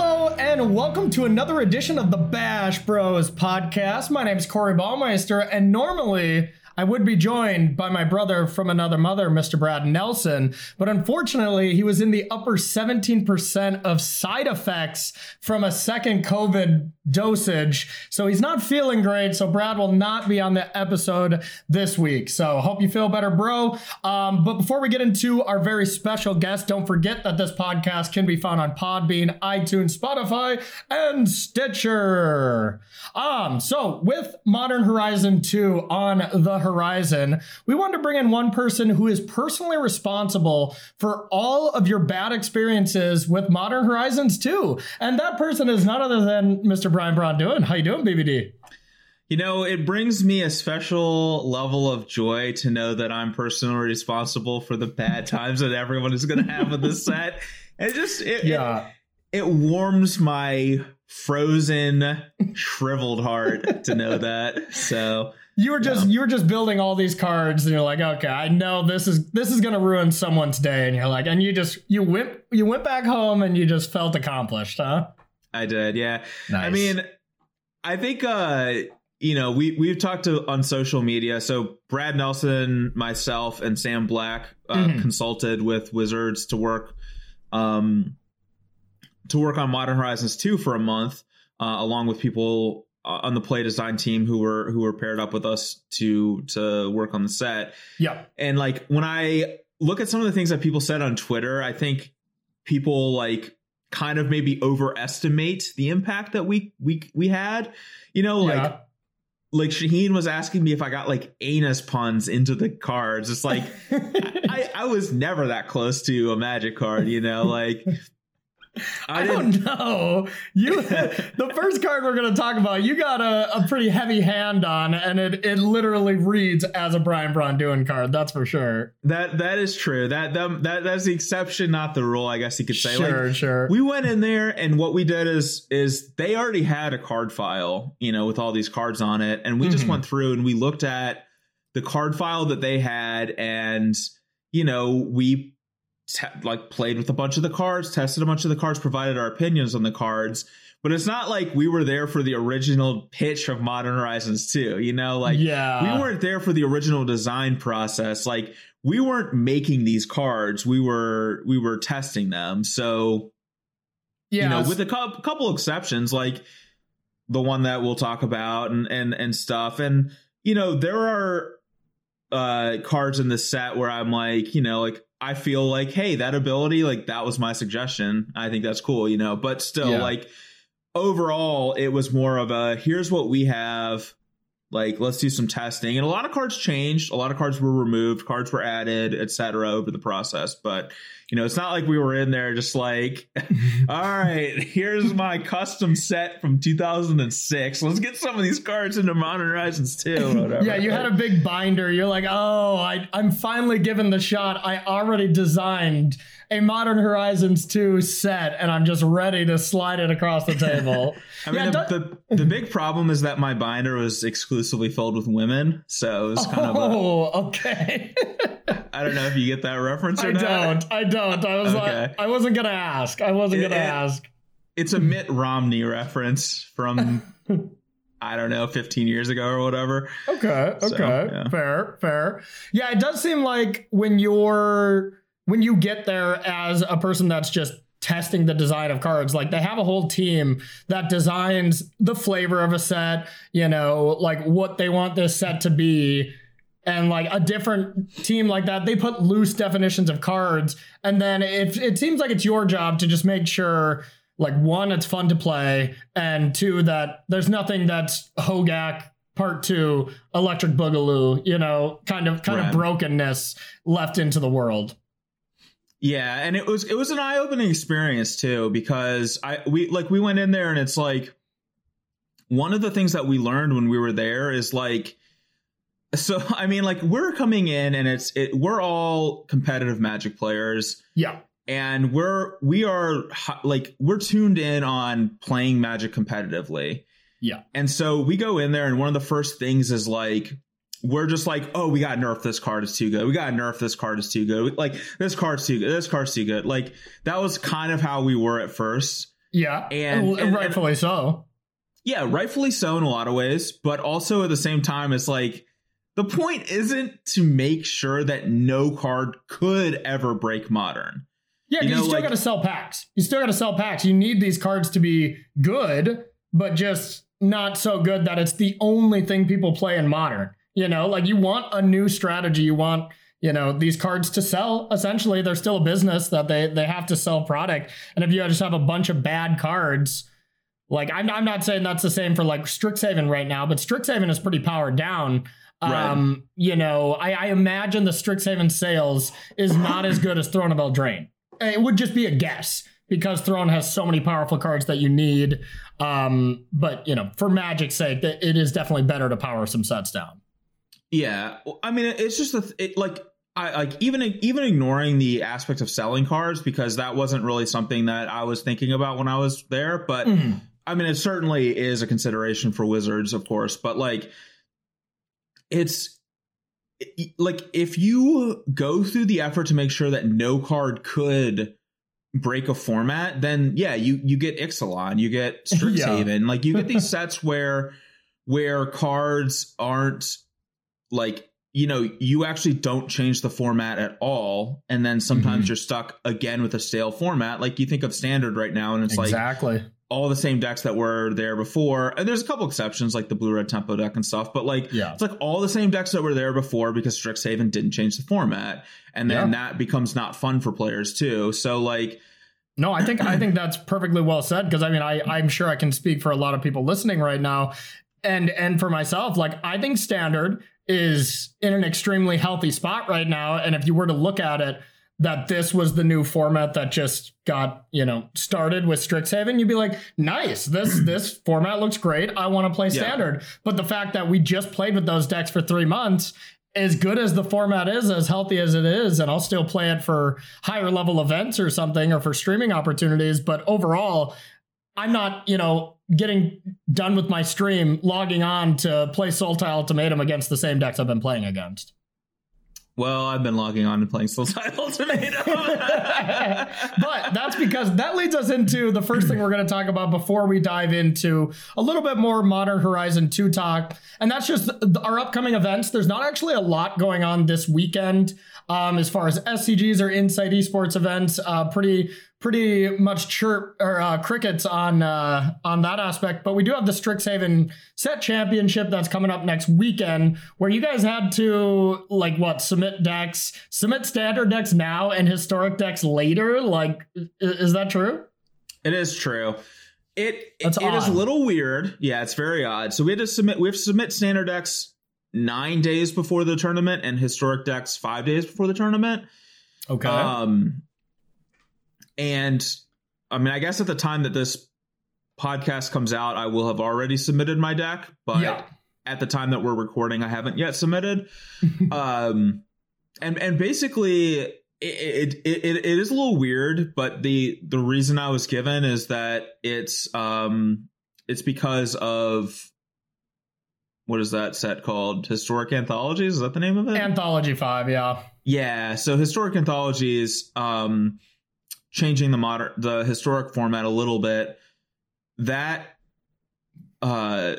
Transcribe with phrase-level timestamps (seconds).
[0.00, 4.10] Hello and welcome to another edition of the Bash Bros podcast.
[4.10, 8.70] My name is Corey Baumeister, and normally I would be joined by my brother from
[8.70, 9.58] another mother, Mr.
[9.58, 15.72] Brad Nelson, but unfortunately, he was in the upper 17% of side effects from a
[15.72, 17.88] second COVID dosage.
[18.10, 19.34] So he's not feeling great.
[19.34, 22.28] So Brad will not be on the episode this week.
[22.28, 23.76] So hope you feel better, bro.
[24.04, 28.12] Um, but before we get into our very special guest, don't forget that this podcast
[28.12, 32.80] can be found on Podbean, iTunes, Spotify, and Stitcher.
[33.14, 38.50] Um, so with Modern Horizon 2 on the horizon, we wanted to bring in one
[38.50, 44.78] person who is personally responsible for all of your bad experiences with Modern Horizons 2.
[45.00, 46.90] And that person is none other than Mr.
[46.90, 47.62] Brian Braun-Duin.
[47.62, 48.52] How you doing, BBD?
[49.28, 53.76] You know, it brings me a special level of joy to know that I'm personally
[53.76, 57.40] responsible for the bad times that everyone is going to have with this set.
[57.78, 58.88] It just, it, yeah.
[59.32, 62.22] It, it warms my frozen,
[62.54, 64.72] shriveled heart to know that.
[64.72, 66.12] So you were just yeah.
[66.12, 69.28] you were just building all these cards and you're like okay i know this is
[69.32, 72.64] this is gonna ruin someone's day and you're like and you just you went you
[72.64, 75.08] went back home and you just felt accomplished huh
[75.52, 76.64] i did yeah nice.
[76.64, 77.02] i mean
[77.82, 78.72] i think uh
[79.18, 84.06] you know we we've talked to on social media so brad nelson myself and sam
[84.06, 85.00] black uh, mm-hmm.
[85.00, 86.94] consulted with wizards to work
[87.50, 88.16] um
[89.26, 91.24] to work on modern horizons 2 for a month
[91.58, 95.18] uh, along with people Uh, on the play design team who were who were paired
[95.18, 97.72] up with us to to work on the set.
[97.98, 98.24] Yeah.
[98.36, 101.62] And like when I look at some of the things that people said on Twitter,
[101.62, 102.12] I think
[102.66, 103.56] people like
[103.90, 107.72] kind of maybe overestimate the impact that we we we had.
[108.12, 108.76] You know, like yeah.
[109.52, 113.30] like Shaheen was asking me if I got like anus puns into the cards.
[113.30, 117.86] It's like I, I was never that close to a magic card, you know, like
[119.08, 120.28] I, I don't know.
[120.54, 124.20] You the first card we're going to talk about, you got a, a pretty heavy
[124.20, 128.12] hand on, and it it literally reads as a Brian Braun card.
[128.12, 128.94] That's for sure.
[129.04, 130.08] That that is true.
[130.08, 132.26] That that, that that's the exception, not the rule.
[132.26, 132.96] I guess you could say.
[132.96, 133.68] Sure, like, sure.
[133.68, 137.32] We went in there, and what we did is is they already had a card
[137.32, 139.72] file, you know, with all these cards on it, and we mm-hmm.
[139.72, 141.24] just went through and we looked at
[141.74, 143.94] the card file that they had, and
[144.52, 145.54] you know, we
[146.08, 148.78] te- like played with a bunch of the cards, tested a bunch of the cards,
[148.78, 150.44] provided our opinions on the cards.
[150.82, 154.78] But it's not like we were there for the original pitch of Modern Horizons 2,
[154.78, 155.82] you know, like yeah.
[155.82, 158.26] we weren't there for the original design process.
[158.26, 158.54] Like
[158.84, 160.64] we weren't making these cards.
[160.64, 162.62] We were we were testing them.
[162.62, 163.32] So
[164.30, 166.42] yeah, you know, with a cu- couple exceptions like
[167.28, 170.12] the one that we'll talk about and and and stuff and
[170.44, 171.54] you know, there are
[172.30, 176.16] uh cards in the set where I'm like, you know, like I feel like, hey,
[176.16, 178.32] that ability, like that was my suggestion.
[178.36, 179.36] I think that's cool, you know.
[179.36, 180.02] But still, yeah.
[180.02, 180.28] like
[180.94, 184.14] overall, it was more of a here's what we have.
[184.70, 185.96] Like, let's do some testing.
[185.96, 187.10] And a lot of cards changed.
[187.10, 189.70] A lot of cards were removed, cards were added, etc.
[189.70, 190.54] over the process.
[190.54, 190.92] But
[191.30, 193.28] you know, it's not like we were in there just like,
[193.88, 197.82] all right, here's my custom set from 2006.
[197.82, 200.58] Let's get some of these cards into Modern Horizons too.
[200.62, 201.92] yeah, you had a big binder.
[201.92, 204.64] You're like, oh, I, I'm finally given the shot.
[204.64, 206.16] I already designed
[206.50, 211.14] a Modern Horizons 2 set, and I'm just ready to slide it across the table.
[211.46, 215.14] I mean, yeah, the, the, the big problem is that my binder was exclusively filled
[215.14, 216.92] with women, so it was kind oh, of.
[216.92, 218.14] Oh, okay.
[218.92, 220.42] I don't know if you get that reference or I not.
[220.42, 220.92] don't.
[220.92, 221.44] I don't.
[221.44, 222.02] I was okay.
[222.02, 223.20] like, I wasn't gonna ask.
[223.20, 224.28] I wasn't it, gonna it, ask.
[224.76, 227.22] It's a Mitt Romney reference from.
[228.20, 230.08] I don't know, 15 years ago or whatever.
[230.26, 230.88] Okay, okay.
[230.88, 231.48] So, yeah.
[231.50, 232.42] Fair, fair.
[232.72, 237.48] Yeah, it does seem like when you're when you get there as a person that's
[237.48, 239.34] just testing the design of cards.
[239.34, 244.16] Like they have a whole team that designs the flavor of a set, you know,
[244.20, 246.34] like what they want this set to be.
[246.84, 250.76] And like a different team like that, they put loose definitions of cards.
[251.04, 254.04] And then it, it seems like it's your job to just make sure,
[254.38, 259.04] like, one, it's fun to play, and two, that there's nothing that's Hogak
[259.38, 262.68] part two, Electric Boogaloo, you know, kind of kind right.
[262.68, 263.54] of brokenness
[263.86, 264.96] left into the world.
[266.00, 270.10] Yeah, and it was it was an eye opening experience too because I we like
[270.10, 271.34] we went in there and it's like
[272.48, 275.16] one of the things that we learned when we were there is like
[276.14, 281.02] so I mean like we're coming in and it's it we're all competitive magic players.
[281.14, 281.40] Yeah.
[281.66, 283.24] And we're we are
[283.62, 287.04] like we're tuned in on playing magic competitively.
[287.40, 287.62] Yeah.
[287.74, 290.52] And so we go in there and one of the first things is like
[291.02, 293.26] we're just like, oh, we got nerf this card is too good.
[293.26, 294.76] We got nerf this card is too good.
[294.76, 295.90] Like this card's too good.
[295.90, 296.66] This card's too good.
[296.66, 296.92] Like
[297.24, 299.28] that was kind of how we were at first.
[299.52, 301.46] Yeah, and, and rightfully and, so.
[302.04, 305.28] Yeah, rightfully so in a lot of ways, but also at the same time, it's
[305.28, 305.64] like
[306.18, 311.26] the point isn't to make sure that no card could ever break modern.
[311.68, 313.06] Yeah, you, know, you still like, got to sell packs.
[313.14, 314.04] You still got to sell packs.
[314.04, 318.76] You need these cards to be good, but just not so good that it's the
[318.80, 320.50] only thing people play in modern.
[320.74, 322.62] You know, like you want a new strategy.
[322.62, 326.66] You want you know these cards to sell essentially they're still a business that they
[326.66, 330.28] they have to sell product and if you just have a bunch of bad cards
[330.88, 334.28] like i'm, I'm not saying that's the same for like strixhaven right now but strixhaven
[334.28, 335.44] is pretty powered down
[335.82, 336.10] right.
[336.10, 340.72] um you know I, I imagine the strixhaven sales is not as good as throne
[340.72, 341.28] of eldraine
[341.60, 345.08] it would just be a guess because throne has so many powerful cards that you
[345.08, 345.60] need
[346.00, 350.10] um but you know for magic's sake it is definitely better to power some sets
[350.10, 350.40] down
[351.10, 353.24] yeah, I mean, it's just a, it, like
[353.56, 358.06] I like even even ignoring the aspect of selling cards because that wasn't really something
[358.06, 360.04] that I was thinking about when I was there.
[360.06, 360.60] But mm.
[360.86, 363.76] I mean, it certainly is a consideration for Wizards, of course.
[363.76, 364.30] But like,
[365.70, 366.18] it's
[367.38, 371.76] like if you go through the effort to make sure that no card could
[372.34, 376.46] break a format, then yeah, you you get Ixalan, you get Strixhaven, yeah.
[376.46, 377.94] like you get these sets where
[378.46, 380.38] where cards aren't
[381.10, 384.82] like you know, you actually don't change the format at all.
[384.88, 385.68] And then sometimes mm-hmm.
[385.68, 387.60] you're stuck again with a stale format.
[387.60, 389.74] Like you think of standard right now, and it's like exactly.
[389.74, 392.14] like all the same decks that were there before.
[392.16, 394.92] And there's a couple exceptions like the blue red tempo deck and stuff, but like
[394.92, 395.12] yeah.
[395.12, 398.22] it's like all the same decks that were there before because Strixhaven didn't change the
[398.22, 398.86] format.
[399.12, 399.68] And then yeah.
[399.68, 401.52] that becomes not fun for players too.
[401.52, 402.20] So like
[402.78, 405.68] no, I think I think that's perfectly well said because I mean I I'm sure
[405.68, 407.72] I can speak for a lot of people listening right now
[408.24, 413.28] and and for myself like I think standard is in an extremely healthy spot right
[413.28, 413.56] now.
[413.56, 414.80] And if you were to look at it,
[415.20, 419.68] that this was the new format that just got you know started with Strixhaven, you'd
[419.68, 420.66] be like, nice.
[420.66, 422.36] This this format looks great.
[422.36, 423.40] I want to play standard.
[423.40, 423.46] Yeah.
[423.64, 426.32] But the fact that we just played with those decks for three months,
[426.74, 429.90] as good as the format is, as healthy as it is, and I'll still play
[429.90, 433.40] it for higher level events or something or for streaming opportunities.
[433.40, 434.36] But overall,
[434.96, 436.60] I'm not, you know, getting
[436.92, 441.06] done with my stream, logging on to play Sultai Ultimatum against the same decks I've
[441.06, 441.92] been playing against.
[442.98, 445.44] Well, I've been logging on and playing Sultai Ultimatum.
[447.00, 450.10] but that's because that leads us into the first thing we're going to talk about
[450.10, 453.96] before we dive into a little bit more Modern Horizon 2 talk.
[454.18, 454.68] And that's just
[455.04, 455.90] our upcoming events.
[455.90, 458.34] There's not actually a lot going on this weekend
[458.68, 461.38] um, as far as SCGs or Inside Esports events.
[461.38, 462.10] Uh, pretty
[462.40, 466.44] pretty much chirp or uh, crickets on uh, on that aspect.
[466.44, 470.80] But we do have the Strixhaven Set Championship that's coming up next weekend, where you
[470.80, 476.60] guys had to like what submit decks, submit standard decks now and historic decks later.
[476.60, 477.06] Like,
[477.40, 478.24] is that true?
[478.84, 479.56] It is true.
[480.16, 481.96] It it, it is a little weird.
[482.00, 482.92] Yeah, it's very odd.
[482.92, 483.60] So we had to submit.
[483.60, 484.94] We have to submit standard decks
[485.32, 489.24] nine days before the tournament and historic decks five days before the tournament.
[489.90, 490.08] Okay.
[490.08, 490.82] Um,
[492.18, 492.66] and
[493.30, 494.68] I mean, I guess at the time that this
[495.40, 498.64] podcast comes out, I will have already submitted my deck, but yeah.
[499.06, 501.28] at the time that we're recording, I haven't yet submitted.
[501.92, 502.64] um,
[503.22, 508.18] and and basically, it, it, it it is a little weird, but the the reason
[508.18, 510.88] I was given is that it's um
[511.26, 512.70] it's because of
[514.06, 515.26] what is that set called?
[515.26, 516.34] Historic Anthologies?
[516.34, 516.96] Is that the name of it?
[516.96, 518.22] Anthology Five, yeah.
[518.42, 518.94] Yeah.
[518.94, 521.18] So historic anthologies, um,
[521.98, 524.58] changing the modern the historic format a little bit
[525.38, 525.96] that
[527.02, 527.56] uh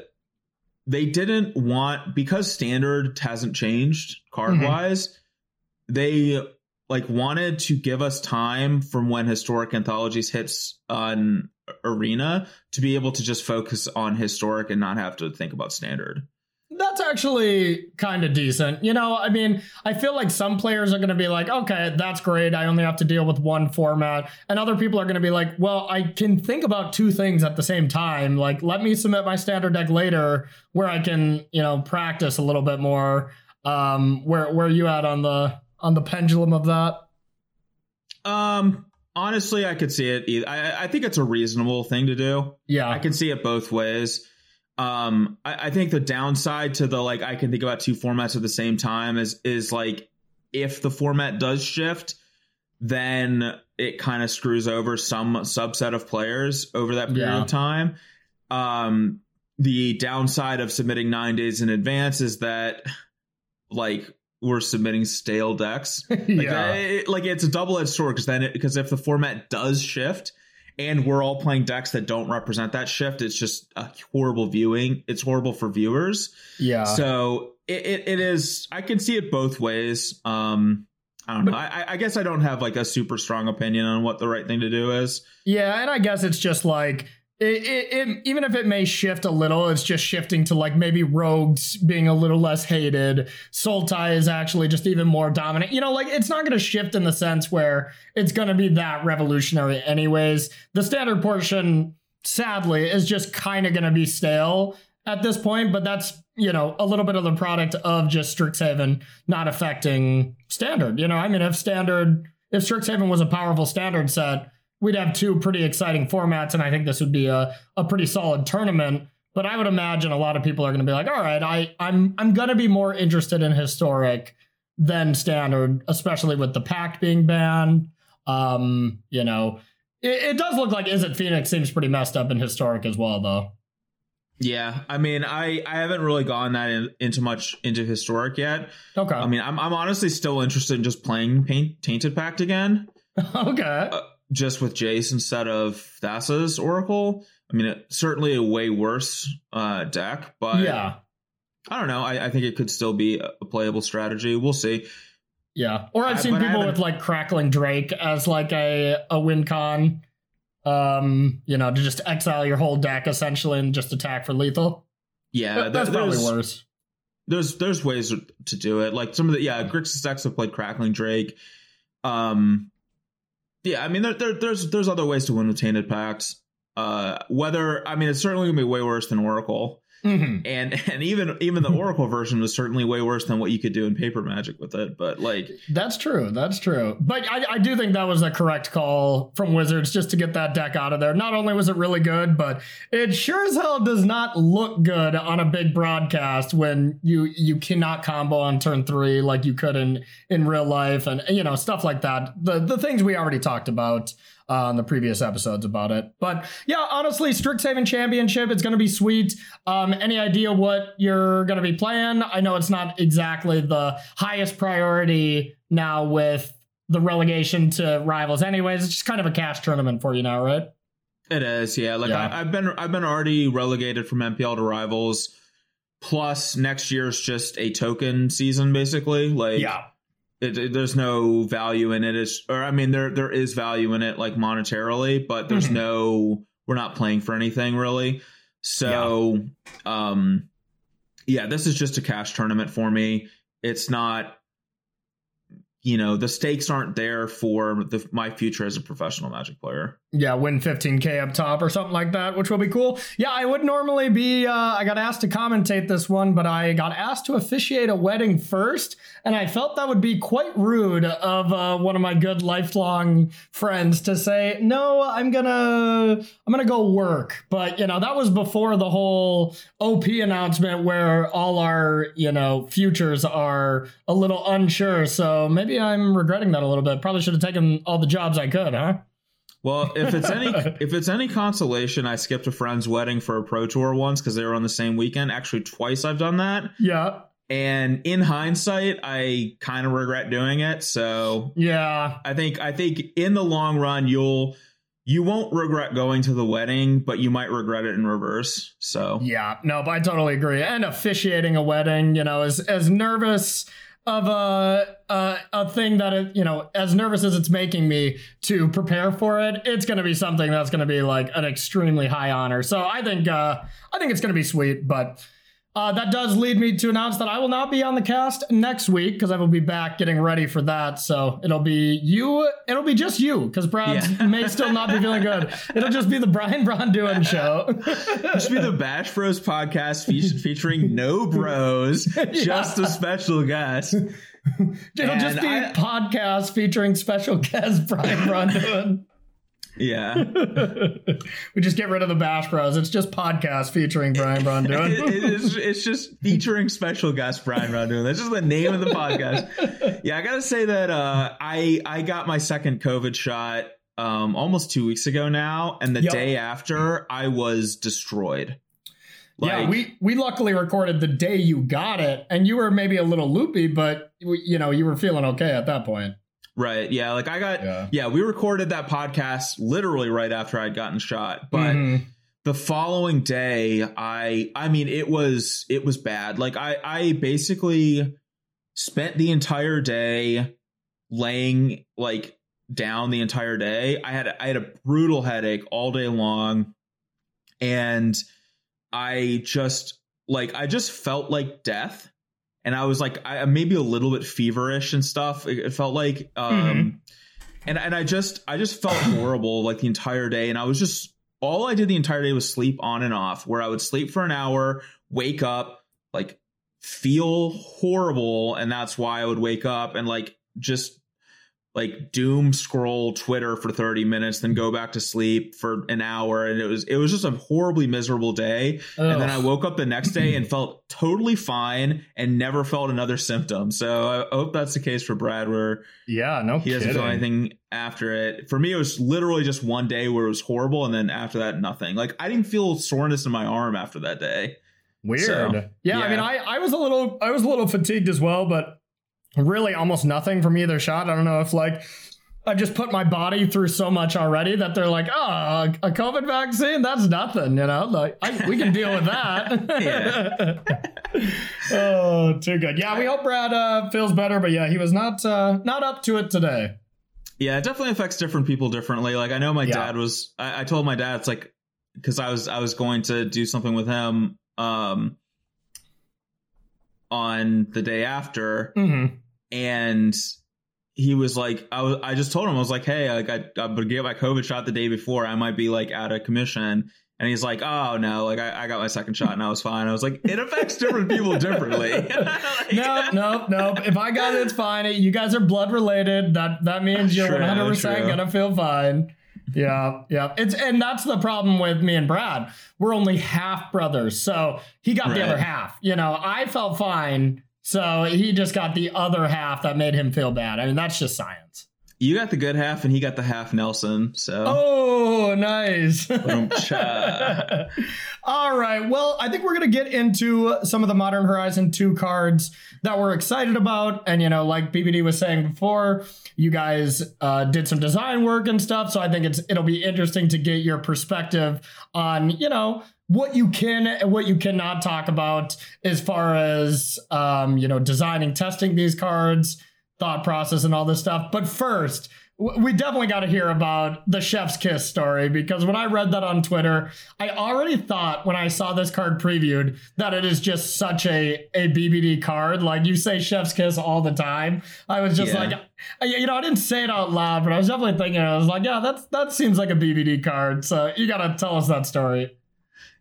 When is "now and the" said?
355.29-356.01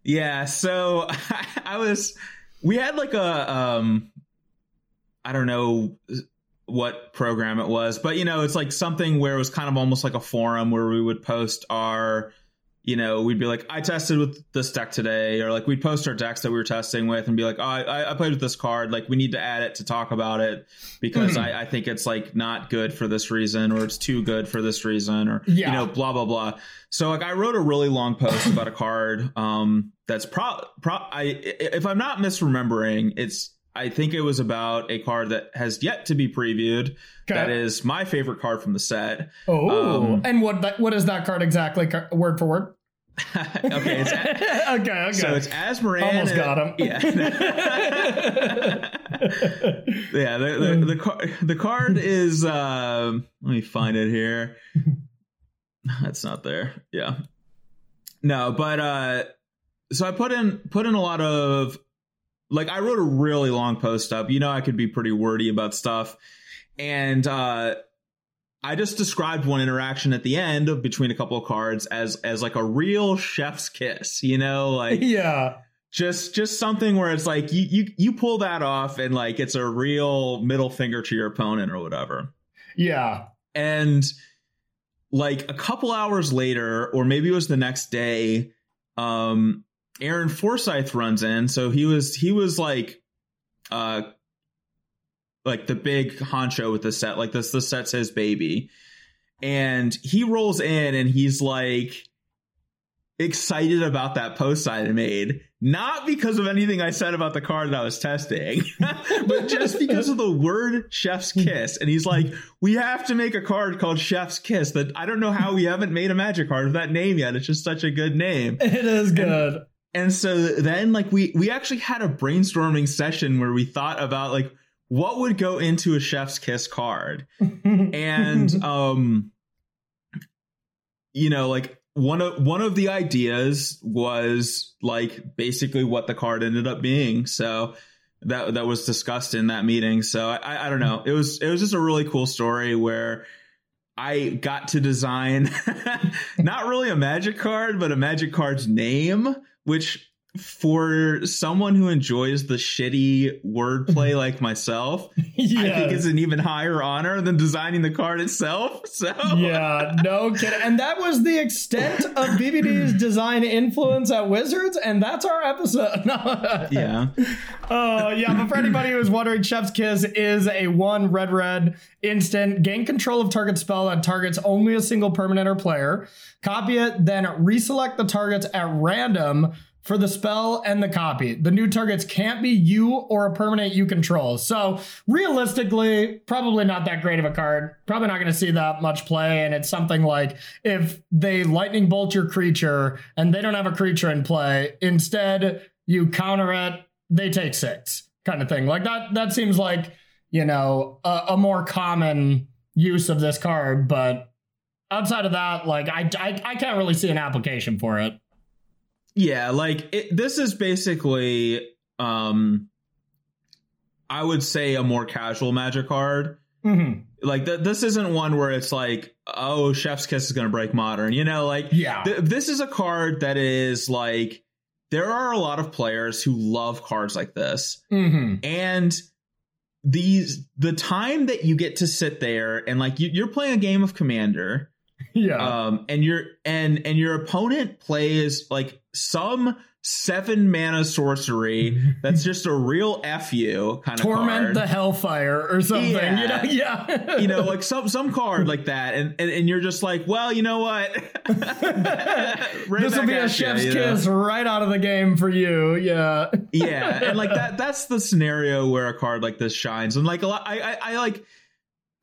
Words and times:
Yeah. 0.02 0.46
So 0.46 1.06
I 1.64 1.76
was, 1.76 2.16
we 2.60 2.76
had 2.76 2.96
like 2.96 3.14
a, 3.14 3.52
um, 3.52 4.10
I 5.24 5.32
don't 5.32 5.46
know 5.46 5.96
what 6.68 7.12
program 7.12 7.58
it 7.60 7.66
was, 7.66 7.98
but 7.98 8.16
you 8.16 8.24
know, 8.24 8.42
it's 8.42 8.54
like 8.54 8.72
something 8.72 9.18
where 9.18 9.34
it 9.34 9.38
was 9.38 9.50
kind 9.50 9.68
of 9.68 9.76
almost 9.76 10.04
like 10.04 10.14
a 10.14 10.20
forum 10.20 10.70
where 10.70 10.86
we 10.88 11.00
would 11.00 11.22
post 11.22 11.64
our, 11.70 12.32
you 12.82 12.96
know, 12.96 13.22
we'd 13.22 13.38
be 13.38 13.46
like, 13.46 13.66
I 13.68 13.80
tested 13.80 14.18
with 14.18 14.42
this 14.52 14.72
deck 14.72 14.90
today, 14.90 15.40
or 15.40 15.50
like 15.50 15.66
we'd 15.66 15.82
post 15.82 16.06
our 16.08 16.14
decks 16.14 16.42
that 16.42 16.50
we 16.50 16.56
were 16.56 16.64
testing 16.64 17.06
with 17.06 17.26
and 17.26 17.36
be 17.36 17.44
like, 17.44 17.56
oh, 17.58 17.62
I, 17.62 18.10
I 18.10 18.14
played 18.14 18.32
with 18.32 18.40
this 18.40 18.56
card. 18.56 18.92
Like 18.92 19.08
we 19.08 19.16
need 19.16 19.32
to 19.32 19.40
add 19.40 19.62
it 19.62 19.76
to 19.76 19.84
talk 19.84 20.10
about 20.10 20.40
it 20.40 20.66
because 21.00 21.32
mm-hmm. 21.32 21.56
I, 21.56 21.62
I 21.62 21.64
think 21.64 21.86
it's 21.86 22.06
like 22.06 22.36
not 22.36 22.70
good 22.70 22.92
for 22.94 23.08
this 23.08 23.30
reason, 23.30 23.72
or 23.72 23.84
it's 23.84 23.98
too 23.98 24.22
good 24.22 24.48
for 24.48 24.62
this 24.62 24.84
reason, 24.84 25.28
or 25.28 25.42
yeah. 25.46 25.66
you 25.66 25.72
know, 25.72 25.86
blah 25.86 26.12
blah 26.12 26.24
blah. 26.24 26.58
So 26.90 27.10
like 27.10 27.22
I 27.22 27.32
wrote 27.32 27.56
a 27.56 27.60
really 27.60 27.88
long 27.88 28.14
post 28.14 28.46
about 28.46 28.68
a 28.68 28.72
card 28.72 29.32
um 29.36 29.92
that's 30.06 30.24
pro 30.24 30.60
pro 30.80 30.94
I 30.94 31.22
if 31.42 31.84
I'm 31.84 31.98
not 31.98 32.18
misremembering, 32.18 33.14
it's 33.16 33.54
I 33.78 33.90
think 33.90 34.12
it 34.12 34.22
was 34.22 34.40
about 34.40 34.90
a 34.90 34.98
card 34.98 35.28
that 35.28 35.50
has 35.54 35.84
yet 35.84 36.06
to 36.06 36.16
be 36.16 36.28
previewed. 36.28 36.96
Okay. 37.30 37.34
That 37.34 37.48
is 37.48 37.84
my 37.84 38.04
favorite 38.04 38.40
card 38.40 38.60
from 38.60 38.72
the 38.72 38.80
set. 38.80 39.30
Oh, 39.46 40.02
um, 40.02 40.22
and 40.24 40.42
what 40.42 40.62
that, 40.62 40.80
what 40.80 40.92
is 40.92 41.04
that 41.04 41.24
card 41.24 41.42
exactly, 41.42 41.88
word 42.10 42.40
for 42.40 42.46
word? 42.46 42.74
okay, 43.36 44.00
it's 44.00 44.10
a, 44.10 44.74
okay, 44.80 44.90
okay. 44.90 45.12
So 45.12 45.34
it's 45.34 45.46
Azmoran. 45.46 46.02
Almost 46.02 46.34
got 46.34 46.58
him. 46.58 46.74
Yeah, 46.78 47.00
yeah. 50.12 50.38
The 50.38 50.76
the, 50.80 50.86
the, 50.86 50.96
car, 50.96 51.20
the 51.42 51.56
card 51.56 51.98
is. 51.98 52.44
Uh, 52.44 53.18
let 53.42 53.50
me 53.50 53.60
find 53.60 53.96
it 53.96 54.10
here. 54.10 54.56
That's 56.02 56.24
not 56.24 56.42
there. 56.42 56.82
Yeah. 56.92 57.18
No, 58.22 58.50
but 58.52 58.80
uh, 58.80 59.24
so 59.92 60.06
I 60.06 60.10
put 60.10 60.32
in 60.32 60.58
put 60.70 60.86
in 60.86 60.94
a 60.94 61.00
lot 61.00 61.20
of 61.20 61.78
like 62.50 62.68
I 62.68 62.80
wrote 62.80 62.98
a 62.98 63.02
really 63.02 63.50
long 63.50 63.76
post 63.80 64.12
up. 64.12 64.30
You 64.30 64.40
know, 64.40 64.50
I 64.50 64.60
could 64.60 64.76
be 64.76 64.86
pretty 64.86 65.12
wordy 65.12 65.48
about 65.48 65.74
stuff. 65.74 66.16
And 66.78 67.26
uh 67.26 67.76
I 68.62 68.74
just 68.74 68.98
described 68.98 69.46
one 69.46 69.60
interaction 69.60 70.12
at 70.12 70.24
the 70.24 70.36
end 70.36 70.68
of 70.68 70.82
between 70.82 71.10
a 71.10 71.14
couple 71.14 71.36
of 71.36 71.44
cards 71.44 71.86
as 71.86 72.16
as 72.16 72.42
like 72.42 72.56
a 72.56 72.64
real 72.64 73.16
chef's 73.16 73.68
kiss, 73.68 74.22
you 74.22 74.38
know, 74.38 74.70
like 74.70 75.00
Yeah. 75.02 75.58
Just 75.90 76.34
just 76.34 76.58
something 76.58 76.96
where 76.96 77.12
it's 77.12 77.26
like 77.26 77.52
you 77.52 77.62
you 77.62 77.92
you 77.96 78.12
pull 78.12 78.38
that 78.38 78.62
off 78.62 78.98
and 78.98 79.14
like 79.14 79.40
it's 79.40 79.54
a 79.54 79.64
real 79.66 80.42
middle 80.42 80.70
finger 80.70 81.00
to 81.02 81.14
your 81.14 81.26
opponent 81.26 81.72
or 81.72 81.78
whatever. 81.78 82.34
Yeah. 82.76 83.26
And 83.54 84.04
like 85.10 85.50
a 85.50 85.54
couple 85.54 85.90
hours 85.92 86.32
later 86.32 86.88
or 86.92 87.04
maybe 87.04 87.28
it 87.28 87.32
was 87.32 87.48
the 87.48 87.56
next 87.56 87.90
day 87.90 88.52
um 88.98 89.64
Aaron 90.00 90.28
Forsythe 90.28 90.94
runs 90.94 91.22
in. 91.22 91.48
So 91.48 91.70
he 91.70 91.84
was 91.84 92.14
he 92.14 92.32
was 92.32 92.58
like 92.58 93.02
uh 93.70 94.02
like 95.44 95.66
the 95.66 95.74
big 95.74 96.18
honcho 96.18 96.70
with 96.72 96.82
the 96.82 96.92
set. 96.92 97.18
Like 97.18 97.32
this 97.32 97.52
the 97.52 97.60
set's 97.60 97.92
his 97.92 98.10
baby. 98.10 98.70
And 99.42 99.96
he 100.02 100.24
rolls 100.24 100.60
in 100.60 100.94
and 100.94 101.08
he's 101.08 101.40
like 101.40 101.94
excited 103.18 103.82
about 103.82 104.14
that 104.14 104.36
post 104.36 104.68
I 104.68 104.84
made, 104.84 105.40
not 105.60 106.06
because 106.06 106.38
of 106.38 106.46
anything 106.46 106.80
I 106.80 106.90
said 106.90 107.14
about 107.14 107.34
the 107.34 107.40
card 107.40 107.70
that 107.70 107.80
I 107.80 107.84
was 107.84 107.98
testing, 107.98 108.62
but 109.26 109.48
just 109.48 109.78
because 109.78 110.08
of 110.08 110.16
the 110.16 110.30
word 110.30 110.92
Chef's 110.92 111.32
Kiss. 111.32 111.76
And 111.78 111.88
he's 111.88 112.06
like, 112.06 112.26
we 112.60 112.74
have 112.74 113.06
to 113.06 113.14
make 113.14 113.34
a 113.34 113.40
card 113.40 113.78
called 113.80 113.98
Chef's 113.98 114.38
Kiss 114.38 114.72
that 114.72 114.92
I 114.96 115.06
don't 115.06 115.20
know 115.20 115.32
how 115.32 115.54
we 115.54 115.64
haven't 115.64 115.92
made 115.92 116.10
a 116.10 116.14
magic 116.14 116.48
card 116.48 116.66
with 116.66 116.74
that 116.74 116.92
name 116.92 117.18
yet. 117.18 117.34
It's 117.34 117.46
just 117.46 117.64
such 117.64 117.84
a 117.84 117.90
good 117.90 118.16
name. 118.16 118.58
It 118.68 118.84
is 118.84 119.12
good. 119.12 119.54
And, 119.54 119.64
and 119.94 120.12
so 120.12 120.36
then 120.36 120.92
like 120.92 121.10
we 121.12 121.32
we 121.34 121.50
actually 121.50 121.80
had 121.80 122.02
a 122.02 122.08
brainstorming 122.08 122.88
session 122.88 123.40
where 123.40 123.52
we 123.52 123.64
thought 123.64 124.02
about 124.02 124.32
like 124.32 124.52
what 124.88 125.18
would 125.18 125.38
go 125.38 125.58
into 125.58 125.94
a 125.94 126.00
chef's 126.00 126.38
kiss 126.38 126.66
card. 126.66 127.26
and 127.64 128.64
um 128.64 129.32
you 131.12 131.30
know 131.30 131.48
like 131.48 131.78
one 131.94 132.20
of 132.20 132.44
one 132.44 132.60
of 132.60 132.74
the 132.74 132.88
ideas 132.88 133.80
was 133.82 134.74
like 134.82 135.36
basically 135.36 135.84
what 135.84 136.06
the 136.06 136.14
card 136.14 136.42
ended 136.42 136.66
up 136.66 136.80
being. 136.80 137.26
So 137.26 137.74
that 138.22 138.54
that 138.54 138.66
was 138.66 138.84
discussed 138.84 139.34
in 139.34 139.48
that 139.48 139.64
meeting. 139.64 140.02
So 140.02 140.28
I, 140.28 140.66
I 140.66 140.70
don't 140.70 140.80
know. 140.80 141.02
It 141.04 141.12
was 141.12 141.40
it 141.40 141.48
was 141.48 141.60
just 141.60 141.74
a 141.74 141.80
really 141.80 142.04
cool 142.04 142.26
story 142.26 142.74
where 142.74 143.26
I 143.96 144.28
got 144.28 144.68
to 144.68 144.80
design 144.80 145.50
not 146.38 146.66
really 146.66 146.88
a 146.88 146.96
magic 146.96 147.36
card, 147.38 147.80
but 147.80 147.90
a 147.90 147.96
magic 147.96 148.32
card's 148.32 148.68
name, 148.68 149.34
which 149.68 150.10
for 150.36 151.24
someone 151.24 151.74
who 151.74 151.88
enjoys 151.88 152.46
the 152.46 152.54
shitty 152.54 153.42
wordplay 153.44 154.16
like 154.16 154.40
myself, 154.40 155.10
yes. 155.16 155.74
I 155.74 155.78
think 155.80 155.92
it's 155.92 156.04
an 156.04 156.18
even 156.18 156.38
higher 156.38 156.82
honor 156.82 157.20
than 157.20 157.36
designing 157.36 157.82
the 157.82 157.90
card 157.90 158.20
itself. 158.20 158.82
So 158.98 159.14
yeah, 159.36 159.94
no 160.02 160.32
kidding. 160.32 160.60
And 160.60 160.80
that 160.80 160.98
was 160.98 161.22
the 161.22 161.38
extent 161.38 162.04
of 162.04 162.30
BBD's 162.30 162.94
design 162.98 163.44
influence 163.44 164.10
at 164.10 164.28
Wizards, 164.28 164.76
and 164.76 165.00
that's 165.00 165.24
our 165.24 165.40
episode. 165.40 166.02
yeah. 166.72 167.08
Oh 167.70 168.08
uh, 168.08 168.14
yeah, 168.16 168.34
but 168.34 168.48
for 168.48 168.56
anybody 168.56 168.90
who's 168.90 169.08
wondering, 169.08 169.42
Chef's 169.42 169.70
Kiss 169.70 170.02
is 170.02 170.48
a 170.48 170.66
one 170.66 171.12
red 171.12 171.32
red 171.32 171.76
instant 172.02 172.64
gain 172.64 172.84
control 172.84 173.20
of 173.20 173.30
target 173.30 173.56
spell 173.56 173.86
that 173.86 174.02
targets 174.02 174.38
only 174.44 174.74
a 174.74 174.80
single 174.80 175.12
permanent 175.12 175.48
or 175.48 175.54
player. 175.54 176.08
Copy 176.42 176.78
it, 176.78 177.04
then 177.04 177.24
reselect 177.24 177.96
the 177.98 178.04
targets 178.04 178.46
at 178.52 178.66
random 178.68 179.52
for 179.82 179.96
the 179.96 180.08
spell 180.08 180.62
and 180.66 180.82
the 180.82 180.88
copy. 180.88 181.34
The 181.34 181.50
new 181.50 181.66
targets 181.66 182.04
can't 182.04 182.42
be 182.42 182.50
you 182.50 182.94
or 182.94 183.26
a 183.26 183.32
permanent 183.32 183.74
you 183.74 183.86
control. 183.86 184.36
So 184.36 184.80
realistically, 185.06 186.20
probably 186.26 186.64
not 186.64 186.84
that 186.84 187.00
great 187.00 187.18
of 187.18 187.24
a 187.24 187.30
card. 187.30 187.74
Probably 187.86 188.08
not 188.08 188.16
going 188.16 188.26
to 188.26 188.38
see 188.38 188.50
that 188.50 188.82
much 188.82 189.06
play. 189.06 189.44
And 189.44 189.54
it's 189.54 189.68
something 189.68 190.02
like 190.02 190.36
if 190.62 191.00
they 191.10 191.42
lightning 191.44 191.88
bolt 191.88 192.14
your 192.14 192.28
creature 192.28 192.98
and 193.16 193.34
they 193.34 193.40
don't 193.40 193.54
have 193.54 193.66
a 193.66 193.72
creature 193.72 194.10
in 194.10 194.24
play, 194.24 194.76
instead 194.82 195.62
you 195.86 196.08
counter 196.08 196.52
it, 196.52 196.74
they 197.08 197.30
take 197.30 197.54
six 197.54 198.10
kind 198.26 198.42
of 198.42 198.48
thing. 198.48 198.66
Like 198.66 198.84
that, 198.84 199.14
that 199.14 199.32
seems 199.32 199.58
like, 199.58 199.94
you 200.30 200.44
know, 200.44 201.00
a, 201.04 201.22
a 201.30 201.36
more 201.38 201.64
common 201.64 202.48
use 202.74 203.08
of 203.08 203.20
this 203.20 203.38
card. 203.38 203.88
But 203.88 204.30
outside 204.90 205.24
of 205.24 205.32
that, 205.32 205.66
like 205.66 205.88
I, 205.88 206.10
I, 206.18 206.42
I 206.44 206.54
can't 206.56 206.76
really 206.76 206.94
see 206.94 207.08
an 207.08 207.16
application 207.16 207.78
for 207.78 207.98
it. 207.98 208.20
Yeah, 209.18 209.50
like 209.50 209.88
it, 209.92 210.16
this 210.16 210.38
is 210.38 210.54
basically 210.54 211.68
um 211.98 212.68
I 214.08 214.22
would 214.22 214.44
say 214.44 214.76
a 214.76 214.84
more 214.84 215.06
casual 215.06 215.50
magic 215.50 215.88
card. 215.88 216.38
Mm-hmm. 216.64 217.00
Like 217.26 217.44
th- 217.44 217.60
this 217.60 217.82
isn't 217.82 218.14
one 218.14 218.36
where 218.36 218.52
it's 218.52 218.70
like, 218.70 219.14
oh, 219.26 219.72
Chef's 219.72 220.06
Kiss 220.06 220.26
is 220.26 220.32
going 220.32 220.46
to 220.46 220.50
break 220.50 220.72
modern. 220.72 221.12
You 221.12 221.24
know, 221.24 221.46
like 221.46 221.66
yeah, 221.72 222.04
th- 222.04 222.18
this 222.18 222.48
is 222.48 222.60
a 222.60 222.68
card 222.68 223.22
that 223.22 223.36
is 223.36 223.90
like 223.90 224.44
there 224.92 225.10
are 225.10 225.32
a 225.32 225.38
lot 225.38 225.58
of 225.58 225.72
players 225.72 226.22
who 226.22 226.36
love 226.36 226.84
cards 226.84 227.16
like 227.16 227.34
this, 227.34 227.82
mm-hmm. 227.90 228.36
and 228.44 228.96
these 229.82 230.46
the 230.56 230.72
time 230.72 231.26
that 231.26 231.44
you 231.44 231.56
get 231.56 231.76
to 231.76 231.88
sit 231.88 232.20
there 232.20 232.58
and 232.68 232.78
like 232.78 233.00
you, 233.00 233.10
you're 233.12 233.28
playing 233.28 233.54
a 233.54 233.60
game 233.60 233.82
of 233.82 233.94
Commander 233.94 234.70
yeah. 235.14 235.66
Um, 235.66 235.84
and 235.88 236.04
your 236.04 236.24
and 236.44 236.86
and 236.86 236.98
your 236.98 237.14
opponent 237.22 237.80
plays 237.80 238.46
like 238.50 238.80
some 239.00 239.56
seven 239.80 240.50
mana 240.50 240.84
sorcery 240.84 241.94
that's 242.02 242.24
just 242.24 242.46
a 242.46 242.52
real 242.52 243.00
fu 243.20 243.80
kind 243.84 244.00
of 244.00 244.04
torment 244.04 244.52
the 244.52 244.66
hellfire 244.66 245.48
or 245.48 245.62
something 245.62 245.92
yeah. 245.92 246.20
you 246.20 246.28
know? 246.28 246.42
Yeah. 246.42 247.16
You 247.18 247.28
know 247.28 247.40
like 247.42 247.62
some 247.62 247.88
some 247.88 248.12
card 248.12 248.48
like 248.48 248.66
that 248.66 248.94
and 248.94 249.14
and, 249.18 249.30
and 249.30 249.48
you're 249.48 249.60
just 249.60 249.82
like 249.82 250.04
well 250.06 250.32
you 250.32 250.42
know 250.42 250.58
what? 250.58 250.90
Right 252.68 252.82
this 252.82 252.96
will 252.96 253.06
be 253.06 253.14
a 253.14 253.28
chef's 253.28 253.64
you, 253.64 253.72
kiss 253.72 254.06
know? 254.06 254.12
right 254.12 254.46
out 254.46 254.62
of 254.62 254.68
the 254.68 254.78
game 254.78 255.16
for 255.16 255.28
you 255.28 255.76
yeah. 255.76 256.30
Yeah 256.52 257.04
and 257.04 257.16
like 257.16 257.30
that 257.30 257.56
that's 257.56 257.86
the 257.86 258.00
scenario 258.00 258.68
where 258.68 258.88
a 258.88 258.98
card 258.98 259.22
like 259.22 259.38
this 259.38 259.54
shines 259.54 259.96
and 259.96 260.04
like 260.04 260.22
a 260.22 260.26
lot 260.26 260.42
I, 260.46 260.60
I, 260.60 260.78
I 260.82 260.96
like 260.98 261.24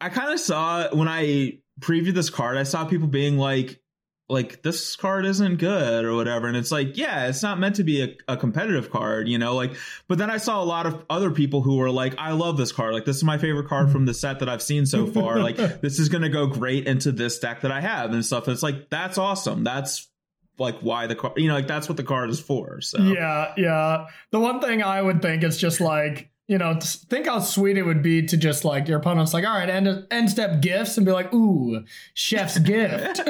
I 0.01 0.09
kind 0.09 0.31
of 0.33 0.39
saw 0.39 0.93
when 0.95 1.07
I 1.07 1.59
previewed 1.79 2.13
this 2.13 2.29
card, 2.29 2.57
I 2.57 2.63
saw 2.63 2.85
people 2.85 3.07
being 3.07 3.37
like, 3.37 3.81
like 4.27 4.63
this 4.63 4.95
card 4.95 5.25
isn't 5.25 5.57
good 5.57 6.03
or 6.03 6.15
whatever. 6.15 6.47
And 6.47 6.57
it's 6.57 6.71
like 6.71 6.97
yeah 6.97 7.27
it's 7.27 7.43
not 7.43 7.59
meant 7.59 7.75
to 7.75 7.83
be 7.83 8.01
a, 8.01 8.33
a, 8.33 8.37
competitive 8.37 8.89
card 8.89 9.27
you 9.27 9.37
know 9.37 9.55
like 9.55 9.75
but 10.07 10.17
then 10.17 10.29
i 10.29 10.37
saw 10.37 10.61
a 10.61 10.65
lot 10.65 10.85
of 10.85 11.03
other 11.09 11.31
people 11.31 11.61
who 11.61 11.77
were 11.77 11.91
like 11.91 12.15
i 12.17 12.31
love 12.31 12.57
this 12.57 12.71
card. 12.71 12.93
Like 12.93 13.05
this 13.05 13.17
is 13.17 13.23
my 13.23 13.37
favorite 13.37 13.67
card 13.67 13.91
from 13.91 14.05
the 14.05 14.11
mm-hmm. 14.11 14.17
set 14.17 14.39
that 14.39 14.49
i've 14.49 14.61
seen 14.61 14.85
so 14.85 15.07
far. 15.07 15.35
Like 15.45 15.57
this 15.57 15.99
is 15.99 16.09
gonna 16.09 16.29
go 16.29 16.47
great 16.47 16.87
into 16.87 17.11
this 17.11 17.37
deck 17.37 17.61
that 17.61 17.71
i 17.71 17.79
have 17.81 18.11
and 18.13 18.25
stuff. 18.25 18.47
And 18.47 18.53
it's 18.53 18.63
like 18.63 18.89
that's 18.89 19.17
awesome. 19.17 19.63
That's 19.63 20.09
like 20.57 20.79
why 20.79 21.05
the 21.05 21.15
card 21.15 21.33
you 21.37 21.47
know 21.47 21.53
like 21.53 21.67
that's 21.67 21.87
what 21.87 21.97
the 21.97 22.03
card 22.03 22.29
is 22.29 22.39
for 22.39 22.81
so. 22.81 23.01
Yeah 23.01 23.53
yeah. 23.57 24.07
The 24.31 24.39
one 24.39 24.59
thing 24.59 24.81
i 24.81 25.01
would 25.01 25.21
think 25.21 25.43
is 25.43 25.57
just 25.57 25.81
like 25.81 26.31
you 26.47 26.59
know, 26.59 26.77
think 26.79 27.25
how 27.25 27.39
sweet 27.39 27.75
it 27.75 27.81
would 27.81 28.03
be 28.03 28.21
to 28.27 28.37
just 28.37 28.63
like 28.63 28.87
your 28.87 28.99
opponent's 28.99 29.33
like, 29.33 29.45
all 29.45 29.57
right, 29.57 29.67
end 29.69 30.05
end 30.11 30.29
step 30.29 30.61
gifts, 30.61 30.95
and 30.95 31.05
be 31.05 31.11
like, 31.11 31.33
ooh, 31.33 31.83
chef's 32.13 32.59
gift. 32.65 33.19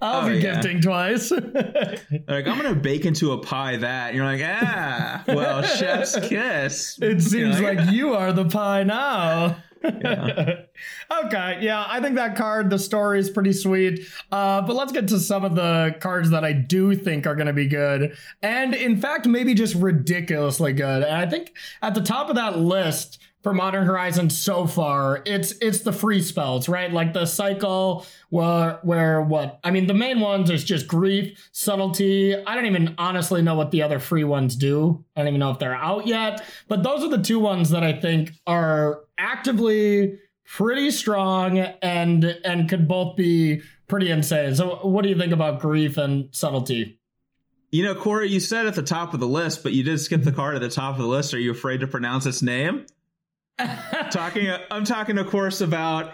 I'll 0.00 0.24
oh, 0.24 0.28
be 0.28 0.36
yeah. 0.36 0.54
gifting 0.54 0.80
twice. 0.80 1.30
like 1.30 2.46
I'm 2.46 2.56
gonna 2.56 2.74
bake 2.74 3.04
into 3.04 3.32
a 3.32 3.38
pie 3.38 3.76
that. 3.76 4.08
And 4.08 4.16
you're 4.16 4.24
like, 4.24 4.40
ah, 4.42 5.24
well, 5.28 5.62
chef's 5.62 6.18
kiss. 6.28 6.98
It 7.02 7.20
seems 7.20 7.60
like, 7.60 7.78
like 7.78 7.90
you 7.90 8.14
are 8.14 8.32
the 8.32 8.46
pie 8.46 8.84
now. 8.84 9.58
Yeah. 9.82 10.62
okay, 11.24 11.58
yeah, 11.60 11.84
I 11.88 12.00
think 12.00 12.16
that 12.16 12.36
card, 12.36 12.70
the 12.70 12.78
story 12.78 13.18
is 13.18 13.30
pretty 13.30 13.52
sweet. 13.52 14.06
Uh, 14.30 14.62
but 14.62 14.76
let's 14.76 14.92
get 14.92 15.08
to 15.08 15.18
some 15.18 15.44
of 15.44 15.54
the 15.54 15.96
cards 16.00 16.30
that 16.30 16.44
I 16.44 16.52
do 16.52 16.94
think 16.94 17.26
are 17.26 17.34
going 17.34 17.46
to 17.46 17.52
be 17.52 17.66
good, 17.66 18.16
and 18.42 18.74
in 18.74 18.96
fact, 19.00 19.26
maybe 19.26 19.54
just 19.54 19.74
ridiculously 19.74 20.72
good. 20.72 21.02
And 21.02 21.14
I 21.14 21.26
think 21.26 21.52
at 21.82 21.94
the 21.94 22.02
top 22.02 22.28
of 22.28 22.36
that 22.36 22.58
list 22.58 23.18
for 23.42 23.54
Modern 23.54 23.86
Horizons 23.86 24.36
so 24.36 24.66
far, 24.66 25.22
it's 25.24 25.52
it's 25.60 25.80
the 25.80 25.92
free 25.92 26.20
spells, 26.20 26.68
right? 26.68 26.92
Like 26.92 27.12
the 27.12 27.24
cycle 27.24 28.04
where 28.30 28.80
where 28.82 29.22
what? 29.22 29.60
I 29.62 29.70
mean, 29.70 29.86
the 29.86 29.94
main 29.94 30.20
ones 30.20 30.50
is 30.50 30.64
just 30.64 30.88
grief, 30.88 31.48
subtlety. 31.52 32.34
I 32.34 32.54
don't 32.54 32.66
even 32.66 32.94
honestly 32.98 33.42
know 33.42 33.54
what 33.54 33.70
the 33.70 33.82
other 33.82 34.00
free 34.00 34.24
ones 34.24 34.56
do. 34.56 35.04
I 35.14 35.20
don't 35.20 35.28
even 35.28 35.40
know 35.40 35.50
if 35.50 35.58
they're 35.58 35.74
out 35.74 36.06
yet. 36.06 36.44
But 36.66 36.82
those 36.82 37.04
are 37.04 37.08
the 37.08 37.22
two 37.22 37.38
ones 37.38 37.70
that 37.70 37.84
I 37.84 37.92
think 37.92 38.32
are 38.46 39.02
actively 39.16 40.18
pretty 40.44 40.90
strong 40.90 41.58
and 41.58 42.24
and 42.24 42.68
could 42.68 42.88
both 42.88 43.16
be 43.16 43.62
pretty 43.86 44.10
insane. 44.10 44.54
So 44.56 44.80
what 44.82 45.02
do 45.02 45.10
you 45.10 45.16
think 45.16 45.32
about 45.32 45.60
grief 45.60 45.96
and 45.96 46.28
subtlety? 46.32 46.98
You 47.70 47.84
know, 47.84 47.94
Corey, 47.94 48.30
you 48.30 48.40
said 48.40 48.66
at 48.66 48.74
the 48.74 48.82
top 48.82 49.12
of 49.12 49.20
the 49.20 49.28
list, 49.28 49.62
but 49.62 49.72
you 49.72 49.82
did 49.82 50.00
skip 50.00 50.22
the 50.22 50.32
card 50.32 50.54
at 50.54 50.62
the 50.62 50.70
top 50.70 50.94
of 50.94 51.02
the 51.02 51.06
list. 51.06 51.34
Are 51.34 51.38
you 51.38 51.50
afraid 51.50 51.80
to 51.80 51.86
pronounce 51.86 52.24
its 52.24 52.40
name? 52.40 52.86
talking, 54.10 54.50
I'm 54.70 54.84
talking, 54.84 55.18
of 55.18 55.28
course, 55.28 55.60
about 55.60 56.12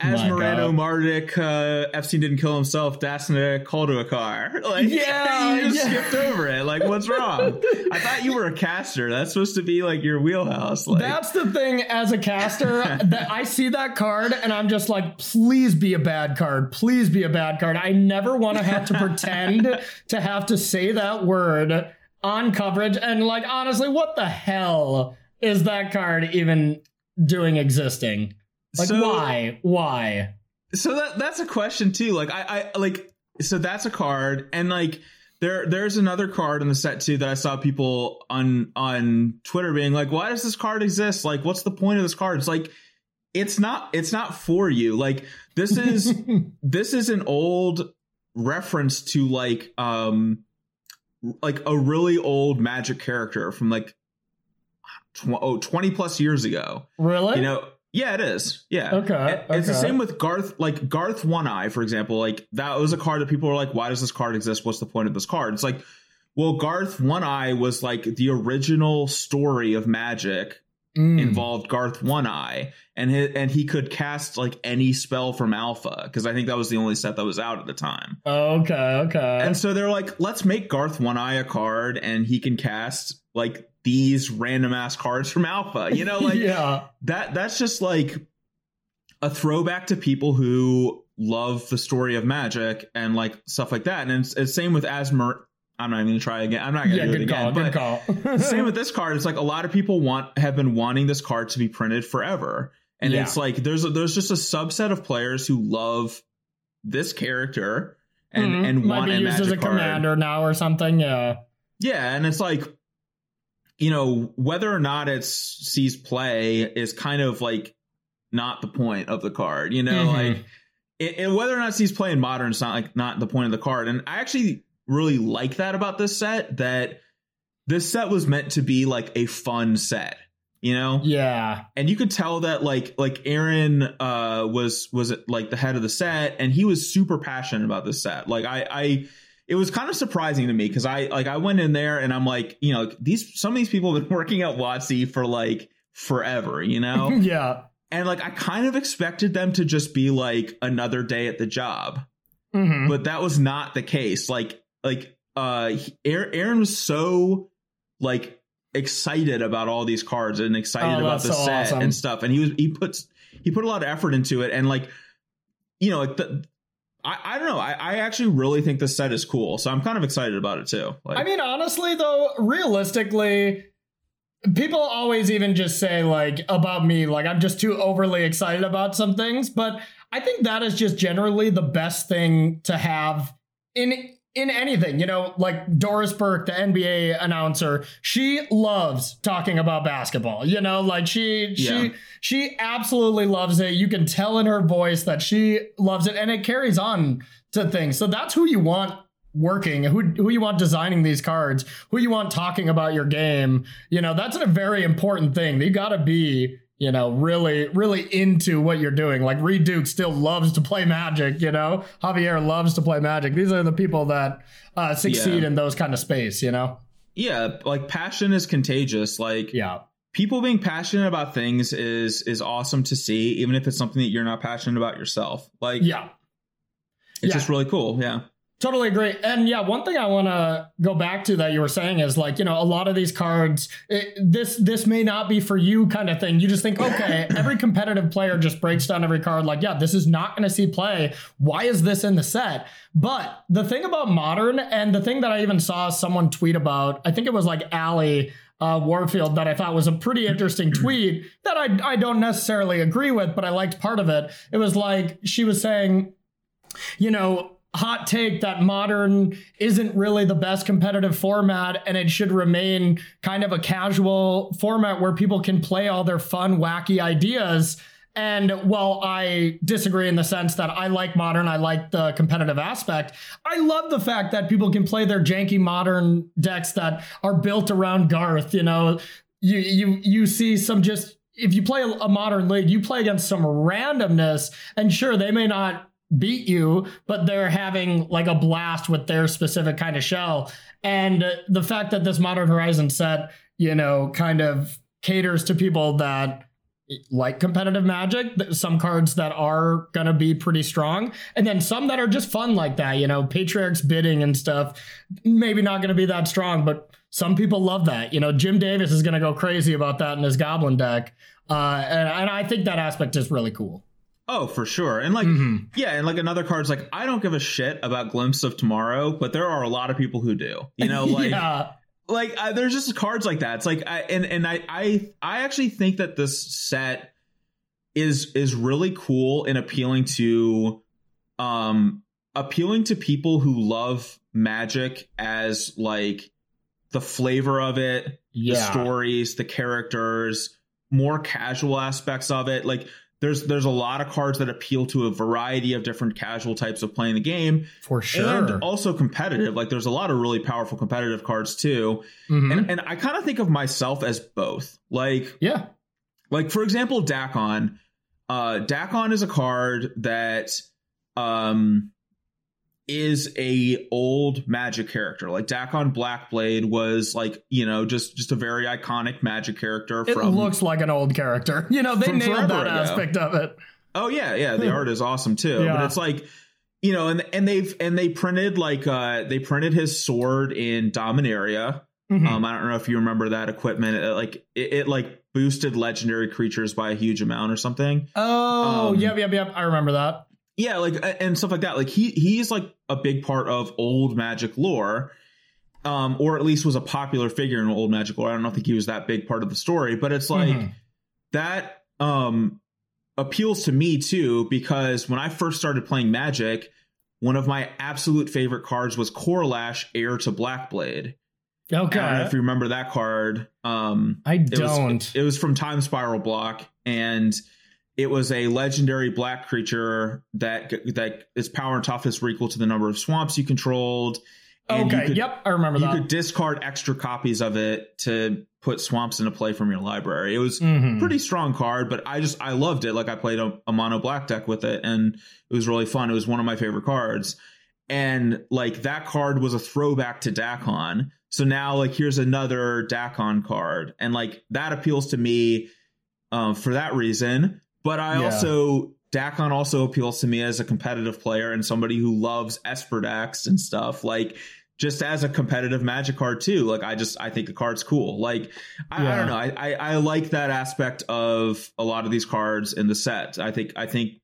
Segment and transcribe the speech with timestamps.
[0.00, 3.00] Asmarano Mardik, uh, Epstein didn't kill himself.
[3.00, 4.52] Dasna called to a car.
[4.66, 6.02] Like, yeah, you just yeah.
[6.02, 6.64] skipped over it.
[6.64, 7.62] Like, what's wrong?
[7.92, 9.08] I thought you were a caster.
[9.08, 10.86] That's supposed to be like your wheelhouse.
[10.86, 11.82] Like, that's the thing.
[11.82, 15.98] As a caster, that I see that card and I'm just like, please be a
[15.98, 16.72] bad card.
[16.72, 17.76] Please be a bad card.
[17.76, 22.98] I never want to have to pretend to have to say that word on coverage.
[23.00, 26.80] And like, honestly, what the hell is that card even
[27.22, 28.34] doing existing?
[28.78, 29.58] Like so, why?
[29.62, 30.34] Why?
[30.74, 32.12] So that that's a question too.
[32.12, 35.00] Like I, I like so that's a card and like
[35.40, 39.72] there there's another card in the set too that I saw people on on Twitter
[39.72, 41.24] being like, why does this card exist?
[41.24, 42.38] Like, what's the point of this card?
[42.38, 42.70] It's like
[43.34, 44.96] it's not it's not for you.
[44.96, 46.14] Like this is
[46.62, 47.92] this is an old
[48.34, 50.44] reference to like um
[51.42, 53.94] like a really old magic character from like
[55.16, 56.86] tw- oh, 20 plus years ago.
[56.98, 57.36] Really?
[57.36, 58.64] You know, yeah, it is.
[58.68, 58.94] Yeah.
[58.96, 59.44] Okay.
[59.48, 59.60] It's okay.
[59.60, 62.18] the same with Garth, like Garth One Eye, for example.
[62.18, 64.64] Like that was a card that people were like, why does this card exist?
[64.64, 65.54] What's the point of this card?
[65.54, 65.80] It's like,
[66.34, 70.60] well, Garth One Eye was like the original story of magic
[70.96, 71.20] mm.
[71.20, 76.02] involved Garth One Eye, and his, and he could cast like any spell from Alpha
[76.04, 78.18] because I think that was the only set that was out at the time.
[78.26, 78.74] Okay,
[79.06, 79.38] okay.
[79.42, 83.22] And so they're like, let's make Garth One Eye a card, and he can cast
[83.34, 85.90] like these random ass cards from Alpha.
[85.94, 88.18] You know, like yeah, that that's just like
[89.22, 94.02] a throwback to people who love the story of magic and like stuff like that.
[94.02, 95.44] And it's, it's same with Asmer
[95.78, 96.62] I'm not even gonna try again.
[96.62, 97.52] I'm not gonna yeah, do it again.
[97.52, 98.38] Call, but call.
[98.38, 99.16] same with this card.
[99.16, 102.04] It's like a lot of people want have been wanting this card to be printed
[102.04, 103.22] forever, and yeah.
[103.22, 106.20] it's like there's a, there's just a subset of players who love
[106.82, 107.98] this character
[108.32, 108.64] and mm-hmm.
[108.64, 109.72] and Might want be used as a card.
[109.72, 110.98] commander now or something.
[110.98, 111.36] Yeah,
[111.78, 112.62] yeah, and it's like
[113.78, 117.74] you know whether or not it sees play is kind of like
[118.32, 119.72] not the point of the card.
[119.72, 120.40] You know, mm-hmm.
[121.00, 121.18] like.
[121.18, 123.52] and whether or not sees play in modern is not like not the point of
[123.52, 123.88] the card.
[123.88, 127.00] And I actually really like that about this set that
[127.66, 130.16] this set was meant to be like a fun set
[130.60, 135.50] you know yeah and you could tell that like like aaron uh was was like
[135.50, 138.66] the head of the set and he was super passionate about this set like i
[138.70, 139.06] i
[139.48, 142.12] it was kind of surprising to me because i like i went in there and
[142.12, 145.26] i'm like you know these some of these people have been working at WotC for
[145.26, 147.10] like forever you know?
[147.20, 147.62] Yeah.
[147.90, 151.46] And like i kind of expected them to just be like another day at the
[151.46, 152.00] job.
[152.54, 152.88] Mm-hmm.
[152.88, 154.30] but that was not the case.
[154.30, 155.72] Like like uh
[156.04, 157.50] Aaron was so
[158.00, 158.40] like
[158.72, 161.80] excited about all these cards and excited oh, about the so set awesome.
[161.82, 162.22] and stuff.
[162.22, 163.08] And he was he puts
[163.42, 164.52] he put a lot of effort into it.
[164.52, 164.88] And like
[165.80, 166.44] you know like the
[167.06, 167.58] I, I don't know.
[167.58, 170.58] I, I actually really think this set is cool, so I'm kind of excited about
[170.58, 170.96] it too.
[171.04, 173.66] Like, I mean, honestly, though, realistically,
[174.54, 178.96] people always even just say like about me, like I'm just too overly excited about
[178.96, 179.50] some things.
[179.50, 183.32] But I think that is just generally the best thing to have
[183.76, 189.82] in in anything, you know, like Doris Burke, the NBA announcer, she loves talking about
[189.82, 190.44] basketball.
[190.46, 191.80] You know, like she yeah.
[191.80, 193.72] she she absolutely loves it.
[193.72, 197.68] You can tell in her voice that she loves it and it carries on to
[197.68, 197.96] things.
[197.96, 199.00] So that's who you want
[199.34, 203.64] working, who who you want designing these cards, who you want talking about your game.
[203.88, 205.62] You know, that's a very important thing.
[205.62, 209.22] You got to be you know, really, really into what you're doing.
[209.22, 213.34] Like Reid Duke still loves to play Magic, you know, Javier loves to play Magic.
[213.34, 214.44] These are the people that
[214.76, 215.48] uh, succeed yeah.
[215.48, 216.78] in those kind of space, you know?
[217.14, 219.18] Yeah, like passion is contagious.
[219.18, 219.80] Like, yeah,
[220.12, 224.08] people being passionate about things is is awesome to see, even if it's something that
[224.08, 225.48] you're not passionate about yourself.
[225.62, 226.10] Like, yeah,
[227.22, 227.32] it's yeah.
[227.32, 227.98] just really cool.
[227.98, 228.20] Yeah.
[228.58, 229.14] Totally agree.
[229.22, 232.16] And yeah, one thing I want to go back to that you were saying is
[232.16, 235.58] like, you know, a lot of these cards, it, this this may not be for
[235.58, 236.40] you kind of thing.
[236.40, 239.92] You just think, okay, every competitive player just breaks down every card like, yeah, this
[239.92, 241.12] is not going to see play.
[241.36, 242.66] Why is this in the set?
[242.94, 247.02] But the thing about modern and the thing that I even saw someone tweet about,
[247.04, 250.72] I think it was like Ally uh, Warfield that I thought was a pretty interesting
[250.72, 254.30] tweet that I, I don't necessarily agree with, but I liked part of it.
[254.50, 256.14] It was like she was saying,
[256.98, 262.32] you know, hot take that modern isn't really the best competitive format and it should
[262.32, 267.76] remain kind of a casual format where people can play all their fun, wacky ideas.
[268.14, 272.58] And while I disagree in the sense that I like modern, I like the competitive
[272.58, 273.12] aspect,
[273.44, 277.70] I love the fact that people can play their janky modern decks that are built
[277.70, 278.54] around Garth.
[278.54, 279.00] You know,
[279.42, 283.28] you you you see some just if you play a modern league, you play against
[283.28, 288.88] some randomness, and sure, they may not beat you, but they're having like a blast
[288.88, 290.52] with their specific kind of shell.
[290.82, 295.96] And the fact that this Modern Horizon set, you know, kind of caters to people
[295.96, 296.44] that
[297.10, 301.88] like competitive magic, some cards that are going to be pretty strong, and then some
[301.88, 304.80] that are just fun like that, you know, Patriarch's bidding and stuff,
[305.24, 308.12] maybe not going to be that strong, but some people love that.
[308.12, 311.14] You know, Jim Davis is going to go crazy about that in his Goblin deck.
[311.48, 313.85] Uh, and, and I think that aspect is really cool.
[314.28, 314.98] Oh, for sure.
[314.98, 315.66] And like, mm-hmm.
[315.76, 319.12] yeah, and like another card's like, I don't give a shit about Glimpse of Tomorrow,
[319.12, 320.62] but there are a lot of people who do.
[320.76, 321.72] You know, like, yeah.
[322.08, 323.56] like uh, there's just cards like that.
[323.56, 327.12] It's like, I, and and I I I actually think that this set
[327.94, 330.82] is is really cool and appealing to,
[331.38, 332.02] um,
[332.34, 336.30] appealing to people who love magic as like
[336.90, 338.54] the flavor of it, yeah.
[338.54, 340.58] the stories, the characters,
[340.90, 342.88] more casual aspects of it, like
[343.26, 346.84] there's there's a lot of cards that appeal to a variety of different casual types
[346.84, 347.66] of playing the game.
[347.82, 348.24] For sure.
[348.24, 349.54] and also competitive.
[349.54, 352.04] Like there's a lot of really powerful competitive cards too.
[352.30, 352.52] Mm-hmm.
[352.52, 354.78] and, and i kind of think of myself as both.
[354.90, 355.66] Like yeah.
[356.30, 357.78] like for example dakkon.
[358.28, 360.50] Uh dakkon is a card that
[361.16, 361.90] um
[362.88, 365.30] is a old magic character.
[365.30, 370.14] Like Dakkon Blackblade was like, you know, just just a very iconic magic character it
[370.14, 371.66] from looks like an old character.
[371.76, 372.70] You know, they nailed that ago.
[372.70, 373.56] aspect of it.
[373.94, 374.56] Oh yeah, yeah.
[374.56, 375.64] The art is awesome too.
[375.64, 375.74] Yeah.
[375.74, 376.24] But it's like
[376.80, 380.90] you know, and and they've and they printed like uh they printed his sword in
[380.90, 381.82] Dominaria.
[382.10, 382.26] Mm-hmm.
[382.26, 383.96] Um, I don't know if you remember that equipment.
[383.96, 388.08] It, like it, it, like boosted legendary creatures by a huge amount or something.
[388.14, 389.52] Oh, um, yep, yep, yep.
[389.54, 390.25] I remember that
[390.56, 391.76] yeah like and stuff like that.
[391.76, 395.12] Like he he's like a big part of old magic lore
[395.84, 398.30] um or at least was a popular figure in old magic lore.
[398.30, 400.68] I don't think he was that big part of the story but it's like mm-hmm.
[401.32, 402.60] that um
[403.18, 406.70] appeals to me too because when i first started playing magic
[407.20, 411.14] one of my absolute favorite cards was Korlash heir to blackblade.
[411.72, 412.22] Okay.
[412.24, 413.48] If you remember that card.
[413.64, 417.34] Um i don't it was, it was from time spiral block and
[417.96, 422.58] it was a legendary black creature that that its power and toughness were equal to
[422.58, 424.18] the number of swamps you controlled.
[424.68, 425.06] Okay.
[425.06, 425.94] Could, yep, I remember you that.
[425.94, 430.34] You could discard extra copies of it to put swamps into play from your library.
[430.34, 430.98] It was mm-hmm.
[430.98, 432.92] pretty strong card, but I just I loved it.
[432.92, 436.10] Like I played a, a mono black deck with it, and it was really fun.
[436.10, 437.36] It was one of my favorite cards,
[437.88, 441.10] and like that card was a throwback to Dakkon.
[441.28, 445.68] So now like here's another Dakkon card, and like that appeals to me
[446.32, 447.60] um, for that reason.
[447.86, 448.24] But I yeah.
[448.24, 453.00] also Dakkon also appeals to me as a competitive player and somebody who loves Esper
[453.00, 454.02] decks and stuff.
[454.02, 454.36] Like
[454.76, 456.64] just as a competitive magic card too.
[456.64, 458.20] Like I just I think the card's cool.
[458.20, 458.50] Like
[458.90, 459.12] I, yeah.
[459.12, 459.36] I don't know.
[459.36, 463.38] I, I, I like that aspect of a lot of these cards in the set.
[463.38, 464.14] I think I think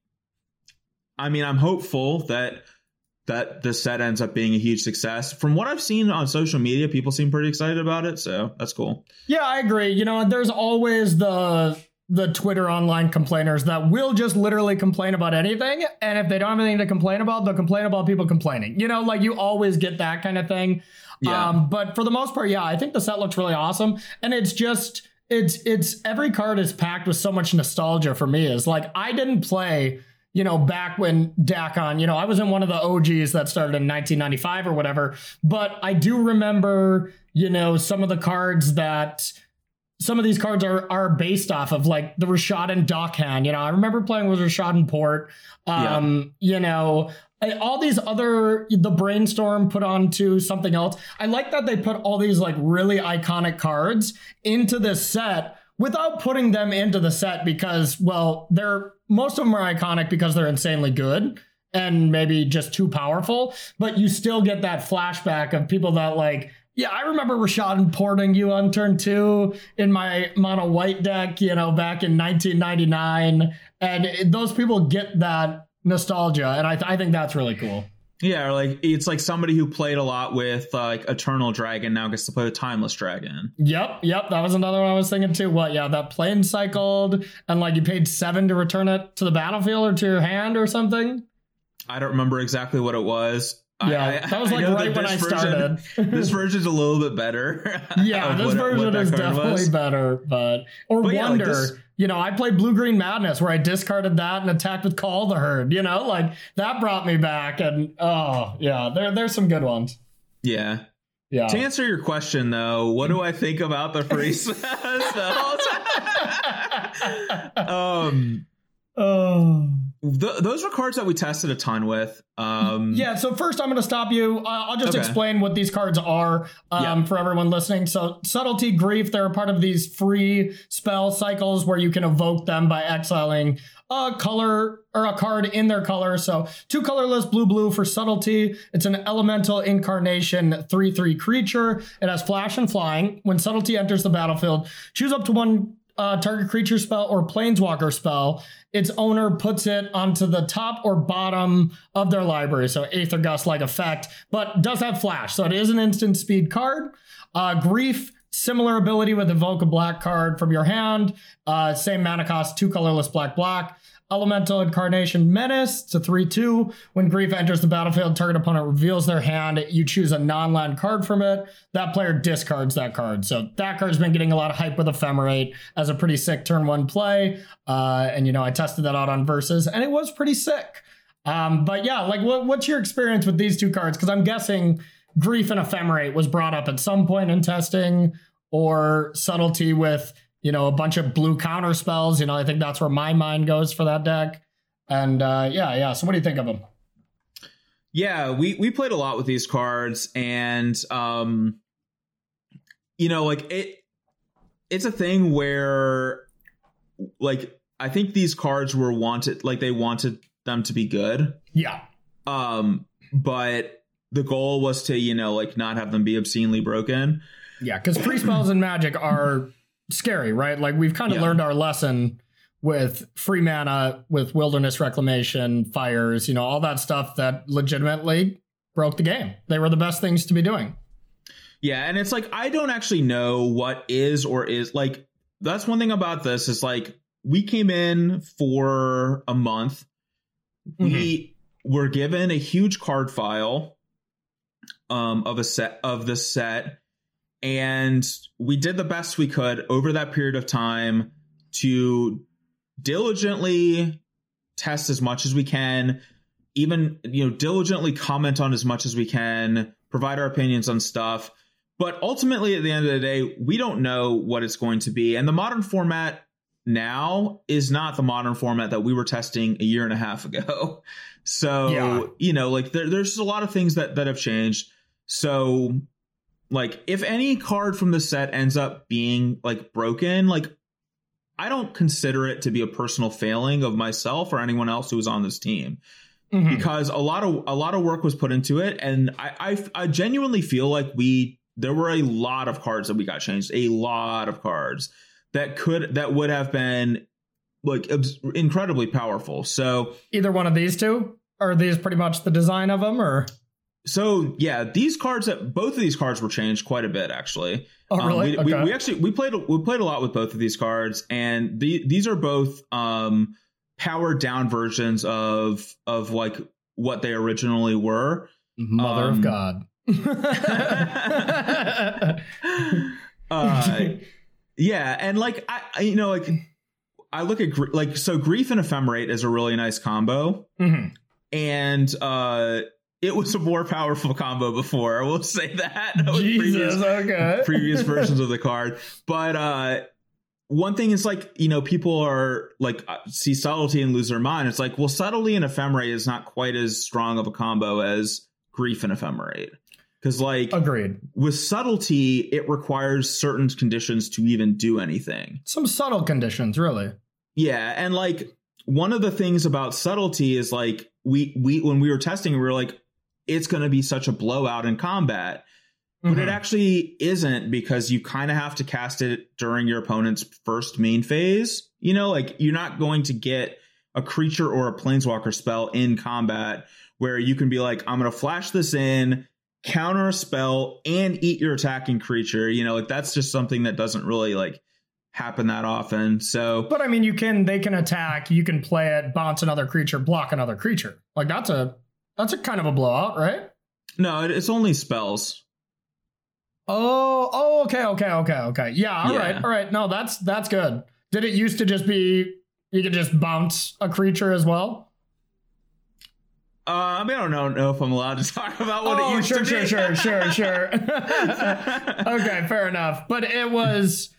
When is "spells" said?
114.34-114.62, 191.72-192.20, 218.16-218.48, 394.74-395.44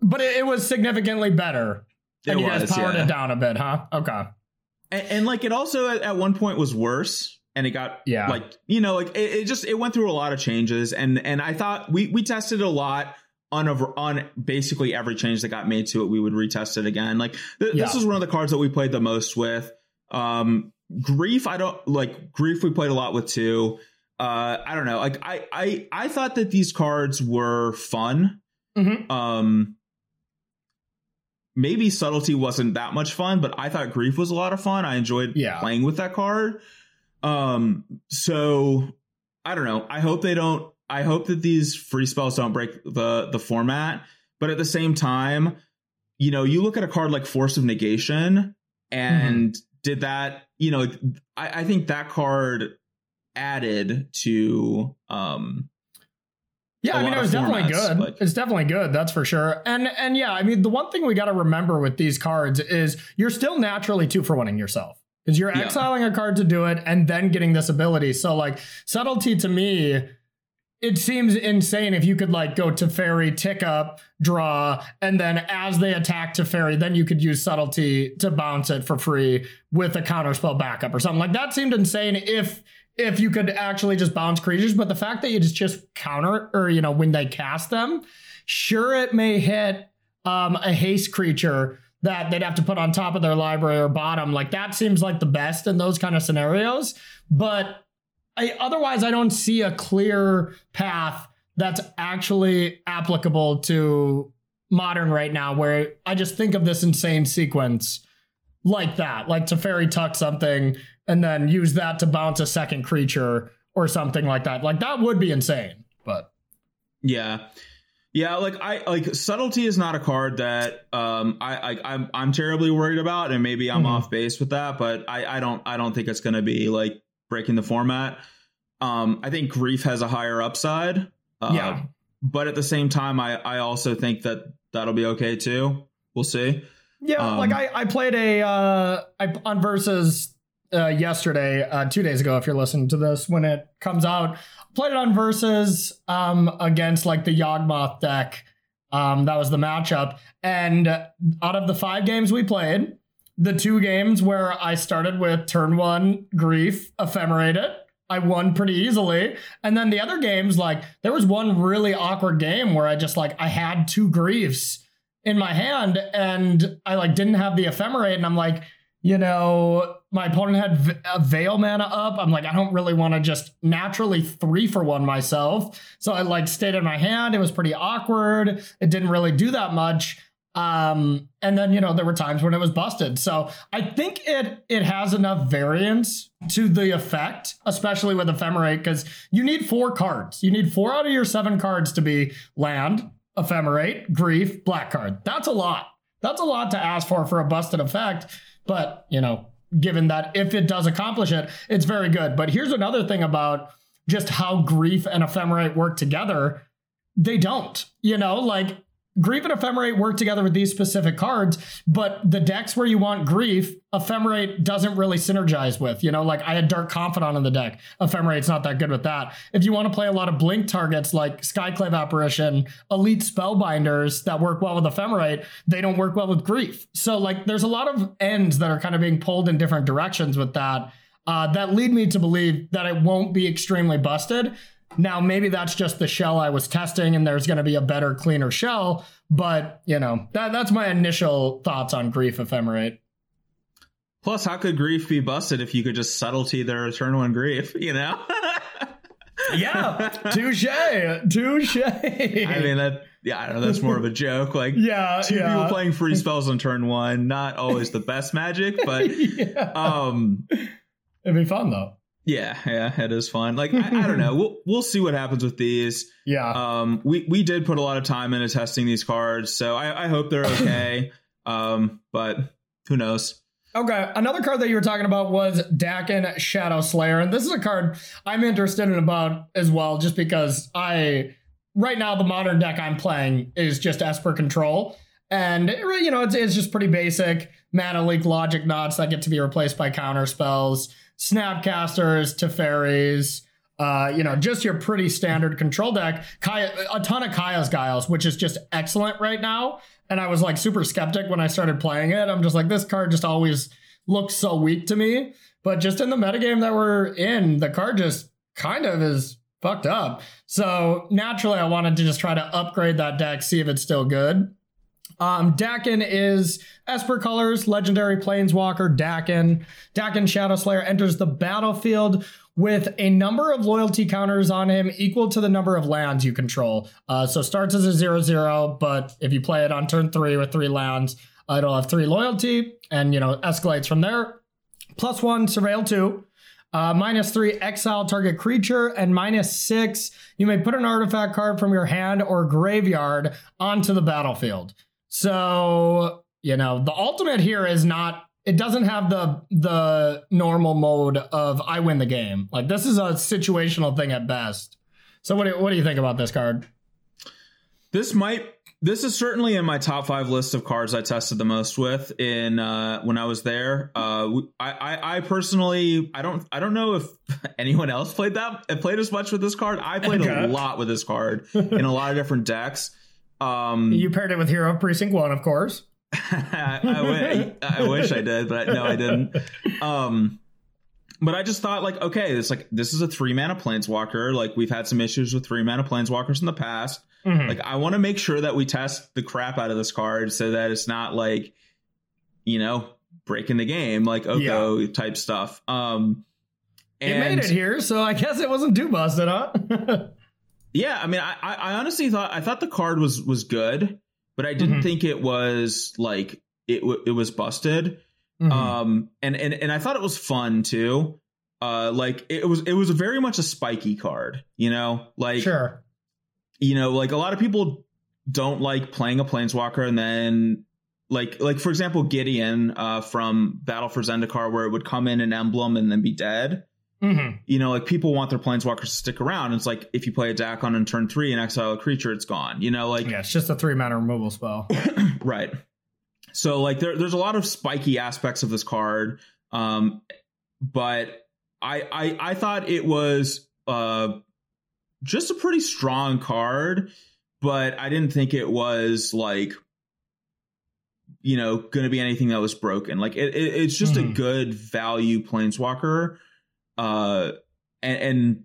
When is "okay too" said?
135.06-135.86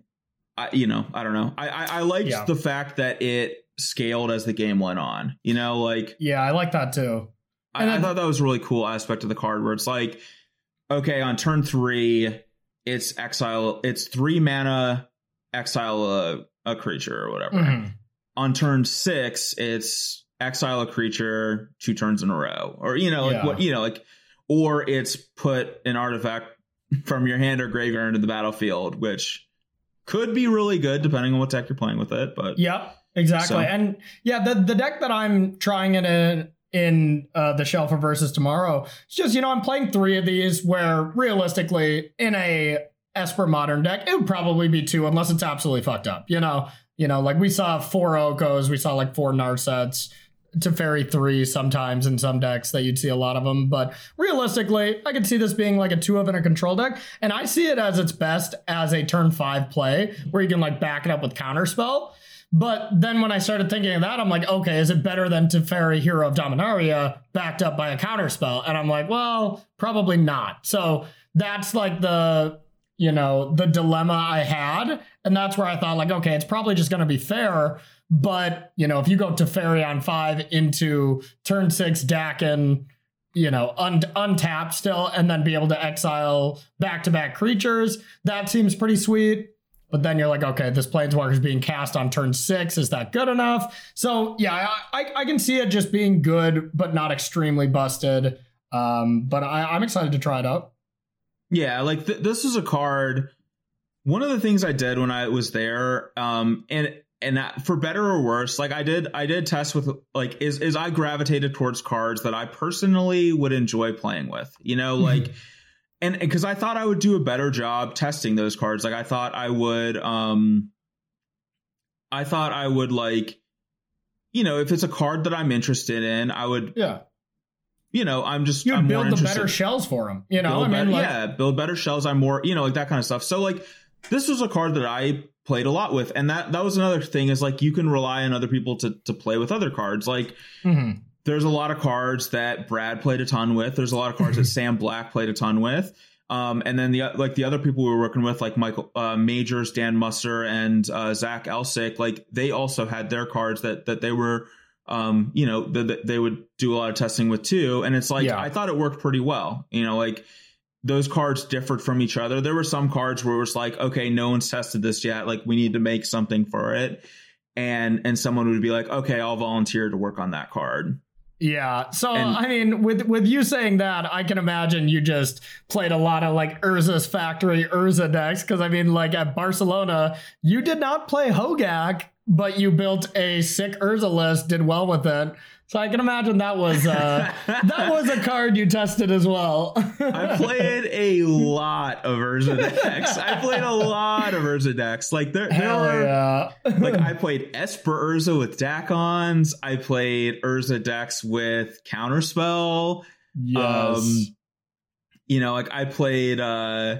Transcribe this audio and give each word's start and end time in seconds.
I 0.56 0.68
you 0.72 0.86
know 0.86 1.06
I 1.14 1.22
don't 1.24 1.32
know 1.32 1.54
I 1.56 1.68
I, 1.68 1.84
I 1.84 2.00
liked 2.00 2.28
yeah. 2.28 2.44
the 2.44 2.54
fact 2.54 2.96
that 2.96 3.22
it 3.22 3.58
scaled 3.78 4.30
as 4.30 4.44
the 4.44 4.52
game 4.52 4.78
went 4.78 4.98
on. 4.98 5.38
You 5.42 5.54
know, 5.54 5.80
like 5.80 6.16
yeah, 6.18 6.40
I 6.42 6.50
like 6.52 6.72
that 6.72 6.92
too. 6.92 7.28
I, 7.74 7.96
I 7.96 8.00
thought 8.00 8.16
that 8.16 8.24
was 8.24 8.40
a 8.40 8.42
really 8.42 8.58
cool 8.58 8.86
aspect 8.86 9.22
of 9.22 9.28
the 9.28 9.34
card 9.34 9.62
where 9.62 9.74
it's 9.74 9.86
like, 9.86 10.20
okay, 10.90 11.20
on 11.20 11.36
turn 11.36 11.62
three, 11.62 12.40
it's 12.86 13.18
exile, 13.18 13.80
it's 13.84 14.08
three 14.08 14.40
mana, 14.40 15.08
exile 15.52 16.04
a, 16.04 16.44
a 16.64 16.76
creature 16.76 17.26
or 17.26 17.32
whatever. 17.32 17.56
Mm-hmm. 17.56 17.88
On 18.38 18.54
turn 18.54 18.84
six, 18.84 19.54
it's 19.58 20.24
exile 20.40 20.80
a 20.82 20.86
creature 20.86 21.70
two 21.80 21.94
turns 21.94 22.22
in 22.22 22.30
a 22.30 22.36
row, 22.36 22.76
or 22.78 22.96
you 22.96 23.10
know, 23.10 23.26
like 23.26 23.34
yeah. 23.34 23.46
what 23.46 23.60
you 23.60 23.72
know, 23.72 23.80
like, 23.80 24.02
or 24.48 24.88
it's 24.88 25.16
put 25.16 25.80
an 25.84 25.96
artifact 25.96 26.55
from 27.04 27.26
your 27.26 27.38
hand 27.38 27.60
or 27.60 27.68
graveyard 27.68 28.08
into 28.08 28.20
the 28.20 28.26
battlefield, 28.26 28.96
which 29.00 29.46
could 30.06 30.34
be 30.34 30.46
really 30.46 30.78
good 30.78 31.02
depending 31.02 31.32
on 31.32 31.40
what 31.40 31.50
deck 31.50 31.68
you're 31.68 31.76
playing 31.76 31.98
with 31.98 32.12
it. 32.12 32.34
But 32.34 32.58
yep, 32.58 32.94
exactly. 33.14 33.56
So. 33.56 33.58
And 33.60 33.96
yeah, 34.22 34.42
the 34.42 34.54
the 34.54 34.74
deck 34.74 35.00
that 35.00 35.10
I'm 35.10 35.58
trying 35.58 35.94
it 35.94 36.04
in 36.04 36.48
in 36.72 37.28
uh, 37.34 37.54
the 37.54 37.64
shelf 37.64 37.90
for 37.90 37.96
versus 37.96 38.32
tomorrow. 38.32 38.86
It's 39.06 39.14
just 39.14 39.34
you 39.34 39.40
know 39.40 39.50
I'm 39.50 39.62
playing 39.62 39.90
three 39.92 40.16
of 40.16 40.26
these 40.26 40.64
where 40.64 41.02
realistically 41.02 42.12
in 42.18 42.34
a 42.34 42.78
Esper 43.14 43.46
modern 43.46 43.82
deck 43.82 44.06
it 44.06 44.14
would 44.14 44.26
probably 44.26 44.68
be 44.68 44.82
two 44.82 45.06
unless 45.06 45.30
it's 45.30 45.42
absolutely 45.42 45.82
fucked 45.82 46.06
up. 46.06 46.26
You 46.28 46.40
know, 46.40 46.68
you 46.96 47.08
know 47.08 47.20
like 47.20 47.38
we 47.38 47.48
saw 47.48 47.80
four 47.80 48.12
Okos, 48.14 48.68
we 48.68 48.76
saw 48.76 48.94
like 48.94 49.14
four 49.14 49.32
Narsets. 49.32 50.12
Teferi 50.58 51.10
three 51.10 51.44
sometimes 51.44 52.06
in 52.06 52.18
some 52.18 52.40
decks 52.40 52.70
that 52.70 52.82
you'd 52.82 52.98
see 52.98 53.08
a 53.08 53.16
lot 53.16 53.36
of 53.36 53.44
them, 53.44 53.68
but 53.68 53.94
realistically, 54.16 55.00
I 55.04 55.12
could 55.12 55.26
see 55.26 55.36
this 55.36 55.52
being 55.52 55.76
like 55.76 55.92
a 55.92 55.96
two 55.96 56.18
of 56.18 56.28
in 56.28 56.34
a 56.34 56.42
control 56.42 56.76
deck, 56.76 56.98
and 57.20 57.32
I 57.32 57.44
see 57.44 57.68
it 57.68 57.78
as 57.78 57.98
its 57.98 58.12
best 58.12 58.54
as 58.66 58.92
a 58.92 59.04
turn 59.04 59.30
five 59.30 59.70
play 59.70 60.16
where 60.30 60.42
you 60.42 60.48
can 60.48 60.60
like 60.60 60.80
back 60.80 61.04
it 61.04 61.10
up 61.10 61.22
with 61.22 61.34
counterspell. 61.34 62.12
But 62.52 62.88
then 62.92 63.20
when 63.20 63.32
I 63.32 63.38
started 63.38 63.68
thinking 63.68 63.92
of 63.92 64.02
that, 64.02 64.20
I'm 64.20 64.28
like, 64.28 64.48
okay, 64.48 64.78
is 64.78 64.88
it 64.88 65.02
better 65.02 65.28
than 65.28 65.48
Teferi 65.48 65.98
Hero 65.98 66.26
of 66.26 66.34
Dominaria 66.34 67.18
backed 67.32 67.60
up 67.60 67.76
by 67.76 67.90
a 67.90 67.98
counterspell? 67.98 68.62
And 68.66 68.78
I'm 68.78 68.88
like, 68.88 69.10
well, 69.10 69.66
probably 69.78 70.16
not. 70.16 70.64
So 70.64 71.06
that's 71.34 71.74
like 71.74 72.00
the, 72.00 72.60
you 72.96 73.12
know, 73.12 73.52
the 73.54 73.66
dilemma 73.66 74.14
I 74.14 74.38
had. 74.38 75.00
And 75.24 75.36
that's 75.36 75.58
where 75.58 75.66
I 75.66 75.76
thought, 75.76 75.96
like, 75.96 76.12
okay, 76.12 76.34
it's 76.34 76.44
probably 76.44 76.76
just 76.76 76.88
going 76.88 77.00
to 77.00 77.06
be 77.06 77.18
fair. 77.18 77.80
But, 78.08 78.72
you 78.76 78.86
know, 78.86 79.00
if 79.00 79.08
you 79.08 79.16
go 79.16 79.32
Teferi 79.32 79.84
on 79.86 80.00
five 80.00 80.46
into 80.50 81.22
turn 81.44 81.70
six 81.70 82.04
Dakkon, 82.04 82.86
you 83.34 83.50
know, 83.50 83.74
un- 83.76 84.02
untapped 84.14 84.74
still, 84.74 85.08
and 85.08 85.28
then 85.28 85.44
be 85.44 85.54
able 85.54 85.68
to 85.68 85.84
exile 85.84 86.62
back 86.78 87.02
to 87.02 87.10
back 87.10 87.34
creatures, 87.34 87.98
that 88.24 88.48
seems 88.48 88.74
pretty 88.74 88.96
sweet. 88.96 89.50
But 89.90 90.02
then 90.02 90.18
you're 90.18 90.28
like, 90.28 90.42
okay, 90.42 90.70
this 90.70 90.86
planeswalker 90.86 91.32
is 91.32 91.40
being 91.40 91.60
cast 91.60 91.96
on 91.96 92.10
turn 92.10 92.32
six. 92.32 92.78
Is 92.78 92.90
that 92.90 93.12
good 93.12 93.28
enough? 93.28 93.90
So 93.94 94.36
yeah, 94.38 94.68
I, 94.92 95.00
I, 95.00 95.12
I 95.16 95.24
can 95.24 95.38
see 95.38 95.58
it 95.58 95.66
just 95.66 95.92
being 95.92 96.22
good, 96.22 96.70
but 96.74 96.94
not 96.94 97.12
extremely 97.12 97.66
busted. 97.66 98.38
Um, 98.72 99.26
but 99.28 99.44
I, 99.44 99.64
I'm 99.64 99.82
excited 99.82 100.12
to 100.12 100.18
try 100.18 100.40
it 100.40 100.46
out. 100.46 100.72
Yeah, 101.50 101.82
like 101.82 102.06
th- 102.06 102.18
this 102.18 102.44
is 102.44 102.56
a 102.56 102.62
card. 102.62 103.30
One 104.02 104.22
of 104.22 104.30
the 104.30 104.40
things 104.40 104.64
I 104.64 104.72
did 104.72 104.98
when 104.98 105.10
I 105.10 105.28
was 105.28 105.52
there, 105.52 106.10
um, 106.16 106.64
and 106.68 106.94
and 107.22 107.36
that, 107.36 107.64
for 107.64 107.76
better 107.76 108.04
or 108.04 108.22
worse, 108.22 108.58
like 108.58 108.72
I 108.72 108.82
did, 108.82 109.08
I 109.14 109.26
did 109.26 109.46
test 109.46 109.74
with 109.74 109.88
like 110.14 110.42
is 110.42 110.60
is 110.60 110.76
I 110.76 110.90
gravitated 110.90 111.54
towards 111.54 111.82
cards 111.82 112.22
that 112.22 112.34
I 112.34 112.46
personally 112.46 113.32
would 113.32 113.52
enjoy 113.52 113.92
playing 113.92 114.28
with. 114.28 114.54
You 114.60 114.76
know, 114.76 114.96
like. 114.96 115.24
Mm-hmm 115.24 115.32
and 116.00 116.18
because 116.18 116.44
I 116.44 116.54
thought 116.54 116.76
I 116.76 116.84
would 116.84 116.98
do 116.98 117.16
a 117.16 117.20
better 117.20 117.50
job 117.50 117.94
testing 117.94 118.34
those 118.34 118.56
cards. 118.56 118.84
Like 118.84 118.92
I 118.92 119.02
thought 119.02 119.34
I 119.34 119.48
would, 119.48 119.96
um, 119.96 120.70
I 122.12 122.24
thought 122.24 122.52
I 122.52 122.66
would 122.66 122.92
like, 122.92 123.38
you 124.32 124.44
know, 124.44 124.58
if 124.58 124.72
it's 124.72 124.82
a 124.82 124.88
card 124.88 125.24
that 125.24 125.34
I'm 125.34 125.50
interested 125.50 126.02
in, 126.02 126.30
I 126.30 126.46
would, 126.46 126.74
yeah. 126.76 127.00
You 127.92 128.04
know, 128.04 128.22
I'm 128.24 128.44
just 128.44 128.66
you 128.66 128.74
I'm 128.74 128.88
build 128.88 129.06
the 129.06 129.22
better 129.22 129.48
shells 129.48 129.86
for 129.86 130.08
them. 130.08 130.24
You 130.28 130.42
know, 130.42 130.62
I 130.62 130.64
mean, 130.64 130.72
better, 130.72 130.90
like, 130.90 131.02
yeah, 131.02 131.26
build 131.28 131.56
better 131.56 131.76
shells. 131.76 132.04
I'm 132.04 132.18
more, 132.18 132.42
you 132.44 132.54
know, 132.54 132.64
like 132.64 132.74
that 132.74 132.88
kind 132.88 132.98
of 132.98 133.06
stuff. 133.06 133.22
So 133.22 133.40
like, 133.40 133.66
this 134.10 134.28
was 134.28 134.42
a 134.42 134.48
card 134.48 134.74
that 134.74 134.84
I 134.84 135.24
played 135.46 135.66
a 135.66 135.70
lot 135.70 135.94
with, 135.94 136.12
and 136.14 136.28
that 136.30 136.52
that 136.52 136.62
was 136.62 136.76
another 136.76 137.00
thing 137.00 137.28
is 137.28 137.40
like 137.40 137.62
you 137.62 137.72
can 137.72 137.88
rely 137.88 138.24
on 138.24 138.32
other 138.32 138.48
people 138.48 138.76
to 138.78 138.90
to 139.04 139.14
play 139.14 139.38
with 139.38 139.52
other 139.52 139.70
cards. 139.70 140.06
Like, 140.06 140.34
mm-hmm 140.62 141.00
there's 141.26 141.44
a 141.44 141.48
lot 141.48 141.72
of 141.72 141.80
cards 141.80 142.30
that 142.30 142.68
Brad 142.68 143.02
played 143.02 143.20
a 143.20 143.26
ton 143.26 143.56
with. 143.56 143.74
There's 143.74 143.92
a 143.92 143.96
lot 143.96 144.12
of 144.12 144.16
cards 144.16 144.36
that 144.36 144.44
Sam 144.44 144.76
Black 144.76 145.10
played 145.10 145.28
a 145.28 145.34
ton 145.34 145.60
with. 145.60 145.92
Um, 146.30 146.62
and 146.64 146.78
then 146.78 146.92
the 146.92 147.02
like 147.14 147.34
the 147.34 147.44
other 147.44 147.58
people 147.58 147.84
we 147.84 147.90
were 147.90 147.98
working 147.98 148.22
with, 148.22 148.40
like 148.40 148.56
Michael 148.56 148.90
uh, 148.96 149.16
Majors, 149.16 149.72
Dan 149.72 149.96
Musser, 149.96 150.44
and 150.44 150.88
uh, 150.88 151.14
Zach 151.14 151.44
Elsik, 151.44 151.98
like 151.98 152.26
they 152.32 152.52
also 152.52 152.86
had 152.86 153.10
their 153.10 153.26
cards 153.26 153.62
that 153.62 153.86
that 153.86 154.00
they 154.00 154.10
were, 154.10 154.48
um, 154.86 155.30
you 155.34 155.46
know, 155.46 155.64
that 155.64 156.06
they 156.06 156.18
would 156.18 156.44
do 156.58 156.74
a 156.74 156.76
lot 156.76 156.90
of 156.90 156.96
testing 156.96 157.28
with 157.28 157.42
too. 157.42 157.84
And 157.84 157.94
it's 157.94 158.10
like 158.10 158.26
yeah. 158.26 158.40
I 158.40 158.48
thought 158.48 158.68
it 158.68 158.76
worked 158.76 159.00
pretty 159.00 159.20
well. 159.20 159.66
You 159.70 159.84
know, 159.84 159.96
like 159.96 160.24
those 160.86 161.08
cards 161.08 161.44
differed 161.44 161.82
from 161.82 162.00
each 162.00 162.16
other. 162.16 162.40
There 162.40 162.54
were 162.54 162.64
some 162.64 162.90
cards 162.90 163.24
where 163.24 163.34
it 163.34 163.38
was 163.38 163.56
like, 163.56 163.76
okay, 163.78 164.08
no 164.08 164.30
one's 164.30 164.48
tested 164.50 164.82
this 164.82 165.04
yet. 165.04 165.26
Like 165.26 165.42
we 165.44 165.56
need 165.56 165.72
to 165.72 165.80
make 165.80 166.04
something 166.04 166.44
for 166.44 166.74
it. 166.74 167.04
And 167.56 168.02
and 168.04 168.18
someone 168.18 168.48
would 168.50 168.62
be 168.62 168.70
like, 168.70 168.88
okay, 168.88 169.20
I'll 169.20 169.36
volunteer 169.36 169.88
to 169.88 169.96
work 169.96 170.18
on 170.18 170.30
that 170.30 170.50
card 170.50 171.00
Yeah. 171.38 171.90
So 171.90 172.14
and, 172.14 172.36
I 172.36 172.48
mean, 172.48 172.82
with 172.82 173.06
with 173.06 173.26
you 173.26 173.42
saying 173.42 173.78
that, 173.78 174.12
I 174.12 174.22
can 174.24 174.38
imagine 174.38 174.88
you 174.88 175.00
just 175.00 175.40
played 175.68 175.92
a 175.92 175.98
lot 175.98 176.22
of 176.22 176.34
like 176.34 176.62
Urza's 176.62 177.06
factory 177.06 177.64
Urza 177.64 178.10
decks. 178.10 178.42
Because 178.42 178.60
I 178.60 178.68
mean, 178.68 178.94
like 178.94 179.14
at 179.14 179.34
Barcelona, 179.34 180.16
you 180.42 180.62
did 180.62 180.80
not 180.80 181.08
play 181.08 181.28
Hogak, 181.30 182.04
but 182.26 182.58
you 182.58 182.70
built 182.70 183.14
a 183.16 183.42
sick 183.42 183.78
Urza 183.80 184.12
list, 184.12 184.48
did 184.48 184.66
well 184.66 184.86
with 184.86 185.06
it. 185.06 185.34
So 185.68 185.80
I 185.80 185.88
can 185.88 185.98
imagine 185.98 186.38
that 186.38 186.56
was 186.58 186.86
uh, 186.86 187.32
that 187.46 187.90
was 187.90 188.08
a 188.08 188.20
card 188.22 188.56
you 188.56 188.66
tested 188.66 189.10
as 189.10 189.26
well. 189.26 189.72
I 189.98 190.36
played 190.36 190.88
a 190.92 191.24
lot 191.24 192.04
of 192.04 192.18
Urza 192.18 192.56
decks. 192.56 193.18
I 193.18 193.40
played 193.40 193.64
a 193.64 193.72
lot 193.72 194.32
of 194.34 194.44
Urza 194.44 194.76
decks. 194.76 195.12
Like 195.12 195.32
there, 195.32 195.48
there 195.48 195.70
are, 195.70 196.02
yeah. 196.02 196.52
like 196.78 196.94
I 197.00 197.12
played 197.18 197.50
Esper 197.52 198.14
Urza 198.14 198.38
with 198.38 198.58
Dakkons. 198.58 199.54
I 199.60 199.74
played 199.74 200.40
Urza 200.42 200.80
decks 200.80 201.24
with 201.24 201.82
Counterspell. 201.82 203.02
Yes. 203.34 203.98
Um, 203.98 204.36
you 205.26 205.40
know, 205.40 205.52
like 205.52 205.72
I 205.72 205.84
played. 205.84 206.38
uh 206.38 206.98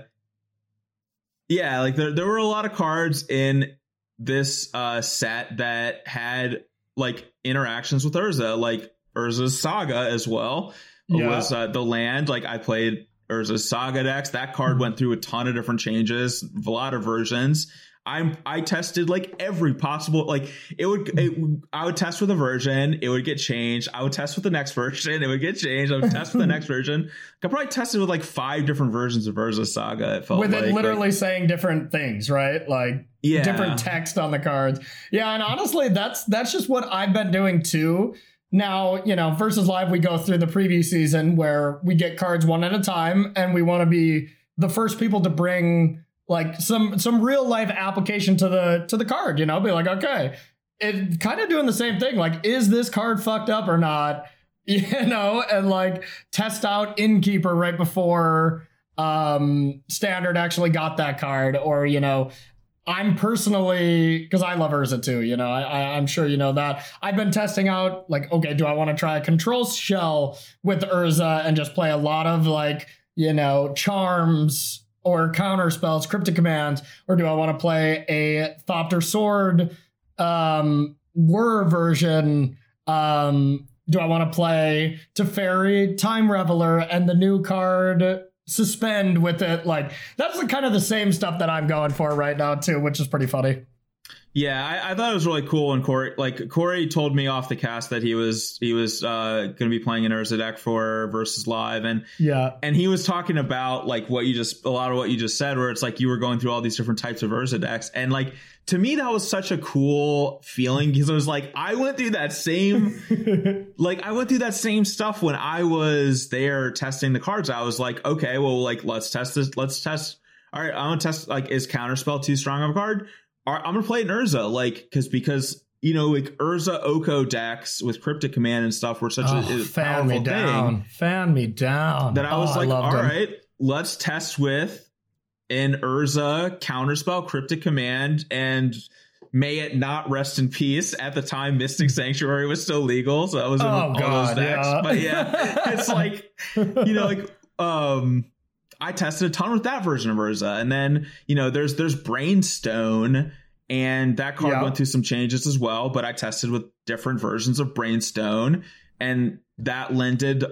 Yeah, 1.49 1.83
like 1.83 1.95
there 1.95 2.13
there 2.13 2.27
were 2.27 2.39
a 2.39 2.45
lot 2.45 2.65
of 2.65 2.73
cards 2.73 3.29
in 3.29 3.77
this 4.19 4.71
uh 4.75 5.03
set 5.03 5.59
that 5.59 6.09
had 6.09 6.65
like 6.97 7.31
interactions 7.45 8.05
with 8.05 8.15
Urza, 8.15 8.59
like 8.59 8.93
Urza's 9.17 9.61
Saga 9.61 9.97
as 10.11 10.27
well. 10.27 10.75
Yeah. 11.09 11.29
Was 11.29 11.53
uh, 11.53 11.69
the 11.69 11.83
land 11.83 12.29
like 12.29 12.45
I 12.45 12.59
played 12.59 13.07
Urza's 13.31 13.69
Saga 13.69 14.03
decks. 14.03 14.31
That 14.31 14.55
card 14.55 14.81
went 14.81 14.97
through 14.97 15.13
a 15.13 15.17
ton 15.17 15.47
of 15.47 15.55
different 15.55 15.81
changes, 15.81 16.43
a 16.43 16.71
lot 16.71 16.95
of 16.95 17.05
versions. 17.05 17.71
I'm 18.07 18.37
I 18.47 18.61
tested 18.61 19.11
like 19.11 19.35
every 19.41 19.75
possible 19.75 20.25
like 20.27 20.49
it 20.79 20.87
would 20.87 21.19
it, 21.19 21.37
I 21.73 21.85
would 21.85 21.97
test 21.97 22.21
with 22.21 22.31
a 22.31 22.37
version, 22.37 23.01
it 23.03 23.09
would 23.09 23.25
get 23.25 23.37
changed. 23.37 23.89
I 23.93 24.05
would 24.05 24.13
test 24.13 24.37
with 24.37 24.45
the 24.45 24.51
next 24.51 24.73
version, 24.75 25.23
it 25.23 25.27
would 25.27 25.41
get 25.41 25.59
changed. 25.59 25.93
I 25.93 25.97
would 25.97 26.11
test 26.11 26.33
with 26.33 26.41
the 26.41 26.47
next 26.47 26.67
version. 26.67 27.11
I 27.43 27.49
probably 27.49 27.69
tested 27.69 28.01
with 28.01 28.09
like 28.09 28.23
five 28.23 28.65
different 28.65 28.93
versions 28.93 29.27
of 29.27 29.35
Urza 29.35 29.67
Saga. 29.67 30.17
It 30.17 30.25
felt 30.25 30.41
with 30.41 30.55
like, 30.55 30.65
it 30.65 30.73
literally 30.73 31.09
like, 31.09 31.13
saying 31.13 31.49
different 31.49 31.91
things, 31.91 32.31
right? 32.31 32.67
Like 32.69 33.07
yeah. 33.23 33.43
different 33.43 33.79
text 33.79 34.19
on 34.19 34.31
the 34.31 34.39
cards. 34.39 34.81
Yeah, 35.11 35.33
and 35.33 35.43
honestly, 35.43 35.89
that's 35.89 36.25
that's 36.25 36.53
just 36.53 36.69
what 36.69 36.91
I've 36.93 37.13
been 37.13 37.31
doing 37.31 37.63
too. 37.63 38.15
Now, 38.53 39.03
you 39.05 39.17
know, 39.17 39.33
versus 39.33 39.67
live, 39.67 39.91
we 39.91 39.99
go 39.99 40.17
through 40.17 40.39
the 40.39 40.47
preview 40.47 40.85
season 40.85 41.37
where 41.37 41.81
we 41.83 41.95
get 41.95 42.17
cards 42.17 42.47
one 42.47 42.63
at 42.63 42.73
a 42.73 42.81
time, 42.81 43.33
and 43.37 43.53
we 43.53 43.63
want 43.63 43.83
to 43.83 43.87
be 43.87 44.29
the 44.57 44.69
first 44.69 44.99
people 44.99 45.21
to 45.23 45.31
bring 45.31 46.03
like 46.29 46.61
some 46.61 46.99
some 46.99 47.21
real 47.21 47.47
life 47.47 47.71
application 47.71 48.37
to 48.37 48.49
the 48.49 48.85
to 48.89 48.97
the 48.97 49.05
card 49.05 49.39
you 49.39 49.47
know 49.47 49.61
be 49.61 49.71
like 49.71 49.87
okay 49.87 50.37
it 50.81 51.21
kind 51.21 51.41
of 51.41 51.49
doing 51.49 51.67
the 51.67 51.73
same 51.73 51.99
thing 51.99 52.17
like 52.17 52.45
is 52.45 52.69
this 52.69 52.91
card 52.91 53.23
fucked 53.23 53.49
up 53.49 53.69
or 53.69 53.79
not 53.79 54.27
you 54.67 55.07
know 55.07 55.43
and 55.51 55.69
like 55.71 56.05
test 56.33 56.65
out 56.65 56.99
innkeeper 56.99 57.55
right 57.55 57.77
before 57.77 58.67
um 58.99 59.83
standard 59.89 60.37
actually 60.37 60.71
got 60.71 60.97
that 60.97 61.19
card 61.19 61.57
or 61.57 61.87
you 61.87 62.01
know 62.01 62.31
I'm 62.89 63.17
personally 63.17 64.19
because 64.19 64.43
I 64.43 64.55
love 64.55 64.71
Urza 64.71 65.03
too. 65.03 65.23
You 65.23 65.37
know, 65.37 65.51
I, 65.51 65.63
I 65.63 65.81
am 65.97 66.07
sure 66.07 66.25
you 66.25 66.37
know 66.37 66.53
that. 66.53 66.87
I've 67.03 67.17
been 67.17 67.33
testing 67.33 67.67
out 67.67 68.09
like, 68.09 68.31
okay, 68.31 68.55
do 68.55 68.65
I 68.65 68.75
want 68.75 68.91
to 68.91 68.95
try 68.95 69.17
a 69.17 69.21
control 69.21 69.65
shell 69.65 70.39
with 70.63 70.83
Urza 70.83 71.45
and 71.45 71.57
just 71.57 71.75
play 71.75 71.91
a 71.91 71.97
lot 71.97 72.29
of 72.29 72.47
like 72.47 72.87
you 73.17 73.33
know 73.33 73.73
charms 73.75 74.86
or 75.07 75.31
counter 75.31 75.71
spells, 75.71 76.05
cryptic 76.05 76.35
commands, 76.35 76.83
or 77.07 77.15
do 77.15 77.25
I 77.27 77.33
want 77.33 77.57
to 77.57 77.61
play 77.61 78.05
a 78.09 78.57
Thopter 78.69 79.01
Sword 79.01 79.77
um, 80.19 80.97
Whir 81.15 81.65
version? 81.65 82.59
Um, 82.89 83.69
do 83.89 84.01
I 84.01 84.07
want 84.07 84.31
to 84.31 84.35
play 84.35 84.99
Teferi 85.15 85.97
Time 85.97 86.27
Raveler 86.27 86.85
and 86.91 87.09
the 87.09 87.15
new 87.15 87.41
card 87.41 88.25
Suspend 88.49 89.23
with 89.23 89.43
it? 89.43 89.65
Like 89.65 89.93
that's 90.17 90.41
the 90.41 90.49
kind 90.49 90.67
of 90.67 90.73
the 90.73 90.81
same 90.81 91.13
stuff 91.13 91.39
that 91.39 91.49
I'm 91.49 91.69
going 91.69 91.93
for 91.93 92.13
right 92.13 92.37
now 92.37 92.57
too, 92.57 92.81
which 92.81 92.99
is 92.99 93.07
pretty 93.07 93.27
funny. 93.27 93.63
Yeah, 94.37 94.63
I, 94.63 94.91
I, 94.91 94.95
thought 94.95 95.13
it 95.13 95.15
was 95.15 95.27
really 95.27 95.47
cool. 95.47 95.73
And 95.73 95.83
Corey, 95.83 96.13
like 96.19 96.51
Corey, 96.51 96.89
told 96.89 97.17
me 97.17 97.27
off 97.27 97.49
the 97.49 97.57
cast 97.57 97.89
that 97.89 98.03
he 98.03 98.15
was 98.15 98.59
he 98.61 98.75
was 98.75 99.03
uh, 99.03 99.45
going 99.45 99.57
to 99.57 99.69
be 99.71 99.79
playing 99.79 100.05
an 100.05 100.13
Urza 100.13 100.37
deck 100.37 100.59
for 100.59 101.07
versus 101.07 101.47
live, 101.47 101.87
and 101.87 102.05
yeah, 102.19 102.51
and 102.63 102.77
he 102.77 102.87
was 102.87 103.07
talking 103.07 103.39
about 103.39 103.87
like 103.87 104.11
what 104.11 104.27
you 104.27 104.35
just 104.35 104.67
a 104.67 104.69
lot 104.69 104.91
of 104.91 104.99
what 104.99 105.09
you 105.09 105.17
just 105.17 105.39
said, 105.39 105.57
where 105.57 105.71
it's 105.71 105.81
like 105.81 106.01
you 106.01 106.09
were 106.09 106.19
going 106.19 106.39
through 106.39 106.51
all 106.51 106.61
these 106.61 106.77
different 106.77 106.99
types 106.99 107.23
of 107.23 107.31
Urza 107.31 107.59
decks, 107.59 107.89
and 107.95 108.13
like 108.13 108.35
to 108.67 108.77
me 108.77 108.97
that 108.97 109.11
was 109.11 109.27
such 109.27 109.53
a 109.53 109.57
cool 109.57 110.43
feeling 110.45 110.93
because 110.93 111.09
it 111.09 111.15
was 111.15 111.27
like 111.27 111.51
I 111.55 111.77
went 111.77 111.97
through 111.97 112.11
that 112.11 112.35
same 112.35 113.73
like 113.79 114.03
I 114.03 114.13
went 114.13 114.29
through 114.29 114.41
that 114.41 114.53
same 114.53 114.85
stuff 114.85 115.23
when 115.23 115.35
I 115.35 115.63
was 115.63 116.29
there 116.29 116.73
testing 116.73 117.15
the 117.15 117.21
cards. 117.21 117.49
I 117.49 117.63
was 117.63 117.81
like, 117.81 118.05
okay, 118.05 118.37
well, 118.37 118.63
like 118.63 118.85
let's 118.85 119.09
test 119.09 119.35
this, 119.35 119.57
let's 119.57 119.83
test. 119.83 120.19
All 120.53 120.61
right, 120.61 120.75
I'm 120.75 120.91
gonna 120.91 121.01
test 121.01 121.27
like 121.27 121.49
is 121.49 121.67
counterspell 121.67 122.23
too 122.23 122.37
strong 122.37 122.63
of 122.63 122.73
a 122.73 122.75
card? 122.75 123.09
I'm 123.47 123.75
gonna 123.75 123.83
play 123.83 124.03
an 124.03 124.09
Urza, 124.09 124.51
like 124.51 124.75
because 124.75 125.09
because 125.09 125.65
you 125.81 125.95
know 125.95 126.09
like 126.09 126.37
Urza 126.39 126.81
Oko 126.83 127.25
decks 127.25 127.83
with 127.83 128.01
Cryptic 128.01 128.33
Command 128.33 128.65
and 128.65 128.75
stuff 128.75 129.01
were 129.01 129.11
such 129.11 129.27
oh, 129.29 129.37
a, 129.37 129.61
a 129.61 129.65
fan 129.65 130.09
me 130.09 130.19
down, 130.19 130.85
fan 130.85 131.33
me 131.33 131.47
down. 131.47 132.15
That 132.15 132.27
I 132.27 132.37
was 132.39 132.57
oh, 132.57 132.61
like, 132.61 132.69
I 132.69 132.73
all 132.73 132.93
them. 132.93 133.05
right, 133.05 133.29
let's 133.59 133.97
test 133.97 134.39
with 134.39 134.89
an 135.49 135.75
Urza 135.75 136.59
counterspell 136.61 137.29
Cryptic 137.29 137.63
Command 137.63 138.25
and 138.31 138.75
may 139.33 139.59
it 139.59 139.77
not 139.77 140.11
rest 140.11 140.39
in 140.39 140.49
peace. 140.49 140.95
At 140.99 141.15
the 141.15 141.23
time, 141.23 141.59
Mystic 141.59 141.91
Sanctuary 141.91 142.47
was 142.47 142.63
still 142.63 142.81
legal, 142.81 143.29
so 143.29 143.39
that 143.39 143.49
was 143.49 143.61
oh, 143.61 143.67
all 143.67 143.95
God, 143.95 144.37
those 144.37 144.45
decks. 144.45 144.67
Yeah. 144.67 144.81
But 144.83 144.99
yeah, 144.99 145.71
it's 145.73 145.89
like 145.89 146.33
you 146.57 146.93
know, 146.95 147.07
like 147.07 147.31
um 147.59 148.25
I 148.81 148.93
tested 148.93 149.31
a 149.31 149.31
ton 149.31 149.53
with 149.53 149.65
that 149.65 149.85
version 149.85 150.11
of 150.11 150.17
Urza. 150.17 150.61
And 150.61 150.71
then, 150.71 151.07
you 151.27 151.35
know, 151.35 151.51
there's 151.51 151.77
there's 151.77 151.95
Brainstone 151.95 153.33
and 153.69 154.17
that 154.19 154.37
card 154.37 154.63
went 154.63 154.77
through 154.77 154.87
some 154.87 155.03
changes 155.03 155.47
as 155.47 155.59
well, 155.59 155.89
but 155.89 156.05
I 156.05 156.13
tested 156.13 156.51
with 156.51 156.65
different 156.85 157.21
versions 157.21 157.59
of 157.59 157.75
Brainstone 157.75 158.65
and 159.01 159.41
that 159.59 159.95
lended 159.95 160.45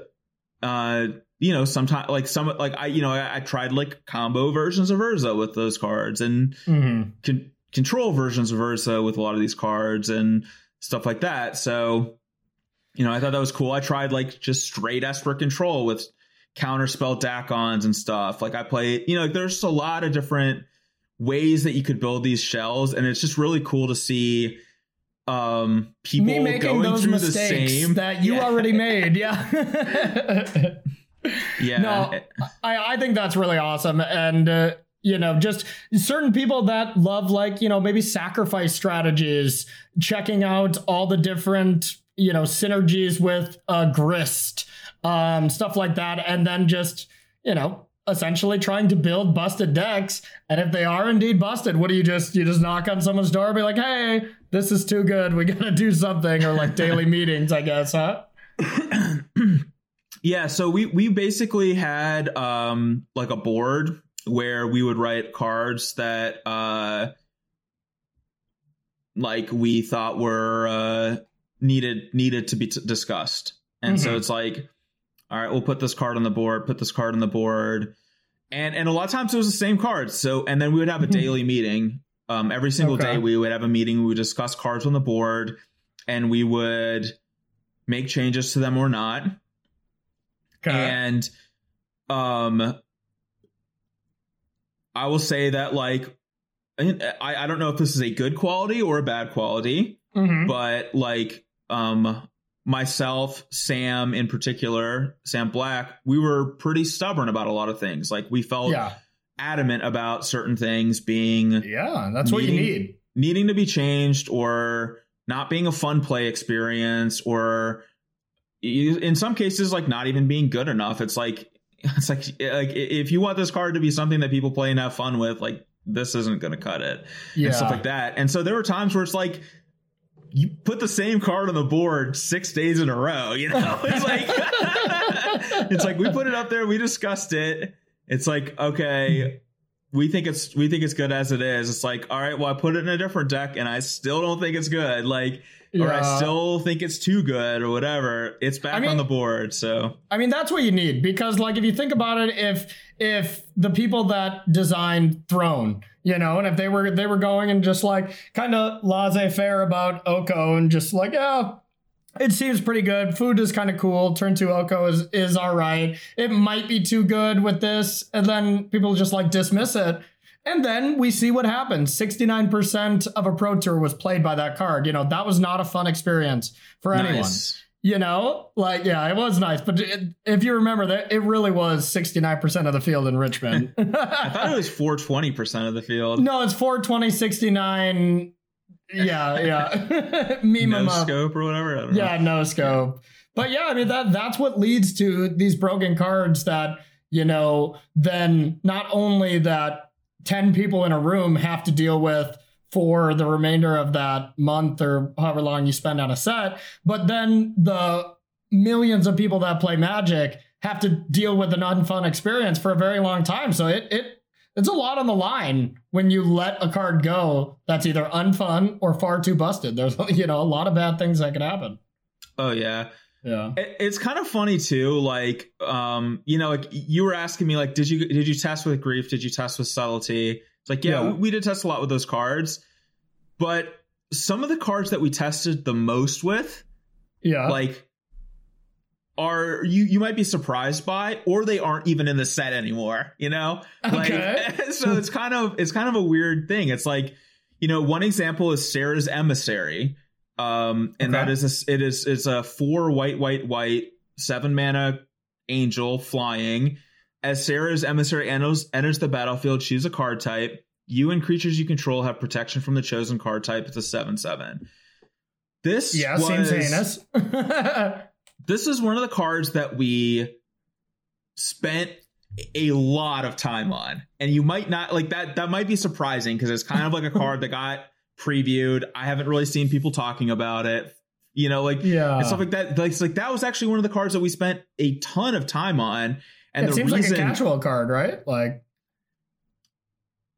uh 0.62 1.06
you 1.40 1.52
know, 1.52 1.64
sometimes 1.64 2.08
like 2.08 2.26
some 2.26 2.46
like 2.58 2.74
I 2.76 2.86
you 2.86 3.02
know, 3.02 3.10
I, 3.10 3.36
I, 3.36 3.40
tried 3.40 3.72
like 3.72 4.06
combo 4.06 4.50
versions 4.50 4.90
of 4.90 4.98
Urza 4.98 5.36
with 5.36 5.54
those 5.54 5.76
cards 5.76 6.20
and 6.20 6.54
mm-hmm. 6.64 7.10
con- 7.22 7.50
control 7.72 8.12
versions 8.12 8.52
of 8.52 8.58
Urza 8.58 9.04
with 9.04 9.18
a 9.18 9.22
lot 9.22 9.34
of 9.34 9.40
these 9.40 9.54
cards 9.54 10.08
and 10.08 10.46
stuff 10.80 11.04
like 11.04 11.20
that. 11.20 11.58
So, 11.58 12.14
you 12.94 13.04
know, 13.04 13.12
I 13.12 13.20
thought 13.20 13.32
that 13.32 13.38
was 13.38 13.52
cool. 13.52 13.72
I 13.72 13.80
tried 13.80 14.12
like 14.12 14.40
just 14.40 14.64
straight 14.64 15.04
Esper 15.04 15.34
control 15.34 15.84
with 15.84 16.06
counterspell 16.56 17.20
Dakkons 17.20 17.84
and 17.84 17.94
stuff. 17.94 18.40
Like 18.40 18.54
I 18.54 18.62
play, 18.62 19.04
you 19.06 19.16
know, 19.16 19.26
there's 19.26 19.62
a 19.62 19.68
lot 19.68 20.04
of 20.04 20.12
different 20.12 20.64
ways 21.18 21.64
that 21.64 21.72
you 21.72 21.82
could 21.82 22.00
build 22.00 22.24
these 22.24 22.42
shells, 22.42 22.94
and 22.94 23.06
it's 23.06 23.20
just 23.20 23.38
really 23.38 23.60
cool 23.60 23.88
to 23.88 23.94
see 23.94 24.58
um 25.26 25.94
people 26.02 26.26
Me 26.26 26.38
making 26.38 26.60
going 26.60 26.82
those 26.82 27.02
through 27.02 27.12
mistakes 27.12 27.72
the 27.72 27.80
same 27.80 27.94
that 27.94 28.22
you 28.22 28.34
yeah. 28.34 28.44
already 28.44 28.72
made. 28.86 29.16
Yeah. 29.16 29.48
yeah. 31.60 31.78
No, 31.78 32.20
I 32.62 32.94
I 32.94 32.96
think 32.98 33.14
that's 33.14 33.36
really 33.36 33.58
awesome, 33.58 34.00
and. 34.00 34.48
Uh, 34.48 34.74
you 35.06 35.18
know, 35.18 35.38
just 35.38 35.66
certain 35.92 36.32
people 36.32 36.62
that 36.62 36.96
love, 36.96 37.30
like, 37.30 37.60
you 37.60 37.68
know, 37.68 37.78
maybe 37.78 38.00
sacrifice 38.00 38.74
strategies, 38.74 39.66
checking 40.00 40.42
out 40.42 40.78
all 40.88 41.06
the 41.06 41.18
different, 41.18 41.96
you 42.16 42.32
know, 42.32 42.44
synergies 42.44 43.20
with 43.20 43.58
uh, 43.68 43.92
Grist, 43.92 44.66
um, 45.04 45.48
stuff 45.50 45.76
like 45.76 45.94
that, 45.94 46.24
and 46.26 46.46
then 46.46 46.66
just 46.66 47.08
you 47.44 47.54
know 47.54 47.86
essentially 48.06 48.58
trying 48.58 48.88
to 48.88 48.96
build 48.96 49.34
busted 49.34 49.72
decks. 49.72 50.22
And 50.48 50.60
if 50.60 50.72
they 50.72 50.84
are 50.84 51.08
indeed 51.08 51.40
busted, 51.40 51.76
what 51.76 51.88
do 51.88 51.94
you 51.94 52.02
just 52.02 52.34
you 52.34 52.44
just 52.44 52.60
knock 52.60 52.88
on 52.88 53.00
someone's 53.00 53.30
door, 53.30 53.46
and 53.46 53.54
be 53.54 53.62
like, 53.62 53.76
hey, 53.76 54.26
this 54.50 54.72
is 54.72 54.84
too 54.84 55.04
good, 55.04 55.34
we 55.34 55.44
gotta 55.44 55.70
do 55.70 55.92
something, 55.92 56.44
or 56.44 56.52
like 56.54 56.74
daily 56.74 57.04
meetings, 57.06 57.52
I 57.52 57.62
guess, 57.62 57.92
huh? 57.92 58.24
yeah, 60.22 60.46
so 60.46 60.70
we 60.70 60.86
we 60.86 61.08
basically 61.08 61.74
had 61.74 62.36
um 62.36 63.06
like 63.14 63.30
a 63.30 63.36
board 63.36 64.00
where 64.26 64.66
we 64.66 64.82
would 64.82 64.96
write 64.96 65.32
cards 65.32 65.94
that 65.94 66.36
uh 66.46 67.08
like 69.16 69.52
we 69.52 69.82
thought 69.82 70.18
were 70.18 70.66
uh 70.66 71.16
needed 71.60 72.14
needed 72.14 72.48
to 72.48 72.56
be 72.56 72.68
t- 72.68 72.80
discussed. 72.84 73.54
And 73.82 73.96
mm-hmm. 73.96 74.04
so 74.04 74.16
it's 74.16 74.30
like 74.30 74.68
all 75.30 75.38
right, 75.38 75.50
we'll 75.50 75.62
put 75.62 75.80
this 75.80 75.94
card 75.94 76.16
on 76.16 76.22
the 76.22 76.30
board, 76.30 76.66
put 76.66 76.78
this 76.78 76.92
card 76.92 77.14
on 77.14 77.20
the 77.20 77.26
board. 77.26 77.94
And 78.50 78.74
and 78.74 78.88
a 78.88 78.92
lot 78.92 79.06
of 79.06 79.10
times 79.10 79.34
it 79.34 79.36
was 79.36 79.50
the 79.50 79.56
same 79.56 79.78
cards. 79.78 80.14
So 80.14 80.44
and 80.44 80.60
then 80.60 80.72
we 80.72 80.80
would 80.80 80.88
have 80.88 81.02
a 81.02 81.06
mm-hmm. 81.06 81.20
daily 81.20 81.44
meeting. 81.44 82.00
Um, 82.28 82.50
every 82.50 82.70
single 82.70 82.94
okay. 82.94 83.12
day 83.12 83.18
we 83.18 83.36
would 83.36 83.52
have 83.52 83.62
a 83.62 83.68
meeting, 83.68 84.00
we 84.00 84.06
would 84.06 84.16
discuss 84.16 84.54
cards 84.54 84.86
on 84.86 84.94
the 84.94 85.00
board 85.00 85.58
and 86.08 86.30
we 86.30 86.42
would 86.42 87.06
make 87.86 88.08
changes 88.08 88.52
to 88.54 88.60
them 88.60 88.78
or 88.78 88.88
not. 88.88 89.24
Okay. 90.66 90.70
And 90.70 91.28
um 92.08 92.78
I 94.94 95.06
will 95.06 95.18
say 95.18 95.50
that 95.50 95.74
like 95.74 96.16
I, 96.78 97.14
I 97.20 97.46
don't 97.46 97.58
know 97.58 97.70
if 97.70 97.78
this 97.78 97.94
is 97.94 98.02
a 98.02 98.10
good 98.10 98.36
quality 98.36 98.82
or 98.82 98.98
a 98.98 99.02
bad 99.02 99.32
quality, 99.32 100.00
mm-hmm. 100.14 100.46
but 100.46 100.94
like 100.94 101.44
um 101.70 102.28
myself, 102.64 103.44
Sam 103.50 104.14
in 104.14 104.26
particular, 104.28 105.16
Sam 105.24 105.50
Black, 105.50 105.92
we 106.04 106.18
were 106.18 106.52
pretty 106.56 106.84
stubborn 106.84 107.28
about 107.28 107.46
a 107.46 107.52
lot 107.52 107.68
of 107.68 107.78
things. 107.78 108.10
Like 108.10 108.26
we 108.30 108.42
felt 108.42 108.72
yeah. 108.72 108.94
adamant 109.38 109.84
about 109.84 110.24
certain 110.24 110.56
things 110.56 111.00
being 111.00 111.52
Yeah, 111.52 112.10
that's 112.12 112.30
needing, 112.30 112.32
what 112.32 112.42
you 112.42 112.60
need. 112.60 112.94
Needing 113.14 113.48
to 113.48 113.54
be 113.54 113.66
changed 113.66 114.28
or 114.30 115.00
not 115.28 115.50
being 115.50 115.66
a 115.66 115.72
fun 115.72 116.00
play 116.00 116.26
experience 116.26 117.20
or 117.22 117.84
in 118.62 119.14
some 119.14 119.34
cases 119.34 119.72
like 119.72 119.88
not 119.88 120.06
even 120.06 120.26
being 120.26 120.48
good 120.48 120.68
enough. 120.68 121.00
It's 121.00 121.16
like 121.16 121.50
it's 121.84 122.08
like 122.08 122.24
like 122.40 122.70
if 122.70 123.12
you 123.12 123.20
want 123.20 123.36
this 123.36 123.50
card 123.50 123.74
to 123.74 123.80
be 123.80 123.90
something 123.90 124.20
that 124.20 124.30
people 124.30 124.50
play 124.50 124.70
and 124.70 124.80
have 124.80 124.94
fun 124.94 125.18
with, 125.18 125.40
like 125.40 125.66
this 125.86 126.14
isn't 126.14 126.40
going 126.40 126.52
to 126.52 126.58
cut 126.58 126.80
it 126.80 127.04
yeah. 127.36 127.48
and 127.48 127.56
stuff 127.56 127.70
like 127.70 127.82
that. 127.82 128.14
And 128.16 128.30
so 128.30 128.42
there 128.42 128.54
were 128.54 128.62
times 128.62 128.94
where 128.94 129.04
it's 129.04 129.12
like 129.12 129.42
you 130.36 130.50
put 130.64 130.80
the 130.80 130.88
same 130.88 131.20
card 131.20 131.48
on 131.48 131.54
the 131.54 131.62
board 131.62 132.16
six 132.16 132.52
days 132.52 132.80
in 132.80 132.88
a 132.88 132.94
row. 132.94 133.34
You 133.34 133.50
know, 133.50 133.80
it's 133.84 134.04
like 134.04 134.24
it's 135.70 135.84
like 135.84 135.96
we 135.96 136.10
put 136.10 136.26
it 136.26 136.34
up 136.34 136.50
there, 136.50 136.66
we 136.66 136.76
discussed 136.76 137.32
it. 137.32 137.72
It's 138.08 138.26
like 138.26 138.58
okay, 138.58 139.40
we 139.92 140.08
think 140.08 140.26
it's 140.26 140.54
we 140.56 140.68
think 140.68 140.82
it's 140.82 140.94
good 140.94 141.12
as 141.12 141.30
it 141.30 141.40
is. 141.40 141.70
It's 141.70 141.84
like 141.84 142.06
all 142.10 142.20
right, 142.20 142.36
well 142.36 142.52
I 142.52 142.60
put 142.60 142.74
it 142.74 142.80
in 142.80 142.88
a 142.88 142.98
different 142.98 143.30
deck 143.30 143.56
and 143.56 143.68
I 143.68 143.78
still 143.78 144.20
don't 144.20 144.40
think 144.40 144.56
it's 144.56 144.68
good. 144.68 145.04
Like 145.04 145.40
yeah. 145.74 145.84
or 145.84 145.92
I 145.92 146.16
still 146.16 146.58
think 146.60 146.82
it's 146.82 146.98
too 146.98 147.22
good 147.22 147.62
or 147.62 147.68
whatever. 147.68 148.36
It's 148.40 148.58
back 148.58 148.74
I 148.74 148.80
mean, 148.80 148.90
on 148.90 148.96
the 148.96 149.04
board. 149.04 149.52
So 149.52 149.98
I 150.10 150.16
mean 150.16 150.30
that's 150.30 150.50
what 150.50 150.62
you 150.62 150.72
need 150.72 151.02
because 151.02 151.38
like 151.38 151.56
if 151.56 151.64
you 151.64 151.72
think 151.72 151.92
about 151.92 152.18
it, 152.18 152.38
if 152.38 152.72
if 152.98 153.42
the 153.56 153.70
people 153.70 154.04
that 154.04 154.50
designed 154.50 155.28
Throne 155.28 155.82
you 156.04 156.18
know, 156.18 156.38
and 156.38 156.46
if 156.46 156.56
they 156.56 156.68
were 156.68 156.90
they 156.90 157.06
were 157.06 157.16
going 157.16 157.50
and 157.50 157.64
just 157.64 157.82
like 157.82 158.14
kind 158.34 158.54
of 158.54 158.84
laissez-faire 158.84 159.62
about 159.62 160.06
Oko 160.06 160.56
and 160.56 160.70
just 160.70 160.92
like, 160.92 161.14
yeah, 161.14 161.54
it 162.20 162.30
seems 162.32 162.60
pretty 162.60 162.82
good. 162.82 163.16
Food 163.16 163.40
is 163.40 163.52
kind 163.52 163.70
of 163.70 163.78
cool. 163.78 164.12
Turn 164.12 164.34
to 164.36 164.52
Oko 164.52 164.86
is 164.86 165.08
is 165.12 165.36
all 165.36 165.56
right. 165.56 165.98
It 166.16 166.30
might 166.30 166.68
be 166.68 166.82
too 166.82 167.04
good 167.04 167.42
with 167.42 167.62
this, 167.62 168.04
and 168.12 168.26
then 168.26 168.64
people 168.64 168.94
just 168.94 169.14
like 169.14 169.30
dismiss 169.30 169.74
it. 169.74 169.98
And 170.46 170.64
then 170.64 170.98
we 170.98 171.10
see 171.10 171.30
what 171.30 171.46
happens. 171.46 171.96
69% 171.98 173.06
of 173.16 173.26
a 173.26 173.32
pro 173.32 173.56
tour 173.56 173.78
was 173.78 173.94
played 173.94 174.22
by 174.22 174.34
that 174.34 174.56
card. 174.56 174.86
You 174.86 174.92
know, 174.92 175.04
that 175.04 175.24
was 175.24 175.40
not 175.40 175.60
a 175.60 175.64
fun 175.64 175.86
experience 175.86 176.52
for 176.82 176.94
anyone. 176.94 177.22
Nice. 177.22 177.60
You 177.82 177.98
know, 177.98 178.50
like, 178.56 178.84
yeah, 178.84 179.06
it 179.08 179.16
was 179.16 179.38
nice. 179.38 179.60
But 179.60 179.78
it, 179.80 180.14
if 180.24 180.42
you 180.42 180.54
remember 180.54 180.86
that, 180.86 181.12
it 181.12 181.20
really 181.20 181.50
was 181.50 181.86
69% 181.92 182.66
of 182.66 182.72
the 182.72 182.80
field 182.80 183.06
in 183.06 183.16
Richmond. 183.16 183.74
I 183.78 184.30
thought 184.30 184.52
it 184.52 184.56
was 184.56 184.70
420% 184.70 185.68
of 185.68 185.74
the 185.74 185.82
field. 185.82 186.22
No, 186.22 186.42
it's 186.42 186.54
420, 186.54 187.10
69. 187.10 188.32
Yeah, 188.92 189.38
yeah. 189.40 190.38
no 190.42 190.88
scope 190.88 191.36
or 191.36 191.44
whatever. 191.44 191.90
yeah, 191.92 192.16
no 192.18 192.44
scope. 192.44 193.02
But 193.34 193.50
yeah, 193.50 193.66
I 193.66 193.74
mean, 193.74 193.88
that 193.88 194.12
that's 194.12 194.38
what 194.38 194.58
leads 194.58 194.94
to 194.94 195.28
these 195.28 195.56
broken 195.56 195.96
cards 195.96 196.44
that, 196.44 196.78
you 197.10 197.24
know, 197.24 197.76
then 197.96 198.60
not 198.62 198.86
only 198.92 199.38
that 199.40 199.83
10 200.24 200.54
people 200.54 200.84
in 200.84 200.92
a 200.92 200.98
room 200.98 201.36
have 201.36 201.64
to 201.64 201.70
deal 201.70 202.00
with 202.00 202.36
for 202.72 203.14
the 203.14 203.26
remainder 203.26 203.76
of 203.76 203.92
that 203.92 204.36
month 204.36 204.80
or 204.80 205.14
however 205.16 205.40
long 205.40 205.66
you 205.66 205.72
spend 205.72 206.00
on 206.00 206.10
a 206.10 206.16
set. 206.16 206.58
But 206.84 207.06
then 207.06 207.54
the 207.56 208.14
millions 208.50 209.06
of 209.06 209.16
people 209.16 209.38
that 209.40 209.60
play 209.60 209.76
Magic 209.76 210.38
have 210.62 210.80
to 210.80 210.88
deal 210.88 211.36
with 211.36 211.52
an 211.52 211.60
unfun 211.60 212.06
experience 212.06 212.58
for 212.58 212.72
a 212.72 212.76
very 212.76 212.98
long 212.98 213.22
time. 213.22 213.52
So 213.52 213.66
it 213.66 213.86
it 213.92 214.22
it's 214.56 214.68
a 214.68 214.72
lot 214.72 214.98
on 214.98 215.06
the 215.06 215.14
line 215.14 215.78
when 215.90 216.10
you 216.10 216.24
let 216.24 216.62
a 216.62 216.68
card 216.68 217.02
go 217.02 217.58
that's 217.66 217.86
either 217.86 218.08
unfun 218.12 218.78
or 218.80 218.94
far 218.94 219.20
too 219.20 219.34
busted. 219.34 219.76
There's 219.76 219.96
you 220.08 220.26
know 220.26 220.40
a 220.40 220.42
lot 220.42 220.66
of 220.66 220.74
bad 220.74 220.98
things 220.98 221.18
that 221.18 221.32
could 221.32 221.42
happen. 221.42 221.78
Oh 222.38 222.50
yeah. 222.50 222.88
Yeah. 223.24 223.54
it's 223.56 223.96
kind 223.96 224.18
of 224.18 224.28
funny 224.28 224.58
too 224.58 224.98
like 224.98 225.50
um 225.58 226.20
you 226.26 226.36
know 226.36 226.50
like 226.50 226.66
you 226.70 227.04
were 227.04 227.14
asking 227.14 227.46
me 227.46 227.56
like 227.56 227.74
did 227.74 227.88
you 227.88 228.06
did 228.06 228.28
you 228.28 228.34
test 228.34 228.66
with 228.66 228.82
grief 228.82 229.08
did 229.08 229.24
you 229.24 229.30
test 229.30 229.58
with 229.58 229.66
subtlety 229.66 230.42
it's 230.64 230.70
like, 230.70 230.82
yeah, 230.82 231.02
yeah. 231.02 231.10
We, 231.10 231.12
we 231.12 231.30
did 231.30 231.42
test 231.42 231.64
a 231.64 231.68
lot 231.68 231.82
with 231.82 231.90
those 231.90 232.06
cards, 232.06 232.64
but 233.38 233.68
some 234.14 234.42
of 234.42 234.48
the 234.48 234.56
cards 234.56 234.90
that 234.90 235.00
we 235.02 235.10
tested 235.10 235.62
the 235.62 235.74
most 235.74 236.24
with, 236.24 236.64
yeah, 237.20 237.48
like 237.48 237.86
are 239.18 239.62
you 239.62 239.84
you 239.84 240.00
might 240.00 240.16
be 240.16 240.24
surprised 240.24 240.86
by 240.86 241.18
or 241.26 241.44
they 241.44 241.58
aren't 241.58 241.86
even 241.86 242.08
in 242.08 242.16
the 242.16 242.26
set 242.26 242.52
anymore 242.52 243.12
you 243.16 243.30
know 243.30 243.62
okay. 243.84 244.44
like 244.56 244.62
so 244.72 244.96
it's 244.96 245.08
kind 245.08 245.32
of 245.32 245.54
it's 245.60 245.70
kind 245.70 245.88
of 245.88 245.94
a 245.94 246.02
weird 246.02 246.48
thing 246.48 246.68
it's 246.68 246.84
like 246.84 247.14
you 247.60 247.68
know 247.68 247.80
one 247.80 248.02
example 248.02 248.50
is 248.50 248.72
Serra's 248.72 249.06
emissary 249.06 249.96
um 250.38 250.94
and 250.98 251.14
okay. 251.14 251.24
that 251.24 251.30
is 251.30 251.68
a, 251.68 251.72
it 251.72 251.80
is 251.80 252.06
it's 252.06 252.26
a 252.26 252.42
four 252.42 252.90
white 252.90 253.18
white 253.18 253.46
white 253.46 253.84
seven 254.18 254.54
mana 254.54 255.00
angel 255.48 255.98
flying 255.98 256.78
as 257.24 257.44
Serra's 257.44 257.84
emissary 257.84 258.28
enters, 258.28 258.68
enters 258.72 258.98
the 258.98 259.08
battlefield, 259.08 259.62
she's 259.62 259.86
a 259.86 259.90
card 259.90 260.20
type. 260.20 260.62
You 260.86 261.10
and 261.10 261.22
creatures 261.22 261.58
you 261.58 261.64
control 261.64 262.02
have 262.02 262.20
protection 262.20 262.60
from 262.60 262.74
the 262.74 262.82
chosen 262.82 263.18
card 263.18 263.42
type. 263.42 263.66
It's 263.66 263.78
a 263.78 263.82
7 263.82 264.18
7. 264.18 264.68
This 265.64 265.94
yeah, 265.94 266.12
was, 266.12 266.26
seems 266.26 266.50
heinous. 266.50 266.98
this 268.46 268.66
is 268.66 268.82
one 268.82 268.96
of 268.96 269.02
the 269.02 269.08
cards 269.08 269.52
that 269.52 269.78
we 269.78 270.36
spent 271.38 271.92
a 272.54 272.72
lot 272.72 273.24
of 273.24 273.36
time 273.36 273.72
on. 273.72 274.02
And 274.20 274.30
you 274.30 274.42
might 274.42 274.68
not 274.68 274.92
like 274.92 275.08
that, 275.08 275.36
that 275.36 275.48
might 275.48 275.66
be 275.66 275.76
surprising 275.76 276.36
because 276.36 276.50
it's 276.50 276.62
kind 276.62 276.82
of 276.82 276.92
like 276.92 277.04
a 277.04 277.10
card 277.10 277.40
that 277.40 277.48
got 277.48 277.86
previewed. 278.18 278.84
I 278.94 279.04
haven't 279.04 279.28
really 279.28 279.46
seen 279.46 279.68
people 279.68 279.90
talking 279.90 280.30
about 280.30 280.66
it 280.66 280.94
you 281.34 281.48
know, 281.48 281.64
like 281.64 281.82
yeah, 281.82 282.16
and 282.16 282.26
stuff 282.26 282.38
like 282.38 282.52
that. 282.52 282.78
Like, 282.78 282.98
like 283.00 283.14
that 283.16 283.32
was 283.32 283.42
actually 283.42 283.66
one 283.66 283.78
of 283.78 283.82
the 283.82 283.88
cards 283.88 284.14
that 284.14 284.20
we 284.20 284.28
spent 284.28 284.62
a 284.78 284.98
ton 285.00 285.34
of 285.34 285.46
time 285.46 285.80
on, 285.80 286.18
and 286.54 286.64
it 286.64 286.68
the 286.68 286.74
seems 286.74 286.92
reason, 286.92 287.10
like 287.10 287.20
a 287.20 287.22
casual 287.28 287.58
card, 287.58 287.90
right? 287.90 288.24
Like, 288.26 288.62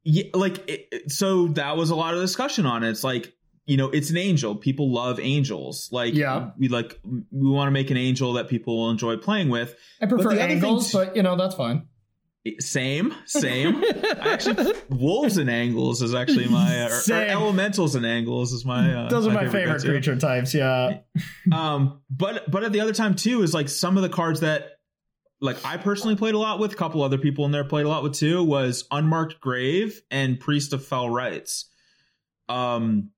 yeah, 0.03 0.24
like 0.33 0.64
it, 0.68 1.12
so 1.12 1.49
that 1.49 1.77
was 1.77 1.91
a 1.91 1.95
lot 1.95 2.14
of 2.14 2.20
discussion 2.20 2.64
on 2.64 2.83
it. 2.83 2.89
It's 2.89 3.05
like 3.05 3.35
you 3.66 3.77
know, 3.77 3.91
it's 3.91 4.11
an 4.11 4.16
angel. 4.16 4.55
People 4.55 4.91
love 4.91 5.20
angels. 5.20 5.91
Like, 5.93 6.14
yeah, 6.14 6.53
we 6.59 6.68
like 6.68 6.99
we 7.05 7.51
want 7.51 7.66
to 7.66 7.72
make 7.72 7.91
an 7.91 7.99
angel 7.99 8.33
that 8.35 8.49
people 8.49 8.79
will 8.79 8.91
enjoy 8.91 9.18
playing 9.18 9.51
with. 9.51 9.77
I 10.01 10.07
prefer 10.07 10.31
but 10.31 10.39
angles, 10.39 10.93
but 10.93 11.14
you 11.14 11.22
know 11.22 11.37
that's 11.37 11.57
fine. 11.57 11.89
Same, 12.61 13.14
same. 13.24 13.82
I 13.84 14.32
actually, 14.32 14.74
wolves 14.88 15.36
and 15.38 15.51
angles 15.51 16.03
is 16.03 16.14
actually 16.14 16.49
my 16.49 16.86
or, 16.86 17.01
or 17.11 17.12
elementals 17.12 17.94
and 17.94 18.07
angles 18.07 18.53
is 18.53 18.64
my. 18.64 18.94
Uh, 18.94 19.09
Those 19.09 19.26
are 19.26 19.30
my, 19.30 19.44
my 19.44 19.49
favorite, 19.49 19.80
favorite 19.80 20.03
creature 20.03 20.16
types. 20.16 20.55
Yeah. 20.55 20.99
um, 21.53 22.01
but 22.11 22.51
but 22.51 22.64
at 22.64 22.72
the 22.72 22.80
other 22.80 22.92
time 22.92 23.14
too 23.14 23.42
is 23.42 23.55
like 23.55 23.68
some 23.68 23.97
of 23.97 24.03
the 24.03 24.09
cards 24.09 24.40
that 24.40 24.72
like 25.40 25.64
I 25.64 25.76
personally 25.76 26.16
played 26.16 26.34
a 26.34 26.38
lot 26.38 26.59
with, 26.59 26.72
a 26.72 26.76
couple 26.76 27.03
other 27.03 27.18
people 27.18 27.44
in 27.44 27.53
there 27.53 27.64
played 27.64 27.86
a 27.86 27.88
lot 27.88 28.03
with 28.03 28.14
too, 28.14 28.42
was 28.42 28.86
Unmarked 28.90 29.40
Grave 29.40 30.01
and 30.11 30.40
Priest 30.40 30.72
of 30.72 30.84
Fell 30.84 31.09
Rites. 31.11 31.70
Um, 32.49 33.11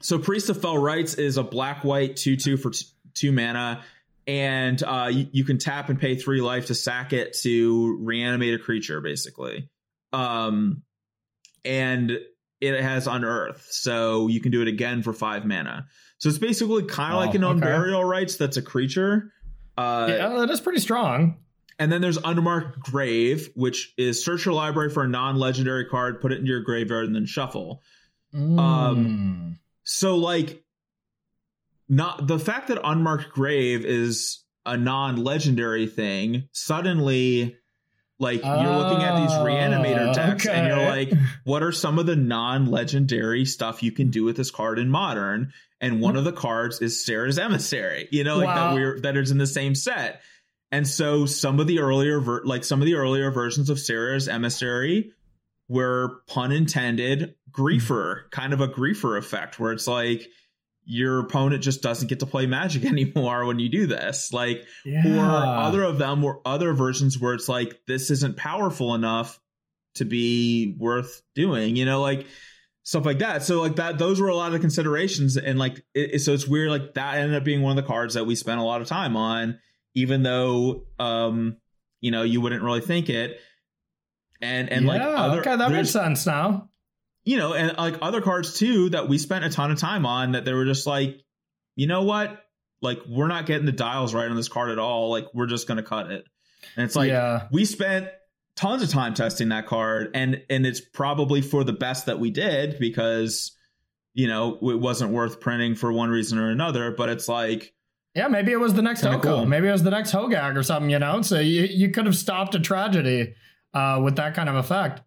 so 0.00 0.18
Priest 0.18 0.50
of 0.50 0.60
Fell 0.60 0.76
Rites 0.76 1.14
is 1.14 1.36
a 1.36 1.42
black 1.42 1.84
white 1.84 2.16
two 2.16 2.36
two 2.36 2.56
for 2.56 2.70
t- 2.70 2.86
two 3.14 3.32
mana, 3.32 3.82
and 4.26 4.82
uh, 4.82 5.08
you, 5.10 5.26
you, 5.32 5.44
can 5.44 5.58
tap 5.58 5.88
and 5.88 5.98
pay 5.98 6.16
three 6.16 6.40
life 6.40 6.66
to 6.66 6.74
sack 6.74 7.12
it 7.12 7.36
to 7.42 7.98
reanimate 8.00 8.54
a 8.54 8.58
creature, 8.58 9.00
basically. 9.00 9.68
Um, 10.12 10.82
and 11.64 12.18
it 12.60 12.80
has 12.80 13.06
Unearth, 13.06 13.66
so 13.70 14.28
you 14.28 14.40
can 14.40 14.52
do 14.52 14.62
it 14.62 14.68
again 14.68 15.02
for 15.02 15.12
five 15.12 15.44
mana. 15.44 15.86
So 16.18 16.28
it's 16.28 16.38
basically 16.38 16.84
kind 16.84 17.12
of 17.12 17.16
oh, 17.16 17.26
like 17.26 17.34
an 17.34 17.44
okay. 17.44 17.66
Unburial 17.66 18.08
Rites 18.08 18.36
that's 18.36 18.56
a 18.56 18.62
creature. 18.62 19.32
Uh, 19.76 20.06
yeah, 20.08 20.28
that 20.28 20.50
is 20.50 20.60
pretty 20.60 20.78
strong. 20.78 21.38
And 21.78 21.90
then 21.90 22.00
there's 22.00 22.18
Unmarked 22.22 22.78
Grave, 22.78 23.50
which 23.56 23.92
is 23.98 24.24
search 24.24 24.44
your 24.44 24.54
library 24.54 24.90
for 24.90 25.02
a 25.02 25.08
non-legendary 25.08 25.86
card, 25.86 26.20
put 26.20 26.30
it 26.30 26.38
into 26.38 26.50
your 26.50 26.60
graveyard, 26.60 27.06
and 27.06 27.14
then 27.14 27.26
shuffle. 27.26 27.82
Mm. 28.32 28.60
Um, 28.60 29.58
so 29.82 30.16
like, 30.16 30.62
not 31.92 32.26
the 32.26 32.38
fact 32.38 32.68
that 32.68 32.78
Unmarked 32.82 33.30
Grave 33.30 33.84
is 33.84 34.42
a 34.64 34.76
non-legendary 34.76 35.86
thing 35.86 36.48
suddenly 36.52 37.56
like 38.18 38.44
you're 38.44 38.76
looking 38.76 39.02
at 39.02 39.20
these 39.20 39.32
reanimator 39.32 40.10
ah, 40.10 40.12
decks 40.12 40.46
okay. 40.46 40.56
and 40.56 40.68
you're 40.68 40.88
like 40.88 41.12
what 41.44 41.64
are 41.64 41.72
some 41.72 41.98
of 41.98 42.06
the 42.06 42.14
non-legendary 42.14 43.44
stuff 43.44 43.82
you 43.82 43.90
can 43.90 44.10
do 44.10 44.22
with 44.22 44.36
this 44.36 44.52
card 44.52 44.78
in 44.78 44.88
modern 44.88 45.52
and 45.80 46.00
one 46.00 46.14
of 46.14 46.24
the 46.24 46.32
cards 46.32 46.80
is 46.80 47.04
Serra's 47.04 47.38
emissary 47.38 48.08
you 48.12 48.22
know 48.22 48.36
like 48.38 48.46
wow. 48.46 48.68
that 48.68 48.74
we're 48.74 49.00
that 49.00 49.16
is 49.16 49.32
in 49.32 49.38
the 49.38 49.46
same 49.46 49.74
set 49.74 50.22
and 50.72 50.88
so 50.88 51.26
some 51.26 51.60
of 51.60 51.66
the 51.66 51.80
earlier, 51.80 52.18
ver- 52.18 52.42
like 52.44 52.64
some 52.64 52.80
of 52.80 52.86
the 52.86 52.94
earlier 52.94 53.30
versions 53.30 53.68
of 53.68 53.78
Serra's 53.78 54.26
emissary 54.26 55.12
were 55.68 56.22
pun 56.26 56.50
intended 56.50 57.34
griefer, 57.50 58.30
kind 58.30 58.54
of 58.54 58.62
a 58.62 58.68
griefer 58.68 59.18
effect 59.18 59.60
where 59.60 59.72
it's 59.72 59.86
like 59.86 60.26
your 60.84 61.20
opponent 61.20 61.62
just 61.62 61.82
doesn't 61.82 62.08
get 62.08 62.20
to 62.20 62.26
play 62.26 62.46
magic 62.46 62.84
anymore 62.86 63.44
when 63.46 63.58
you 63.58 63.68
do 63.68 63.86
this. 63.86 64.32
Like, 64.32 64.64
yeah. 64.84 65.06
or 65.06 65.46
other 65.46 65.82
of 65.82 65.98
them 65.98 66.24
or 66.24 66.40
other 66.44 66.72
versions 66.72 67.18
where 67.18 67.34
it's 67.34 67.48
like, 67.48 67.80
this 67.86 68.10
isn't 68.10 68.36
powerful 68.36 68.94
enough 68.94 69.40
to 69.96 70.04
be 70.04 70.76
worth 70.78 71.22
doing, 71.34 71.76
you 71.76 71.84
know, 71.84 72.00
like, 72.00 72.26
stuff 72.84 73.06
like 73.06 73.20
that. 73.20 73.42
So 73.42 73.60
like 73.60 73.76
that, 73.76 73.98
those 73.98 74.20
were 74.20 74.28
a 74.28 74.34
lot 74.34 74.48
of 74.48 74.52
the 74.52 74.58
considerations, 74.58 75.36
and 75.36 75.58
like 75.58 75.84
it, 75.94 76.20
so 76.20 76.32
it's 76.32 76.46
weird. 76.46 76.70
Like 76.70 76.94
that 76.94 77.16
ended 77.16 77.36
up 77.36 77.44
being 77.44 77.62
one 77.62 77.76
of 77.76 77.82
the 77.82 77.88
cards 77.88 78.14
that 78.14 78.24
we 78.24 78.34
spent 78.34 78.60
a 78.60 78.64
lot 78.64 78.80
of 78.80 78.88
time 78.88 79.16
on, 79.16 79.58
even 79.94 80.22
though 80.22 80.86
um 80.98 81.56
you 82.00 82.10
know 82.10 82.22
you 82.22 82.40
wouldn't 82.40 82.62
really 82.62 82.80
think 82.80 83.08
it. 83.08 83.40
And 84.40 84.68
and 84.70 84.86
yeah, 84.86 84.92
like 84.92 85.02
other, 85.02 85.40
okay, 85.40 85.56
that 85.56 85.70
makes 85.70 85.90
sense 85.90 86.26
now. 86.26 86.68
You 87.24 87.36
know, 87.36 87.54
and 87.54 87.76
like 87.76 87.98
other 88.02 88.20
cards 88.20 88.58
too 88.58 88.90
that 88.90 89.08
we 89.08 89.18
spent 89.18 89.44
a 89.44 89.50
ton 89.50 89.70
of 89.70 89.78
time 89.78 90.06
on 90.06 90.32
that 90.32 90.44
they 90.44 90.52
were 90.52 90.64
just 90.64 90.86
like, 90.86 91.20
you 91.76 91.86
know 91.86 92.02
what, 92.02 92.44
like 92.80 92.98
we're 93.08 93.28
not 93.28 93.46
getting 93.46 93.66
the 93.66 93.72
dials 93.72 94.12
right 94.12 94.28
on 94.28 94.36
this 94.36 94.48
card 94.48 94.70
at 94.70 94.78
all. 94.78 95.10
Like 95.10 95.28
we're 95.32 95.46
just 95.46 95.68
gonna 95.68 95.84
cut 95.84 96.10
it. 96.10 96.26
And 96.76 96.84
it's 96.84 96.96
like 96.96 97.08
yeah. 97.08 97.46
we 97.52 97.64
spent 97.64 98.08
tons 98.56 98.82
of 98.82 98.90
time 98.90 99.14
testing 99.14 99.48
that 99.48 99.66
card 99.66 100.10
and 100.14 100.42
and 100.50 100.66
it's 100.66 100.80
probably 100.80 101.40
for 101.40 101.64
the 101.64 101.72
best 101.72 102.06
that 102.06 102.18
we 102.18 102.30
did 102.30 102.78
because 102.78 103.56
you 104.12 104.28
know 104.28 104.58
it 104.62 104.78
wasn't 104.78 105.10
worth 105.10 105.40
printing 105.40 105.74
for 105.74 105.90
one 105.92 106.10
reason 106.10 106.38
or 106.38 106.50
another 106.50 106.90
but 106.90 107.08
it's 107.08 107.28
like 107.28 107.72
yeah 108.14 108.28
maybe 108.28 108.52
it 108.52 108.60
was 108.60 108.74
the 108.74 108.82
next 108.82 109.04
Oko 109.04 109.20
cool. 109.20 109.46
maybe 109.46 109.68
it 109.68 109.72
was 109.72 109.82
the 109.82 109.90
next 109.90 110.12
Hogak 110.12 110.54
or 110.54 110.62
something 110.62 110.90
you 110.90 110.98
know 110.98 111.22
so 111.22 111.38
you, 111.38 111.62
you 111.62 111.90
could 111.90 112.04
have 112.04 112.16
stopped 112.16 112.54
a 112.54 112.60
tragedy 112.60 113.34
uh, 113.72 113.98
with 114.04 114.16
that 114.16 114.34
kind 114.34 114.50
of 114.50 114.56
effect 114.56 115.00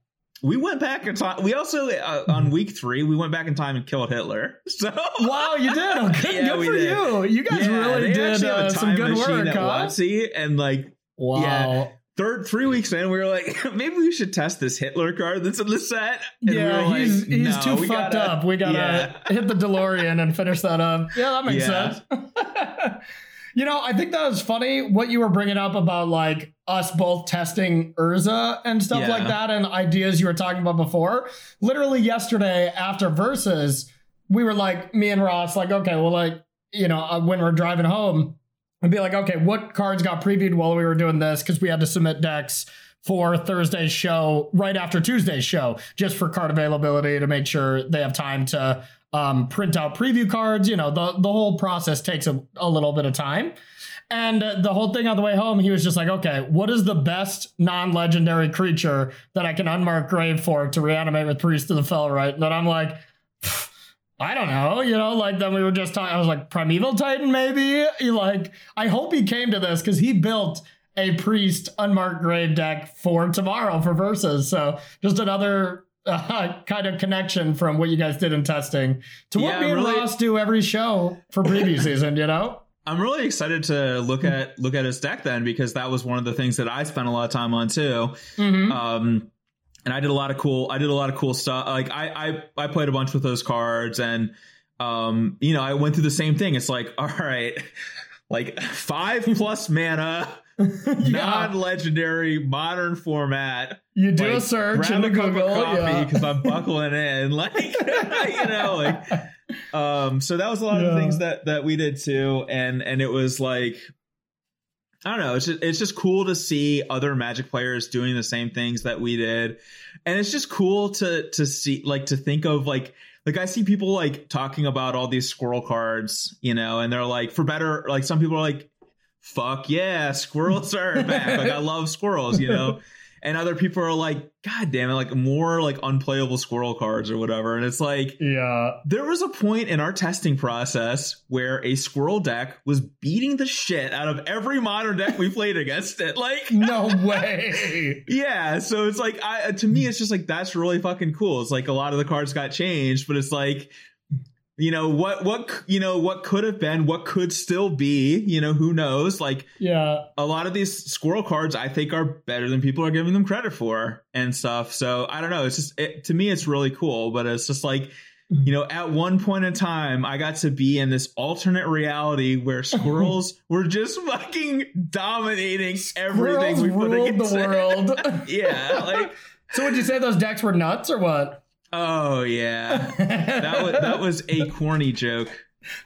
we 0.43 0.57
went 0.57 0.79
back 0.79 1.07
in 1.07 1.15
time. 1.15 1.43
We 1.43 1.53
also 1.53 1.89
uh, 1.89 2.25
on 2.27 2.49
week 2.49 2.77
three 2.77 3.03
we 3.03 3.15
went 3.15 3.31
back 3.31 3.47
in 3.47 3.55
time 3.55 3.75
and 3.75 3.85
killed 3.85 4.11
Hitler. 4.11 4.61
So 4.67 4.91
wow, 5.21 5.55
you 5.57 5.73
did. 5.73 5.77
Oh, 5.97 6.09
good, 6.21 6.33
yeah, 6.33 6.55
good 6.55 6.65
for 6.65 6.73
did. 6.73 6.89
you. 6.89 7.23
You 7.23 7.43
guys 7.43 7.67
yeah, 7.67 7.77
really 7.77 8.13
did 8.13 8.43
uh, 8.43 8.69
some 8.69 8.95
good 8.95 9.15
work, 9.15 9.47
huh? 9.47 9.89
and 10.35 10.57
like 10.57 10.91
wow. 11.17 11.41
Yeah, 11.41 11.87
third 12.17 12.47
three 12.47 12.65
weeks 12.65 12.91
in, 12.93 13.09
we 13.09 13.17
were 13.17 13.27
like, 13.27 13.55
maybe 13.73 13.95
we 13.95 14.11
should 14.11 14.33
test 14.33 14.59
this 14.59 14.77
Hitler 14.77 15.13
card 15.13 15.43
that's 15.43 15.59
in 15.59 15.67
the 15.67 15.79
set. 15.79 16.21
And 16.41 16.55
yeah, 16.55 16.91
we 16.91 16.99
he's 16.99 17.21
like, 17.21 17.29
he's 17.29 17.65
no, 17.65 17.77
too 17.77 17.87
fucked 17.87 18.13
gotta, 18.13 18.31
up. 18.31 18.43
We 18.43 18.57
gotta 18.57 18.73
yeah. 18.73 19.33
hit 19.33 19.47
the 19.47 19.53
DeLorean 19.53 20.21
and 20.21 20.35
finish 20.35 20.61
that 20.61 20.81
up. 20.81 21.09
Yeah, 21.15 21.31
that 21.31 21.45
makes 21.45 21.65
sense. 21.65 22.01
You 23.55 23.63
know, 23.63 23.81
I 23.81 23.93
think 23.93 24.11
that 24.11 24.29
was 24.29 24.41
funny 24.41 24.81
what 24.81 25.09
you 25.09 25.21
were 25.21 25.29
bringing 25.29 25.57
up 25.57 25.75
about 25.75 26.09
like 26.09 26.53
us 26.67 26.91
both 26.91 27.25
testing 27.25 27.93
Urza 27.93 28.59
and 28.65 28.83
stuff 28.83 28.99
yeah. 28.99 29.07
like 29.07 29.27
that, 29.27 29.49
and 29.49 29.65
ideas 29.65 30.19
you 30.19 30.27
were 30.27 30.33
talking 30.33 30.61
about 30.61 30.75
before. 30.75 31.29
Literally 31.61 32.01
yesterday 32.01 32.67
after 32.67 33.09
versus, 33.09 33.89
we 34.27 34.43
were 34.43 34.53
like, 34.53 34.93
me 34.93 35.09
and 35.09 35.23
Ross, 35.23 35.55
like, 35.55 35.71
okay, 35.71 35.95
well, 35.95 36.11
like, 36.11 36.43
you 36.73 36.89
know, 36.89 36.99
uh, 36.99 37.21
when 37.21 37.39
we're 37.39 37.53
driving 37.53 37.85
home 37.85 38.35
and 38.81 38.91
be 38.91 38.99
like, 38.99 39.13
okay, 39.13 39.37
what 39.37 39.73
cards 39.73 40.03
got 40.03 40.21
previewed 40.21 40.53
while 40.53 40.75
we 40.75 40.83
were 40.83 40.95
doing 40.95 41.19
this? 41.19 41.41
Because 41.41 41.61
we 41.61 41.69
had 41.69 41.79
to 41.79 41.87
submit 41.87 42.19
decks 42.19 42.65
for 43.03 43.37
Thursday's 43.37 43.91
show 43.91 44.49
right 44.51 44.75
after 44.75 44.99
Tuesday's 44.99 45.45
show, 45.45 45.77
just 45.95 46.17
for 46.17 46.27
card 46.27 46.51
availability 46.51 47.19
to 47.19 47.27
make 47.27 47.47
sure 47.47 47.87
they 47.87 48.01
have 48.01 48.13
time 48.13 48.45
to 48.47 48.85
um, 49.15 49.47
print 49.47 49.77
out 49.77 49.95
preview 49.95 50.29
cards. 50.29 50.67
You 50.67 50.75
know, 50.75 50.91
the, 50.91 51.13
the 51.13 51.31
whole 51.31 51.57
process 51.57 52.01
takes 52.01 52.27
a, 52.27 52.43
a 52.57 52.69
little 52.69 52.91
bit 52.91 53.05
of 53.05 53.13
time. 53.13 53.53
And 54.11 54.43
uh, 54.43 54.61
the 54.61 54.73
whole 54.73 54.93
thing 54.93 55.07
on 55.07 55.15
the 55.15 55.23
way 55.23 55.35
home, 55.35 55.59
he 55.59 55.71
was 55.71 55.83
just 55.83 55.97
like, 55.97 56.09
okay, 56.09 56.45
what 56.49 56.69
is 56.69 56.83
the 56.83 56.93
best 56.93 57.53
non 57.57 57.91
legendary 57.91 58.49
creature 58.49 59.13
that 59.33 59.45
I 59.45 59.53
can 59.53 59.65
unmark 59.65 60.09
grave 60.09 60.41
for 60.41 60.67
to 60.67 60.81
reanimate 60.81 61.25
with 61.25 61.39
Priest 61.39 61.71
of 61.71 61.77
the 61.77 61.83
Fell 61.83 62.11
Rites? 62.11 62.35
And 62.35 62.43
then 62.43 62.53
I'm 62.53 62.67
like, 62.67 62.95
I 64.19 64.33
don't 64.35 64.47
know, 64.47 64.81
you 64.81 64.97
know, 64.97 65.13
like 65.13 65.39
then 65.39 65.53
we 65.53 65.63
were 65.63 65.71
just 65.71 65.93
talking. 65.93 66.13
I 66.13 66.19
was 66.19 66.27
like, 66.27 66.49
Primeval 66.49 66.95
Titan, 66.95 67.31
maybe. 67.31 67.85
He 67.99 68.11
like, 68.11 68.53
I 68.77 68.87
hope 68.87 69.13
he 69.13 69.23
came 69.23 69.51
to 69.51 69.59
this 69.59 69.81
because 69.81 69.97
he 69.97 70.13
built 70.13 70.61
a 70.97 71.15
priest 71.15 71.69
unmarked 71.77 72.21
grave 72.21 72.55
deck 72.55 72.95
for 72.97 73.27
tomorrow 73.29 73.81
for 73.81 73.93
verses. 73.93 74.49
So 74.49 74.79
just 75.01 75.19
another 75.19 75.85
uh, 76.05 76.61
kind 76.65 76.87
of 76.87 76.99
connection 76.99 77.53
from 77.53 77.77
what 77.77 77.89
you 77.89 77.97
guys 77.97 78.17
did 78.17 78.33
in 78.33 78.43
testing 78.43 79.03
to 79.31 79.39
what 79.39 79.55
yeah, 79.55 79.59
me 79.59 79.71
and 79.71 79.75
really, 79.75 79.99
Ross 79.99 80.15
do 80.15 80.37
every 80.37 80.61
show 80.61 81.17
for 81.31 81.43
preview 81.43 81.79
season. 81.83 82.17
You 82.17 82.27
know. 82.27 82.61
I'm 82.87 83.01
really 83.01 83.25
excited 83.25 83.63
to 83.65 83.99
look 84.01 84.23
at 84.23 84.59
look 84.59 84.75
at 84.75 84.85
his 84.85 84.99
deck 84.99 85.23
then 85.23 85.43
because 85.43 85.73
that 85.73 85.89
was 85.89 86.05
one 86.05 86.19
of 86.19 86.25
the 86.25 86.33
things 86.33 86.57
that 86.57 86.69
I 86.69 86.83
spent 86.83 87.07
a 87.07 87.11
lot 87.11 87.25
of 87.25 87.31
time 87.31 87.53
on 87.55 87.67
too. 87.67 88.13
Mm-hmm. 88.37 88.71
Um, 88.71 89.31
and 89.85 89.93
I 89.93 89.99
did 89.99 90.09
a 90.09 90.13
lot 90.13 90.31
of 90.31 90.37
cool 90.37 90.69
I 90.69 90.77
did 90.77 90.89
a 90.89 90.93
lot 90.93 91.09
of 91.09 91.15
cool 91.15 91.33
stuff. 91.33 91.65
Like 91.67 91.89
I 91.91 92.09
I 92.09 92.43
I 92.57 92.67
played 92.67 92.89
a 92.89 92.91
bunch 92.91 93.13
with 93.13 93.23
those 93.23 93.43
cards 93.43 93.99
and 93.99 94.35
um 94.79 95.37
you 95.39 95.53
know, 95.53 95.61
I 95.61 95.73
went 95.73 95.95
through 95.95 96.03
the 96.03 96.11
same 96.11 96.35
thing. 96.37 96.55
It's 96.55 96.69
like, 96.69 96.93
all 96.97 97.07
right, 97.07 97.53
like 98.29 98.61
5 98.61 99.25
plus 99.35 99.69
mana. 99.69 100.27
non-legendary 100.87 102.39
modern 102.39 102.95
format. 102.95 103.81
You 103.93 104.11
do 104.11 104.23
like, 104.23 104.33
a 104.37 104.41
search 104.41 104.89
in 104.89 105.01
the 105.01 105.09
Google, 105.09 105.49
yeah, 105.49 106.03
because 106.03 106.23
I'm 106.23 106.41
buckling 106.41 106.93
in, 106.93 107.31
like 107.31 107.53
you 107.61 108.45
know, 108.47 108.75
like 108.77 109.73
um. 109.73 110.21
So 110.21 110.37
that 110.37 110.49
was 110.49 110.61
a 110.61 110.65
lot 110.65 110.81
yeah. 110.81 110.89
of 110.89 110.99
things 110.99 111.19
that 111.19 111.45
that 111.45 111.63
we 111.63 111.75
did 111.75 111.97
too, 111.97 112.45
and 112.47 112.81
and 112.81 113.01
it 113.01 113.09
was 113.09 113.39
like 113.39 113.77
I 115.05 115.11
don't 115.11 115.19
know. 115.19 115.35
It's 115.35 115.45
just, 115.45 115.63
it's 115.63 115.77
just 115.77 115.95
cool 115.95 116.25
to 116.25 116.35
see 116.35 116.83
other 116.89 117.15
Magic 117.15 117.49
players 117.49 117.89
doing 117.89 118.15
the 118.15 118.23
same 118.23 118.49
things 118.49 118.83
that 118.83 118.99
we 118.99 119.17
did, 119.17 119.57
and 120.05 120.17
it's 120.17 120.31
just 120.31 120.49
cool 120.49 120.89
to 120.91 121.29
to 121.31 121.45
see 121.45 121.83
like 121.85 122.07
to 122.07 122.17
think 122.17 122.45
of 122.45 122.65
like 122.65 122.93
like 123.25 123.37
I 123.37 123.45
see 123.45 123.63
people 123.63 123.93
like 123.93 124.29
talking 124.29 124.65
about 124.65 124.95
all 124.95 125.07
these 125.07 125.27
squirrel 125.27 125.61
cards, 125.61 126.37
you 126.41 126.53
know, 126.53 126.79
and 126.79 126.93
they're 126.93 127.05
like 127.05 127.31
for 127.31 127.43
better. 127.43 127.85
Like 127.87 128.03
some 128.03 128.19
people 128.19 128.37
are 128.37 128.41
like, 128.41 128.69
"Fuck 129.25 129.69
yeah, 129.69 130.11
squirrels 130.11 130.73
are 130.73 131.03
back!" 131.03 131.37
like 131.37 131.51
I 131.51 131.57
love 131.57 131.89
squirrels, 131.89 132.39
you 132.39 132.47
know 132.49 132.79
and 133.25 133.35
other 133.37 133.55
people 133.55 133.81
are 133.83 133.91
like, 133.91 134.31
God 134.43 134.71
damn 134.71 134.91
it, 134.91 134.93
like 134.93 135.13
more 135.15 135.59
like 135.59 135.79
unplayable 135.81 136.37
squirrel 136.37 136.75
cards 136.75 137.09
or 137.09 137.17
whatever. 137.17 137.55
And 137.57 137.65
it's 137.65 137.79
like, 137.79 138.17
yeah, 138.19 138.81
there 138.85 139.03
was 139.03 139.23
a 139.23 139.27
point 139.27 139.67
in 139.67 139.79
our 139.79 139.91
testing 139.91 140.37
process 140.37 141.23
where 141.27 141.59
a 141.65 141.75
squirrel 141.75 142.19
deck 142.19 142.59
was 142.65 142.81
beating 142.81 143.37
the 143.37 143.47
shit 143.47 143.91
out 143.93 144.07
of 144.07 144.27
every 144.27 144.61
modern 144.61 144.97
deck 144.97 145.17
we 145.17 145.31
played 145.31 145.57
against 145.57 145.99
it. 146.01 146.17
Like, 146.17 146.43
no 146.51 146.85
way. 147.03 148.03
yeah. 148.07 148.59
So 148.59 148.87
it's 148.87 148.99
like, 148.99 149.19
I, 149.23 149.53
to 149.53 149.67
me, 149.67 149.87
it's 149.87 149.97
just 149.97 150.11
like, 150.11 150.27
that's 150.27 150.55
really 150.55 150.79
fucking 150.79 151.15
cool. 151.15 151.41
It's 151.41 151.49
like 151.49 151.67
a 151.67 151.73
lot 151.73 151.93
of 151.93 151.97
the 151.97 152.05
cards 152.05 152.31
got 152.31 152.51
changed, 152.51 153.07
but 153.07 153.17
it's 153.17 153.31
like, 153.31 153.71
you 154.57 154.71
know 154.71 154.89
what 154.89 155.25
what 155.25 155.63
you 155.67 155.79
know 155.79 155.99
what 155.99 156.23
could 156.23 156.43
have 156.43 156.59
been 156.59 156.85
what 156.85 157.05
could 157.05 157.33
still 157.33 157.69
be 157.69 158.17
you 158.19 158.39
know 158.39 158.53
who 158.53 158.73
knows? 158.73 159.19
Like 159.19 159.45
yeah. 159.59 160.05
a 160.17 160.25
lot 160.25 160.47
of 160.47 160.53
these 160.53 160.85
squirrel 160.85 161.23
cards 161.23 161.55
i 161.55 161.67
think 161.67 161.93
are 161.93 162.05
better 162.05 162.49
than 162.49 162.61
people 162.61 162.85
are 162.85 162.91
giving 162.91 163.13
them 163.13 163.25
credit 163.25 163.53
for 163.53 164.03
and 164.13 164.35
stuff. 164.35 164.71
So 164.73 165.07
i 165.09 165.21
don't 165.21 165.29
know. 165.29 165.45
It's 165.45 165.57
just 165.57 165.79
it, 165.79 166.05
to 166.05 166.13
me 166.13 166.29
it's 166.29 166.47
really 166.47 166.71
cool 166.71 167.11
but 167.11 167.25
it's 167.25 167.47
just 167.47 167.63
like 167.63 167.91
you 168.29 168.53
know 168.53 168.65
at 168.65 168.89
one 168.89 169.19
point 169.19 169.45
in 169.45 169.53
time 169.53 170.03
i 170.03 170.17
got 170.17 170.37
to 170.37 170.49
be 170.49 170.79
in 170.79 170.89
this 170.89 171.13
alternate 171.15 171.67
reality 171.67 172.37
where 172.37 172.63
squirrels 172.63 173.39
were 173.49 173.65
just 173.65 174.01
fucking 174.01 174.65
dominating 174.89 175.77
everything 175.95 176.59
we 176.61 176.69
put 176.69 176.91
against 176.91 177.33
the 177.33 177.39
world. 177.39 178.01
Yeah 178.27 178.83
like 178.85 179.11
so 179.51 179.65
would 179.65 179.75
you 179.75 179.83
say? 179.83 179.99
Those 179.99 180.15
decks 180.15 180.43
were 180.43 180.53
nuts 180.53 180.89
or 180.89 180.97
what 180.97 181.44
Oh 181.73 182.23
yeah, 182.23 182.91
that 182.97 183.63
was 183.63 183.71
that 183.73 183.99
was 183.99 184.23
a 184.29 184.49
corny 184.49 184.91
joke. 184.91 185.29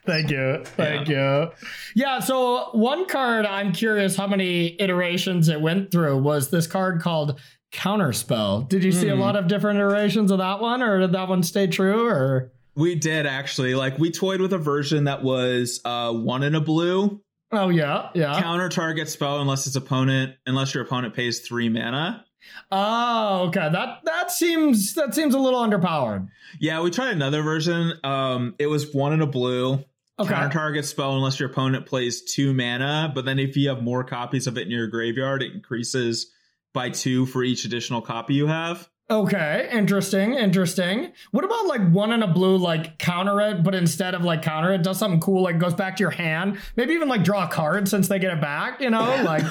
Thank 0.06 0.30
you, 0.30 0.62
thank 0.66 1.08
yeah. 1.08 1.46
you. 1.46 1.52
Yeah. 1.96 2.20
So 2.20 2.70
one 2.72 3.08
card, 3.08 3.46
I'm 3.46 3.72
curious 3.72 4.16
how 4.16 4.28
many 4.28 4.80
iterations 4.80 5.48
it 5.48 5.62
went 5.62 5.92
through. 5.92 6.22
Was 6.22 6.50
this 6.50 6.68
card 6.68 7.02
called 7.02 7.40
Counterspell? 7.72 8.68
Did 8.68 8.84
you 8.84 8.92
mm. 8.92 8.96
see 8.96 9.08
a 9.08 9.16
hmm. 9.16 9.22
lot 9.22 9.36
of 9.36 9.48
different 9.48 9.80
iterations 9.80 10.32
of 10.32 10.40
that 10.40 10.60
one, 10.60 10.82
or 10.82 11.00
did 11.00 11.14
that 11.14 11.30
one 11.30 11.44
stay 11.44 11.68
true? 11.68 12.08
Or 12.08 12.52
we 12.76 12.96
did 12.96 13.26
actually. 13.26 13.76
Like 13.76 13.98
we 13.98 14.12
toyed 14.12 14.42
with 14.42 14.54
a 14.54 14.58
version 14.58 15.06
that 15.06 15.24
was 15.24 15.82
uh, 15.86 16.12
one 16.14 16.44
in 16.44 16.56
a 16.56 16.62
blue. 16.62 17.22
Oh 17.52 17.70
yeah, 17.70 18.10
yeah. 18.14 18.40
Counter 18.40 18.70
target 18.70 19.10
spell 19.10 19.42
unless 19.42 19.66
its 19.66 19.76
opponent, 19.76 20.36
unless 20.46 20.74
your 20.74 20.84
opponent 20.84 21.16
pays 21.16 21.40
three 21.40 21.70
mana. 21.70 22.26
Oh, 22.72 23.48
okay. 23.48 23.70
That 23.72 24.00
that 24.06 24.32
seems 24.32 24.94
that 24.94 25.14
seems 25.14 25.34
a 25.34 25.40
little 25.40 25.60
underpowered. 25.60 26.30
Yeah, 26.60 26.82
we 26.82 26.92
tried 26.92 27.14
another 27.14 27.42
version. 27.42 27.94
Um, 28.04 28.56
it 28.60 28.68
was 28.68 28.94
one 28.94 29.14
in 29.14 29.22
a 29.22 29.28
blue. 29.28 29.84
Okay. 30.20 30.34
Counter 30.34 30.50
target 30.52 30.86
spell 30.86 31.16
unless 31.16 31.40
your 31.40 31.50
opponent 31.50 31.86
plays 31.86 32.22
two 32.22 32.54
mana, 32.54 33.12
but 33.16 33.24
then 33.24 33.40
if 33.40 33.56
you 33.56 33.70
have 33.70 33.82
more 33.82 34.04
copies 34.04 34.48
of 34.48 34.58
it 34.58 34.64
in 34.64 34.72
your 34.72 34.88
graveyard, 34.88 35.42
it 35.42 35.54
increases 35.54 36.34
by 36.74 36.90
two 36.90 37.26
for 37.26 37.42
each 37.42 37.64
additional 37.64 38.02
copy 38.02 38.34
you 38.34 38.48
have. 38.48 38.90
Okay, 39.12 39.68
interesting, 39.72 40.36
interesting. 40.36 41.12
What 41.32 41.44
about 41.44 41.66
like 41.66 41.90
one 41.90 42.12
in 42.12 42.22
a 42.22 42.28
blue, 42.28 42.58
like 42.58 43.00
counter 43.00 43.42
it, 43.42 43.64
but 43.64 43.74
instead 43.74 44.14
of 44.14 44.24
like 44.24 44.44
counter 44.44 44.72
it, 44.72 44.84
does 44.84 45.00
something 45.00 45.20
cool, 45.20 45.42
like 45.42 45.58
goes 45.58 45.74
back 45.74 45.98
to 45.98 46.02
your 46.02 46.12
hand. 46.12 46.60
Maybe 46.76 46.94
even 46.94 47.08
like 47.08 47.24
draw 47.24 47.46
a 47.46 47.48
card 47.48 47.88
since 47.88 48.08
they 48.08 48.20
get 48.20 48.34
it 48.34 48.42
back, 48.42 48.82
you 48.82 48.90
know? 48.90 49.24
Like 49.24 49.44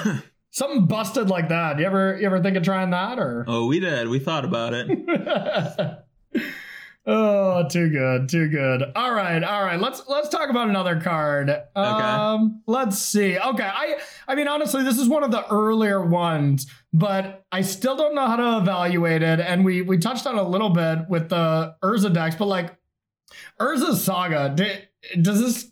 Something 0.59 0.87
busted 0.87 1.29
like 1.29 1.47
that. 1.47 1.79
You 1.79 1.85
ever 1.85 2.17
you 2.19 2.25
ever 2.25 2.43
think 2.43 2.57
of 2.57 2.63
trying 2.63 2.89
that 2.89 3.17
or? 3.17 3.45
Oh, 3.47 3.67
we 3.67 3.79
did. 3.79 4.09
We 4.09 4.19
thought 4.19 4.43
about 4.43 4.73
it. 4.73 4.89
oh, 7.05 7.65
too 7.69 7.89
good, 7.89 8.27
too 8.27 8.49
good. 8.49 8.83
All 8.93 9.13
right, 9.13 9.41
all 9.41 9.63
right. 9.63 9.79
Let's 9.79 10.03
let's 10.09 10.27
talk 10.27 10.49
about 10.49 10.67
another 10.67 10.99
card. 10.99 11.49
Okay. 11.49 11.63
Um, 11.77 12.61
let's 12.67 12.99
see. 12.99 13.39
Okay, 13.39 13.63
I 13.63 13.99
I 14.27 14.35
mean 14.35 14.49
honestly, 14.49 14.83
this 14.83 14.99
is 14.99 15.07
one 15.07 15.23
of 15.23 15.31
the 15.31 15.47
earlier 15.49 16.05
ones 16.05 16.67
but 16.91 17.45
I 17.51 17.61
still 17.61 17.95
don't 17.95 18.15
know 18.15 18.27
how 18.27 18.35
to 18.35 18.57
evaluate 18.57 19.21
it. 19.21 19.39
And 19.39 19.63
we 19.63 19.81
we 19.81 19.97
touched 19.97 20.27
on 20.27 20.35
a 20.35 20.43
little 20.43 20.71
bit 20.71 21.07
with 21.07 21.29
the 21.29 21.75
Urza 21.81 22.13
decks, 22.13 22.35
but 22.35 22.47
like 22.47 22.75
Urza's 23.61 24.03
Saga, 24.03 24.55
does 25.21 25.39
this? 25.39 25.71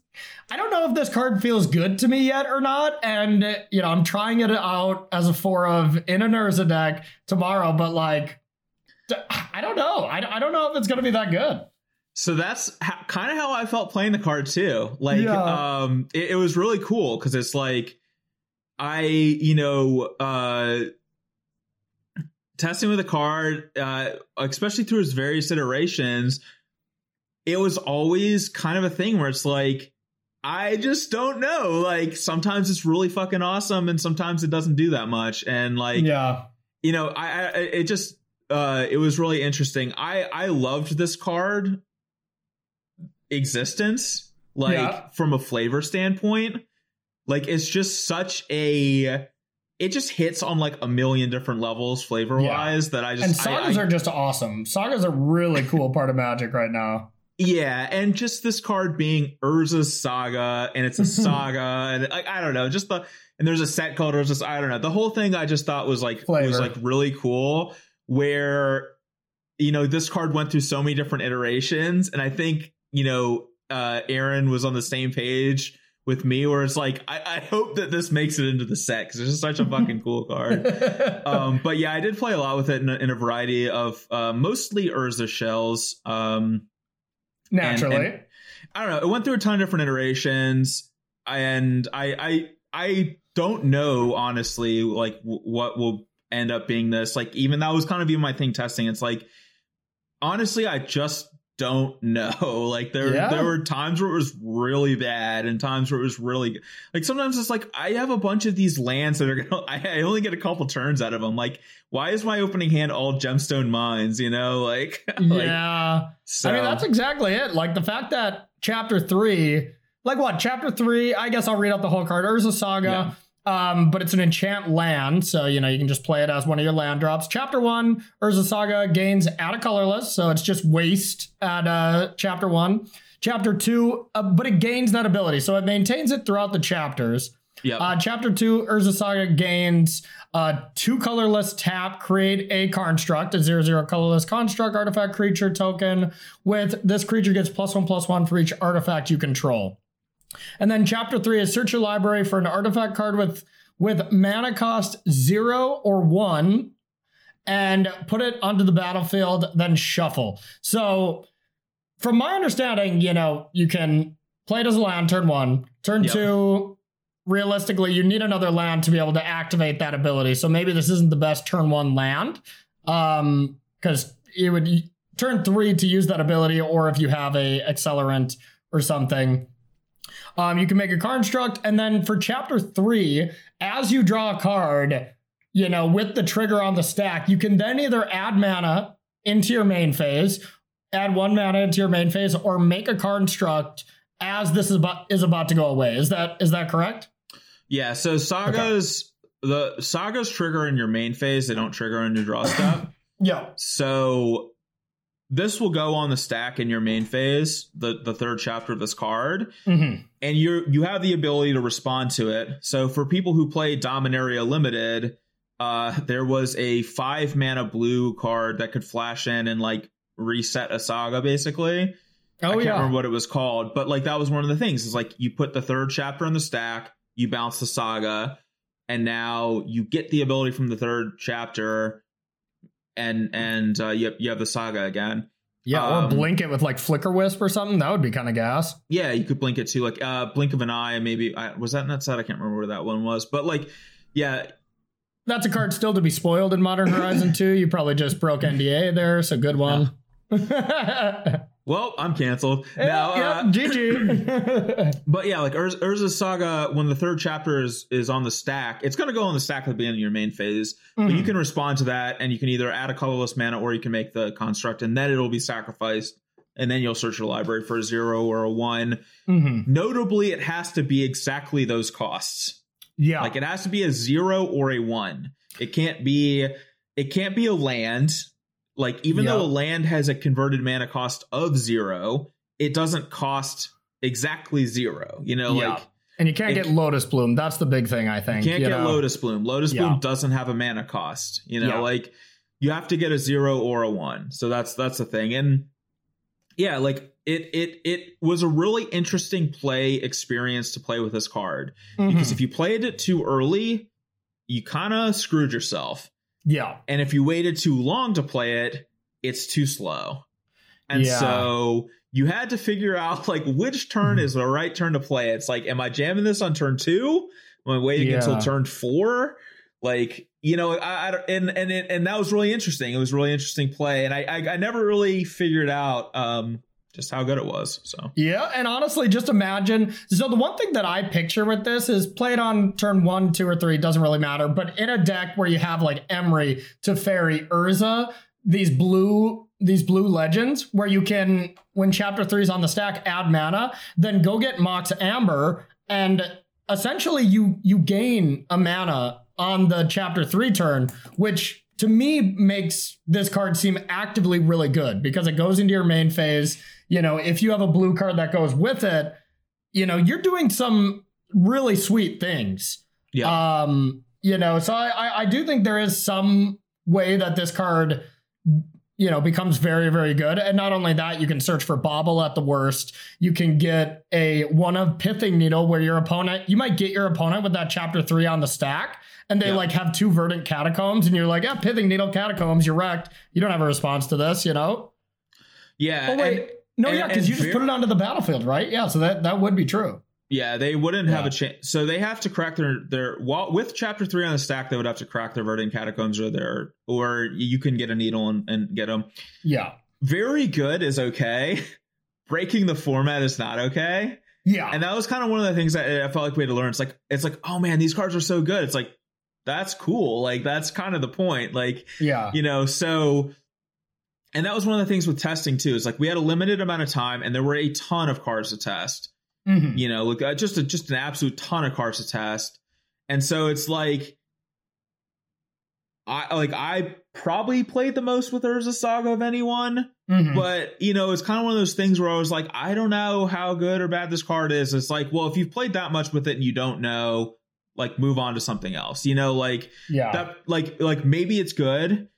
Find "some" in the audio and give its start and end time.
360.50-361.06, 366.02-366.60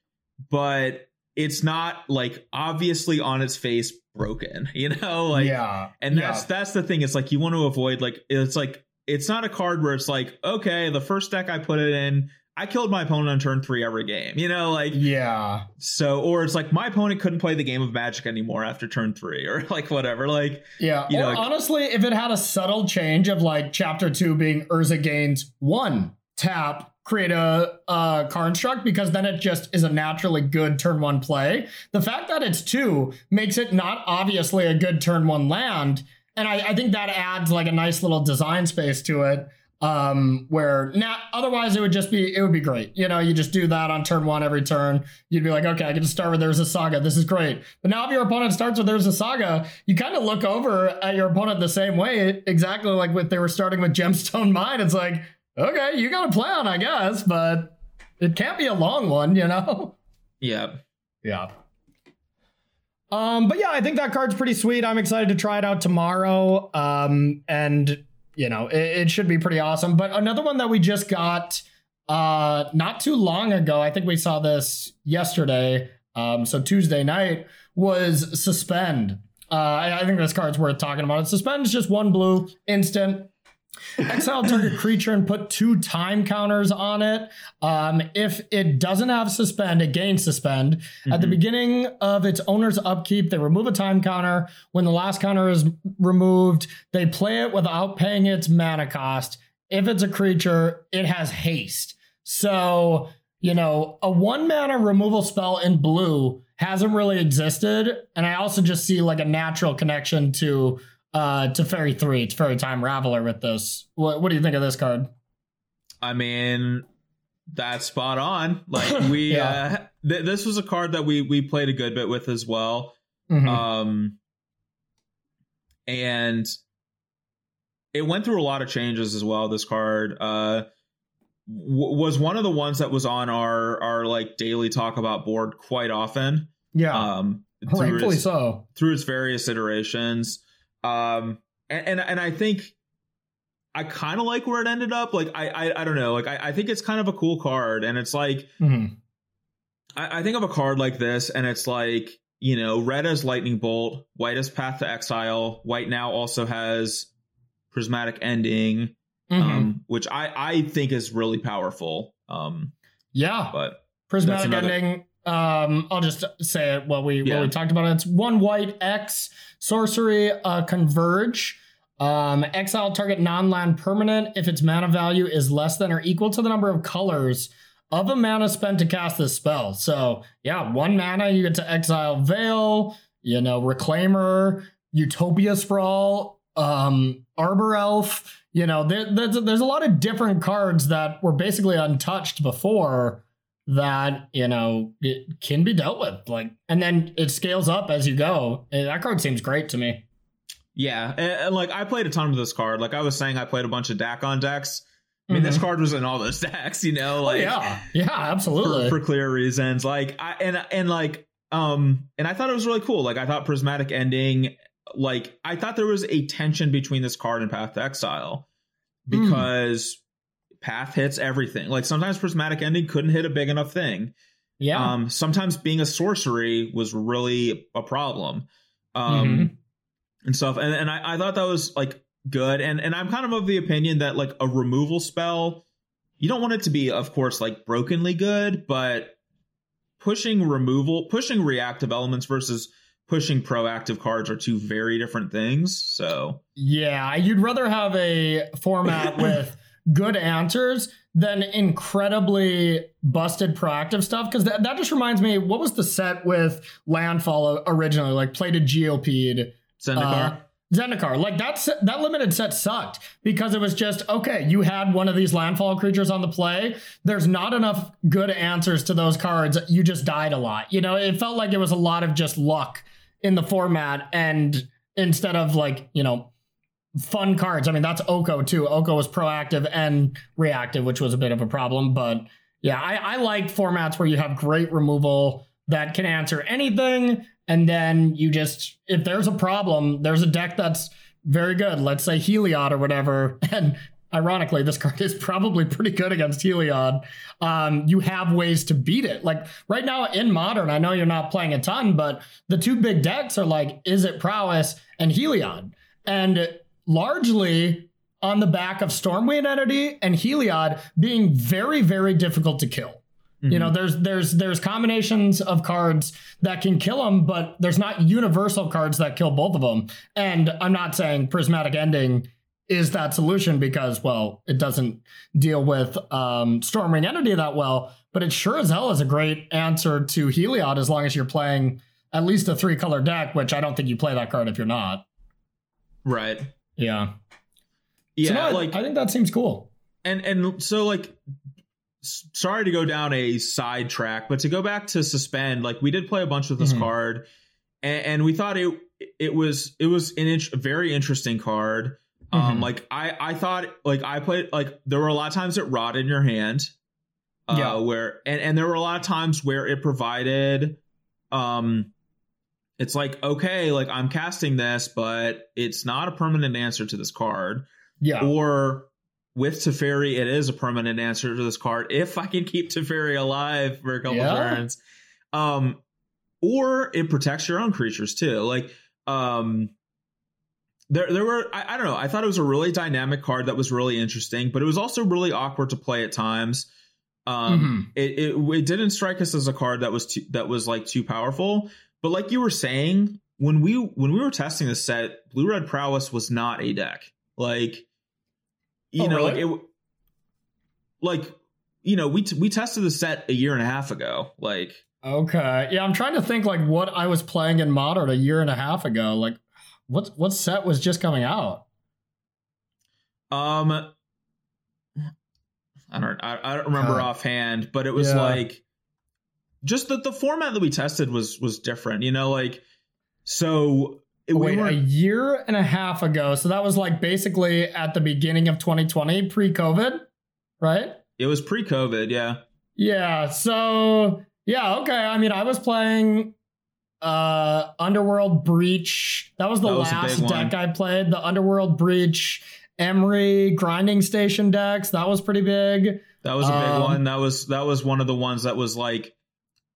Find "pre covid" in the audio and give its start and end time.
429.30-430.02, 431.42-432.12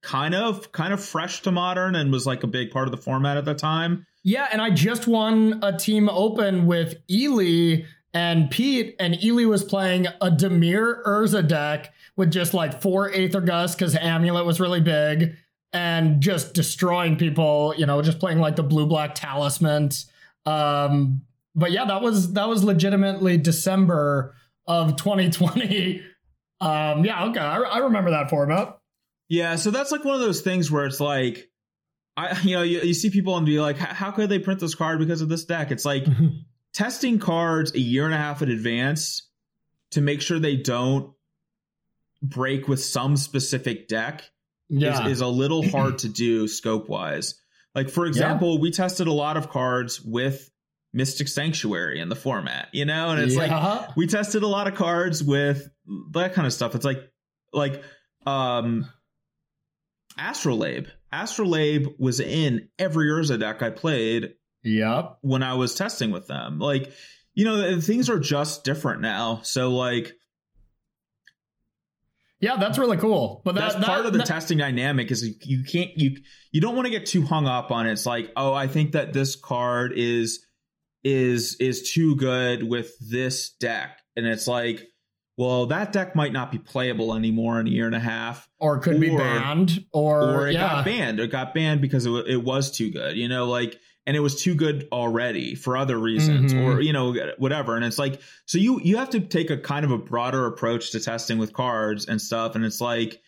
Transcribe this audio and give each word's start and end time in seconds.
kind 0.03 0.35
of 0.35 0.71
kind 0.73 0.93
of 0.93 1.03
fresh 1.03 1.41
to 1.41 1.51
modern 1.51 1.95
and 1.95 2.11
was 2.11 2.27
like 2.27 2.43
a 2.43 2.47
big 2.47 2.69
part 2.69 2.87
of 2.87 2.91
the 2.91 2.97
format 2.97 3.37
at 3.37 3.45
the 3.45 3.55
time. 3.55 4.05
Yeah, 4.23 4.47
and 4.51 4.61
I 4.61 4.69
just 4.69 5.07
won 5.07 5.59
a 5.63 5.75
team 5.77 6.09
open 6.09 6.65
with 6.65 6.95
Ely 7.09 7.85
and 8.13 8.51
Pete, 8.51 8.95
and 8.99 9.21
Ely 9.23 9.45
was 9.45 9.63
playing 9.63 10.07
a 10.07 10.29
Dimir 10.29 11.03
Urza 11.03 11.45
deck 11.47 11.91
with 12.15 12.31
just 12.31 12.53
like 12.53 12.81
four 12.81 13.11
Aether 13.11 13.41
Gust 13.41 13.77
because 13.77 13.95
Amulet 13.95 14.45
was 14.45 14.59
really 14.59 14.81
big 14.81 15.35
and 15.71 16.21
just 16.21 16.53
destroying 16.53 17.15
people, 17.15 17.73
you 17.75 17.85
know, 17.85 18.01
just 18.01 18.19
playing 18.19 18.39
like 18.39 18.55
the 18.55 18.63
blue 18.63 18.85
black 18.85 19.15
talisman. 19.15 19.89
Um, 20.45 21.21
but 21.55 21.71
yeah, 21.71 21.85
that 21.85 22.01
was 22.01 22.33
that 22.33 22.47
was 22.47 22.63
legitimately 22.63 23.37
December 23.37 24.35
of 24.67 24.95
2020. 24.95 26.01
Um, 26.61 27.03
yeah, 27.03 27.25
okay, 27.25 27.41
I, 27.41 27.57
I 27.57 27.77
remember 27.79 28.11
that 28.11 28.29
format. 28.29 28.77
Yeah, 29.33 29.55
so 29.55 29.71
that's 29.71 29.91
like 29.91 30.05
one 30.05 30.13
of 30.13 30.21
those 30.21 30.41
things 30.41 30.69
where 30.69 30.85
it's 30.85 30.99
like, 30.99 31.49
I 32.15 32.39
you 32.43 32.55
know 32.55 32.61
you, 32.61 32.81
you 32.81 32.93
see 32.93 33.09
people 33.09 33.35
and 33.35 33.47
be 33.47 33.59
like, 33.59 33.77
how 33.77 34.11
could 34.11 34.29
they 34.29 34.37
print 34.37 34.59
this 34.59 34.75
card 34.75 34.99
because 34.99 35.21
of 35.21 35.29
this 35.29 35.45
deck? 35.45 35.71
It's 35.71 35.85
like 35.85 36.05
testing 36.73 37.17
cards 37.17 37.73
a 37.73 37.79
year 37.79 38.05
and 38.05 38.13
a 38.13 38.17
half 38.17 38.43
in 38.43 38.51
advance 38.51 39.27
to 39.91 40.01
make 40.01 40.21
sure 40.21 40.37
they 40.37 40.55
don't 40.55 41.13
break 42.21 42.67
with 42.67 42.83
some 42.83 43.17
specific 43.17 43.87
deck 43.87 44.23
yeah. 44.69 45.05
is, 45.05 45.13
is 45.13 45.21
a 45.21 45.27
little 45.27 45.67
hard 45.67 45.97
to 45.99 46.09
do 46.09 46.47
scope 46.47 46.87
wise. 46.87 47.33
Like 47.73 47.89
for 47.89 48.05
example, 48.05 48.53
yeah. 48.55 48.61
we 48.61 48.71
tested 48.71 49.07
a 49.07 49.13
lot 49.13 49.35
of 49.35 49.49
cards 49.49 49.99
with 49.99 50.47
Mystic 50.93 51.27
Sanctuary 51.27 51.99
in 51.99 52.09
the 52.09 52.15
format, 52.15 52.67
you 52.71 52.85
know, 52.85 53.09
and 53.09 53.19
it's 53.19 53.33
yeah. 53.33 53.47
like 53.47 53.95
we 53.97 54.05
tested 54.05 54.43
a 54.43 54.47
lot 54.47 54.67
of 54.67 54.75
cards 54.75 55.23
with 55.23 55.71
that 56.11 56.35
kind 56.35 56.45
of 56.45 56.53
stuff. 56.53 56.75
It's 56.75 56.85
like 56.85 57.11
like 57.51 57.81
um 58.27 58.87
Astrolabe. 60.17 60.87
Astrolabe 61.11 61.87
was 61.97 62.19
in 62.19 62.69
every 62.79 63.07
Urza 63.07 63.39
deck 63.39 63.61
I 63.61 63.69
played. 63.69 64.33
Yep. 64.63 65.17
When 65.21 65.43
I 65.43 65.55
was 65.55 65.75
testing 65.75 66.11
with 66.11 66.27
them, 66.27 66.59
like 66.59 66.91
you 67.33 67.45
know, 67.45 67.81
things 67.81 68.09
are 68.09 68.19
just 68.19 68.63
different 68.63 69.01
now. 69.01 69.41
So 69.43 69.71
like 69.71 70.13
yeah, 72.43 72.57
that's 72.57 72.77
really 72.77 72.97
cool. 72.97 73.41
But 73.45 73.55
that, 73.55 73.61
that's 73.61 73.75
that, 73.75 73.85
part 73.85 74.05
of 74.05 74.11
the 74.11 74.17
that, 74.17 74.27
testing 74.27 74.57
dynamic 74.57 75.11
is 75.11 75.25
you 75.45 75.63
can't 75.63 75.97
you 75.97 76.17
you 76.51 76.59
don't 76.59 76.75
want 76.75 76.87
to 76.87 76.91
get 76.91 77.05
too 77.05 77.21
hung 77.21 77.47
up 77.47 77.71
on 77.71 77.87
it. 77.87 77.93
It's 77.93 78.05
like, 78.05 78.33
oh, 78.35 78.53
I 78.53 78.67
think 78.67 78.91
that 78.91 79.13
this 79.13 79.37
card 79.37 79.93
is 79.95 80.45
is 81.05 81.55
is 81.61 81.89
too 81.93 82.17
good 82.17 82.63
with 82.63 82.91
this 82.99 83.51
deck, 83.51 83.97
and 84.17 84.25
it's 84.25 84.45
like, 84.45 84.85
well, 85.37 85.65
that 85.67 85.91
deck 85.91 86.15
might 86.15 86.31
not 86.31 86.51
be 86.51 86.59
playable 86.59 87.15
anymore 87.15 87.59
in 87.59 87.67
a 87.67 87.69
year 87.69 87.87
and 87.87 87.95
a 87.95 87.99
half, 87.99 88.47
or 88.59 88.79
could 88.79 88.97
or, 88.97 88.99
be 88.99 89.15
banned, 89.15 89.85
or 89.91 90.21
or 90.21 90.47
it 90.47 90.53
yeah. 90.53 90.67
got 90.67 90.85
banned. 90.85 91.19
It 91.19 91.31
got 91.31 91.53
banned 91.53 91.81
because 91.81 92.05
it, 92.05 92.11
it 92.27 92.43
was 92.43 92.71
too 92.71 92.91
good. 92.91 93.17
You 93.17 93.27
know, 93.27 93.45
like 93.45 93.79
and 94.05 94.17
it 94.17 94.19
was 94.19 94.41
too 94.41 94.53
good 94.53 94.87
already 94.91 95.55
for 95.55 95.77
other 95.77 95.97
reasons 95.97 96.53
mm-hmm. 96.53 96.65
or 96.65 96.81
you 96.81 96.91
know 96.91 97.15
whatever 97.37 97.75
and 97.77 97.85
it's 97.85 97.97
like 97.97 98.19
so 98.45 98.57
you 98.57 98.81
you 98.81 98.97
have 98.97 99.09
to 99.09 99.21
take 99.21 99.49
a 99.49 99.57
kind 99.57 99.85
of 99.85 99.91
a 99.91 99.97
broader 99.97 100.45
approach 100.45 100.91
to 100.91 100.99
testing 100.99 101.37
with 101.37 101.53
cards 101.53 102.05
and 102.07 102.21
stuff 102.21 102.55
and 102.55 102.65
it's 102.65 102.81
like 102.81 103.21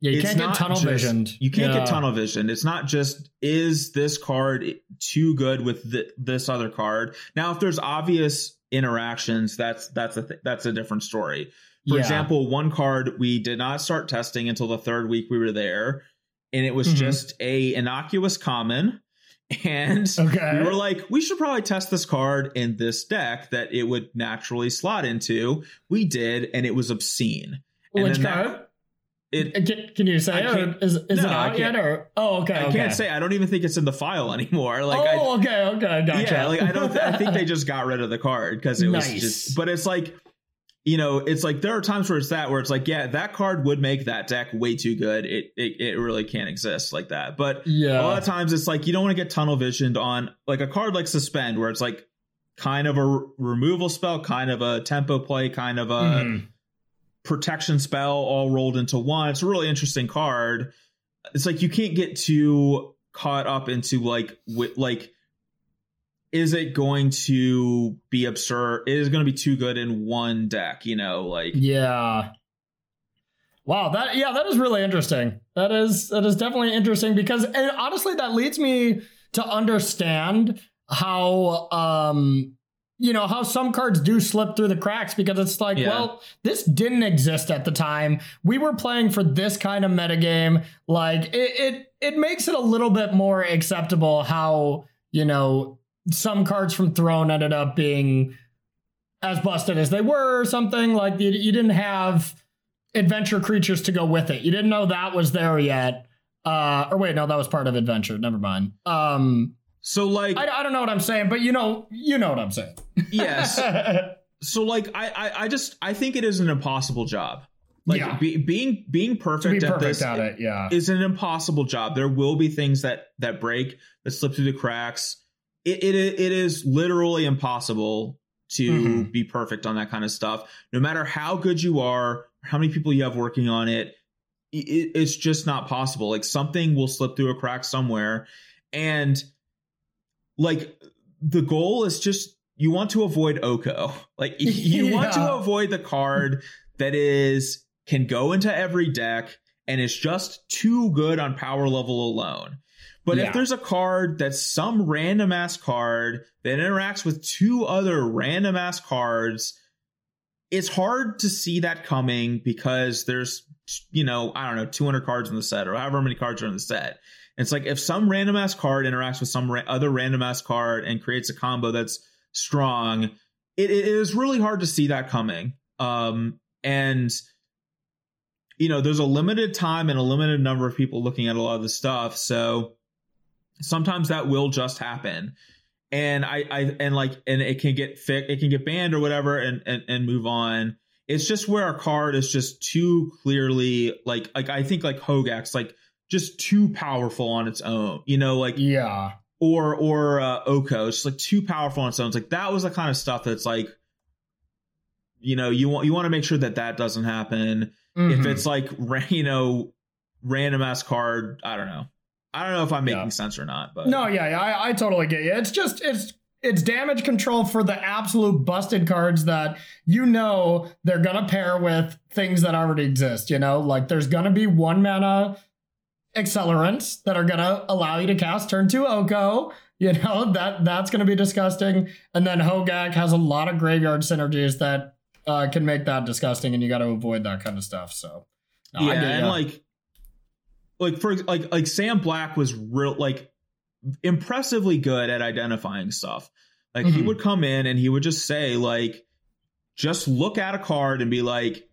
yeah, 0.00 0.10
you 0.10 0.22
can't 0.22 0.38
get 0.38 0.54
tunnel 0.54 0.78
visioned. 0.78 1.40
You 1.40 1.50
can't 1.50 1.72
yeah. 1.72 1.78
get 1.80 1.88
tunnel 1.88 2.12
visioned. 2.12 2.50
It's 2.50 2.64
not 2.64 2.86
just 2.86 3.30
is 3.40 3.92
this 3.92 4.18
card 4.18 4.74
too 5.00 5.34
good 5.36 5.62
with 5.62 5.90
th- 5.90 6.10
this 6.18 6.50
other 6.50 6.68
card. 6.68 7.16
Now, 7.34 7.52
if 7.52 7.60
there's 7.60 7.78
obvious 7.78 8.58
interactions, 8.76 9.56
that's 9.56 9.88
that's 9.88 10.16
a 10.16 10.22
th- 10.22 10.40
that's 10.44 10.66
a 10.66 10.72
different 10.72 11.02
story. 11.02 11.50
For 11.88 11.94
yeah. 11.94 12.00
example, 12.00 12.48
one 12.48 12.70
card 12.70 13.18
we 13.18 13.38
did 13.38 13.58
not 13.58 13.80
start 13.80 14.08
testing 14.08 14.48
until 14.48 14.68
the 14.68 14.78
third 14.78 15.08
week 15.08 15.26
we 15.30 15.38
were 15.38 15.52
there, 15.52 16.02
and 16.52 16.66
it 16.66 16.74
was 16.74 16.88
mm-hmm. 16.88 16.96
just 16.96 17.34
a 17.40 17.74
innocuous 17.74 18.36
common 18.36 19.00
and 19.64 20.12
okay. 20.18 20.58
we 20.58 20.64
were 20.64 20.74
like, 20.74 21.04
we 21.08 21.20
should 21.20 21.38
probably 21.38 21.62
test 21.62 21.90
this 21.90 22.04
card 22.04 22.50
in 22.56 22.76
this 22.76 23.04
deck 23.04 23.50
that 23.50 23.72
it 23.72 23.84
would 23.84 24.10
naturally 24.14 24.70
slot 24.70 25.04
into. 25.04 25.62
We 25.88 26.04
did, 26.04 26.50
and 26.52 26.66
it 26.66 26.74
was 26.74 26.90
obscene. 26.90 27.62
Which 27.92 28.20
card? 28.20 28.65
It, 29.36 29.56
uh, 29.56 29.66
can, 29.66 29.94
can, 29.94 30.06
you 30.06 30.18
say 30.18 30.44
it? 30.44 30.82
Is, 30.82 30.96
is 30.96 31.22
no, 31.22 31.26
it 31.26 31.32
out 31.32 31.58
yet? 31.58 31.76
Or 31.76 32.10
oh, 32.16 32.42
okay. 32.42 32.54
I 32.54 32.64
okay. 32.64 32.78
can't 32.78 32.92
say. 32.92 33.08
I 33.08 33.18
don't 33.18 33.32
even 33.32 33.48
think 33.48 33.64
it's 33.64 33.76
in 33.76 33.84
the 33.84 33.92
file 33.92 34.32
anymore. 34.32 34.84
Like, 34.84 34.98
oh, 34.98 35.32
I, 35.32 35.38
okay, 35.38 35.62
okay, 35.76 36.06
gotcha. 36.06 36.34
Yeah, 36.34 36.46
like 36.46 36.62
I 36.62 36.72
don't. 36.72 36.90
Th- 36.90 37.02
I 37.02 37.16
think 37.16 37.34
they 37.34 37.44
just 37.46 37.66
got 37.66 37.86
rid 37.86 38.00
of 38.00 38.10
the 38.10 38.18
card 38.18 38.58
because 38.58 38.82
it 38.82 38.88
nice. 38.88 39.12
was 39.12 39.22
just. 39.22 39.56
But 39.56 39.68
it's 39.68 39.86
like 39.86 40.14
you 40.86 40.96
know, 40.96 41.18
it's 41.18 41.42
like 41.42 41.60
there 41.62 41.76
are 41.76 41.80
times 41.80 42.08
where 42.08 42.16
it's 42.16 42.28
that 42.28 42.48
where 42.48 42.60
it's 42.60 42.70
like, 42.70 42.86
yeah, 42.86 43.08
that 43.08 43.32
card 43.32 43.64
would 43.66 43.80
make 43.80 44.04
that 44.04 44.28
deck 44.28 44.46
way 44.52 44.76
too 44.76 44.94
good. 44.94 45.26
It 45.26 45.52
it, 45.56 45.80
it 45.80 45.98
really 45.98 46.22
can't 46.22 46.48
exist 46.48 46.92
like 46.92 47.08
that. 47.08 47.36
But 47.36 47.66
yeah. 47.66 48.00
a 48.00 48.02
lot 48.02 48.18
of 48.18 48.24
times 48.24 48.52
it's 48.52 48.68
like 48.68 48.86
you 48.86 48.92
don't 48.92 49.02
want 49.02 49.16
to 49.16 49.20
get 49.20 49.28
tunnel 49.28 49.56
visioned 49.56 49.96
on 49.96 50.30
like 50.46 50.60
a 50.60 50.68
card 50.68 50.94
like 50.94 51.08
suspend 51.08 51.58
where 51.58 51.70
it's 51.70 51.80
like 51.80 52.06
kind 52.56 52.86
of 52.86 52.98
a 52.98 53.00
r- 53.00 53.24
removal 53.36 53.88
spell, 53.88 54.20
kind 54.22 54.48
of 54.48 54.62
a 54.62 54.80
tempo 54.80 55.18
play, 55.18 55.48
kind 55.48 55.80
of 55.80 55.90
a 55.90 55.94
mm. 55.94 56.46
Protection 57.26 57.78
spell 57.78 58.14
all 58.14 58.50
rolled 58.50 58.76
into 58.76 58.98
one. 58.98 59.30
It's 59.30 59.42
a 59.42 59.46
really 59.46 59.68
interesting 59.68 60.06
card. 60.06 60.72
It's 61.34 61.46
like 61.46 61.62
you 61.62 61.68
can't 61.68 61.94
get 61.94 62.16
too 62.16 62.94
caught 63.12 63.46
up 63.46 63.68
into 63.68 64.00
like 64.00 64.38
with 64.46 64.76
like 64.78 65.12
is 66.32 66.52
it 66.52 66.74
going 66.74 67.10
to 67.10 67.96
be 68.10 68.26
absurd? 68.26 68.88
Is 68.88 69.08
it 69.08 69.10
going 69.10 69.24
to 69.24 69.30
be 69.30 69.36
too 69.36 69.56
good 69.56 69.78
in 69.78 70.04
one 70.04 70.48
deck? 70.48 70.84
You 70.84 70.96
know, 70.96 71.26
like 71.26 71.52
yeah. 71.54 72.30
Wow, 73.64 73.88
that 73.90 74.16
yeah, 74.16 74.32
that 74.32 74.46
is 74.46 74.58
really 74.58 74.84
interesting. 74.84 75.40
That 75.54 75.72
is 75.72 76.10
that 76.10 76.24
is 76.24 76.36
definitely 76.36 76.72
interesting 76.72 77.14
because 77.14 77.44
and 77.44 77.70
honestly, 77.72 78.14
that 78.14 78.32
leads 78.32 78.58
me 78.58 79.02
to 79.32 79.44
understand 79.44 80.60
how 80.88 81.68
um 81.70 82.55
you 82.98 83.12
know 83.12 83.26
how 83.26 83.42
some 83.42 83.72
cards 83.72 84.00
do 84.00 84.20
slip 84.20 84.56
through 84.56 84.68
the 84.68 84.76
cracks 84.76 85.14
because 85.14 85.38
it's 85.38 85.60
like 85.60 85.76
yeah. 85.76 85.88
well 85.88 86.22
this 86.44 86.62
didn't 86.64 87.02
exist 87.02 87.50
at 87.50 87.64
the 87.64 87.70
time 87.70 88.20
we 88.42 88.56
were 88.56 88.72
playing 88.72 89.10
for 89.10 89.22
this 89.22 89.56
kind 89.56 89.84
of 89.84 89.90
metagame 89.90 90.64
like 90.88 91.34
it, 91.34 91.60
it 91.60 91.92
it 92.00 92.16
makes 92.16 92.48
it 92.48 92.54
a 92.54 92.60
little 92.60 92.90
bit 92.90 93.12
more 93.12 93.42
acceptable 93.42 94.22
how 94.22 94.84
you 95.12 95.24
know 95.24 95.78
some 96.10 96.44
cards 96.44 96.74
from 96.74 96.94
Throne 96.94 97.30
ended 97.30 97.52
up 97.52 97.76
being 97.76 98.36
as 99.22 99.40
busted 99.40 99.78
as 99.78 99.90
they 99.90 100.00
were 100.00 100.40
or 100.40 100.44
something. 100.44 100.94
Like 100.94 101.18
you, 101.20 101.30
you 101.30 101.52
didn't 101.52 101.70
have 101.70 102.34
adventure 102.94 103.40
creatures 103.40 103.82
to 103.82 103.92
go 103.92 104.04
with 104.04 104.30
it. 104.30 104.42
You 104.42 104.50
didn't 104.50 104.70
know 104.70 104.86
that 104.86 105.14
was 105.14 105.32
there 105.32 105.58
yet. 105.58 106.06
Uh, 106.44 106.88
or 106.90 106.98
wait, 106.98 107.16
no, 107.16 107.26
that 107.26 107.36
was 107.36 107.48
part 107.48 107.66
of 107.66 107.74
adventure. 107.74 108.18
Never 108.18 108.38
mind. 108.38 108.72
Um, 108.84 109.56
so 109.80 110.06
like, 110.06 110.36
I, 110.36 110.46
I 110.48 110.62
don't 110.62 110.72
know 110.72 110.80
what 110.80 110.90
I'm 110.90 111.00
saying, 111.00 111.28
but 111.28 111.40
you 111.40 111.52
know, 111.52 111.88
you 111.90 112.18
know 112.18 112.30
what 112.30 112.38
I'm 112.38 112.52
saying. 112.52 112.76
Yes. 113.10 113.60
so 114.42 114.62
like, 114.64 114.88
I, 114.94 115.08
I, 115.08 115.42
I 115.44 115.48
just, 115.48 115.76
I 115.82 115.92
think 115.94 116.16
it 116.16 116.24
is 116.24 116.40
an 116.40 116.48
impossible 116.48 117.04
job. 117.04 117.44
Like 117.88 118.00
yeah. 118.00 118.18
be, 118.18 118.36
being 118.36 118.84
being 118.90 119.16
perfect, 119.16 119.52
be 119.52 119.60
perfect 119.60 119.82
at 119.82 119.88
this 119.88 120.02
at 120.02 120.18
it, 120.18 120.40
yeah. 120.40 120.68
is 120.72 120.88
an 120.88 121.02
impossible 121.02 121.64
job. 121.64 121.94
There 121.94 122.08
will 122.08 122.34
be 122.34 122.48
things 122.48 122.82
that 122.82 123.08
that 123.20 123.40
break, 123.40 123.78
that 124.02 124.10
slip 124.10 124.34
through 124.34 124.46
the 124.46 124.52
cracks 124.52 125.18
it, 125.66 125.82
it, 125.82 126.20
it 126.20 126.32
is 126.32 126.64
literally 126.64 127.24
impossible 127.24 128.20
to 128.50 128.70
mm-hmm. 128.70 129.02
be 129.10 129.24
perfect 129.24 129.66
on 129.66 129.74
that 129.74 129.90
kind 129.90 130.04
of 130.04 130.12
stuff. 130.12 130.48
No 130.72 130.78
matter 130.78 131.04
how 131.04 131.36
good 131.36 131.60
you 131.60 131.80
are, 131.80 132.26
how 132.44 132.56
many 132.56 132.72
people 132.72 132.92
you 132.92 133.02
have 133.02 133.16
working 133.16 133.48
on 133.48 133.68
it, 133.68 133.94
it, 134.52 134.92
it's 134.94 135.16
just 135.16 135.44
not 135.44 135.66
possible. 135.66 136.08
Like 136.08 136.22
something 136.22 136.76
will 136.76 136.86
slip 136.86 137.16
through 137.16 137.30
a 137.30 137.34
crack 137.34 137.64
somewhere. 137.64 138.28
And 138.72 139.20
like 140.38 140.80
the 141.20 141.42
goal 141.42 141.84
is 141.84 141.98
just 141.98 142.35
you 142.56 142.70
want 142.70 142.90
to 142.90 143.04
avoid 143.04 143.40
Oko. 143.42 143.92
Like 144.18 144.36
you 144.38 144.86
yeah. 144.86 144.94
want 144.94 145.12
to 145.12 145.34
avoid 145.34 145.68
the 145.68 145.78
card 145.78 146.42
that 146.78 146.94
is 146.94 147.64
can 147.86 148.06
go 148.06 148.32
into 148.32 148.54
every 148.54 148.90
deck 148.90 149.28
and 149.68 149.78
is 149.78 149.94
just 149.94 150.48
too 150.48 150.90
good 150.92 151.18
on 151.18 151.34
power 151.34 151.68
level 151.68 152.10
alone. 152.10 152.58
But 153.04 153.18
yeah. 153.18 153.26
if 153.26 153.34
there's 153.34 153.52
a 153.52 153.58
card 153.58 154.18
that's 154.18 154.40
some 154.40 154.86
random 154.86 155.32
ass 155.32 155.58
card 155.58 156.24
that 156.44 156.58
interacts 156.58 157.04
with 157.04 157.22
two 157.22 157.64
other 157.64 158.04
random 158.04 158.56
ass 158.56 158.80
cards, 158.80 159.58
it's 160.50 160.68
hard 160.68 161.20
to 161.20 161.28
see 161.28 161.60
that 161.60 161.84
coming 161.84 162.40
because 162.42 163.04
there's, 163.04 163.42
you 163.90 164.04
know, 164.04 164.32
I 164.34 164.46
don't 164.48 164.56
know, 164.56 164.66
200 164.66 165.04
cards 165.04 165.28
in 165.28 165.36
the 165.36 165.42
set 165.42 165.68
or 165.68 165.74
however 165.74 166.00
many 166.00 166.16
cards 166.16 166.42
are 166.42 166.46
in 166.46 166.54
the 166.54 166.58
set. 166.58 166.98
it's 167.36 167.52
like 167.52 167.66
if 167.66 167.78
some 167.78 168.10
random 168.10 168.34
ass 168.34 168.54
card 168.54 168.86
interacts 168.86 169.20
with 169.20 169.28
some 169.28 169.50
ra- 169.50 169.62
other 169.66 169.90
random 169.90 170.22
ass 170.22 170.40
card 170.42 170.84
and 170.84 171.02
creates 171.02 171.28
a 171.28 171.34
combo 171.34 171.70
that's 171.70 172.00
strong, 172.36 173.04
it, 173.56 173.70
it 173.70 173.86
is 173.86 174.14
really 174.14 174.38
hard 174.38 174.60
to 174.60 174.66
see 174.66 174.88
that 174.88 175.08
coming. 175.08 175.54
Um, 175.78 176.38
and 176.62 177.10
you 178.58 178.68
know, 178.68 178.80
there's 178.80 179.00
a 179.00 179.04
limited 179.04 179.54
time 179.54 179.90
and 179.90 179.98
a 179.98 180.02
limited 180.02 180.40
number 180.40 180.66
of 180.66 180.76
people 180.76 181.02
looking 181.02 181.28
at 181.28 181.36
a 181.36 181.42
lot 181.42 181.56
of 181.56 181.62
the 181.62 181.68
stuff. 181.68 182.16
So 182.16 182.74
sometimes 183.60 184.08
that 184.08 184.28
will 184.28 184.48
just 184.48 184.78
happen. 184.78 185.34
and 185.92 186.24
I, 186.24 186.44
I 186.50 186.76
and 186.80 186.94
like 186.94 187.12
and 187.26 187.40
it 187.40 187.60
can 187.60 187.74
get 187.74 187.98
fit 187.98 188.28
it 188.28 188.40
can 188.40 188.50
get 188.50 188.64
banned 188.64 188.94
or 188.94 189.00
whatever 189.00 189.38
and, 189.38 189.62
and 189.66 189.82
and 189.88 190.06
move 190.06 190.26
on. 190.26 190.76
It's 191.08 191.26
just 191.26 191.48
where 191.48 191.68
a 191.68 191.78
card 191.78 192.14
is 192.16 192.30
just 192.30 192.62
too 192.62 193.12
clearly 193.22 193.98
like 194.04 194.30
like 194.34 194.48
I 194.48 194.62
think 194.62 194.82
like 194.82 194.98
Hogak's 194.98 195.54
like 195.54 195.74
just 196.10 196.40
too 196.40 196.70
powerful 196.70 197.28
on 197.28 197.46
its 197.48 197.60
own. 197.60 198.02
You 198.06 198.18
know, 198.18 198.38
like 198.38 198.54
yeah. 198.58 199.12
Or 199.38 199.74
or 199.74 200.20
uh, 200.20 200.44
Oko, 200.46 200.88
it's 200.88 201.04
like 201.04 201.18
too 201.18 201.42
powerful 201.42 201.82
on 201.82 201.90
its 201.90 202.00
own. 202.00 202.06
It's 202.06 202.16
like 202.16 202.30
that 202.30 202.52
was 202.52 202.62
the 202.62 202.70
kind 202.70 202.88
of 202.88 202.96
stuff 202.96 203.24
that's 203.24 203.44
like, 203.44 203.68
you 205.20 205.36
know, 205.36 205.50
you 205.50 205.68
want 205.68 205.84
you 205.84 205.92
want 205.92 206.06
to 206.06 206.10
make 206.10 206.24
sure 206.24 206.38
that 206.38 206.54
that 206.54 206.78
doesn't 206.78 207.04
happen. 207.04 207.72
Mm-hmm. 207.96 208.20
If 208.20 208.26
it's 208.26 208.46
like 208.46 208.70
you 209.10 209.24
know, 209.24 209.74
random 210.22 210.62
ass 210.62 210.82
card, 210.82 211.40
I 211.44 211.56
don't 211.56 211.66
know. 211.66 211.86
I 212.32 212.44
don't 212.44 212.52
know 212.52 212.64
if 212.64 212.72
I'm 212.72 212.84
making 212.84 213.00
yeah. 213.00 213.08
sense 213.08 213.38
or 213.38 213.46
not, 213.46 213.74
but 213.74 213.88
no, 213.88 214.06
yeah, 214.06 214.30
yeah 214.30 214.40
I, 214.40 214.68
I 214.68 214.72
totally 214.72 215.06
get 215.06 215.22
you. 215.22 215.32
It's 215.32 215.50
just 215.50 215.82
it's 215.82 216.12
it's 216.42 216.62
damage 216.62 217.02
control 217.02 217.44
for 217.44 217.62
the 217.62 217.82
absolute 217.82 218.44
busted 218.44 218.86
cards 218.86 219.24
that 219.24 219.58
you 219.84 220.06
know 220.06 220.68
they're 220.84 221.02
gonna 221.02 221.26
pair 221.26 221.58
with 221.58 221.98
things 222.10 222.42
that 222.42 222.54
already 222.54 222.84
exist. 222.84 223.30
You 223.30 223.38
know, 223.38 223.60
like 223.60 223.88
there's 223.88 224.06
gonna 224.06 224.30
be 224.30 224.46
one 224.46 224.82
mana 224.82 225.38
accelerants 226.16 227.02
that 227.04 227.16
are 227.16 227.24
gonna 227.24 227.64
allow 227.68 227.98
you 227.98 228.06
to 228.08 228.14
cast 228.14 228.50
turn 228.50 228.68
two 228.68 228.86
Oko. 228.86 229.52
You 229.78 229.92
know 229.92 230.32
that 230.32 230.64
that's 230.64 230.90
gonna 230.90 231.04
be 231.04 231.14
disgusting. 231.14 231.88
And 232.14 232.26
then 232.26 232.38
Hogak 232.40 232.94
has 232.94 233.12
a 233.12 233.16
lot 233.16 233.48
of 233.48 233.58
graveyard 233.58 234.02
synergies 234.02 234.58
that 234.58 234.96
uh, 235.26 235.48
can 235.52 235.64
make 235.64 235.84
that 235.86 236.04
disgusting, 236.04 236.54
and 236.54 236.62
you 236.62 236.68
got 236.68 236.78
to 236.78 236.88
avoid 236.88 237.24
that 237.24 237.42
kind 237.42 237.58
of 237.58 237.64
stuff. 237.64 237.92
So 237.92 238.26
no, 238.74 238.80
yeah, 238.82 239.02
and 239.02 239.28
like 239.28 239.62
like 240.78 240.98
for 240.98 241.14
like 241.14 241.52
like 241.52 241.66
Sam 241.66 242.00
Black 242.00 242.36
was 242.36 242.54
real 242.54 242.94
like 242.94 243.30
impressively 244.02 244.78
good 244.78 245.10
at 245.10 245.22
identifying 245.22 245.90
stuff. 245.90 246.30
Like 246.74 246.86
mm-hmm. 246.86 246.96
he 246.96 247.02
would 247.02 247.20
come 247.20 247.44
in 247.44 247.66
and 247.66 247.78
he 247.78 247.88
would 247.88 248.02
just 248.02 248.26
say 248.26 248.56
like 248.56 249.04
just 249.76 250.08
look 250.08 250.38
at 250.38 250.54
a 250.54 250.58
card 250.58 251.02
and 251.02 251.10
be 251.10 251.22
like 251.22 251.68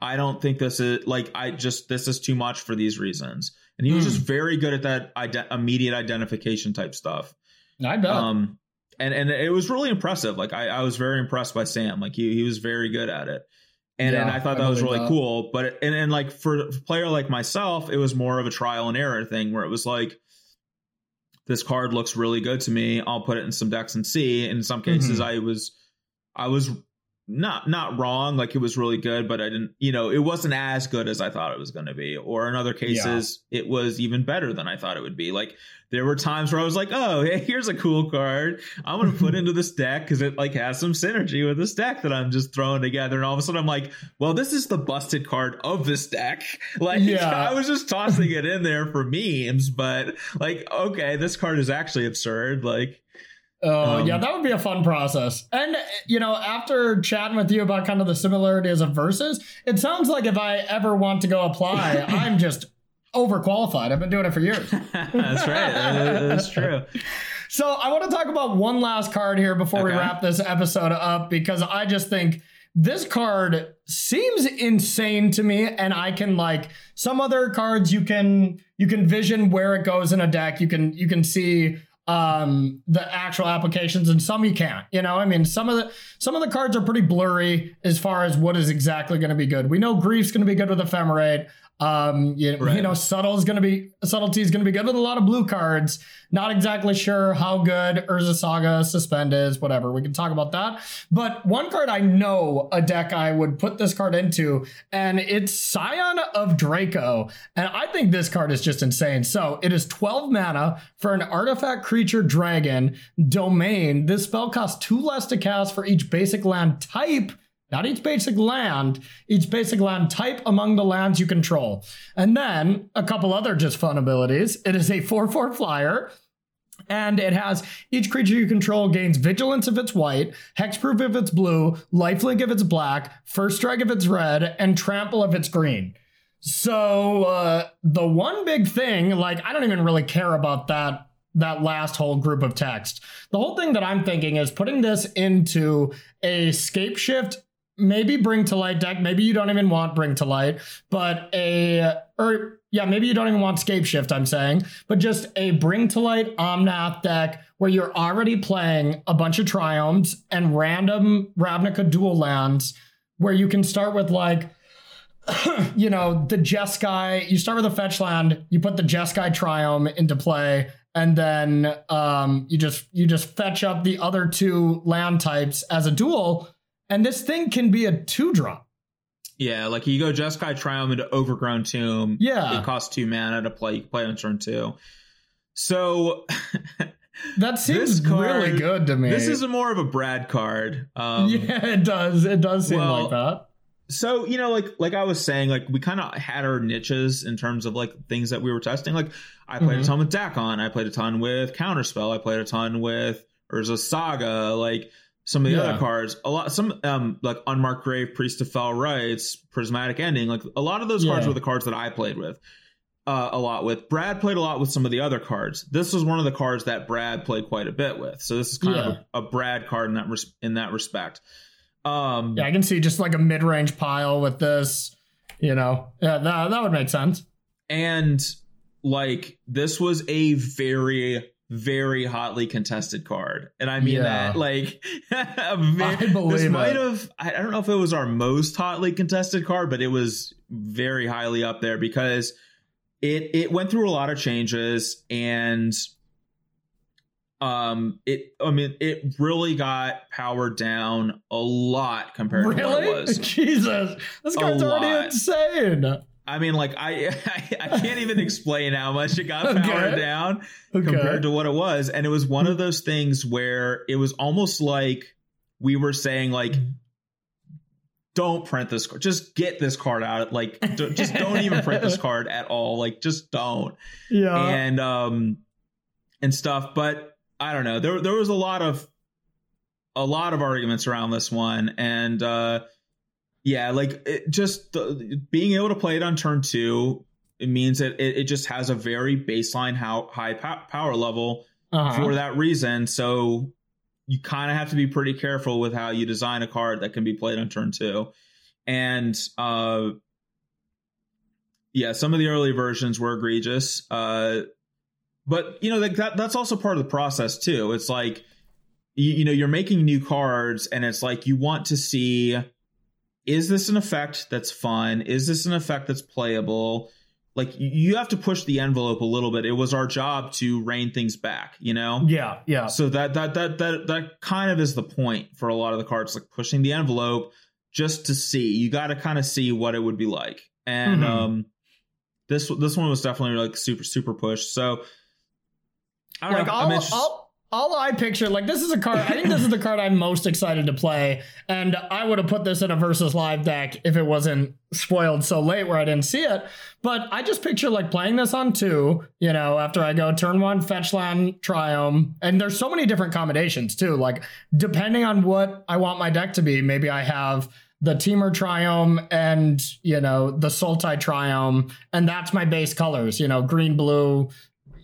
I 0.00 0.16
don't 0.16 0.40
think 0.40 0.58
this 0.58 0.80
is 0.80 1.06
like 1.06 1.30
I 1.34 1.50
just 1.50 1.88
this 1.88 2.08
is 2.08 2.20
too 2.20 2.34
much 2.34 2.60
for 2.60 2.74
these 2.74 2.98
reasons. 2.98 3.52
And 3.78 3.86
he 3.86 3.92
was 3.92 4.04
just 4.04 4.22
mm. 4.22 4.26
very 4.26 4.56
good 4.56 4.74
at 4.74 4.82
that 4.82 5.12
ide- 5.14 5.46
immediate 5.50 5.94
identification 5.94 6.72
type 6.72 6.94
stuff. 6.94 7.32
I 7.84 7.96
bet. 7.96 8.10
Um 8.10 8.58
and 8.98 9.14
and 9.14 9.30
it 9.30 9.50
was 9.50 9.70
really 9.70 9.90
impressive. 9.90 10.36
Like 10.36 10.52
I, 10.52 10.68
I 10.68 10.82
was 10.82 10.96
very 10.96 11.20
impressed 11.20 11.54
by 11.54 11.64
Sam. 11.64 12.00
Like 12.00 12.14
he 12.14 12.34
he 12.34 12.42
was 12.42 12.58
very 12.58 12.90
good 12.90 13.08
at 13.08 13.28
it. 13.28 13.42
And, 14.00 14.14
yeah, 14.14 14.22
and 14.22 14.30
I 14.30 14.38
thought 14.38 14.58
that 14.58 14.66
I 14.66 14.70
was 14.70 14.80
really 14.80 15.00
that. 15.00 15.08
cool. 15.08 15.50
But 15.52 15.78
and 15.82 15.94
and 15.94 16.12
like 16.12 16.30
for 16.30 16.58
a 16.58 16.66
player 16.68 17.08
like 17.08 17.28
myself, 17.28 17.90
it 17.90 17.96
was 17.96 18.14
more 18.14 18.38
of 18.38 18.46
a 18.46 18.50
trial 18.50 18.88
and 18.88 18.96
error 18.96 19.24
thing 19.24 19.52
where 19.52 19.64
it 19.64 19.68
was 19.68 19.84
like 19.84 20.16
this 21.48 21.62
card 21.62 21.92
looks 21.92 22.14
really 22.14 22.40
good 22.40 22.60
to 22.62 22.70
me. 22.70 23.00
I'll 23.00 23.22
put 23.22 23.38
it 23.38 23.44
in 23.44 23.52
some 23.52 23.70
decks 23.70 23.94
and 23.96 24.06
see. 24.06 24.48
In 24.48 24.62
some 24.62 24.82
cases, 24.82 25.18
mm-hmm. 25.18 25.22
I 25.22 25.38
was 25.38 25.74
I 26.36 26.48
was 26.48 26.70
not 27.28 27.68
not 27.68 27.98
wrong 27.98 28.38
like 28.38 28.54
it 28.54 28.58
was 28.58 28.78
really 28.78 28.96
good 28.96 29.28
but 29.28 29.38
i 29.38 29.44
didn't 29.44 29.72
you 29.78 29.92
know 29.92 30.08
it 30.08 30.18
wasn't 30.18 30.52
as 30.52 30.86
good 30.86 31.08
as 31.08 31.20
i 31.20 31.28
thought 31.28 31.52
it 31.52 31.58
was 31.58 31.70
going 31.70 31.86
to 31.86 31.94
be. 31.94 32.16
Or 32.16 32.48
in 32.48 32.54
other 32.54 32.72
cases 32.72 33.42
yeah. 33.50 33.60
it 33.60 33.68
was 33.68 34.00
even 34.00 34.24
better 34.24 34.52
than 34.54 34.66
i 34.66 34.76
thought 34.76 34.96
it 34.96 35.02
would 35.02 35.16
be. 35.16 35.30
Like 35.30 35.54
there 35.90 36.04
were 36.04 36.16
times 36.16 36.52
where 36.52 36.60
i 36.60 36.64
was 36.64 36.76
like 36.76 36.88
oh 36.90 37.22
hey 37.24 37.38
here's 37.38 37.68
a 37.68 37.74
cool 37.74 38.10
card. 38.10 38.60
I'm 38.84 38.98
going 38.98 39.12
to 39.12 39.18
put 39.18 39.34
into 39.34 39.52
this 39.52 39.72
deck 39.72 40.02
because 40.02 40.22
it 40.22 40.38
like 40.38 40.54
has 40.54 40.80
some 40.80 40.92
synergy 40.92 41.46
with 41.46 41.58
this 41.58 41.74
deck 41.74 42.02
that 42.02 42.12
i'm 42.12 42.30
just 42.30 42.54
throwing 42.54 42.80
together. 42.80 43.16
And 43.16 43.24
all 43.24 43.34
of 43.34 43.38
a 43.38 43.42
sudden 43.42 43.60
i'm 43.60 43.66
like 43.66 43.92
well 44.18 44.32
this 44.32 44.54
is 44.54 44.66
the 44.66 44.78
busted 44.78 45.28
card 45.28 45.60
of 45.62 45.84
this 45.84 46.06
deck. 46.06 46.42
Like 46.80 47.02
yeah. 47.02 47.28
i 47.28 47.52
was 47.52 47.66
just 47.66 47.88
tossing 47.88 48.30
it 48.30 48.46
in 48.46 48.62
there 48.62 48.86
for 48.86 49.04
memes 49.04 49.68
but 49.68 50.14
like 50.38 50.66
okay 50.70 51.16
this 51.16 51.36
card 51.36 51.58
is 51.58 51.68
actually 51.68 52.06
absurd. 52.06 52.64
Like 52.64 53.02
Oh, 53.62 53.98
um, 53.98 54.06
yeah, 54.06 54.18
that 54.18 54.32
would 54.32 54.44
be 54.44 54.52
a 54.52 54.58
fun 54.58 54.84
process. 54.84 55.48
And, 55.50 55.76
you 56.06 56.20
know, 56.20 56.36
after 56.36 57.00
chatting 57.00 57.36
with 57.36 57.50
you 57.50 57.62
about 57.62 57.86
kind 57.86 58.00
of 58.00 58.06
the 58.06 58.14
similarities 58.14 58.80
of 58.80 58.90
verses, 58.90 59.42
it 59.66 59.78
sounds 59.78 60.08
like 60.08 60.26
if 60.26 60.38
I 60.38 60.58
ever 60.58 60.94
want 60.94 61.22
to 61.22 61.28
go 61.28 61.40
apply, 61.42 62.04
I'm 62.08 62.38
just 62.38 62.66
overqualified. 63.14 63.90
I've 63.90 63.98
been 63.98 64.10
doing 64.10 64.26
it 64.26 64.32
for 64.32 64.40
years. 64.40 64.70
That's 64.92 65.14
right. 65.14 65.72
That's 65.72 66.50
true. 66.50 66.82
So 67.48 67.72
I 67.72 67.90
want 67.90 68.04
to 68.04 68.10
talk 68.10 68.26
about 68.26 68.56
one 68.56 68.80
last 68.80 69.12
card 69.12 69.38
here 69.38 69.54
before 69.54 69.80
okay. 69.80 69.92
we 69.92 69.98
wrap 69.98 70.20
this 70.20 70.38
episode 70.38 70.92
up 70.92 71.30
because 71.30 71.62
I 71.62 71.86
just 71.86 72.08
think 72.08 72.42
this 72.80 73.04
card 73.04 73.74
seems 73.86 74.46
insane 74.46 75.32
to 75.32 75.42
me 75.42 75.66
and 75.66 75.92
i 75.92 76.12
can 76.12 76.36
like 76.36 76.68
some 76.94 77.20
other 77.20 77.48
cards 77.50 77.92
you 77.92 78.02
can 78.02 78.56
you 78.76 78.86
can 78.86 79.06
vision 79.06 79.50
where 79.50 79.74
it 79.74 79.84
goes 79.84 80.12
in 80.12 80.20
a 80.20 80.26
deck 80.28 80.60
you 80.60 80.68
can 80.68 80.92
you 80.92 81.08
can 81.08 81.24
see 81.24 81.76
um, 82.08 82.82
the 82.88 83.14
actual 83.14 83.46
applications, 83.46 84.08
and 84.08 84.20
some 84.20 84.44
you 84.44 84.54
can't. 84.54 84.86
You 84.90 85.02
know, 85.02 85.16
I 85.16 85.26
mean, 85.26 85.44
some 85.44 85.68
of 85.68 85.76
the 85.76 85.92
some 86.18 86.34
of 86.34 86.40
the 86.40 86.48
cards 86.48 86.74
are 86.74 86.80
pretty 86.80 87.02
blurry 87.02 87.76
as 87.84 87.98
far 87.98 88.24
as 88.24 88.36
what 88.36 88.56
is 88.56 88.70
exactly 88.70 89.18
going 89.18 89.28
to 89.28 89.36
be 89.36 89.46
good. 89.46 89.70
We 89.70 89.78
know 89.78 89.94
Grief's 89.94 90.32
going 90.32 90.40
to 90.40 90.46
be 90.46 90.54
good 90.54 90.70
with 90.70 90.80
Ephemerate. 90.80 91.48
Um, 91.80 92.34
you, 92.36 92.56
right. 92.56 92.74
you 92.74 92.82
know, 92.82 92.94
subtle 92.94 93.36
is 93.38 93.44
going 93.44 93.54
to 93.56 93.62
be 93.62 93.90
subtlety 94.02 94.40
is 94.40 94.50
going 94.50 94.64
to 94.64 94.70
be 94.70 94.76
good 94.76 94.86
with 94.86 94.96
a 94.96 95.00
lot 95.00 95.16
of 95.16 95.26
blue 95.26 95.46
cards. 95.46 96.00
Not 96.30 96.50
exactly 96.50 96.92
sure 96.92 97.34
how 97.34 97.58
good 97.58 98.04
Urza 98.08 98.34
Saga 98.34 98.84
Suspend 98.84 99.32
is, 99.32 99.60
whatever. 99.60 99.92
We 99.92 100.02
can 100.02 100.12
talk 100.12 100.32
about 100.32 100.52
that. 100.52 100.80
But 101.10 101.46
one 101.46 101.70
card 101.70 101.88
I 101.88 102.00
know 102.00 102.68
a 102.72 102.82
deck 102.82 103.12
I 103.12 103.32
would 103.32 103.58
put 103.58 103.78
this 103.78 103.94
card 103.94 104.14
into, 104.14 104.66
and 104.90 105.20
it's 105.20 105.54
Scion 105.54 106.18
of 106.34 106.56
Draco. 106.56 107.28
And 107.54 107.68
I 107.68 107.86
think 107.86 108.10
this 108.10 108.28
card 108.28 108.50
is 108.50 108.60
just 108.60 108.82
insane. 108.82 109.22
So 109.22 109.60
it 109.62 109.72
is 109.72 109.86
12 109.86 110.32
mana 110.32 110.82
for 110.96 111.14
an 111.14 111.22
artifact 111.22 111.84
creature 111.84 112.22
dragon 112.22 112.96
domain. 113.28 114.06
This 114.06 114.24
spell 114.24 114.50
costs 114.50 114.84
two 114.84 115.00
less 115.00 115.26
to 115.26 115.36
cast 115.36 115.74
for 115.74 115.86
each 115.86 116.10
basic 116.10 116.44
land 116.44 116.80
type 116.80 117.32
not 117.70 117.86
each 117.86 118.02
basic 118.02 118.36
land, 118.36 119.00
each 119.28 119.50
basic 119.50 119.80
land 119.80 120.10
type 120.10 120.40
among 120.46 120.76
the 120.76 120.84
lands 120.84 121.20
you 121.20 121.26
control. 121.26 121.84
And 122.16 122.36
then 122.36 122.90
a 122.94 123.02
couple 123.02 123.34
other 123.34 123.54
just 123.54 123.76
fun 123.76 123.98
abilities. 123.98 124.56
It 124.64 124.74
is 124.74 124.90
a 124.90 125.00
4 125.00 125.28
4 125.28 125.52
flyer. 125.52 126.10
And 126.88 127.18
it 127.18 127.32
has 127.32 127.64
each 127.90 128.10
creature 128.10 128.34
you 128.34 128.46
control 128.46 128.88
gains 128.88 129.16
vigilance 129.18 129.68
if 129.68 129.76
it's 129.76 129.94
white, 129.94 130.32
hexproof 130.56 131.00
if 131.00 131.16
it's 131.16 131.30
blue, 131.30 131.76
lifelink 131.92 132.40
if 132.40 132.50
it's 132.50 132.62
black, 132.62 133.26
first 133.26 133.56
strike 133.56 133.80
if 133.80 133.90
it's 133.90 134.06
red, 134.06 134.56
and 134.58 134.78
trample 134.78 135.24
if 135.24 135.34
it's 135.34 135.48
green. 135.48 135.94
So 136.40 137.24
uh, 137.24 137.68
the 137.82 138.06
one 138.06 138.44
big 138.44 138.68
thing, 138.68 139.10
like 139.10 139.44
I 139.44 139.52
don't 139.52 139.64
even 139.64 139.84
really 139.84 140.04
care 140.04 140.34
about 140.34 140.68
that 140.68 141.08
that 141.34 141.62
last 141.62 141.96
whole 141.96 142.16
group 142.16 142.42
of 142.42 142.54
text. 142.54 143.02
The 143.30 143.38
whole 143.38 143.56
thing 143.56 143.74
that 143.74 143.82
I'm 143.84 144.02
thinking 144.02 144.36
is 144.36 144.50
putting 144.50 144.80
this 144.80 145.04
into 145.12 145.92
a 146.22 146.52
scape 146.52 146.96
shift 146.96 147.38
maybe 147.78 148.16
bring 148.16 148.44
to 148.46 148.56
light 148.56 148.80
deck. 148.80 149.00
Maybe 149.00 149.22
you 149.22 149.32
don't 149.32 149.50
even 149.50 149.70
want 149.70 149.94
bring 149.94 150.14
to 150.16 150.24
light, 150.24 150.58
but 150.90 151.30
a 151.32 152.02
or 152.18 152.60
yeah, 152.70 152.84
maybe 152.84 153.06
you 153.06 153.14
don't 153.14 153.28
even 153.28 153.40
want 153.40 153.58
scape 153.58 153.86
shift. 153.86 154.12
I'm 154.12 154.26
saying, 154.26 154.64
but 154.88 154.98
just 154.98 155.28
a 155.36 155.52
bring 155.52 155.88
to 155.88 156.00
light 156.00 156.36
Omnath 156.36 157.02
deck 157.02 157.44
where 157.58 157.70
you're 157.70 157.94
already 157.94 158.36
playing 158.36 159.02
a 159.06 159.14
bunch 159.14 159.38
of 159.38 159.46
triomes 159.46 160.16
and 160.30 160.56
random 160.56 161.28
Ravnica 161.38 161.88
dual 161.88 162.16
lands, 162.16 162.74
where 163.18 163.32
you 163.32 163.48
can 163.48 163.62
start 163.62 163.94
with 163.94 164.10
like. 164.10 164.50
you 165.76 165.90
know, 165.90 166.24
the 166.26 166.38
Jeskai, 166.38 167.28
you 167.28 167.36
start 167.36 167.56
with 167.56 167.66
a 167.66 167.70
fetch 167.70 168.00
land, 168.00 168.46
you 168.48 168.60
put 168.60 168.78
the 168.78 168.82
Jeskai 168.82 169.28
Triome 169.28 169.94
into 169.96 170.16
play, 170.16 170.70
and 170.94 171.16
then 171.16 171.76
um, 171.90 172.46
you 172.48 172.56
just 172.56 172.86
you 172.92 173.06
just 173.06 173.36
fetch 173.36 173.62
up 173.62 173.84
the 173.84 173.98
other 173.98 174.26
two 174.26 174.80
land 174.86 175.20
types 175.20 175.62
as 175.64 175.84
a 175.84 175.90
dual 175.90 176.48
and 176.90 177.04
this 177.04 177.22
thing 177.22 177.50
can 177.50 177.70
be 177.70 177.86
a 177.86 177.92
two 177.92 178.32
drop. 178.32 178.66
Yeah, 179.38 179.68
like 179.68 179.86
you 179.86 180.00
go 180.00 180.12
Jeskai 180.12 180.60
Triome 180.60 180.92
into 180.92 181.12
Overgrown 181.14 181.62
Tomb. 181.62 182.16
Yeah. 182.20 182.58
It 182.58 182.64
costs 182.64 182.94
two 182.94 183.06
mana 183.06 183.42
to 183.42 183.50
play. 183.50 183.74
You 183.74 183.80
can 183.82 183.90
play 183.90 184.04
on 184.04 184.16
turn 184.16 184.38
two. 184.38 184.74
So 185.54 186.26
that 187.38 187.58
seems 187.58 188.00
card, 188.00 188.26
really 188.26 188.58
good 188.58 188.88
to 188.88 188.96
me. 188.96 189.10
This 189.10 189.28
is 189.28 189.42
a 189.42 189.48
more 189.48 189.70
of 189.70 189.78
a 189.78 189.84
Brad 189.84 190.28
card. 190.28 190.88
Um, 190.96 191.28
yeah, 191.28 191.64
it 191.66 191.84
does. 191.84 192.24
It 192.24 192.40
does 192.40 192.68
seem 192.68 192.78
well, 192.78 193.02
like 193.02 193.10
that. 193.10 193.46
So 193.90 194.26
you 194.26 194.38
know, 194.38 194.50
like 194.50 194.66
like 194.78 194.94
I 194.94 195.04
was 195.04 195.24
saying, 195.24 195.50
like 195.50 195.68
we 195.68 195.78
kind 195.78 196.00
of 196.00 196.14
had 196.14 196.44
our 196.44 196.58
niches 196.58 197.24
in 197.24 197.36
terms 197.36 197.64
of 197.64 197.74
like 197.74 198.08
things 198.08 198.30
that 198.30 198.42
we 198.42 198.52
were 198.52 198.60
testing. 198.60 198.92
Like 198.92 199.10
I 199.46 199.58
played 199.58 199.70
mm-hmm. 199.70 199.80
a 199.80 199.84
ton 199.84 199.98
with 200.00 200.12
Dakkon. 200.12 200.58
I 200.58 200.68
played 200.68 200.88
a 200.88 200.90
ton 200.90 201.20
with 201.20 201.54
Counterspell. 201.54 202.12
I 202.12 202.18
played 202.18 202.40
a 202.40 202.44
ton 202.44 202.80
with 202.80 203.24
Urza 203.52 203.78
Saga. 203.78 204.54
Like 204.54 204.90
some 205.28 205.44
of 205.44 205.52
the 205.52 205.58
yeah. 205.58 205.64
other 205.64 205.78
cards, 205.78 206.16
a 206.24 206.30
lot, 206.30 206.50
some 206.50 206.80
um 206.84 207.18
like 207.20 207.36
unmarked 207.46 207.84
grave, 207.84 208.14
priest 208.14 208.40
of 208.40 208.50
fell 208.50 208.72
rites, 208.72 209.36
prismatic 209.36 210.00
ending, 210.00 210.26
like 210.26 210.40
a 210.56 210.62
lot 210.62 210.80
of 210.80 210.88
those 210.88 211.04
yeah. 211.04 211.12
cards 211.12 211.26
were 211.26 211.34
the 211.34 211.40
cards 211.42 211.66
that 211.66 211.74
I 211.74 211.90
played 211.90 212.16
with. 212.16 212.40
Uh, 213.06 213.28
a 213.32 213.38
lot 213.38 213.62
with 213.62 213.90
Brad 213.90 214.22
played 214.22 214.38
a 214.38 214.40
lot 214.40 214.58
with 214.58 214.70
some 214.70 214.86
of 214.86 214.90
the 214.90 215.00
other 215.00 215.18
cards. 215.18 215.66
This 215.70 215.92
was 215.92 216.02
one 216.02 216.18
of 216.18 216.24
the 216.24 216.32
cards 216.32 216.64
that 216.64 216.88
Brad 216.88 217.26
played 217.26 217.48
quite 217.48 217.66
a 217.66 217.72
bit 217.72 217.98
with. 217.98 218.22
So 218.22 218.38
this 218.38 218.52
is 218.52 218.58
kind 218.58 218.76
yeah. 218.76 218.82
of 218.82 218.96
a, 219.12 219.18
a, 219.18 219.22
Brad 219.22 219.66
card 219.66 219.90
in 219.90 219.96
that 219.96 220.08
res- 220.08 220.34
in 220.40 220.54
that 220.54 220.72
respect. 220.72 221.20
Um, 221.84 222.38
yeah, 222.38 222.46
I 222.46 222.50
can 222.50 222.62
see 222.62 222.80
just 222.80 222.98
like 222.98 223.14
a 223.14 223.18
mid 223.18 223.42
range 223.42 223.76
pile 223.76 224.22
with 224.22 224.38
this. 224.38 224.96
You 225.40 225.54
know, 225.54 225.92
yeah, 226.00 226.16
that 226.18 226.50
that 226.50 226.62
would 226.62 226.72
make 226.72 226.88
sense. 226.88 227.22
And 227.68 228.18
like 228.82 229.38
this 229.46 229.78
was 229.78 230.08
a 230.08 230.34
very 230.34 231.30
very 231.50 232.04
hotly 232.04 232.46
contested 232.46 233.04
card. 233.04 233.50
And 233.58 233.70
I 233.70 233.80
mean 233.80 233.96
yeah. 233.96 234.02
that 234.02 234.36
like 234.36 234.82
I 235.10 235.96
believe 236.12 236.40
this 236.40 236.50
might 236.50 236.76
have 236.76 237.10
I 237.18 237.30
don't 237.30 237.50
know 237.50 237.58
if 237.58 237.68
it 237.68 237.74
was 237.74 237.92
our 237.92 238.06
most 238.06 238.56
hotly 238.56 238.92
contested 238.92 239.46
card, 239.46 239.70
but 239.70 239.80
it 239.80 239.88
was 239.88 240.34
very 240.50 241.06
highly 241.06 241.44
up 241.44 241.60
there 241.60 241.78
because 241.78 242.34
it 243.00 243.30
it 243.34 243.52
went 243.52 243.70
through 243.70 243.88
a 243.88 243.92
lot 243.92 244.10
of 244.10 244.18
changes 244.18 245.04
and 245.08 245.72
um 247.40 248.00
it 248.04 248.34
i 248.40 248.50
mean 248.50 248.74
it 248.80 249.14
really 249.18 249.54
got 249.54 250.10
powered 250.10 250.56
down 250.56 251.22
a 251.30 251.36
lot 251.36 252.14
compared 252.14 252.46
really? 252.46 252.62
to 252.62 252.68
what 252.68 252.82
it 252.82 252.94
was 252.94 253.18
jesus 253.20 253.94
this 254.24 254.34
card's 254.34 254.62
already 254.62 255.06
insane 255.06 256.02
I 256.28 256.38
mean, 256.38 256.54
like 256.54 256.74
I, 256.76 257.08
I, 257.26 257.56
I 257.60 257.80
can't 257.80 258.00
even 258.00 258.18
explain 258.18 258.74
how 258.74 258.92
much 258.92 259.18
it 259.18 259.24
got 259.24 259.46
okay. 259.56 259.60
powered 259.60 259.96
down 259.96 260.42
okay. 260.74 260.86
compared 260.86 261.22
to 261.22 261.30
what 261.30 261.46
it 261.46 261.52
was, 261.52 261.88
and 261.88 262.04
it 262.04 262.10
was 262.10 262.26
one 262.26 262.46
of 262.46 262.58
those 262.58 262.80
things 262.80 263.24
where 263.24 263.84
it 263.88 263.96
was 263.96 264.12
almost 264.12 264.60
like 264.60 265.16
we 265.58 265.76
were 265.76 265.92
saying, 265.92 266.30
like, 266.30 266.54
don't 268.14 268.44
print 268.44 268.68
this 268.68 268.86
card, 268.86 269.00
just 269.00 269.34
get 269.34 269.58
this 269.58 269.76
card 269.76 270.02
out, 270.02 270.32
like, 270.32 270.60
just 270.94 271.14
don't 271.14 271.40
even 271.40 271.62
print 271.62 271.82
this 271.82 271.96
card 272.00 272.28
at 272.28 272.46
all, 272.46 272.78
like, 272.78 273.00
just 273.00 273.30
don't, 273.30 273.74
yeah, 274.10 274.36
and 274.36 274.78
um, 274.78 275.38
and 276.20 276.34
stuff. 276.34 276.74
But 276.74 277.16
I 277.40 277.54
don't 277.54 277.64
know, 277.64 277.80
there 277.80 278.00
there 278.00 278.14
was 278.14 278.28
a 278.28 278.34
lot 278.34 278.60
of 278.60 278.86
a 279.96 280.04
lot 280.04 280.34
of 280.34 280.42
arguments 280.42 280.86
around 280.86 281.10
this 281.10 281.32
one, 281.32 281.74
and 281.78 282.22
uh 282.22 282.60
yeah, 283.44 283.70
like 283.70 284.02
it 284.06 284.30
just 284.30 284.72
the, 284.72 285.20
being 285.30 285.52
able 285.52 285.68
to 285.68 285.74
play 285.74 285.96
it 285.96 286.02
on 286.02 286.16
turn 286.16 286.42
two, 286.42 287.04
it 287.38 287.48
means 287.48 287.78
that 287.78 288.00
it, 288.00 288.18
it 288.18 288.24
just 288.24 288.46
has 288.46 288.70
a 288.70 288.74
very 288.74 289.16
baseline 289.16 289.74
how 289.74 290.08
high 290.12 290.34
power 290.34 290.94
level 290.94 291.44
uh-huh. 291.72 292.02
for 292.02 292.14
that 292.14 292.36
reason. 292.36 292.86
So 292.86 293.52
you 294.06 294.20
kind 294.20 294.50
of 294.50 294.56
have 294.56 294.70
to 294.70 294.76
be 294.76 294.86
pretty 294.86 295.14
careful 295.14 295.60
with 295.60 295.74
how 295.74 295.90
you 295.90 296.06
design 296.06 296.42
a 296.42 296.46
card 296.46 296.80
that 296.80 296.92
can 296.94 297.04
be 297.04 297.14
played 297.14 297.38
on 297.38 297.48
turn 297.48 297.72
two. 297.72 298.08
And 298.66 299.16
uh, 299.36 299.90
yeah, 301.72 301.92
some 301.92 302.12
of 302.12 302.18
the 302.18 302.28
early 302.28 302.52
versions 302.52 302.98
were 302.98 303.14
egregious. 303.14 303.86
Uh, 303.90 304.42
but 305.26 305.62
you 305.62 305.70
know 305.70 305.78
like 305.78 305.96
that 305.96 306.16
that's 306.16 306.34
also 306.34 306.56
part 306.56 306.78
of 306.78 306.84
the 306.84 306.90
process 306.90 307.38
too. 307.38 307.72
It's 307.72 307.88
like 307.88 308.24
you, 308.94 309.12
you 309.12 309.24
know 309.24 309.32
you're 309.32 309.46
making 309.46 309.84
new 309.84 310.04
cards, 310.04 310.66
and 310.66 310.84
it's 310.84 311.02
like 311.02 311.26
you 311.26 311.36
want 311.36 311.66
to 311.66 311.76
see 311.76 312.42
is 313.28 313.48
this 313.48 313.68
an 313.68 313.76
effect 313.76 314.28
that's 314.30 314.50
fun? 314.50 315.02
Is 315.02 315.26
this 315.26 315.44
an 315.44 315.52
effect 315.52 315.86
that's 315.86 316.00
playable? 316.00 316.90
Like 317.34 317.50
you 317.58 317.96
have 317.96 318.08
to 318.08 318.16
push 318.16 318.44
the 318.44 318.58
envelope 318.58 319.02
a 319.02 319.04
little 319.04 319.30
bit. 319.30 319.44
It 319.44 319.52
was 319.52 319.74
our 319.74 319.86
job 319.86 320.32
to 320.34 320.64
rein 320.64 320.92
things 320.92 321.16
back, 321.16 321.54
you 321.60 321.74
know? 321.74 322.02
Yeah, 322.06 322.40
yeah. 322.46 322.66
So 322.68 322.88
that 322.88 323.14
that 323.14 323.34
that 323.34 323.58
that 323.58 323.86
that 323.86 324.20
kind 324.22 324.50
of 324.50 324.58
is 324.58 324.74
the 324.74 324.82
point 324.82 325.36
for 325.36 325.48
a 325.48 325.54
lot 325.54 325.74
of 325.74 325.78
the 325.78 325.84
cards, 325.84 326.14
like 326.14 326.30
pushing 326.30 326.62
the 326.62 326.72
envelope 326.72 327.32
just 327.70 328.06
to 328.06 328.14
see. 328.14 328.56
You 328.56 328.70
got 328.70 328.88
to 328.88 328.96
kind 328.96 329.18
of 329.18 329.26
see 329.26 329.52
what 329.52 329.74
it 329.74 329.78
would 329.78 329.98
be 329.98 330.06
like. 330.06 330.40
And 330.66 331.02
mm-hmm. 331.02 331.12
um 331.12 331.46
this 332.28 332.50
this 332.58 332.76
one 332.78 332.88
was 332.88 333.02
definitely 333.02 333.36
like 333.36 333.58
super 333.58 333.84
super 333.84 334.14
pushed. 334.14 334.54
So 334.54 334.84
I 336.22 336.32
like 336.32 336.46
know, 336.46 336.52
I'll, 336.52 336.72
I 336.72 336.80
I'll 336.92 337.27
all 337.50 337.74
I 337.74 337.92
picture, 337.92 338.28
like 338.28 338.46
this 338.46 338.60
is 338.60 338.70
a 338.70 338.78
card. 338.78 338.98
I 338.98 339.12
think 339.12 339.28
this 339.28 339.40
is 339.40 339.48
the 339.48 339.58
card 339.58 339.80
I'm 339.80 339.96
most 339.96 340.26
excited 340.26 340.66
to 340.66 340.74
play, 340.74 341.22
and 341.48 341.76
I 341.90 342.04
would 342.04 342.18
have 342.18 342.26
put 342.26 342.44
this 342.44 342.60
in 342.60 342.70
a 342.70 342.76
versus 342.76 343.14
live 343.14 343.42
deck 343.42 343.80
if 343.84 343.96
it 343.96 344.02
wasn't 344.02 344.54
spoiled 344.72 345.24
so 345.24 345.40
late 345.40 345.66
where 345.66 345.78
I 345.78 345.84
didn't 345.86 346.04
see 346.04 346.22
it. 346.22 346.44
But 346.82 347.08
I 347.10 347.22
just 347.22 347.42
picture 347.42 347.70
like 347.70 347.90
playing 347.90 348.16
this 348.16 348.34
on 348.34 348.52
two. 348.52 349.06
You 349.18 349.32
know, 349.32 349.58
after 349.58 349.82
I 349.82 349.94
go 349.94 350.12
turn 350.12 350.40
one, 350.40 350.60
fetch 350.60 350.92
land, 350.92 351.40
triome, 351.40 352.14
and 352.20 352.38
there's 352.38 352.58
so 352.58 352.68
many 352.68 352.84
different 352.84 353.14
combinations 353.14 353.74
too. 353.74 353.96
Like 353.96 354.22
depending 354.54 355.04
on 355.04 355.22
what 355.22 355.64
I 355.68 355.78
want 355.78 355.98
my 355.98 356.10
deck 356.10 356.34
to 356.34 356.42
be, 356.42 356.60
maybe 356.60 356.90
I 356.90 357.02
have 357.02 357.48
the 357.80 357.94
Temur 357.94 358.32
Triome 358.32 359.06
and 359.10 359.62
you 359.82 360.00
know 360.00 360.32
the 360.32 360.48
Sultai 360.48 361.00
Triome, 361.00 361.72
and 361.92 362.08
that's 362.08 362.32
my 362.32 362.44
base 362.44 362.74
colors. 362.74 363.20
You 363.20 363.28
know, 363.28 363.42
green, 363.42 363.76
blue, 363.76 364.28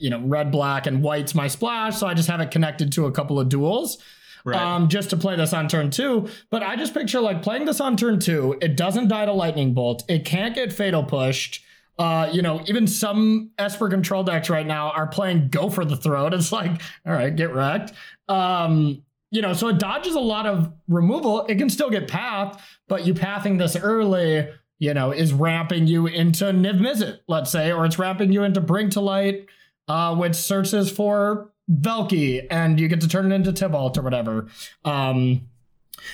you 0.04 0.10
know, 0.10 0.20
red, 0.20 0.52
black, 0.52 0.86
and 0.86 1.02
white's 1.02 1.34
my 1.34 1.48
splash. 1.48 1.96
So 1.96 2.06
I 2.06 2.12
just 2.12 2.28
have 2.28 2.38
it 2.42 2.50
connected 2.50 2.92
to 2.92 3.06
a 3.06 3.10
couple 3.10 3.40
of 3.40 3.48
duels. 3.48 3.96
Right. 4.44 4.60
Um, 4.60 4.88
just 4.88 5.08
to 5.10 5.16
play 5.16 5.34
this 5.34 5.54
on 5.54 5.66
turn 5.66 5.90
two. 5.90 6.28
But 6.50 6.62
I 6.62 6.76
just 6.76 6.92
picture 6.92 7.22
like 7.22 7.42
playing 7.42 7.64
this 7.64 7.80
on 7.80 7.96
turn 7.96 8.20
two. 8.20 8.58
It 8.60 8.76
doesn't 8.76 9.08
die 9.08 9.24
to 9.24 9.32
lightning 9.32 9.72
bolt. 9.72 10.04
It 10.06 10.26
can't 10.26 10.54
get 10.54 10.74
fatal 10.74 11.02
pushed. 11.02 11.64
Uh, 11.98 12.28
you 12.30 12.42
know, 12.42 12.62
even 12.66 12.86
some 12.86 13.52
Esper 13.56 13.88
control 13.88 14.22
decks 14.22 14.50
right 14.50 14.66
now 14.66 14.90
are 14.90 15.06
playing 15.06 15.48
go 15.48 15.70
for 15.70 15.86
the 15.86 15.96
throat. 15.96 16.34
It's 16.34 16.52
like, 16.52 16.82
all 17.06 17.14
right, 17.14 17.34
get 17.34 17.54
wrecked. 17.54 17.94
Um, 18.28 19.02
you 19.30 19.40
know, 19.40 19.54
so 19.54 19.68
it 19.68 19.78
dodges 19.78 20.16
a 20.16 20.20
lot 20.20 20.44
of 20.44 20.70
removal. 20.86 21.46
It 21.46 21.56
can 21.56 21.70
still 21.70 21.88
get 21.88 22.08
path, 22.08 22.62
but 22.88 23.06
you 23.06 23.14
pathing 23.14 23.56
this 23.56 23.74
early, 23.74 24.48
you 24.78 24.92
know, 24.92 25.12
is 25.12 25.32
ramping 25.32 25.86
you 25.86 26.06
into 26.06 26.44
Niv 26.44 26.78
Mizzet, 26.78 27.20
let's 27.26 27.50
say, 27.50 27.72
or 27.72 27.86
it's 27.86 27.98
ramping 27.98 28.32
you 28.32 28.42
into 28.42 28.60
Bring 28.60 28.90
to 28.90 29.00
Light 29.00 29.46
uh, 29.88 30.14
which 30.14 30.34
searches 30.34 30.90
for 30.90 31.52
Valki, 31.70 32.46
and 32.50 32.78
you 32.78 32.88
get 32.88 33.00
to 33.00 33.08
turn 33.08 33.30
it 33.30 33.34
into 33.34 33.52
Tibalt 33.52 33.96
or 33.96 34.02
whatever. 34.02 34.48
Um, 34.84 35.48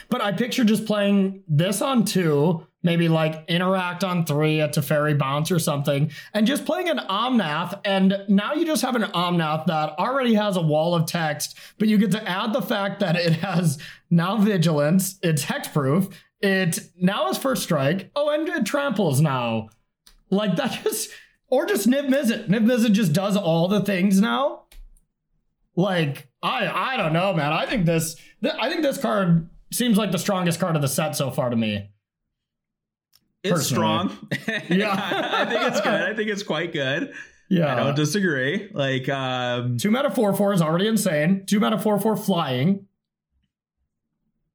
but 0.08 0.20
I 0.20 0.32
picture 0.32 0.64
just 0.64 0.86
playing 0.86 1.42
this 1.48 1.82
on 1.82 2.04
two, 2.04 2.66
maybe 2.82 3.08
like 3.08 3.44
interact 3.48 4.04
on 4.04 4.24
three 4.24 4.60
at 4.60 4.74
Teferi 4.74 5.18
Bounce 5.18 5.50
or 5.50 5.58
something, 5.58 6.10
and 6.32 6.46
just 6.46 6.64
playing 6.64 6.88
an 6.88 6.98
Omnath. 6.98 7.80
And 7.84 8.24
now 8.28 8.54
you 8.54 8.64
just 8.64 8.82
have 8.82 8.96
an 8.96 9.02
Omnath 9.02 9.66
that 9.66 9.98
already 9.98 10.34
has 10.34 10.56
a 10.56 10.62
wall 10.62 10.94
of 10.94 11.06
text, 11.06 11.56
but 11.78 11.88
you 11.88 11.98
get 11.98 12.12
to 12.12 12.28
add 12.28 12.52
the 12.52 12.62
fact 12.62 13.00
that 13.00 13.16
it 13.16 13.34
has 13.34 13.78
now 14.10 14.36
Vigilance, 14.36 15.18
it's 15.22 15.44
hexproof, 15.44 16.12
it 16.40 16.80
now 16.96 17.26
has 17.26 17.38
First 17.38 17.62
Strike. 17.62 18.10
Oh, 18.16 18.30
and 18.30 18.48
it 18.48 18.64
tramples 18.64 19.20
now. 19.20 19.70
Like 20.30 20.56
that 20.56 20.80
just 20.84 21.10
or 21.50 21.66
just 21.66 21.88
Niv 21.88 22.08
Mizzet. 22.08 22.48
Niv 22.48 22.64
Mizzet 22.64 22.92
just 22.92 23.12
does 23.12 23.36
all 23.36 23.68
the 23.68 23.80
things 23.80 24.20
now. 24.20 24.62
Like 25.76 26.28
I 26.42 26.94
I 26.94 26.96
don't 26.96 27.12
know, 27.12 27.32
man. 27.34 27.52
I 27.52 27.66
think 27.66 27.86
this 27.86 28.16
I 28.44 28.68
think 28.68 28.82
this 28.82 28.98
card 28.98 29.48
seems 29.72 29.96
like 29.98 30.12
the 30.12 30.18
strongest 30.18 30.60
card 30.60 30.76
of 30.76 30.82
the 30.82 30.88
set 30.88 31.16
so 31.16 31.30
far 31.30 31.50
to 31.50 31.56
me. 31.56 31.90
It's 33.42 33.52
personally. 33.52 34.10
strong. 34.10 34.28
yeah, 34.68 34.92
I 35.32 35.44
think 35.46 35.62
it's 35.62 35.80
good. 35.80 35.92
I 35.92 36.14
think 36.14 36.28
it's 36.28 36.42
quite 36.42 36.72
good. 36.72 37.12
Yeah, 37.48 37.72
I 37.72 37.76
don't 37.76 37.96
disagree. 37.96 38.70
Like 38.72 39.08
um, 39.08 39.76
two 39.76 39.90
mana 39.90 40.10
four 40.10 40.34
four 40.34 40.52
is 40.52 40.62
already 40.62 40.86
insane. 40.86 41.44
Two 41.46 41.58
mana 41.58 41.78
four 41.78 41.98
four 41.98 42.16
flying. 42.16 42.86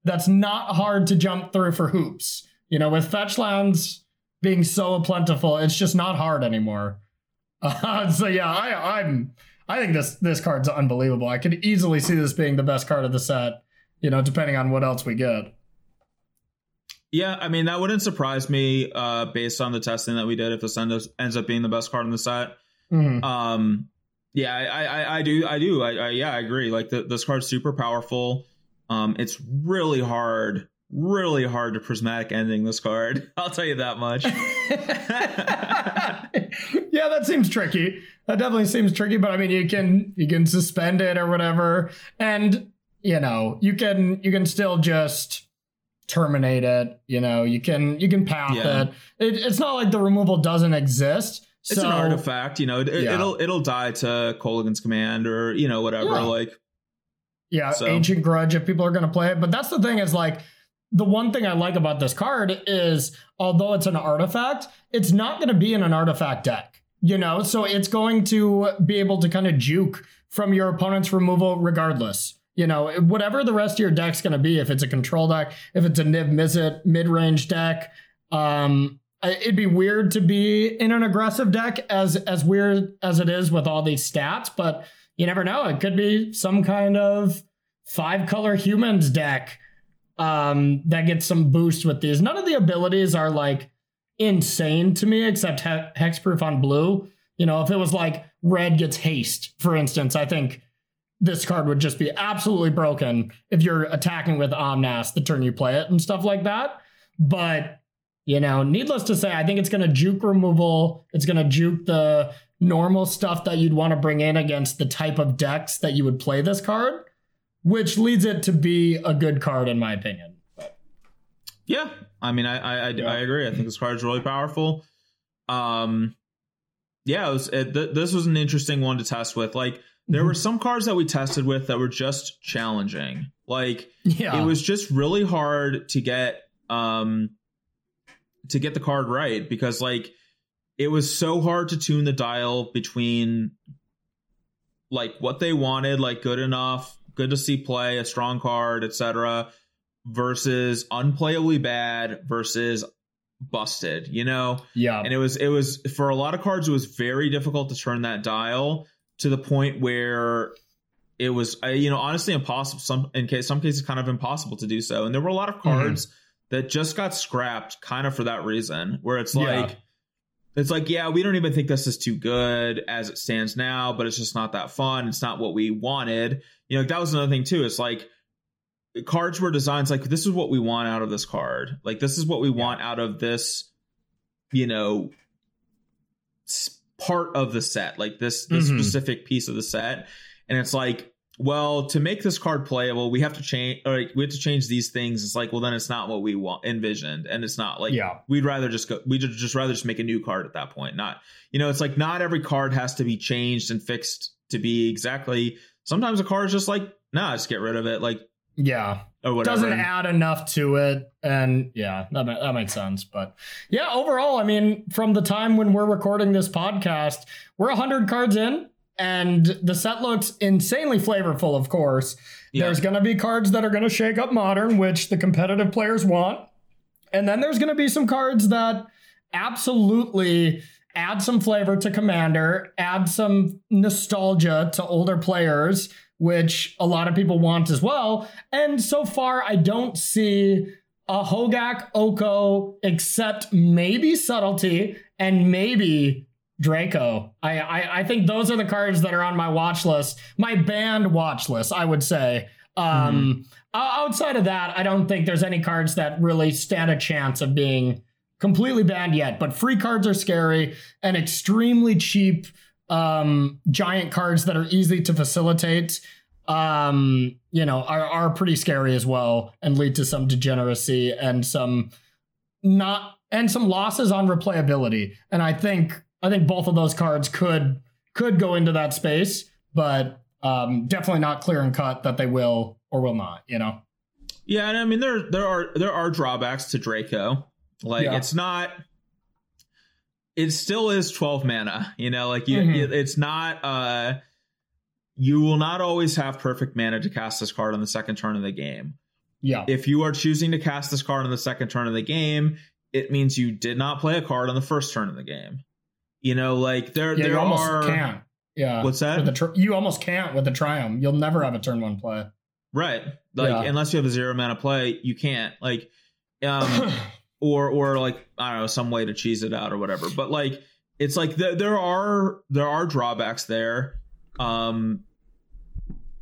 That's 0.05 0.27
not 0.27 0.75
hard 0.75 1.07
to 1.07 1.15
jump 1.15 1.51
through 1.51 1.71
for 1.73 1.89
hoops. 1.89 2.47
You 2.69 2.79
know, 2.79 2.89
with 2.89 3.09
fetch 3.09 3.37
lands 3.37 4.04
being 4.45 4.63
so 4.63 5.01
plentiful, 5.01 5.57
it's 5.57 5.75
just 5.75 5.95
not 5.95 6.15
hard 6.15 6.43
anymore. 6.43 6.99
Uh, 7.61 8.09
so 8.11 8.27
yeah, 8.27 8.49
I, 8.49 8.99
I'm 8.99 9.33
I 9.67 9.81
think 9.81 9.93
this 9.93 10.15
this 10.15 10.39
card's 10.39 10.69
unbelievable. 10.69 11.27
I 11.27 11.39
could 11.39 11.65
easily 11.65 11.99
see 11.99 12.15
this 12.15 12.31
being 12.31 12.55
the 12.55 12.63
best 12.63 12.87
card 12.87 13.03
of 13.03 13.11
the 13.11 13.19
set. 13.19 13.63
You 13.99 14.11
know, 14.11 14.21
depending 14.21 14.55
on 14.55 14.69
what 14.69 14.83
else 14.83 15.05
we 15.05 15.15
get. 15.15 15.53
Yeah, 17.11 17.37
I 17.39 17.47
mean 17.47 17.65
that 17.65 17.79
wouldn't 17.79 18.01
surprise 18.01 18.49
me 18.49 18.91
uh, 18.93 19.25
based 19.25 19.59
on 19.59 19.71
the 19.71 19.79
testing 19.79 20.15
that 20.15 20.27
we 20.27 20.35
did 20.35 20.51
if 20.51 20.61
this 20.61 20.77
ends, 20.77 21.09
ends 21.17 21.35
up 21.35 21.47
being 21.47 21.61
the 21.61 21.69
best 21.69 21.91
card 21.91 22.05
in 22.05 22.11
the 22.11 22.17
set. 22.17 22.57
Mm-hmm. 22.91 23.23
Um, 23.23 23.89
yeah, 24.33 24.53
I, 24.53 24.83
I, 24.83 25.17
I 25.19 25.21
do, 25.21 25.47
I 25.47 25.59
do, 25.59 25.81
I, 25.81 25.91
I, 25.93 26.09
yeah, 26.09 26.33
I 26.33 26.39
agree. 26.39 26.69
Like 26.69 26.89
the, 26.89 27.03
this 27.03 27.23
card's 27.23 27.47
super 27.47 27.71
powerful. 27.71 28.45
Um, 28.89 29.15
it's 29.17 29.39
really 29.41 30.01
hard 30.01 30.67
really 30.91 31.45
hard 31.45 31.73
to 31.73 31.79
prismatic 31.79 32.31
ending 32.31 32.63
this 32.63 32.79
card. 32.79 33.31
I'll 33.37 33.49
tell 33.49 33.65
you 33.65 33.75
that 33.75 33.97
much. 33.97 34.25
yeah, 36.91 37.09
that 37.09 37.25
seems 37.25 37.49
tricky. 37.49 38.01
That 38.27 38.39
definitely 38.39 38.65
seems 38.65 38.93
tricky, 38.93 39.17
but 39.17 39.31
I 39.31 39.37
mean 39.37 39.51
you 39.51 39.67
can 39.67 40.13
you 40.15 40.27
can 40.27 40.45
suspend 40.45 41.01
it 41.01 41.17
or 41.17 41.27
whatever. 41.27 41.91
And 42.19 42.71
you 43.01 43.19
know, 43.19 43.57
you 43.61 43.75
can 43.75 44.19
you 44.23 44.31
can 44.31 44.45
still 44.45 44.77
just 44.77 45.47
terminate 46.07 46.63
it. 46.63 46.99
You 47.07 47.21
know, 47.21 47.43
you 47.43 47.61
can 47.61 47.99
you 47.99 48.09
can 48.09 48.25
path 48.25 48.55
yeah. 48.55 48.83
it. 48.83 48.93
it. 49.19 49.35
It's 49.45 49.59
not 49.59 49.73
like 49.73 49.91
the 49.91 49.99
removal 49.99 50.37
doesn't 50.37 50.73
exist. 50.73 51.45
It's 51.69 51.81
so, 51.81 51.87
an 51.87 51.93
artifact, 51.93 52.59
you 52.59 52.67
know. 52.67 52.81
It, 52.81 52.87
yeah. 52.87 53.15
It'll 53.15 53.39
it'll 53.39 53.61
die 53.61 53.91
to 53.91 54.37
Kolaghan's 54.39 54.79
command 54.79 55.25
or 55.25 55.53
you 55.53 55.67
know 55.67 55.81
whatever. 55.81 56.11
Yeah. 56.11 56.21
Like, 56.21 56.51
yeah, 57.49 57.71
so. 57.71 57.87
ancient 57.87 58.21
grudge 58.21 58.55
if 58.55 58.65
people 58.65 58.85
are 58.85 58.91
going 58.91 59.05
to 59.05 59.11
play 59.11 59.31
it. 59.31 59.39
But 59.39 59.51
that's 59.51 59.69
the 59.69 59.81
thing 59.81 59.99
is 59.99 60.13
like 60.13 60.41
the 60.95 61.03
one 61.03 61.33
thing 61.33 61.45
I 61.45 61.51
like 61.51 61.75
about 61.75 61.99
this 61.99 62.13
card 62.13 62.61
is 62.65 63.15
although 63.37 63.73
it's 63.73 63.85
an 63.85 63.97
artifact, 63.97 64.67
it's 64.93 65.11
not 65.11 65.39
going 65.39 65.49
to 65.49 65.53
be 65.53 65.73
in 65.73 65.83
an 65.83 65.91
artifact 65.91 66.45
deck, 66.45 66.81
you 67.01 67.17
know? 67.17 67.43
So 67.43 67.65
it's 67.65 67.89
going 67.89 68.23
to 68.25 68.69
be 68.85 68.95
able 68.99 69.19
to 69.19 69.27
kind 69.27 69.45
of 69.45 69.57
juke 69.57 70.05
from 70.29 70.53
your 70.53 70.69
opponent's 70.69 71.11
removal 71.11 71.57
regardless. 71.57 72.35
You 72.55 72.65
know, 72.65 72.93
whatever 73.01 73.43
the 73.43 73.51
rest 73.51 73.75
of 73.75 73.79
your 73.79 73.91
deck's 73.91 74.21
going 74.21 74.31
to 74.31 74.39
be, 74.39 74.57
if 74.59 74.69
it's 74.69 74.83
a 74.83 74.87
control 74.87 75.27
deck, 75.27 75.51
if 75.73 75.83
it's 75.83 75.99
a 75.99 76.05
Niv 76.05 76.31
Mizzet 76.31 76.85
mid 76.85 77.09
range 77.09 77.49
deck, 77.49 77.91
um, 78.31 79.01
it'd 79.21 79.57
be 79.57 79.65
weird 79.65 80.11
to 80.11 80.21
be 80.21 80.67
in 80.67 80.93
an 80.93 81.03
aggressive 81.03 81.51
deck 81.51 81.85
as 81.89 82.15
as 82.15 82.45
weird 82.45 82.93
as 83.03 83.19
it 83.19 83.27
is 83.27 83.51
with 83.51 83.67
all 83.67 83.81
these 83.81 84.09
stats, 84.09 84.49
but 84.55 84.85
you 85.17 85.25
never 85.25 85.43
know. 85.43 85.65
It 85.65 85.81
could 85.81 85.97
be 85.97 86.31
some 86.31 86.63
kind 86.63 86.95
of 86.95 87.43
five 87.83 88.29
color 88.29 88.55
humans 88.55 89.09
deck 89.09 89.59
um, 90.17 90.81
that 90.85 91.05
gets 91.05 91.25
some 91.25 91.51
boost 91.51 91.85
with 91.85 92.01
these. 92.01 92.21
None 92.21 92.37
of 92.37 92.45
the 92.45 92.53
abilities 92.53 93.15
are 93.15 93.29
like 93.29 93.69
insane 94.17 94.93
to 94.95 95.05
me, 95.05 95.25
except 95.25 95.61
he- 95.61 95.69
hexproof 95.69 96.41
on 96.41 96.61
blue. 96.61 97.09
You 97.37 97.45
know, 97.45 97.61
if 97.61 97.69
it 97.69 97.77
was 97.77 97.93
like 97.93 98.25
red 98.41 98.77
gets 98.77 98.97
haste, 98.97 99.53
for 99.59 99.75
instance, 99.75 100.15
I 100.15 100.25
think 100.25 100.61
this 101.19 101.45
card 101.45 101.67
would 101.67 101.79
just 101.79 101.99
be 101.99 102.11
absolutely 102.11 102.69
broken 102.69 103.31
if 103.49 103.63
you're 103.63 103.83
attacking 103.83 104.37
with 104.37 104.51
Omnaths 104.51 105.13
the 105.13 105.21
turn 105.21 105.41
you 105.41 105.51
play 105.51 105.75
it 105.75 105.89
and 105.89 106.01
stuff 106.01 106.23
like 106.23 106.43
that. 106.43 106.81
But, 107.17 107.79
you 108.25 108.39
know, 108.39 108.63
needless 108.63 109.03
to 109.03 109.15
say, 109.15 109.31
I 109.33 109.45
think 109.45 109.59
it's 109.59 109.69
going 109.69 109.81
to 109.81 109.87
juke 109.87 110.23
removal. 110.23 111.05
It's 111.13 111.25
going 111.25 111.37
to 111.37 111.45
juke 111.45 111.85
the 111.85 112.33
normal 112.59 113.05
stuff 113.05 113.43
that 113.45 113.57
you'd 113.57 113.73
want 113.73 113.91
to 113.91 113.97
bring 113.97 114.21
in 114.21 114.37
against 114.37 114.77
the 114.77 114.85
type 114.85 115.19
of 115.19 115.37
decks 115.37 115.77
that 115.79 115.93
you 115.93 116.03
would 116.03 116.19
play 116.19 116.41
this 116.41 116.61
card, 116.61 117.04
which 117.65 117.97
leads 117.97 118.25
it 118.25 118.43
to 118.43 118.53
be 118.53 118.95
a 118.95 119.11
good 119.11 119.41
card, 119.41 119.67
in 119.67 119.79
my 119.79 119.93
opinion. 119.93 120.35
But. 120.55 120.77
Yeah. 121.65 121.89
I 122.21 122.31
mean, 122.31 122.45
I, 122.45 122.59
I, 122.59 122.75
I, 122.75 122.89
yeah. 122.89 123.11
I 123.11 123.15
agree. 123.17 123.47
I 123.47 123.51
think 123.51 123.65
this 123.65 123.79
card 123.79 123.95
is 123.95 124.03
really 124.03 124.21
powerful. 124.21 124.85
Um, 125.49 126.15
yeah, 127.05 127.27
it 127.27 127.33
was, 127.33 127.47
it, 127.49 127.73
th- 127.73 127.95
this 127.95 128.13
was 128.13 128.27
an 128.27 128.37
interesting 128.37 128.81
one 128.81 128.99
to 128.99 129.03
test 129.03 129.35
with. 129.35 129.55
Like, 129.55 129.81
there 130.07 130.21
mm-hmm. 130.21 130.27
were 130.27 130.33
some 130.35 130.59
cards 130.59 130.85
that 130.85 130.93
we 130.93 131.05
tested 131.05 131.43
with 131.43 131.65
that 131.67 131.79
were 131.79 131.87
just 131.87 132.39
challenging. 132.39 133.31
Like, 133.47 133.89
yeah. 134.03 134.39
it 134.39 134.45
was 134.45 134.61
just 134.61 134.91
really 134.91 135.25
hard 135.25 135.89
to 135.89 136.01
get 136.01 136.41
um 136.69 137.31
to 138.49 138.59
get 138.59 138.73
the 138.73 138.79
card 138.79 139.07
right 139.07 139.47
because 139.47 139.81
like 139.81 140.11
it 140.77 140.87
was 140.87 141.15
so 141.15 141.41
hard 141.41 141.69
to 141.69 141.77
tune 141.77 142.05
the 142.05 142.13
dial 142.13 142.71
between 142.73 143.51
like 144.91 145.15
what 145.19 145.39
they 145.39 145.53
wanted, 145.53 145.99
like 145.99 146.21
good 146.21 146.39
enough, 146.39 146.97
good 147.15 147.31
to 147.31 147.37
see 147.37 147.57
play, 147.57 147.97
a 147.97 148.05
strong 148.05 148.39
card, 148.39 148.83
etc., 148.83 149.49
versus 150.05 150.85
unplayably 150.91 151.61
bad 151.61 152.21
versus 152.27 152.85
busted, 153.41 154.07
you 154.07 154.23
know? 154.23 154.59
Yeah. 154.75 155.01
And 155.01 155.13
it 155.13 155.17
was 155.17 155.35
it 155.37 155.47
was 155.47 155.81
for 155.95 156.09
a 156.09 156.15
lot 156.15 156.33
of 156.33 156.41
cards 156.41 156.67
it 156.67 156.71
was 156.71 156.85
very 156.85 157.29
difficult 157.29 157.69
to 157.69 157.75
turn 157.75 158.03
that 158.03 158.23
dial 158.23 158.87
to 159.19 159.29
the 159.29 159.37
point 159.37 159.81
where 159.81 160.53
it 161.17 161.29
was 161.29 161.57
you 161.63 161.89
know 161.89 161.97
honestly 161.97 162.33
impossible 162.33 162.79
some 162.79 163.09
in 163.13 163.27
case 163.27 163.47
some 163.47 163.61
cases 163.61 163.81
kind 163.81 163.99
of 163.99 164.07
impossible 164.07 164.57
to 164.57 164.67
do 164.67 164.81
so 164.81 165.05
and 165.05 165.13
there 165.13 165.21
were 165.21 165.29
a 165.29 165.33
lot 165.33 165.49
of 165.49 165.61
cards 165.61 166.07
mm-hmm. 166.07 166.55
that 166.57 166.69
just 166.69 166.95
got 166.95 167.13
scrapped 167.13 167.79
kind 167.81 168.05
of 168.05 168.15
for 168.15 168.25
that 168.25 168.43
reason 168.43 168.99
where 169.01 169.17
it's 169.17 169.33
like 169.33 169.69
yeah. 169.69 169.75
it's 170.55 170.69
like 170.69 170.89
yeah 170.89 171.09
we 171.09 171.23
don't 171.23 171.35
even 171.35 171.53
think 171.53 171.67
this 171.67 171.87
is 171.87 171.97
too 171.97 172.15
good 172.15 172.83
as 172.87 173.09
it 173.09 173.17
stands 173.17 173.55
now 173.55 173.93
but 173.93 174.05
it's 174.05 174.17
just 174.17 174.35
not 174.35 174.51
that 174.51 174.71
fun 174.71 175.07
it's 175.07 175.21
not 175.21 175.39
what 175.39 175.53
we 175.53 175.71
wanted 175.71 176.41
you 176.69 176.77
know 176.77 176.87
that 176.87 176.99
was 176.99 177.13
another 177.13 177.29
thing 177.29 177.43
too 177.43 177.63
it's 177.63 177.79
like 177.79 178.07
cards 179.05 179.41
were 179.41 179.51
designed 179.51 179.89
like 179.89 180.03
this 180.03 180.25
is 180.25 180.31
what 180.31 180.49
we 180.49 180.59
want 180.59 180.87
out 180.87 181.01
of 181.01 181.09
this 181.09 181.25
card 181.25 181.79
like 181.83 181.99
this 181.99 182.17
is 182.17 182.25
what 182.25 182.41
we 182.41 182.49
want 182.49 182.81
out 182.81 182.99
of 182.99 183.19
this 183.19 183.71
you 184.51 184.67
know 184.67 185.09
part 186.97 187.35
of 187.35 187.53
the 187.53 187.61
set, 187.61 187.99
like 187.99 188.19
this 188.19 188.45
this 188.45 188.67
mm-hmm. 188.67 188.79
specific 188.79 189.25
piece 189.25 189.47
of 189.47 189.55
the 189.55 189.63
set. 189.63 190.07
And 190.47 190.57
it's 190.57 190.73
like, 190.73 191.13
well, 191.37 191.87
to 191.87 191.99
make 191.99 192.23
this 192.23 192.37
card 192.37 192.65
playable, 192.65 193.11
we 193.11 193.21
have 193.21 193.33
to 193.33 193.41
change 193.41 193.81
like 193.85 194.11
we 194.15 194.23
have 194.23 194.31
to 194.31 194.37
change 194.37 194.67
these 194.67 194.91
things. 194.91 195.23
It's 195.23 195.35
like, 195.35 195.51
well, 195.51 195.61
then 195.61 195.73
it's 195.73 195.89
not 195.89 196.07
what 196.07 196.21
we 196.21 196.35
want 196.35 196.65
envisioned. 196.65 197.27
And 197.27 197.43
it's 197.43 197.57
not 197.57 197.81
like 197.81 197.93
yeah. 197.93 198.19
we'd 198.27 198.45
rather 198.45 198.69
just 198.69 198.87
go 198.87 198.99
we'd 199.05 199.21
just 199.21 199.55
rather 199.55 199.73
just 199.73 199.85
make 199.85 199.99
a 199.99 200.03
new 200.03 200.23
card 200.23 200.45
at 200.45 200.53
that 200.53 200.71
point. 200.71 200.95
Not 200.95 201.17
you 201.51 201.59
know, 201.59 201.69
it's 201.69 201.81
like 201.81 201.97
not 201.97 202.21
every 202.21 202.41
card 202.41 202.73
has 202.73 202.95
to 202.95 203.03
be 203.03 203.17
changed 203.17 203.71
and 203.71 203.81
fixed 203.81 204.31
to 204.49 204.59
be 204.59 204.89
exactly 204.89 205.57
sometimes 205.85 206.19
a 206.19 206.23
card 206.23 206.47
is 206.47 206.51
just 206.51 206.67
like, 206.67 206.83
nah, 207.13 207.33
just 207.33 207.47
get 207.47 207.61
rid 207.61 207.77
of 207.77 207.85
it. 207.87 208.01
Like 208.01 208.19
yeah 208.55 209.01
or 209.23 209.33
whatever. 209.33 209.55
Doesn't 209.55 209.79
add 209.79 210.05
enough 210.05 210.53
to 210.53 210.75
it, 210.75 211.11
and 211.23 211.71
yeah, 211.73 212.07
that 212.11 212.25
that 212.25 212.53
makes 212.53 212.73
sense. 212.73 213.03
But 213.03 213.35
yeah, 213.69 213.89
overall, 213.91 214.37
I 214.37 214.43
mean, 214.43 214.85
from 214.91 215.13
the 215.13 215.21
time 215.21 215.57
when 215.57 215.73
we're 215.73 215.85
recording 215.85 216.31
this 216.31 216.47
podcast, 216.47 217.25
we're 217.57 217.71
hundred 217.71 218.07
cards 218.07 218.35
in, 218.35 218.69
and 218.99 219.45
the 219.63 219.73
set 219.73 220.01
looks 220.01 220.37
insanely 220.37 220.99
flavorful. 220.99 221.57
Of 221.57 221.69
course, 221.69 222.15
yeah. 222.53 222.65
there's 222.65 222.79
going 222.79 222.95
to 222.95 223.01
be 223.01 223.15
cards 223.15 223.51
that 223.51 223.65
are 223.65 223.69
going 223.69 223.83
to 223.83 223.89
shake 223.89 224.17
up 224.17 224.31
modern, 224.31 224.77
which 224.77 225.09
the 225.09 225.17
competitive 225.17 225.71
players 225.71 226.05
want, 226.05 226.47
and 227.11 227.27
then 227.27 227.41
there's 227.41 227.57
going 227.57 227.69
to 227.69 227.75
be 227.75 227.87
some 227.87 228.07
cards 228.07 228.49
that 228.49 228.85
absolutely 229.33 230.61
add 230.95 231.21
some 231.21 231.39
flavor 231.39 231.75
to 231.77 231.91
Commander, 231.91 232.73
add 232.77 233.09
some 233.09 233.59
nostalgia 233.69 234.69
to 234.73 234.85
older 234.85 235.17
players 235.17 235.93
which 236.17 236.75
a 236.79 236.87
lot 236.87 237.07
of 237.07 237.15
people 237.15 237.39
want 237.39 237.69
as 237.69 237.81
well. 237.81 238.29
And 238.51 238.81
so 238.81 239.05
far, 239.05 239.43
I 239.43 239.55
don't 239.55 239.97
see 239.97 240.73
a 241.07 241.23
Hogak 241.23 241.89
Oko 241.93 242.77
except 242.83 243.51
maybe 243.53 244.15
Subtlety 244.15 244.97
and 245.19 245.51
maybe 245.51 246.27
Draco. 246.59 247.35
I, 247.43 247.59
I, 247.59 247.99
I 247.99 248.03
think 248.05 248.27
those 248.27 248.49
are 248.49 248.55
the 248.55 248.65
cards 248.65 249.01
that 249.01 249.13
are 249.13 249.21
on 249.21 249.35
my 249.35 249.49
watch 249.49 249.85
list, 249.85 250.19
my 250.37 250.55
banned 250.55 251.11
watch 251.11 251.49
list, 251.49 251.73
I 251.73 251.85
would 251.85 252.03
say. 252.03 252.47
Um, 252.77 252.85
mm-hmm. 252.85 253.41
Outside 253.73 254.37
of 254.37 254.45
that, 254.45 254.77
I 254.77 254.83
don't 254.83 255.07
think 255.07 255.25
there's 255.25 255.43
any 255.43 255.59
cards 255.61 255.95
that 255.95 256.21
really 256.21 256.51
stand 256.51 256.91
a 256.91 256.97
chance 256.97 257.41
of 257.41 257.53
being 257.53 258.01
completely 258.39 258.83
banned 258.83 259.15
yet. 259.15 259.39
But 259.39 259.53
free 259.53 259.75
cards 259.75 260.07
are 260.07 260.13
scary 260.13 260.75
and 261.01 261.15
extremely 261.15 261.95
cheap 261.95 262.47
um, 262.89 263.59
giant 263.71 264.11
cards 264.11 264.45
that 264.45 264.55
are 264.55 264.65
easy 264.69 265.01
to 265.01 265.13
facilitate, 265.13 266.01
um, 266.47 267.35
you 267.51 267.65
know, 267.65 267.83
are, 267.83 268.05
are 268.05 268.29
pretty 268.29 268.55
scary 268.55 268.95
as 268.95 269.05
well 269.05 269.53
and 269.61 269.77
lead 269.77 269.95
to 269.95 270.05
some 270.05 270.27
degeneracy 270.27 271.11
and 271.11 271.45
some 271.45 271.89
not 272.61 273.15
and 273.31 273.49
some 273.49 273.67
losses 273.67 274.11
on 274.11 274.27
replayability. 274.27 275.13
And 275.31 275.41
I 275.41 275.53
think 275.53 276.03
I 276.21 276.29
think 276.29 276.47
both 276.47 276.67
of 276.67 276.75
those 276.75 276.93
cards 276.93 277.29
could 277.29 277.81
could 278.13 278.39
go 278.39 278.55
into 278.55 278.71
that 278.73 278.93
space, 278.93 279.49
but 279.73 280.21
um, 280.41 280.87
definitely 280.87 281.21
not 281.21 281.41
clear 281.41 281.61
and 281.61 281.73
cut 281.73 282.03
that 282.03 282.17
they 282.17 282.27
will 282.27 282.79
or 282.91 283.01
will 283.01 283.15
not. 283.15 283.43
You 283.47 283.59
know. 283.59 283.81
Yeah, 284.45 284.69
and 284.69 284.77
I 284.77 284.85
mean 284.85 284.99
there 284.99 285.23
there 285.29 285.47
are 285.47 285.71
there 285.75 285.91
are 285.91 286.11
drawbacks 286.11 286.65
to 286.65 286.77
Draco. 286.77 287.45
Like 287.83 288.05
yeah. 288.05 288.17
it's 288.17 288.33
not 288.33 288.71
it 290.35 290.51
still 290.51 290.89
is 290.89 291.11
12 291.11 291.45
mana 291.45 291.93
you 291.97 292.09
know 292.09 292.29
like 292.29 292.47
you 292.47 292.59
mm-hmm. 292.59 292.93
it's 292.93 293.17
not 293.17 293.63
uh 293.63 294.13
you 295.17 295.41
will 295.41 295.57
not 295.57 295.81
always 295.81 296.17
have 296.17 296.39
perfect 296.39 296.75
mana 296.75 296.99
to 296.99 297.09
cast 297.09 297.39
this 297.39 297.51
card 297.51 297.73
on 297.73 297.79
the 297.79 297.87
second 297.87 298.17
turn 298.17 298.35
of 298.35 298.41
the 298.41 298.51
game. 298.51 298.95
Yeah. 299.41 299.63
If 299.67 299.87
you 299.87 300.01
are 300.03 300.11
choosing 300.11 300.51
to 300.51 300.59
cast 300.59 300.91
this 300.91 301.03
card 301.03 301.23
on 301.23 301.31
the 301.31 301.37
second 301.37 301.69
turn 301.69 301.87
of 301.87 301.93
the 301.93 302.01
game 302.01 302.57
it 302.91 303.11
means 303.11 303.37
you 303.37 303.51
did 303.51 303.77
not 303.77 303.99
play 303.99 304.17
a 304.17 304.21
card 304.21 304.49
on 304.49 304.55
the 304.55 304.61
first 304.61 304.93
turn 304.93 305.09
of 305.09 305.15
the 305.15 305.23
game. 305.23 305.63
You 306.21 306.35
know 306.35 306.55
like 306.55 306.93
there 306.93 307.17
yeah, 307.17 307.27
there 307.27 307.39
are 307.39 307.83
can't. 307.83 308.21
Yeah. 308.55 308.83
What's 308.83 308.99
that? 308.99 309.35
Tri- 309.35 309.51
you 309.55 309.75
almost 309.75 310.01
can't 310.01 310.33
with 310.33 310.45
the 310.45 310.51
triome 310.51 311.01
you'll 311.01 311.13
never 311.13 311.43
have 311.43 311.55
a 311.55 311.59
turn 311.59 311.81
one 311.81 311.99
play. 311.99 312.25
Right. 312.73 313.03
Like 313.35 313.49
yeah. 313.49 313.63
unless 313.63 313.93
you 313.93 313.97
have 313.97 314.05
a 314.05 314.09
zero 314.09 314.33
mana 314.33 314.55
play 314.55 314.99
you 315.01 315.15
can't. 315.15 315.53
Like 315.61 315.89
um 316.43 316.91
or 317.39 317.69
or 317.69 317.99
like 317.99 318.27
I 318.37 318.51
don't 318.51 318.61
know 318.61 318.67
some 318.67 318.91
way 318.91 319.05
to 319.05 319.13
cheese 319.13 319.43
it 319.43 319.53
out 319.53 319.73
or 319.73 319.77
whatever. 319.77 320.09
But 320.09 320.31
like 320.31 320.61
it's 320.99 321.15
like 321.15 321.35
th- 321.35 321.57
there 321.57 321.77
are 321.77 322.41
there 322.49 322.67
are 322.67 322.85
drawbacks 322.85 323.45
there. 323.45 323.99
Um, 324.39 325.03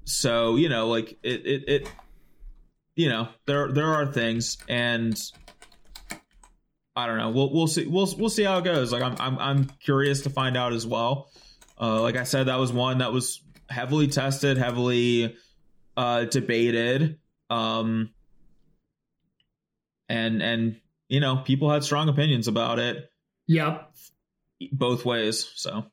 so 0.05 0.55
you 0.55 0.69
know 0.69 0.87
like 0.87 1.17
it 1.23 1.45
it, 1.45 1.69
it 1.69 1.91
you 2.95 3.09
know 3.09 3.29
there 3.45 3.71
there 3.71 3.93
are 3.93 4.05
things 4.05 4.57
and 4.67 5.17
I 6.95 7.07
don't 7.07 7.17
know. 7.17 7.31
We'll 7.31 7.51
we'll 7.51 7.67
see 7.67 7.87
we'll 7.87 8.13
we'll 8.17 8.29
see 8.29 8.43
how 8.43 8.59
it 8.59 8.63
goes. 8.63 8.91
Like 8.91 9.01
I'm 9.01 9.15
I'm 9.19 9.39
I'm 9.39 9.65
curious 9.83 10.21
to 10.21 10.29
find 10.29 10.55
out 10.55 10.73
as 10.73 10.85
well. 10.85 11.31
Uh, 11.79 12.01
like 12.01 12.15
I 12.15 12.23
said, 12.23 12.47
that 12.47 12.59
was 12.59 12.71
one 12.71 12.99
that 12.99 13.11
was 13.11 13.41
heavily 13.67 14.07
tested, 14.07 14.57
heavily 14.57 15.35
uh, 15.97 16.25
debated, 16.25 17.17
um, 17.49 18.11
and 20.07 20.41
and 20.41 20.81
you 21.13 21.19
know, 21.19 21.37
people 21.37 21.69
had 21.69 21.83
strong 21.83 22.09
opinions 22.09 22.47
about 22.47 22.79
it. 22.79 23.11
Yep. 23.45 23.93
Both 24.71 25.05
ways. 25.05 25.47
So. 25.53 25.85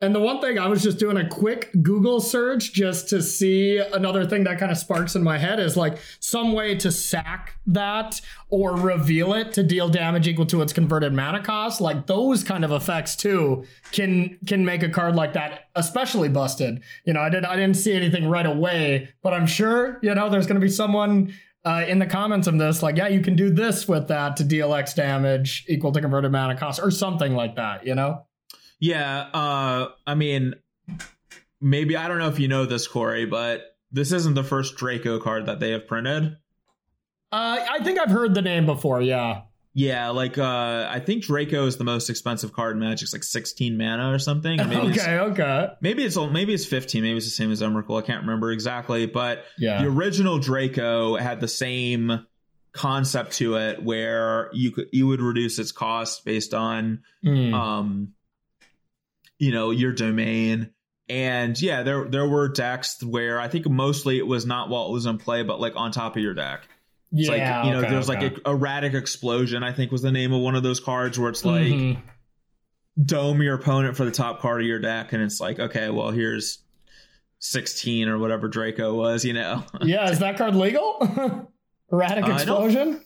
And 0.00 0.14
the 0.14 0.20
one 0.20 0.40
thing 0.40 0.60
I 0.60 0.68
was 0.68 0.80
just 0.80 1.00
doing 1.00 1.16
a 1.16 1.28
quick 1.28 1.70
Google 1.82 2.20
search 2.20 2.72
just 2.72 3.08
to 3.08 3.20
see 3.20 3.78
another 3.78 4.24
thing 4.24 4.44
that 4.44 4.60
kind 4.60 4.70
of 4.70 4.78
sparks 4.78 5.16
in 5.16 5.24
my 5.24 5.38
head 5.38 5.58
is 5.58 5.76
like 5.76 5.98
some 6.20 6.52
way 6.52 6.76
to 6.76 6.92
sack 6.92 7.56
that 7.66 8.20
or 8.48 8.76
reveal 8.76 9.34
it 9.34 9.52
to 9.54 9.64
deal 9.64 9.88
damage 9.88 10.28
equal 10.28 10.46
to 10.46 10.62
its 10.62 10.72
converted 10.72 11.12
mana 11.12 11.42
cost. 11.42 11.80
Like 11.80 12.06
those 12.06 12.44
kind 12.44 12.64
of 12.64 12.70
effects 12.70 13.16
too 13.16 13.64
can 13.90 14.38
can 14.46 14.64
make 14.64 14.84
a 14.84 14.88
card 14.88 15.16
like 15.16 15.32
that 15.32 15.68
especially 15.74 16.28
busted. 16.28 16.80
You 17.04 17.14
know, 17.14 17.20
I 17.20 17.28
did 17.28 17.44
I 17.44 17.56
didn't 17.56 17.76
see 17.76 17.92
anything 17.92 18.28
right 18.28 18.46
away, 18.46 19.08
but 19.20 19.34
I'm 19.34 19.48
sure 19.48 19.98
you 20.00 20.14
know 20.14 20.30
there's 20.30 20.46
going 20.46 20.60
to 20.60 20.64
be 20.64 20.72
someone 20.72 21.34
uh, 21.64 21.84
in 21.86 21.98
the 21.98 22.06
comments 22.06 22.46
of 22.46 22.58
this, 22.58 22.82
like, 22.82 22.96
yeah, 22.96 23.08
you 23.08 23.20
can 23.20 23.36
do 23.36 23.50
this 23.50 23.86
with 23.86 24.08
that 24.08 24.36
to 24.38 24.44
deal 24.44 24.74
X 24.74 24.94
damage 24.94 25.64
equal 25.68 25.92
to 25.92 26.00
converted 26.00 26.32
mana 26.32 26.56
cost 26.56 26.80
or 26.82 26.90
something 26.90 27.34
like 27.34 27.56
that, 27.56 27.86
you 27.86 27.94
know? 27.94 28.26
Yeah. 28.78 29.28
Uh, 29.34 29.88
I 30.06 30.14
mean, 30.14 30.54
maybe 31.60 31.96
I 31.96 32.08
don't 32.08 32.18
know 32.18 32.28
if 32.28 32.38
you 32.38 32.48
know 32.48 32.64
this, 32.64 32.86
Corey, 32.88 33.26
but 33.26 33.76
this 33.92 34.12
isn't 34.12 34.34
the 34.34 34.44
first 34.44 34.76
Draco 34.76 35.20
card 35.20 35.46
that 35.46 35.60
they 35.60 35.70
have 35.72 35.86
printed. 35.86 36.36
Uh, 37.32 37.64
I 37.70 37.84
think 37.84 38.00
I've 38.00 38.10
heard 38.10 38.34
the 38.34 38.42
name 38.42 38.66
before. 38.66 39.02
Yeah. 39.02 39.42
Yeah, 39.72 40.08
like 40.10 40.36
uh 40.36 40.88
I 40.90 41.00
think 41.00 41.24
Draco 41.24 41.66
is 41.66 41.76
the 41.76 41.84
most 41.84 42.10
expensive 42.10 42.52
card 42.52 42.76
in 42.76 42.80
Magic. 42.80 43.04
It's 43.04 43.12
like 43.12 43.22
16 43.22 43.78
mana 43.78 44.12
or 44.12 44.18
something. 44.18 44.56
Maybe 44.56 44.98
okay, 44.98 45.18
okay. 45.18 45.68
Maybe 45.80 46.04
it's 46.04 46.16
maybe 46.16 46.54
it's 46.54 46.66
15. 46.66 47.02
Maybe 47.02 47.16
it's 47.16 47.26
the 47.26 47.30
same 47.30 47.52
as 47.52 47.62
Emrakul. 47.62 48.02
I 48.02 48.04
can't 48.04 48.22
remember 48.22 48.50
exactly, 48.50 49.06
but 49.06 49.44
yeah. 49.58 49.82
the 49.82 49.88
original 49.88 50.38
Draco 50.38 51.16
had 51.16 51.40
the 51.40 51.48
same 51.48 52.26
concept 52.72 53.32
to 53.32 53.56
it 53.56 53.82
where 53.82 54.50
you 54.52 54.70
could 54.70 54.88
you 54.92 55.06
would 55.06 55.20
reduce 55.20 55.58
its 55.58 55.72
cost 55.72 56.24
based 56.24 56.54
on 56.54 57.02
mm. 57.24 57.52
um 57.52 58.12
you 59.38 59.50
know 59.50 59.70
your 59.70 59.92
domain 59.92 60.70
and 61.08 61.60
yeah 61.60 61.82
there 61.82 62.04
there 62.04 62.28
were 62.28 62.48
decks 62.48 63.02
where 63.02 63.40
i 63.40 63.48
think 63.48 63.68
mostly 63.68 64.18
it 64.18 64.26
was 64.26 64.46
not 64.46 64.68
while 64.68 64.86
it 64.86 64.92
was 64.92 65.04
in 65.04 65.18
play 65.18 65.42
but 65.42 65.60
like 65.60 65.74
on 65.74 65.90
top 65.90 66.14
of 66.14 66.22
your 66.22 66.34
deck 66.34 66.68
it's 67.12 67.28
yeah, 67.28 67.58
like 67.58 67.66
you 67.66 67.72
know 67.72 67.78
okay, 67.78 67.90
there's 67.90 68.10
okay. 68.10 68.30
like 68.30 68.38
a 68.44 68.50
erratic 68.50 68.94
explosion 68.94 69.62
i 69.62 69.72
think 69.72 69.90
was 69.90 70.02
the 70.02 70.12
name 70.12 70.32
of 70.32 70.40
one 70.40 70.54
of 70.54 70.62
those 70.62 70.80
cards 70.80 71.18
where 71.18 71.28
it's 71.28 71.44
like 71.44 71.62
mm-hmm. 71.62 72.00
dome 73.04 73.42
your 73.42 73.54
opponent 73.54 73.96
for 73.96 74.04
the 74.04 74.10
top 74.10 74.40
card 74.40 74.60
of 74.60 74.66
your 74.66 74.78
deck 74.78 75.12
and 75.12 75.22
it's 75.22 75.40
like 75.40 75.58
okay 75.58 75.90
well 75.90 76.10
here's 76.10 76.62
16 77.40 78.08
or 78.08 78.18
whatever 78.18 78.48
draco 78.48 78.94
was 78.94 79.24
you 79.24 79.32
know 79.32 79.64
yeah 79.82 80.08
is 80.10 80.20
that 80.20 80.36
card 80.36 80.54
legal 80.54 81.48
erratic 81.92 82.28
explosion 82.28 83.02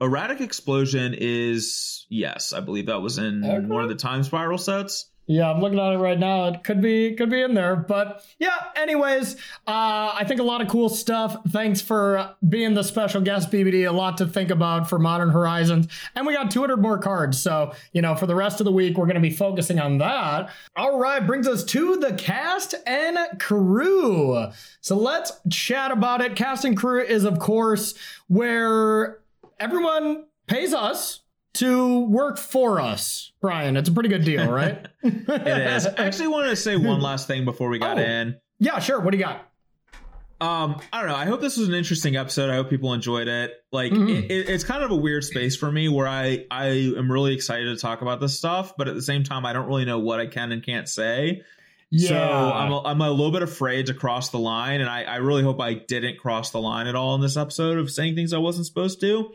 erratic 0.00 0.40
explosion 0.40 1.14
is 1.18 2.06
yes 2.08 2.52
i 2.52 2.60
believe 2.60 2.86
that 2.86 3.00
was 3.00 3.18
in 3.18 3.44
okay. 3.44 3.66
one 3.66 3.82
of 3.82 3.88
the 3.88 3.94
time 3.94 4.22
spiral 4.22 4.58
sets 4.58 5.10
yeah, 5.28 5.50
I'm 5.50 5.60
looking 5.60 5.78
at 5.78 5.92
it 5.92 5.98
right 5.98 6.18
now. 6.18 6.46
It 6.46 6.64
could 6.64 6.80
be 6.80 7.14
could 7.14 7.28
be 7.28 7.42
in 7.42 7.52
there, 7.52 7.76
but 7.76 8.24
yeah. 8.38 8.56
Anyways, 8.74 9.36
uh, 9.66 10.14
I 10.14 10.24
think 10.26 10.40
a 10.40 10.42
lot 10.42 10.62
of 10.62 10.68
cool 10.68 10.88
stuff. 10.88 11.36
Thanks 11.50 11.82
for 11.82 12.34
being 12.48 12.72
the 12.72 12.82
special 12.82 13.20
guest, 13.20 13.50
BBD. 13.50 13.86
A 13.86 13.92
lot 13.92 14.16
to 14.18 14.26
think 14.26 14.50
about 14.50 14.88
for 14.88 14.98
Modern 14.98 15.28
Horizons, 15.28 15.86
and 16.14 16.26
we 16.26 16.32
got 16.32 16.50
200 16.50 16.78
more 16.78 16.98
cards. 16.98 17.40
So 17.40 17.74
you 17.92 18.00
know, 18.00 18.14
for 18.14 18.26
the 18.26 18.34
rest 18.34 18.60
of 18.60 18.64
the 18.64 18.72
week, 18.72 18.96
we're 18.96 19.04
going 19.04 19.16
to 19.16 19.20
be 19.20 19.30
focusing 19.30 19.78
on 19.78 19.98
that. 19.98 20.48
All 20.74 20.98
right, 20.98 21.24
brings 21.24 21.46
us 21.46 21.62
to 21.64 21.98
the 21.98 22.14
cast 22.14 22.74
and 22.86 23.18
crew. 23.38 24.46
So 24.80 24.96
let's 24.96 25.32
chat 25.50 25.90
about 25.90 26.22
it. 26.22 26.36
Cast 26.36 26.64
and 26.64 26.74
crew 26.74 27.02
is, 27.02 27.24
of 27.24 27.38
course, 27.38 27.92
where 28.28 29.18
everyone 29.60 30.24
pays 30.46 30.72
us 30.72 31.20
to 31.58 32.00
work 32.00 32.38
for 32.38 32.80
us, 32.80 33.32
Brian. 33.40 33.76
It's 33.76 33.88
a 33.88 33.92
pretty 33.92 34.08
good 34.08 34.24
deal, 34.24 34.50
right? 34.50 34.86
it 35.02 35.28
is. 35.28 35.86
I 35.86 36.06
actually 36.06 36.28
wanted 36.28 36.50
to 36.50 36.56
say 36.56 36.76
one 36.76 37.00
last 37.00 37.26
thing 37.26 37.44
before 37.44 37.68
we 37.68 37.78
got 37.78 37.98
oh. 37.98 38.02
in. 38.02 38.36
Yeah, 38.58 38.78
sure. 38.78 39.00
What 39.00 39.12
do 39.12 39.18
you 39.18 39.24
got? 39.24 39.48
Um, 40.40 40.80
I 40.92 41.00
don't 41.00 41.08
know. 41.08 41.16
I 41.16 41.26
hope 41.26 41.40
this 41.40 41.56
was 41.56 41.68
an 41.68 41.74
interesting 41.74 42.16
episode. 42.16 42.48
I 42.48 42.54
hope 42.54 42.70
people 42.70 42.94
enjoyed 42.94 43.26
it. 43.26 43.54
Like, 43.72 43.92
mm-hmm. 43.92 44.08
it, 44.08 44.30
it, 44.30 44.48
it's 44.48 44.62
kind 44.62 44.84
of 44.84 44.92
a 44.92 44.96
weird 44.96 45.24
space 45.24 45.56
for 45.56 45.70
me 45.70 45.88
where 45.88 46.06
I 46.06 46.46
I 46.50 46.66
am 46.96 47.10
really 47.10 47.34
excited 47.34 47.74
to 47.74 47.80
talk 47.80 48.02
about 48.02 48.20
this 48.20 48.38
stuff, 48.38 48.74
but 48.78 48.86
at 48.86 48.94
the 48.94 49.02
same 49.02 49.24
time, 49.24 49.44
I 49.44 49.52
don't 49.52 49.66
really 49.66 49.84
know 49.84 49.98
what 49.98 50.20
I 50.20 50.26
can 50.26 50.52
and 50.52 50.64
can't 50.64 50.88
say. 50.88 51.42
Yeah. 51.90 52.08
So 52.08 52.16
I'm 52.16 52.72
a, 52.72 52.82
I'm 52.82 53.00
a 53.00 53.10
little 53.10 53.32
bit 53.32 53.42
afraid 53.42 53.86
to 53.86 53.94
cross 53.94 54.28
the 54.28 54.38
line, 54.38 54.80
and 54.80 54.88
I, 54.88 55.04
I 55.04 55.16
really 55.16 55.42
hope 55.42 55.60
I 55.60 55.74
didn't 55.74 56.18
cross 56.18 56.50
the 56.50 56.60
line 56.60 56.86
at 56.86 56.94
all 56.94 57.14
in 57.16 57.20
this 57.20 57.36
episode 57.36 57.78
of 57.78 57.90
saying 57.90 58.14
things 58.14 58.32
I 58.32 58.38
wasn't 58.38 58.66
supposed 58.66 59.00
to. 59.00 59.32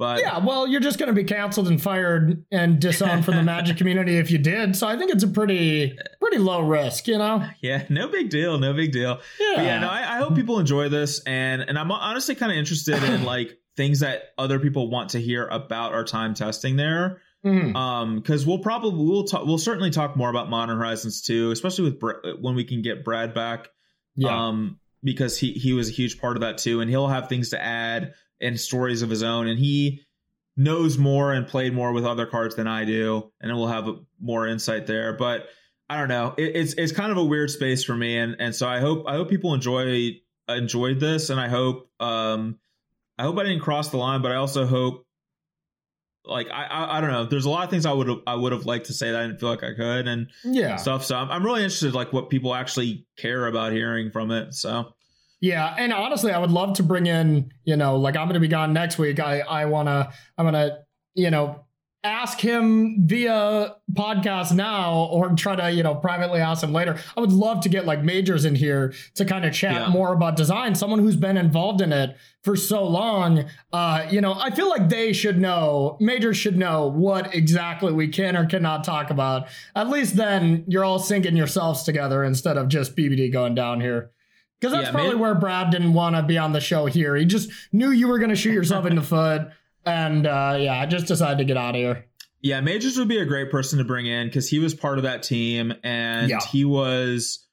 But 0.00 0.20
yeah, 0.20 0.38
well, 0.38 0.66
you're 0.66 0.80
just 0.80 0.98
going 0.98 1.08
to 1.08 1.12
be 1.12 1.24
canceled 1.24 1.68
and 1.68 1.80
fired 1.80 2.42
and 2.50 2.80
disowned 2.80 3.22
from 3.26 3.36
the 3.36 3.42
Magic 3.42 3.76
community 3.76 4.16
if 4.16 4.30
you 4.30 4.38
did. 4.38 4.74
So 4.74 4.88
I 4.88 4.96
think 4.96 5.10
it's 5.10 5.22
a 5.22 5.28
pretty 5.28 5.94
pretty 6.18 6.38
low 6.38 6.62
risk, 6.62 7.06
you 7.06 7.18
know. 7.18 7.46
Yeah, 7.60 7.84
no 7.90 8.08
big 8.08 8.30
deal, 8.30 8.58
no 8.58 8.72
big 8.72 8.92
deal. 8.92 9.20
Yeah, 9.38 9.52
but 9.56 9.64
yeah. 9.66 9.78
No, 9.80 9.90
I, 9.90 10.16
I 10.16 10.16
hope 10.16 10.34
people 10.34 10.58
enjoy 10.58 10.88
this, 10.88 11.20
and 11.24 11.60
and 11.60 11.78
I'm 11.78 11.92
honestly 11.92 12.34
kind 12.34 12.50
of 12.50 12.56
interested 12.56 13.02
in 13.04 13.24
like 13.26 13.58
things 13.76 14.00
that 14.00 14.30
other 14.38 14.58
people 14.58 14.88
want 14.88 15.10
to 15.10 15.20
hear 15.20 15.46
about 15.46 15.92
our 15.92 16.04
time 16.04 16.32
testing 16.32 16.76
there. 16.76 17.20
Mm-hmm. 17.44 17.76
Um, 17.76 18.16
because 18.20 18.46
we'll 18.46 18.60
probably 18.60 19.04
we'll 19.04 19.24
talk 19.24 19.44
we'll 19.44 19.58
certainly 19.58 19.90
talk 19.90 20.16
more 20.16 20.30
about 20.30 20.48
Modern 20.48 20.78
Horizons 20.78 21.20
2, 21.20 21.50
especially 21.50 21.90
with 21.90 22.00
when 22.40 22.54
we 22.54 22.64
can 22.64 22.80
get 22.80 23.04
Brad 23.04 23.34
back. 23.34 23.68
Yeah. 24.16 24.46
Um, 24.46 24.80
because 25.04 25.36
he 25.36 25.52
he 25.52 25.74
was 25.74 25.90
a 25.90 25.92
huge 25.92 26.18
part 26.18 26.38
of 26.38 26.40
that 26.40 26.56
too, 26.56 26.80
and 26.80 26.88
he'll 26.88 27.08
have 27.08 27.28
things 27.28 27.50
to 27.50 27.62
add 27.62 28.14
and 28.40 28.58
stories 28.58 29.02
of 29.02 29.10
his 29.10 29.22
own. 29.22 29.46
And 29.46 29.58
he 29.58 30.02
knows 30.56 30.98
more 30.98 31.32
and 31.32 31.46
played 31.46 31.72
more 31.72 31.92
with 31.92 32.04
other 32.04 32.26
cards 32.26 32.56
than 32.56 32.66
I 32.66 32.84
do, 32.84 33.32
and 33.40 33.54
we'll 33.56 33.68
have 33.68 33.88
more 34.20 34.46
insight 34.46 34.86
there. 34.86 35.14
But 35.14 35.46
I 35.88 35.98
don't 35.98 36.08
know. 36.08 36.34
It, 36.36 36.56
it's 36.56 36.74
it's 36.74 36.92
kind 36.92 37.10
of 37.10 37.18
a 37.18 37.24
weird 37.24 37.50
space 37.50 37.82
for 37.82 37.96
me, 37.96 38.18
and 38.18 38.36
and 38.38 38.54
so 38.54 38.68
I 38.68 38.80
hope 38.80 39.04
I 39.08 39.14
hope 39.14 39.28
people 39.28 39.54
enjoy 39.54 40.20
enjoyed 40.48 41.00
this, 41.00 41.30
and 41.30 41.40
I 41.40 41.48
hope 41.48 41.90
um 42.00 42.58
I 43.18 43.22
hope 43.22 43.38
I 43.38 43.42
didn't 43.44 43.60
cross 43.60 43.88
the 43.88 43.96
line, 43.96 44.22
but 44.22 44.32
I 44.32 44.36
also 44.36 44.66
hope 44.66 45.06
like 46.24 46.48
I, 46.50 46.64
I, 46.64 46.98
I 46.98 47.00
don't 47.00 47.10
know. 47.10 47.24
There's 47.24 47.44
a 47.44 47.50
lot 47.50 47.64
of 47.64 47.70
things 47.70 47.86
I 47.86 47.92
would 47.92 48.08
I 48.26 48.34
would 48.34 48.52
have 48.52 48.66
liked 48.66 48.86
to 48.86 48.92
say 48.92 49.10
that 49.10 49.20
I 49.20 49.26
didn't 49.26 49.40
feel 49.40 49.48
like 49.48 49.64
I 49.64 49.74
could 49.74 50.06
and 50.06 50.30
yeah 50.44 50.76
stuff. 50.76 51.04
So 51.04 51.16
I'm, 51.16 51.30
I'm 51.30 51.44
really 51.44 51.62
interested 51.62 51.94
like 51.94 52.12
what 52.12 52.30
people 52.30 52.54
actually 52.54 53.06
care 53.16 53.46
about 53.46 53.72
hearing 53.72 54.10
from 54.10 54.30
it. 54.30 54.54
So 54.54 54.92
yeah, 55.40 55.74
and 55.78 55.92
honestly, 55.92 56.32
I 56.32 56.38
would 56.38 56.50
love 56.50 56.74
to 56.74 56.82
bring 56.82 57.06
in, 57.06 57.52
you 57.64 57.76
know, 57.76 57.96
like 57.96 58.16
I'm 58.16 58.26
going 58.26 58.34
to 58.34 58.40
be 58.40 58.48
gone 58.48 58.72
next 58.72 58.98
week. 58.98 59.18
I 59.20 59.40
I 59.40 59.64
want 59.64 59.88
to 59.88 60.12
I'm 60.36 60.44
going 60.44 60.54
to, 60.54 60.78
you 61.14 61.30
know, 61.30 61.64
ask 62.02 62.40
him 62.40 63.06
via 63.06 63.74
podcast 63.92 64.52
now 64.52 65.08
or 65.12 65.30
try 65.34 65.54
to, 65.54 65.70
you 65.70 65.82
know, 65.82 65.94
privately 65.94 66.40
ask 66.40 66.62
him 66.62 66.72
later. 66.72 66.98
I 67.16 67.20
would 67.20 67.32
love 67.32 67.60
to 67.62 67.68
get 67.68 67.84
like 67.84 68.02
majors 68.02 68.46
in 68.46 68.54
here 68.54 68.94
to 69.16 69.24
kind 69.26 69.44
of 69.44 69.52
chat 69.52 69.74
yeah. 69.74 69.88
more 69.88 70.14
about 70.14 70.36
design, 70.36 70.74
someone 70.74 70.98
who's 70.98 71.16
been 71.16 71.36
involved 71.36 71.82
in 71.82 71.92
it 71.92 72.16
for 72.42 72.56
so 72.56 72.86
long. 72.86 73.44
Uh, 73.72 74.06
you 74.10 74.22
know, 74.22 74.34
I 74.34 74.50
feel 74.50 74.70
like 74.70 74.88
they 74.88 75.12
should 75.12 75.38
know, 75.38 75.98
majors 76.00 76.38
should 76.38 76.56
know 76.56 76.86
what 76.86 77.34
exactly 77.34 77.92
we 77.92 78.08
can 78.08 78.34
or 78.34 78.46
cannot 78.46 78.82
talk 78.82 79.10
about. 79.10 79.48
At 79.76 79.90
least 79.90 80.16
then 80.16 80.64
you're 80.68 80.84
all 80.84 81.00
syncing 81.00 81.36
yourselves 81.36 81.82
together 81.82 82.24
instead 82.24 82.56
of 82.56 82.68
just 82.68 82.96
BBD 82.96 83.30
going 83.30 83.54
down 83.54 83.80
here. 83.80 84.10
Because 84.60 84.74
that's 84.74 84.88
yeah, 84.88 84.92
probably 84.92 85.16
where 85.16 85.34
Brad 85.34 85.70
didn't 85.70 85.94
want 85.94 86.16
to 86.16 86.22
be 86.22 86.36
on 86.36 86.52
the 86.52 86.60
show 86.60 86.84
here. 86.86 87.16
He 87.16 87.24
just 87.24 87.50
knew 87.72 87.90
you 87.90 88.08
were 88.08 88.18
going 88.18 88.30
to 88.30 88.36
shoot 88.36 88.52
yourself 88.52 88.84
in 88.84 88.94
the 88.94 89.02
foot. 89.02 89.48
And 89.86 90.26
uh, 90.26 90.58
yeah, 90.60 90.78
I 90.78 90.86
just 90.86 91.06
decided 91.06 91.38
to 91.38 91.44
get 91.44 91.56
out 91.56 91.74
of 91.74 91.80
here. 91.80 92.04
Yeah, 92.42 92.60
Majors 92.60 92.98
would 92.98 93.08
be 93.08 93.18
a 93.18 93.24
great 93.24 93.50
person 93.50 93.78
to 93.78 93.84
bring 93.84 94.06
in 94.06 94.26
because 94.28 94.48
he 94.48 94.58
was 94.58 94.74
part 94.74 94.98
of 94.98 95.04
that 95.04 95.22
team 95.22 95.74
and 95.82 96.30
yeah. 96.30 96.40
he 96.40 96.64
was 96.64 97.46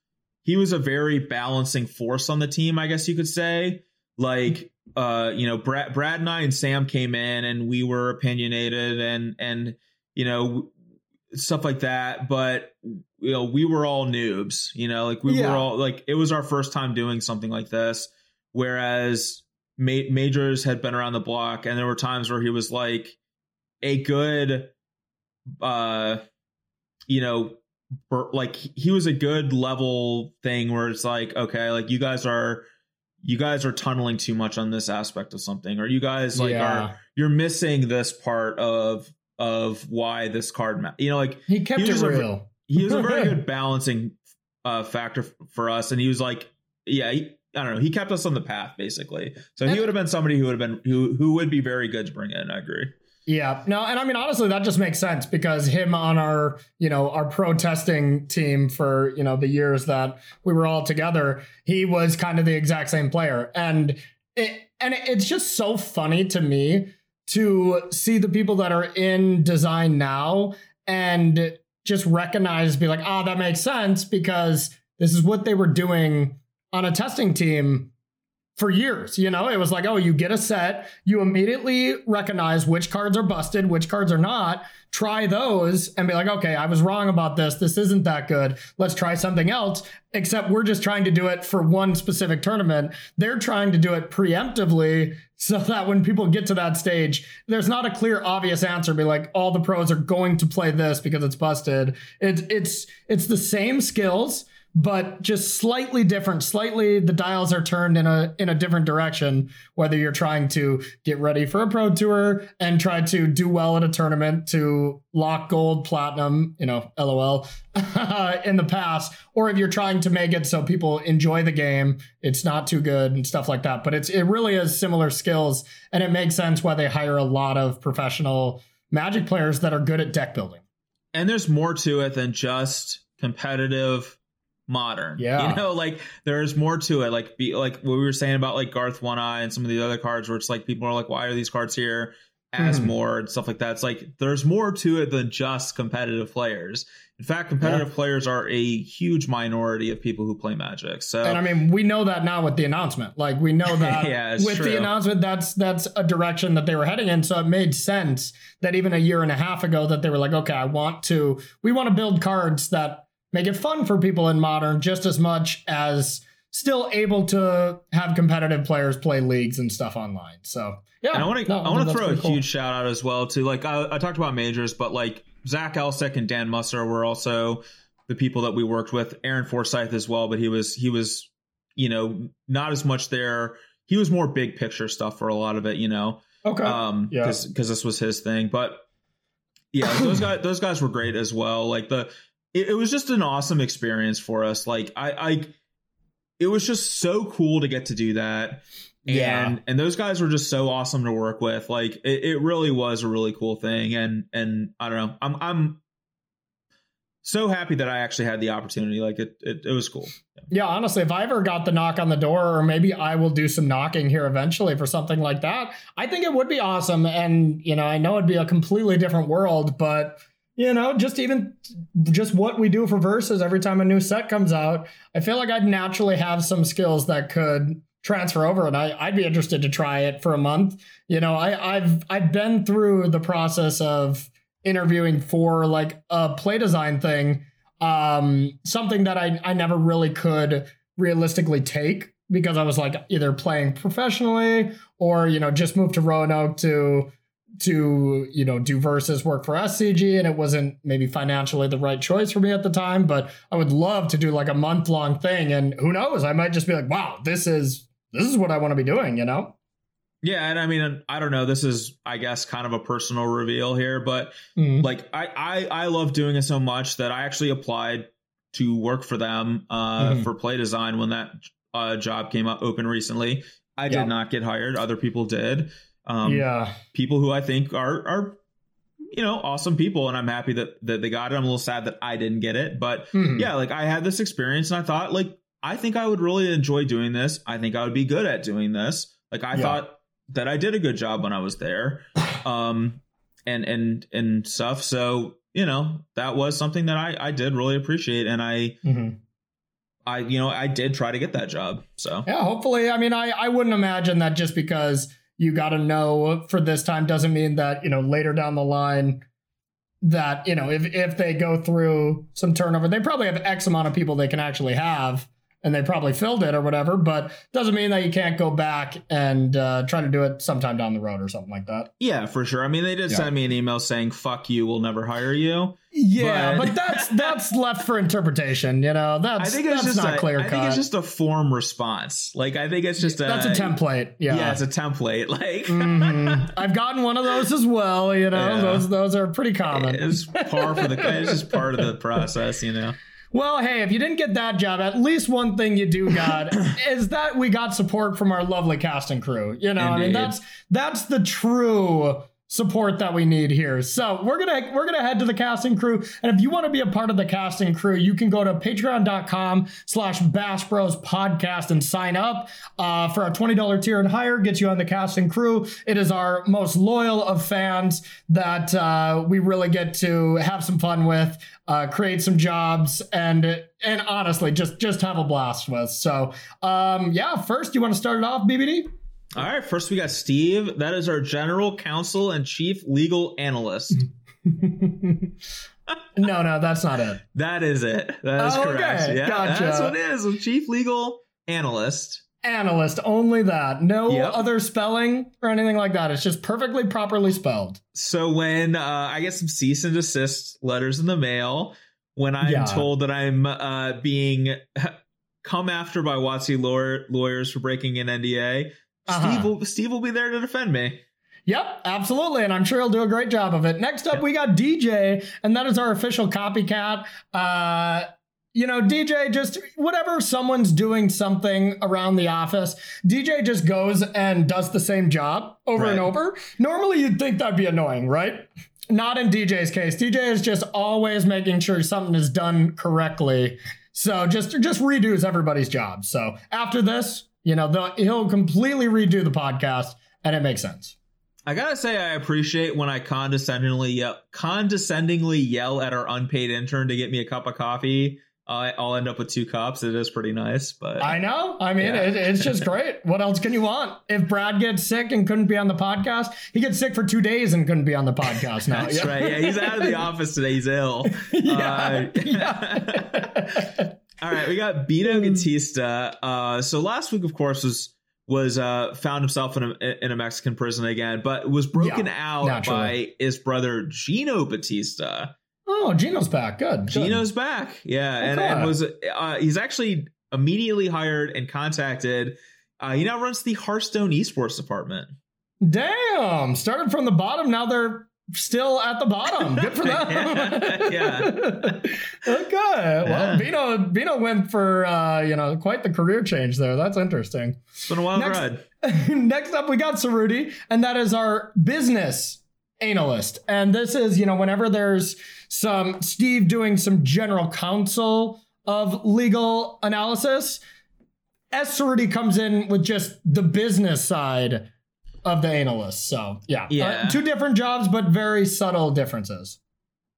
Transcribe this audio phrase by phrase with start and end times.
[0.43, 3.84] he was a very balancing force on the team, I guess you could say.
[4.17, 8.09] Like uh, you know, Brad Brad and I and Sam came in and we were
[8.09, 9.75] opinionated and and
[10.15, 10.71] you know
[11.34, 12.73] stuff like that, but
[13.19, 15.49] you know, we were all noobs, you know, like we yeah.
[15.49, 18.07] were all like, it was our first time doing something like this.
[18.52, 19.41] Whereas
[19.77, 23.07] Ma- Majors had been around the block and there were times where he was like
[23.81, 24.69] a good,
[25.61, 26.18] uh,
[27.07, 27.56] you know,
[28.11, 32.64] like he was a good level thing where it's like, okay, like you guys are,
[33.23, 36.52] you guys are tunneling too much on this aspect of something, or you guys like
[36.52, 36.84] yeah.
[36.84, 41.61] are, you're missing this part of, of why this card, ma- you know, like he
[41.61, 42.49] kept he it real.
[42.68, 44.11] He was a very good balancing
[44.65, 46.49] uh, factor for us, and he was like,
[46.85, 49.35] yeah, he, I don't know, he kept us on the path basically.
[49.56, 51.61] So and, he would have been somebody who would have been who who would be
[51.61, 52.52] very good to bring in.
[52.52, 52.88] I agree.
[53.26, 56.89] Yeah, no, and I mean honestly, that just makes sense because him on our you
[56.89, 61.85] know our protesting team for you know the years that we were all together, he
[61.85, 63.98] was kind of the exact same player, and
[64.35, 66.94] it and it's just so funny to me
[67.27, 70.53] to see the people that are in design now
[70.85, 71.57] and
[71.88, 74.69] just recognize, be like, ah, oh, that makes sense because
[74.99, 76.39] this is what they were doing
[76.73, 77.91] on a testing team
[78.57, 79.17] for years.
[79.19, 83.15] You know, it was like, oh, you get a set, you immediately recognize which cards
[83.15, 84.63] are busted, which cards are not.
[84.91, 87.55] Try those and be like, okay, I was wrong about this.
[87.55, 88.57] This isn't that good.
[88.77, 89.84] Let's try something else.
[90.13, 92.93] Except we're just trying to do it for one specific tournament.
[93.17, 97.67] They're trying to do it preemptively so that when people get to that stage, there's
[97.67, 98.93] not a clear, obvious answer.
[98.95, 101.95] Be like, all the pros are going to play this because it's busted.
[102.19, 104.45] It's it's it's the same skills
[104.79, 109.49] but just slightly different slightly the dials are turned in a in a different direction
[109.75, 113.75] whether you're trying to get ready for a pro tour and try to do well
[113.75, 117.47] at a tournament to lock gold platinum you know lol
[118.45, 121.97] in the past or if you're trying to make it so people enjoy the game
[122.27, 123.83] it's not too good and stuff like that.
[123.83, 127.23] But it's it really is similar skills and it makes sense why they hire a
[127.23, 130.61] lot of professional magic players that are good at deck building.
[131.13, 134.17] And there's more to it than just competitive
[134.68, 135.19] modern.
[135.19, 135.49] Yeah.
[135.49, 137.11] You know, like there's more to it.
[137.11, 139.69] Like be like what we were saying about like Garth One Eye and some of
[139.69, 142.14] the other cards where it's like people are like, why are these cards here?
[142.53, 142.88] As mm-hmm.
[142.88, 143.72] more and stuff like that.
[143.72, 146.85] It's like there's more to it than just competitive players.
[147.19, 147.95] In fact, competitive yeah.
[147.95, 151.02] players are a huge minority of people who play Magic.
[151.02, 153.18] So, and I mean, we know that now with the announcement.
[153.18, 154.65] Like, we know that yeah, with true.
[154.65, 157.23] the announcement, that's that's a direction that they were heading in.
[157.23, 160.19] So it made sense that even a year and a half ago, that they were
[160.19, 163.97] like, okay, I want to, we want to build cards that make it fun for
[163.97, 166.21] people in modern just as much as
[166.51, 170.37] still able to have competitive players play leagues and stuff online.
[170.43, 172.31] So yeah, and I want to no, I want to throw a cool.
[172.31, 175.75] huge shout out as well to like I, I, talked about majors, but like Zach
[175.75, 177.63] Elsik and Dan Musser were also
[178.07, 179.15] the people that we worked with.
[179.23, 181.29] Aaron Forsythe as well, but he was he was
[181.75, 183.57] you know not as much there.
[183.85, 186.21] He was more big picture stuff for a lot of it, you know.
[186.43, 186.63] Okay.
[186.63, 187.21] Um, yeah.
[187.21, 188.77] Because this was his thing, but
[189.71, 191.67] yeah, those guys those guys were great as well.
[191.67, 192.09] Like the
[192.57, 194.65] it, it was just an awesome experience for us.
[194.67, 195.43] Like I, I,
[196.39, 198.63] it was just so cool to get to do that.
[199.03, 199.47] Yeah.
[199.47, 201.69] And and those guys were just so awesome to work with.
[201.69, 203.95] Like it, it really was a really cool thing.
[203.95, 205.15] And and I don't know.
[205.21, 205.81] I'm I'm
[207.21, 208.99] so happy that I actually had the opportunity.
[208.99, 210.07] Like it, it, it, was cool.
[210.35, 210.43] Yeah.
[210.49, 210.65] yeah.
[210.65, 213.47] honestly, if I ever got the knock on the door, or maybe I will do
[213.47, 217.05] some knocking here eventually for something like that, I think it would be awesome.
[217.05, 220.19] And you know, I know it'd be a completely different world, but
[220.57, 221.53] you know, just even
[222.11, 225.38] just what we do for verses every time a new set comes out, I feel
[225.38, 229.61] like I'd naturally have some skills that could transfer over and I, I'd be interested
[229.61, 230.81] to try it for a month.
[231.07, 234.29] You know, I, I've I've been through the process of
[234.63, 237.45] interviewing for like a play design thing,
[237.79, 240.67] um, something that I, I never really could
[240.97, 246.01] realistically take because I was like either playing professionally or, you know, just moved to
[246.01, 247.11] Roanoke to
[247.59, 252.01] to you know do versus work for SCG and it wasn't maybe financially the right
[252.01, 254.89] choice for me at the time but I would love to do like a month
[254.89, 258.38] long thing and who knows I might just be like wow this is this is
[258.38, 259.55] what I want to be doing you know
[260.21, 263.25] yeah and I mean I don't know this is I guess kind of a personal
[263.25, 264.81] reveal here but mm-hmm.
[264.81, 268.07] like I, I I love doing it so much that I actually applied
[268.53, 270.23] to work for them uh mm-hmm.
[270.23, 271.31] for play design when that
[271.73, 273.43] uh job came up open recently
[273.79, 275.71] I did not get hired other people did
[276.07, 278.38] um, yeah, people who I think are are
[279.11, 281.35] you know awesome people, and I'm happy that that they got it.
[281.35, 283.39] I'm a little sad that I didn't get it, but mm-hmm.
[283.39, 286.51] yeah, like I had this experience, and I thought like I think I would really
[286.51, 287.39] enjoy doing this.
[287.45, 289.15] I think I would be good at doing this.
[289.31, 289.61] Like I yeah.
[289.61, 292.01] thought that I did a good job when I was there,
[292.45, 293.01] um,
[293.45, 294.81] and and and stuff.
[294.84, 298.77] So you know that was something that I I did really appreciate, and I.
[298.84, 299.09] Mm-hmm.
[300.05, 301.84] I you know I did try to get that job.
[301.97, 302.89] So yeah, hopefully.
[302.89, 306.84] I mean, I I wouldn't imagine that just because you got to know for this
[306.84, 309.23] time doesn't mean that you know later down the line
[310.01, 313.88] that you know if if they go through some turnover they probably have x amount
[313.88, 315.27] of people they can actually have
[315.63, 319.01] and they probably filled it or whatever, but doesn't mean that you can't go back
[319.09, 321.93] and uh, try to do it sometime down the road or something like that.
[321.99, 322.63] Yeah, for sure.
[322.63, 323.17] I mean, they did yeah.
[323.17, 327.07] send me an email saying "fuck you, we'll never hire you." Yeah, but, but that's
[327.15, 328.84] that's left for interpretation.
[328.84, 330.39] You know, that's I think it's just not a, clear.
[330.39, 332.31] I think it's just a form response.
[332.35, 334.13] Like I think it's just a that's a template.
[334.19, 335.27] Yeah, yeah, it's a template.
[335.38, 336.51] Like mm-hmm.
[336.57, 338.15] I've gotten one of those as well.
[338.15, 338.61] You know, yeah.
[338.61, 339.95] those those are pretty common.
[339.95, 340.97] It's par for the.
[341.19, 342.63] It's just part of the process.
[342.63, 342.93] You know.
[343.31, 346.55] Well, hey, if you didn't get that job, at least one thing you do got
[346.87, 349.57] is that we got support from our lovely cast and crew.
[349.59, 349.93] You know, Indeed.
[349.93, 350.39] I mean that's
[350.71, 353.82] that's the true support that we need here.
[353.82, 356.72] So we're gonna we're gonna head to the casting crew, and if you want to
[356.72, 361.72] be a part of the casting crew, you can go to Patreon.com/slash Bash Bros Podcast
[361.72, 362.49] and sign up
[362.80, 364.38] uh, for a twenty dollar tier and higher.
[364.38, 365.68] Gets you on the casting crew.
[365.86, 370.80] It is our most loyal of fans that uh, we really get to have some
[370.80, 371.38] fun with,
[371.68, 375.90] uh, create some jobs, and and honestly, just just have a blast with.
[375.90, 378.88] So um, yeah, first you want to start it off, BBD.
[379.35, 380.79] All right, first we got Steve.
[380.79, 383.93] That is our general counsel and chief legal analyst.
[384.45, 385.31] no,
[386.17, 387.21] no, that's not it.
[387.35, 388.15] That is it.
[388.23, 389.03] That is oh, correct.
[389.03, 389.17] Okay.
[389.17, 389.63] Yeah, gotcha.
[389.63, 390.43] that's what it is.
[390.43, 392.23] Chief legal analyst.
[392.43, 393.81] Analyst, only that.
[393.81, 394.31] No yep.
[394.33, 396.11] other spelling or anything like that.
[396.11, 397.81] It's just perfectly properly spelled.
[397.93, 401.75] So when uh, I get some cease and desist letters in the mail,
[402.15, 402.65] when I'm yeah.
[402.65, 404.55] told that I'm uh, being
[405.43, 408.71] come after by WotC lawyer, lawyers for breaking an NDA,
[409.07, 409.31] uh-huh.
[409.31, 411.01] Steve will Steve will be there to defend me.
[411.45, 412.43] Yep, absolutely.
[412.43, 413.79] And I'm sure he'll do a great job of it.
[413.79, 417.05] Next up, we got DJ, and that is our official copycat.
[417.34, 418.03] Uh,
[418.53, 422.75] you know, DJ just whatever someone's doing something around the office,
[423.05, 425.91] DJ just goes and does the same job over right.
[425.91, 426.35] and over.
[426.59, 428.49] Normally, you'd think that'd be annoying, right?
[428.89, 429.95] Not in DJ's case.
[429.95, 433.57] DJ is just always making sure something is done correctly.
[433.93, 436.03] So just just redos everybody's job.
[436.03, 440.98] So after this, you know, he'll completely redo the podcast, and it makes sense.
[441.45, 446.90] I gotta say, I appreciate when I condescendingly yell, condescendingly yell at our unpaid intern
[446.90, 448.19] to get me a cup of coffee.
[448.45, 449.82] Uh, I'll end up with two cups.
[449.84, 451.56] It is pretty nice, but I know.
[451.61, 452.02] I mean, yeah.
[452.02, 452.98] it, it's just great.
[453.06, 453.98] What else can you want?
[454.10, 457.22] If Brad gets sick and couldn't be on the podcast, he gets sick for two
[457.22, 458.82] days and couldn't be on the podcast now.
[458.82, 459.07] That's yeah.
[459.07, 459.22] right.
[459.24, 460.53] Yeah, he's out of the office today.
[460.53, 461.06] He's ill.
[461.32, 462.10] yeah.
[462.15, 463.94] Uh, yeah.
[464.22, 466.15] All right, we got Bino Gatista.
[466.22, 467.94] Uh, so last week, of course, was
[468.27, 472.35] was uh, found himself in a in a Mexican prison again, but was broken yeah,
[472.35, 473.15] out naturally.
[473.18, 475.27] by his brother Gino Batista.
[475.68, 476.60] Oh, Gino's back.
[476.60, 476.88] Good.
[476.88, 477.39] Gino's Good.
[477.39, 477.69] back.
[477.84, 482.38] Yeah, and, and was uh, he's actually immediately hired and contacted.
[482.80, 485.10] Uh, he now runs the Hearthstone esports department.
[485.68, 486.56] Damn!
[486.56, 487.49] Started from the bottom.
[487.49, 489.55] Now they're still at the bottom.
[489.55, 490.09] Good for them.
[490.11, 490.89] yeah.
[490.91, 491.71] yeah.
[492.27, 493.03] okay.
[493.05, 496.75] Well, Bino Bino went for uh, you know quite the career change there.
[496.75, 497.55] That's interesting.
[497.69, 499.09] It's been a wild next, ride.
[499.09, 502.43] next up, we got Cerruti, and that is our business
[502.79, 503.39] analyst.
[503.47, 505.15] And this is you know whenever there's
[505.49, 510.59] some Steve doing some general counsel of legal analysis.
[511.49, 511.79] S.
[511.79, 514.69] Cerruti comes in with just the business side
[515.26, 516.07] of the analyst.
[516.10, 519.60] So yeah, uh, yeah, uh, two different jobs, but very subtle differences.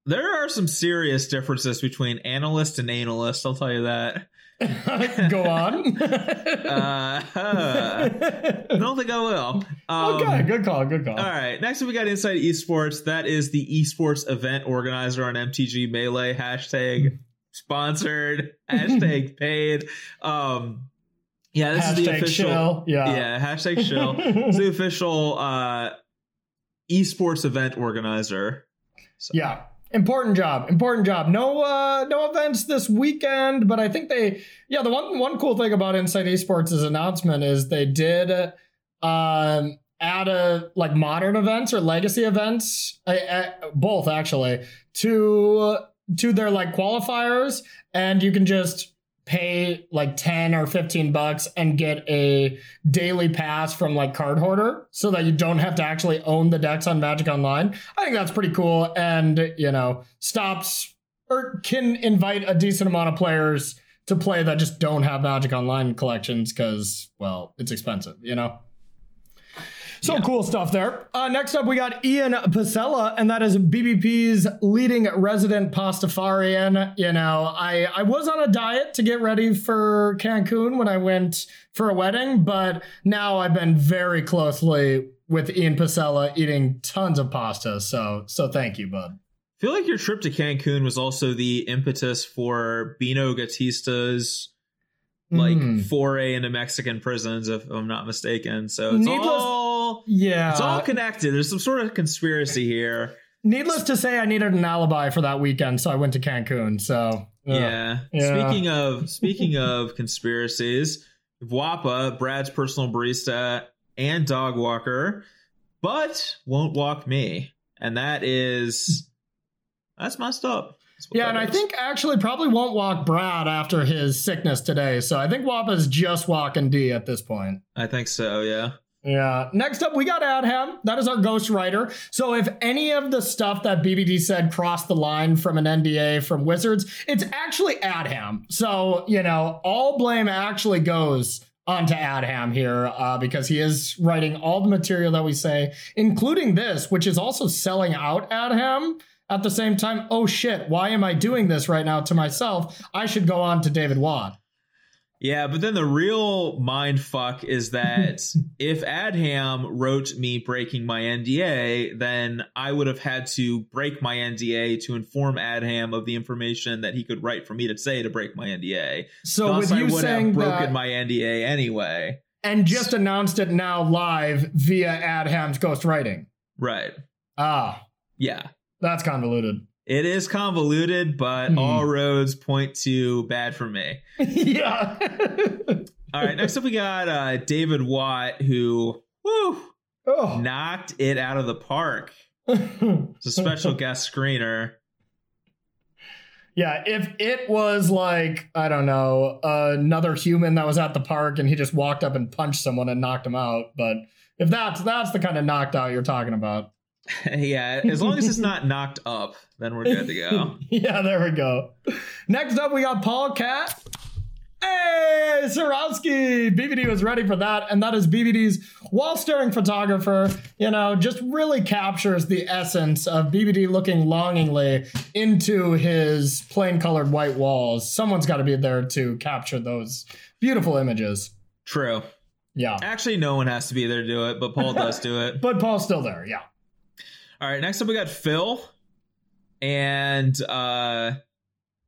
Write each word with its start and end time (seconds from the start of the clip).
There 0.06 0.44
are 0.44 0.50
some 0.50 0.68
serious 0.68 1.28
differences 1.28 1.82
between 1.82 2.20
analyst 2.20 2.80
and 2.80 2.90
analyst. 2.90 3.46
I'll 3.46 3.54
tell 3.56 3.72
you 3.72 3.84
that. 3.84 4.28
Go 5.30 5.44
on. 5.44 5.98
uh, 6.02 7.24
I 7.34 8.78
don't 8.78 8.98
think 8.98 9.10
I 9.10 9.20
will. 9.20 9.64
Um, 9.88 10.16
okay, 10.16 10.44
good 10.44 10.66
call. 10.66 10.86
Good 10.86 11.06
call. 11.06 11.18
All 11.18 11.26
right. 11.26 11.62
Next, 11.62 11.82
we 11.82 11.94
got 11.94 12.08
Inside 12.08 12.38
Esports. 12.38 13.06
That 13.06 13.26
is 13.26 13.52
the 13.52 13.66
esports 13.66 14.30
event 14.30 14.66
organizer 14.68 15.24
on 15.24 15.36
MTG 15.36 15.90
Melee. 15.90 16.34
Hashtag 16.34 17.20
sponsored. 17.52 18.52
Hashtag 18.70 19.38
paid. 19.38 19.88
Um, 20.22 20.89
yeah, 21.54 21.74
this 21.74 21.86
hashtag 21.86 21.98
is 22.00 22.06
the 22.06 22.16
official. 22.18 22.84
Yeah, 22.88 23.16
yeah. 23.16 23.40
Hashtag 23.40 23.84
shill. 23.86 24.16
it's 24.18 24.58
the 24.58 24.68
official 24.70 25.38
uh, 25.40 25.92
esports 26.92 27.46
event 27.46 27.78
organizer. 27.78 28.68
So. 29.18 29.32
Yeah, 29.34 29.64
important 29.92 30.38
job. 30.38 30.70
Important 30.70 31.06
job. 31.06 31.28
No, 31.28 31.62
uh, 31.62 32.06
no 32.08 32.30
events 32.30 32.66
this 32.66 32.88
weekend, 32.88 33.68
but 33.68 33.80
I 33.80 33.90
think 33.90 34.10
they. 34.10 34.44
Yeah, 34.68 34.84
the 34.84 34.92
one 34.92 35.18
one 35.18 35.38
cool 35.40 35.58
thing 35.58 35.74
about 35.74 35.96
Inside 35.96 36.28
Esports' 36.28 36.86
announcement 36.86 37.44
is 37.44 37.70
they 37.70 37.86
did 37.86 38.32
um, 39.02 39.80
add 40.00 40.28
a 40.28 40.72
like 40.76 40.94
modern 40.94 41.36
events 41.36 41.74
or 41.74 41.82
legacy 41.82 42.24
events, 42.24 43.00
uh, 43.08 43.12
uh, 43.12 43.52
both 43.74 44.08
actually 44.08 44.66
to 44.96 45.78
to 46.18 46.34
their 46.34 46.52
like 46.52 46.76
qualifiers, 46.76 47.64
and 47.94 48.22
you 48.22 48.32
can 48.32 48.46
just 48.46 48.94
pay 49.30 49.86
like 49.92 50.18
10 50.18 50.56
or 50.56 50.66
15 50.66 51.12
bucks 51.12 51.48
and 51.56 51.78
get 51.78 52.04
a 52.10 52.58
daily 52.90 53.30
pass 53.30 53.76
from 53.76 53.96
like 53.96 54.16
Cardhoarder 54.16 54.86
so 54.90 55.12
that 55.12 55.24
you 55.24 55.32
don't 55.32 55.60
have 55.60 55.76
to 55.76 55.84
actually 55.84 56.20
own 56.24 56.50
the 56.50 56.58
decks 56.58 56.88
on 56.88 57.00
Magic 57.00 57.28
Online. 57.28 57.76
I 57.96 58.06
think 58.06 58.16
that's 58.16 58.32
pretty 58.32 58.50
cool 58.50 58.92
and, 58.98 59.54
you 59.56 59.72
know, 59.72 60.04
stops 60.18 60.96
or 61.30 61.60
can 61.60 61.96
invite 61.98 62.44
a 62.50 62.56
decent 62.56 62.88
amount 62.88 63.10
of 63.10 63.16
players 63.18 63.80
to 64.08 64.16
play 64.16 64.42
that 64.42 64.58
just 64.58 64.80
don't 64.80 65.04
have 65.04 65.22
Magic 65.22 65.54
Online 65.54 65.94
collections 65.94 66.52
because, 66.52 67.12
well, 67.20 67.54
it's 67.60 67.72
expensive, 67.72 68.16
you 68.22 68.34
know? 68.34 68.58
So 70.02 70.16
yeah. 70.16 70.22
cool 70.22 70.44
stuff 70.44 70.72
there. 70.72 71.08
Uh, 71.14 71.28
next 71.28 71.56
up, 71.56 71.66
we 71.66 71.76
got 71.76 72.04
Ian 72.06 72.34
Pasella, 72.34 73.14
and 73.18 73.30
that 73.30 73.42
is 73.42 73.58
BBP's 73.58 74.48
leading 74.62 75.08
resident 75.16 75.72
pastafarian. 75.72 76.94
You 76.98 77.14
know, 77.14 77.54
I, 77.56 77.88
I 77.96 78.04
was 78.04 78.28
on 78.28 78.42
a 78.42 78.48
diet 78.48 78.94
to 78.96 79.04
get 79.04 79.22
ready 79.22 79.54
for 79.54 80.16
Cancun 80.20 80.78
when 80.78 80.88
I 80.88 80.98
went 80.98 81.46
for 81.74 81.90
a 81.90 81.94
wedding, 81.94 82.44
but 82.44 82.84
now 83.04 83.38
I've 83.38 83.54
been 83.54 83.76
very 83.76 84.22
closely 84.22 85.10
with 85.28 85.56
Ian 85.56 85.76
Pasella 85.76 86.36
eating 86.36 86.80
tons 86.82 87.20
of 87.20 87.32
pasta. 87.32 87.80
So, 87.80 88.24
so 88.28 88.50
thank 88.50 88.78
you, 88.78 88.88
bud. 88.88 89.12
I 89.12 89.60
feel 89.60 89.74
like 89.74 89.88
your 89.88 89.98
trip 89.98 90.22
to 90.22 90.30
Cancun 90.30 90.84
was 90.84 90.98
also 90.98 91.34
the 91.34 91.60
impetus 91.68 92.24
for 92.24 92.96
Bino 93.00 93.34
Gatista's 93.34 94.50
like 95.32 95.58
mm. 95.58 95.86
foray 95.86 96.34
into 96.34 96.50
Mexican 96.50 97.00
prisons, 97.00 97.50
if 97.50 97.70
I'm 97.70 97.88
not 97.88 98.08
mistaken. 98.08 98.68
So 98.70 98.96
it's 98.96 99.06
Needless, 99.06 99.28
all 99.30 99.59
yeah, 100.08 100.52
it's 100.52 100.62
all 100.62 100.82
connected. 100.82 101.34
There's 101.34 101.50
some 101.50 101.60
sort 101.60 101.82
of 101.82 101.94
conspiracy 101.94 102.66
here. 102.66 103.16
Needless 103.44 103.84
to 103.84 103.96
say, 103.96 104.20
I 104.20 104.26
needed 104.26 104.54
an 104.54 104.66
alibi 104.66 105.10
for 105.10 105.22
that 105.22 105.40
weekend, 105.40 105.80
so 105.80 105.90
I 105.90 105.96
went 105.96 106.14
to 106.14 106.20
Cancun. 106.20 106.80
So 106.82 107.28
yeah. 107.46 108.00
yeah. 108.12 108.48
Speaking 108.48 108.68
of 108.68 109.10
speaking 109.10 109.58
of 109.58 109.96
conspiracies, 109.96 111.06
Wappa, 111.44 112.18
Brad's 112.20 112.50
personal 112.50 112.92
barista 112.92 113.66
and 113.98 114.26
dog 114.26 114.58
walker, 114.58 115.24
but 115.82 116.36
won't 116.46 116.74
walk 116.74 117.08
me, 117.08 117.54
and 117.80 117.98
that 117.98 118.24
is 118.24 119.10
that's 119.98 120.20
messed 120.20 120.46
up. 120.46 120.80
Yeah, 121.14 121.30
and 121.30 121.38
is. 121.38 121.50
I 121.50 121.52
think 121.52 121.74
actually 121.78 122.18
probably 122.18 122.50
won't 122.50 122.74
walk 122.74 123.06
Brad 123.06 123.48
after 123.48 123.86
his 123.86 124.22
sickness 124.22 124.62
today. 124.62 125.00
So 125.00 125.18
I 125.18 125.30
think 125.30 125.46
Wappa's 125.46 125.88
just 125.88 126.28
walking 126.28 126.70
D 126.70 126.92
at 126.92 127.06
this 127.06 127.22
point. 127.22 127.62
I 127.76 127.88
think 127.88 128.08
so, 128.08 128.42
yeah. 128.42 128.72
Yeah. 129.04 129.50
Next 129.54 129.82
up, 129.82 129.96
we 129.96 130.04
got 130.04 130.22
Adham. 130.22 130.80
That 130.84 131.00
is 131.00 131.08
our 131.08 131.18
ghostwriter. 131.18 131.94
So 132.12 132.34
if 132.34 132.50
any 132.62 132.92
of 132.92 133.12
the 133.12 133.22
stuff 133.22 133.64
that 133.64 133.82
BBD 133.82 134.20
said 134.20 134.52
crossed 134.52 134.88
the 134.88 134.96
line 134.96 135.38
from 135.38 135.58
an 135.58 135.66
NDA 135.66 136.24
from 136.24 136.44
Wizards, 136.44 136.86
it's 137.08 137.24
actually 137.32 137.76
Adham. 137.76 138.44
So, 138.52 139.06
you 139.08 139.24
know, 139.24 139.62
all 139.64 139.98
blame 139.98 140.28
actually 140.28 140.82
goes 140.82 141.46
onto 141.66 141.94
Adham 141.94 142.52
here 142.52 142.88
uh, 142.88 143.18
because 143.20 143.48
he 143.48 143.60
is 143.60 143.98
writing 144.00 144.36
all 144.36 144.62
the 144.62 144.70
material 144.70 145.12
that 145.14 145.24
we 145.24 145.34
say, 145.34 145.74
including 145.96 146.56
this, 146.56 146.92
which 146.92 147.08
is 147.08 147.18
also 147.18 147.48
selling 147.48 147.94
out 147.94 148.30
Adham. 148.32 149.00
At 149.32 149.44
the 149.44 149.52
same 149.52 149.78
time, 149.78 150.08
oh 150.10 150.26
shit, 150.26 150.68
why 150.70 150.90
am 150.90 151.04
I 151.04 151.14
doing 151.14 151.48
this 151.48 151.70
right 151.70 151.86
now 151.86 152.02
to 152.02 152.16
myself? 152.16 152.82
I 152.96 153.06
should 153.06 153.28
go 153.28 153.42
on 153.42 153.62
to 153.62 153.70
David 153.70 154.00
Watt. 154.00 154.39
Yeah, 155.20 155.48
but 155.48 155.60
then 155.60 155.74
the 155.74 155.86
real 155.86 156.60
mind 156.60 157.02
fuck 157.02 157.44
is 157.44 157.72
that 157.72 158.22
if 158.60 158.82
Adham 158.82 159.68
wrote 159.70 160.16
me 160.16 160.40
breaking 160.40 160.86
my 160.86 161.02
NDA, 161.02 162.00
then 162.00 162.46
I 162.56 162.72
would 162.72 162.88
have 162.88 163.00
had 163.00 163.28
to 163.28 163.62
break 163.66 164.02
my 164.02 164.16
NDA 164.16 164.84
to 164.86 164.96
inform 164.96 165.36
Adham 165.36 165.96
of 165.96 166.06
the 166.06 166.16
information 166.16 166.82
that 166.82 166.94
he 166.94 167.04
could 167.04 167.22
write 167.22 167.48
for 167.48 167.54
me 167.54 167.68
to 167.68 167.78
say 167.78 168.02
to 168.02 168.10
break 168.10 168.36
my 168.36 168.48
NDA. 168.48 169.06
So 169.26 169.48
Thus, 169.48 169.72
I 169.72 169.84
would 169.84 170.04
have 170.04 170.34
broken 170.34 170.72
my 170.72 170.88
NDA 170.88 171.46
anyway. 171.46 172.20
And 172.42 172.66
just 172.66 172.94
announced 172.94 173.40
it 173.40 173.50
now 173.50 173.84
live 173.84 174.52
via 174.54 174.90
Adham's 174.90 175.60
ghostwriting. 175.60 176.28
Right. 176.58 176.94
Ah. 177.38 177.84
Yeah. 178.18 178.48
That's 178.80 179.04
convoluted. 179.04 179.68
It 179.90 180.06
is 180.06 180.28
convoluted, 180.28 181.18
but 181.18 181.50
mm. 181.50 181.58
all 181.58 181.84
roads 181.84 182.36
point 182.36 182.76
to 182.82 183.24
bad 183.24 183.56
for 183.56 183.68
me. 183.68 183.98
yeah. 184.20 184.98
all 186.14 186.24
right. 186.24 186.38
Next 186.38 186.56
up, 186.56 186.64
we 186.64 186.70
got 186.70 187.10
uh, 187.10 187.38
David 187.38 187.82
Watt, 187.82 188.40
who 188.40 189.02
woo, 189.26 189.58
oh. 190.06 190.38
knocked 190.40 190.94
it 191.00 191.18
out 191.18 191.38
of 191.38 191.48
the 191.48 191.56
park. 191.56 192.14
it's 192.48 193.26
a 193.26 193.32
special 193.32 193.74
guest 193.74 194.14
screener. 194.14 194.74
Yeah, 196.56 196.84
if 196.86 197.12
it 197.18 197.50
was 197.50 197.90
like, 197.90 198.48
I 198.54 198.70
don't 198.70 198.86
know, 198.86 199.40
another 199.42 200.14
human 200.14 200.54
that 200.56 200.68
was 200.68 200.78
at 200.78 200.94
the 200.94 201.00
park 201.00 201.40
and 201.40 201.50
he 201.50 201.56
just 201.56 201.74
walked 201.74 202.04
up 202.04 202.16
and 202.16 202.32
punched 202.32 202.62
someone 202.62 202.90
and 202.90 203.02
knocked 203.02 203.26
him 203.26 203.36
out, 203.36 203.72
but 203.76 203.98
if 204.38 204.50
that's 204.50 204.82
that's 204.82 205.12
the 205.12 205.20
kind 205.20 205.38
of 205.38 205.46
knocked 205.46 205.76
out 205.76 205.92
you're 205.92 206.04
talking 206.04 206.36
about. 206.36 206.74
yeah, 207.38 207.82
as 207.84 208.02
long 208.02 208.18
as 208.18 208.28
it's 208.28 208.38
not 208.38 208.66
knocked 208.66 209.00
up, 209.06 209.36
then 209.58 209.76
we're 209.76 209.84
good 209.84 210.08
to 210.08 210.16
go. 210.16 210.58
yeah, 210.70 211.02
there 211.02 211.24
we 211.24 211.32
go. 211.32 211.72
Next 212.28 212.58
up, 212.58 212.72
we 212.72 212.82
got 212.82 213.02
Paul 213.02 213.32
Cat. 213.32 213.82
Hey, 214.62 215.44
Sarowski! 215.46 216.54
BBD 216.54 216.86
was 216.88 217.02
ready 217.02 217.26
for 217.26 217.38
that, 217.38 217.68
and 217.70 217.82
that 217.82 217.96
is 217.96 218.08
BBD's 218.08 218.60
wall 218.92 219.16
staring 219.16 219.52
photographer. 219.52 220.30
You 220.58 220.72
know, 220.72 220.96
just 220.96 221.22
really 221.22 221.62
captures 221.62 222.26
the 222.26 222.48
essence 222.50 223.08
of 223.08 223.28
BBD 223.28 223.70
looking 223.70 224.08
longingly 224.08 224.86
into 225.14 225.74
his 225.74 226.44
plain 226.50 226.80
colored 226.80 227.12
white 227.12 227.36
walls. 227.36 227.90
Someone's 227.90 228.26
got 228.26 228.38
to 228.38 228.44
be 228.44 228.58
there 228.58 228.84
to 228.84 229.16
capture 229.18 229.60
those 229.60 230.06
beautiful 230.42 230.76
images. 230.76 231.32
True. 231.66 232.04
Yeah. 232.56 232.78
Actually, 232.82 233.18
no 233.18 233.36
one 233.38 233.48
has 233.48 233.70
to 233.70 233.74
be 233.74 233.88
there 233.88 234.02
to 234.02 234.08
do 234.08 234.30
it, 234.30 234.40
but 234.42 234.54
Paul 234.54 234.74
does 234.74 235.00
do 235.00 235.22
it. 235.22 235.40
but 235.42 235.60
Paul's 235.60 235.86
still 235.86 236.02
there, 236.02 236.26
yeah. 236.28 236.42
All 237.42 237.50
right, 237.50 237.62
next 237.62 237.82
up 237.82 237.88
we 237.88 237.94
got 237.94 238.10
Phil. 238.10 238.62
And 239.62 240.40
uh 240.44 241.14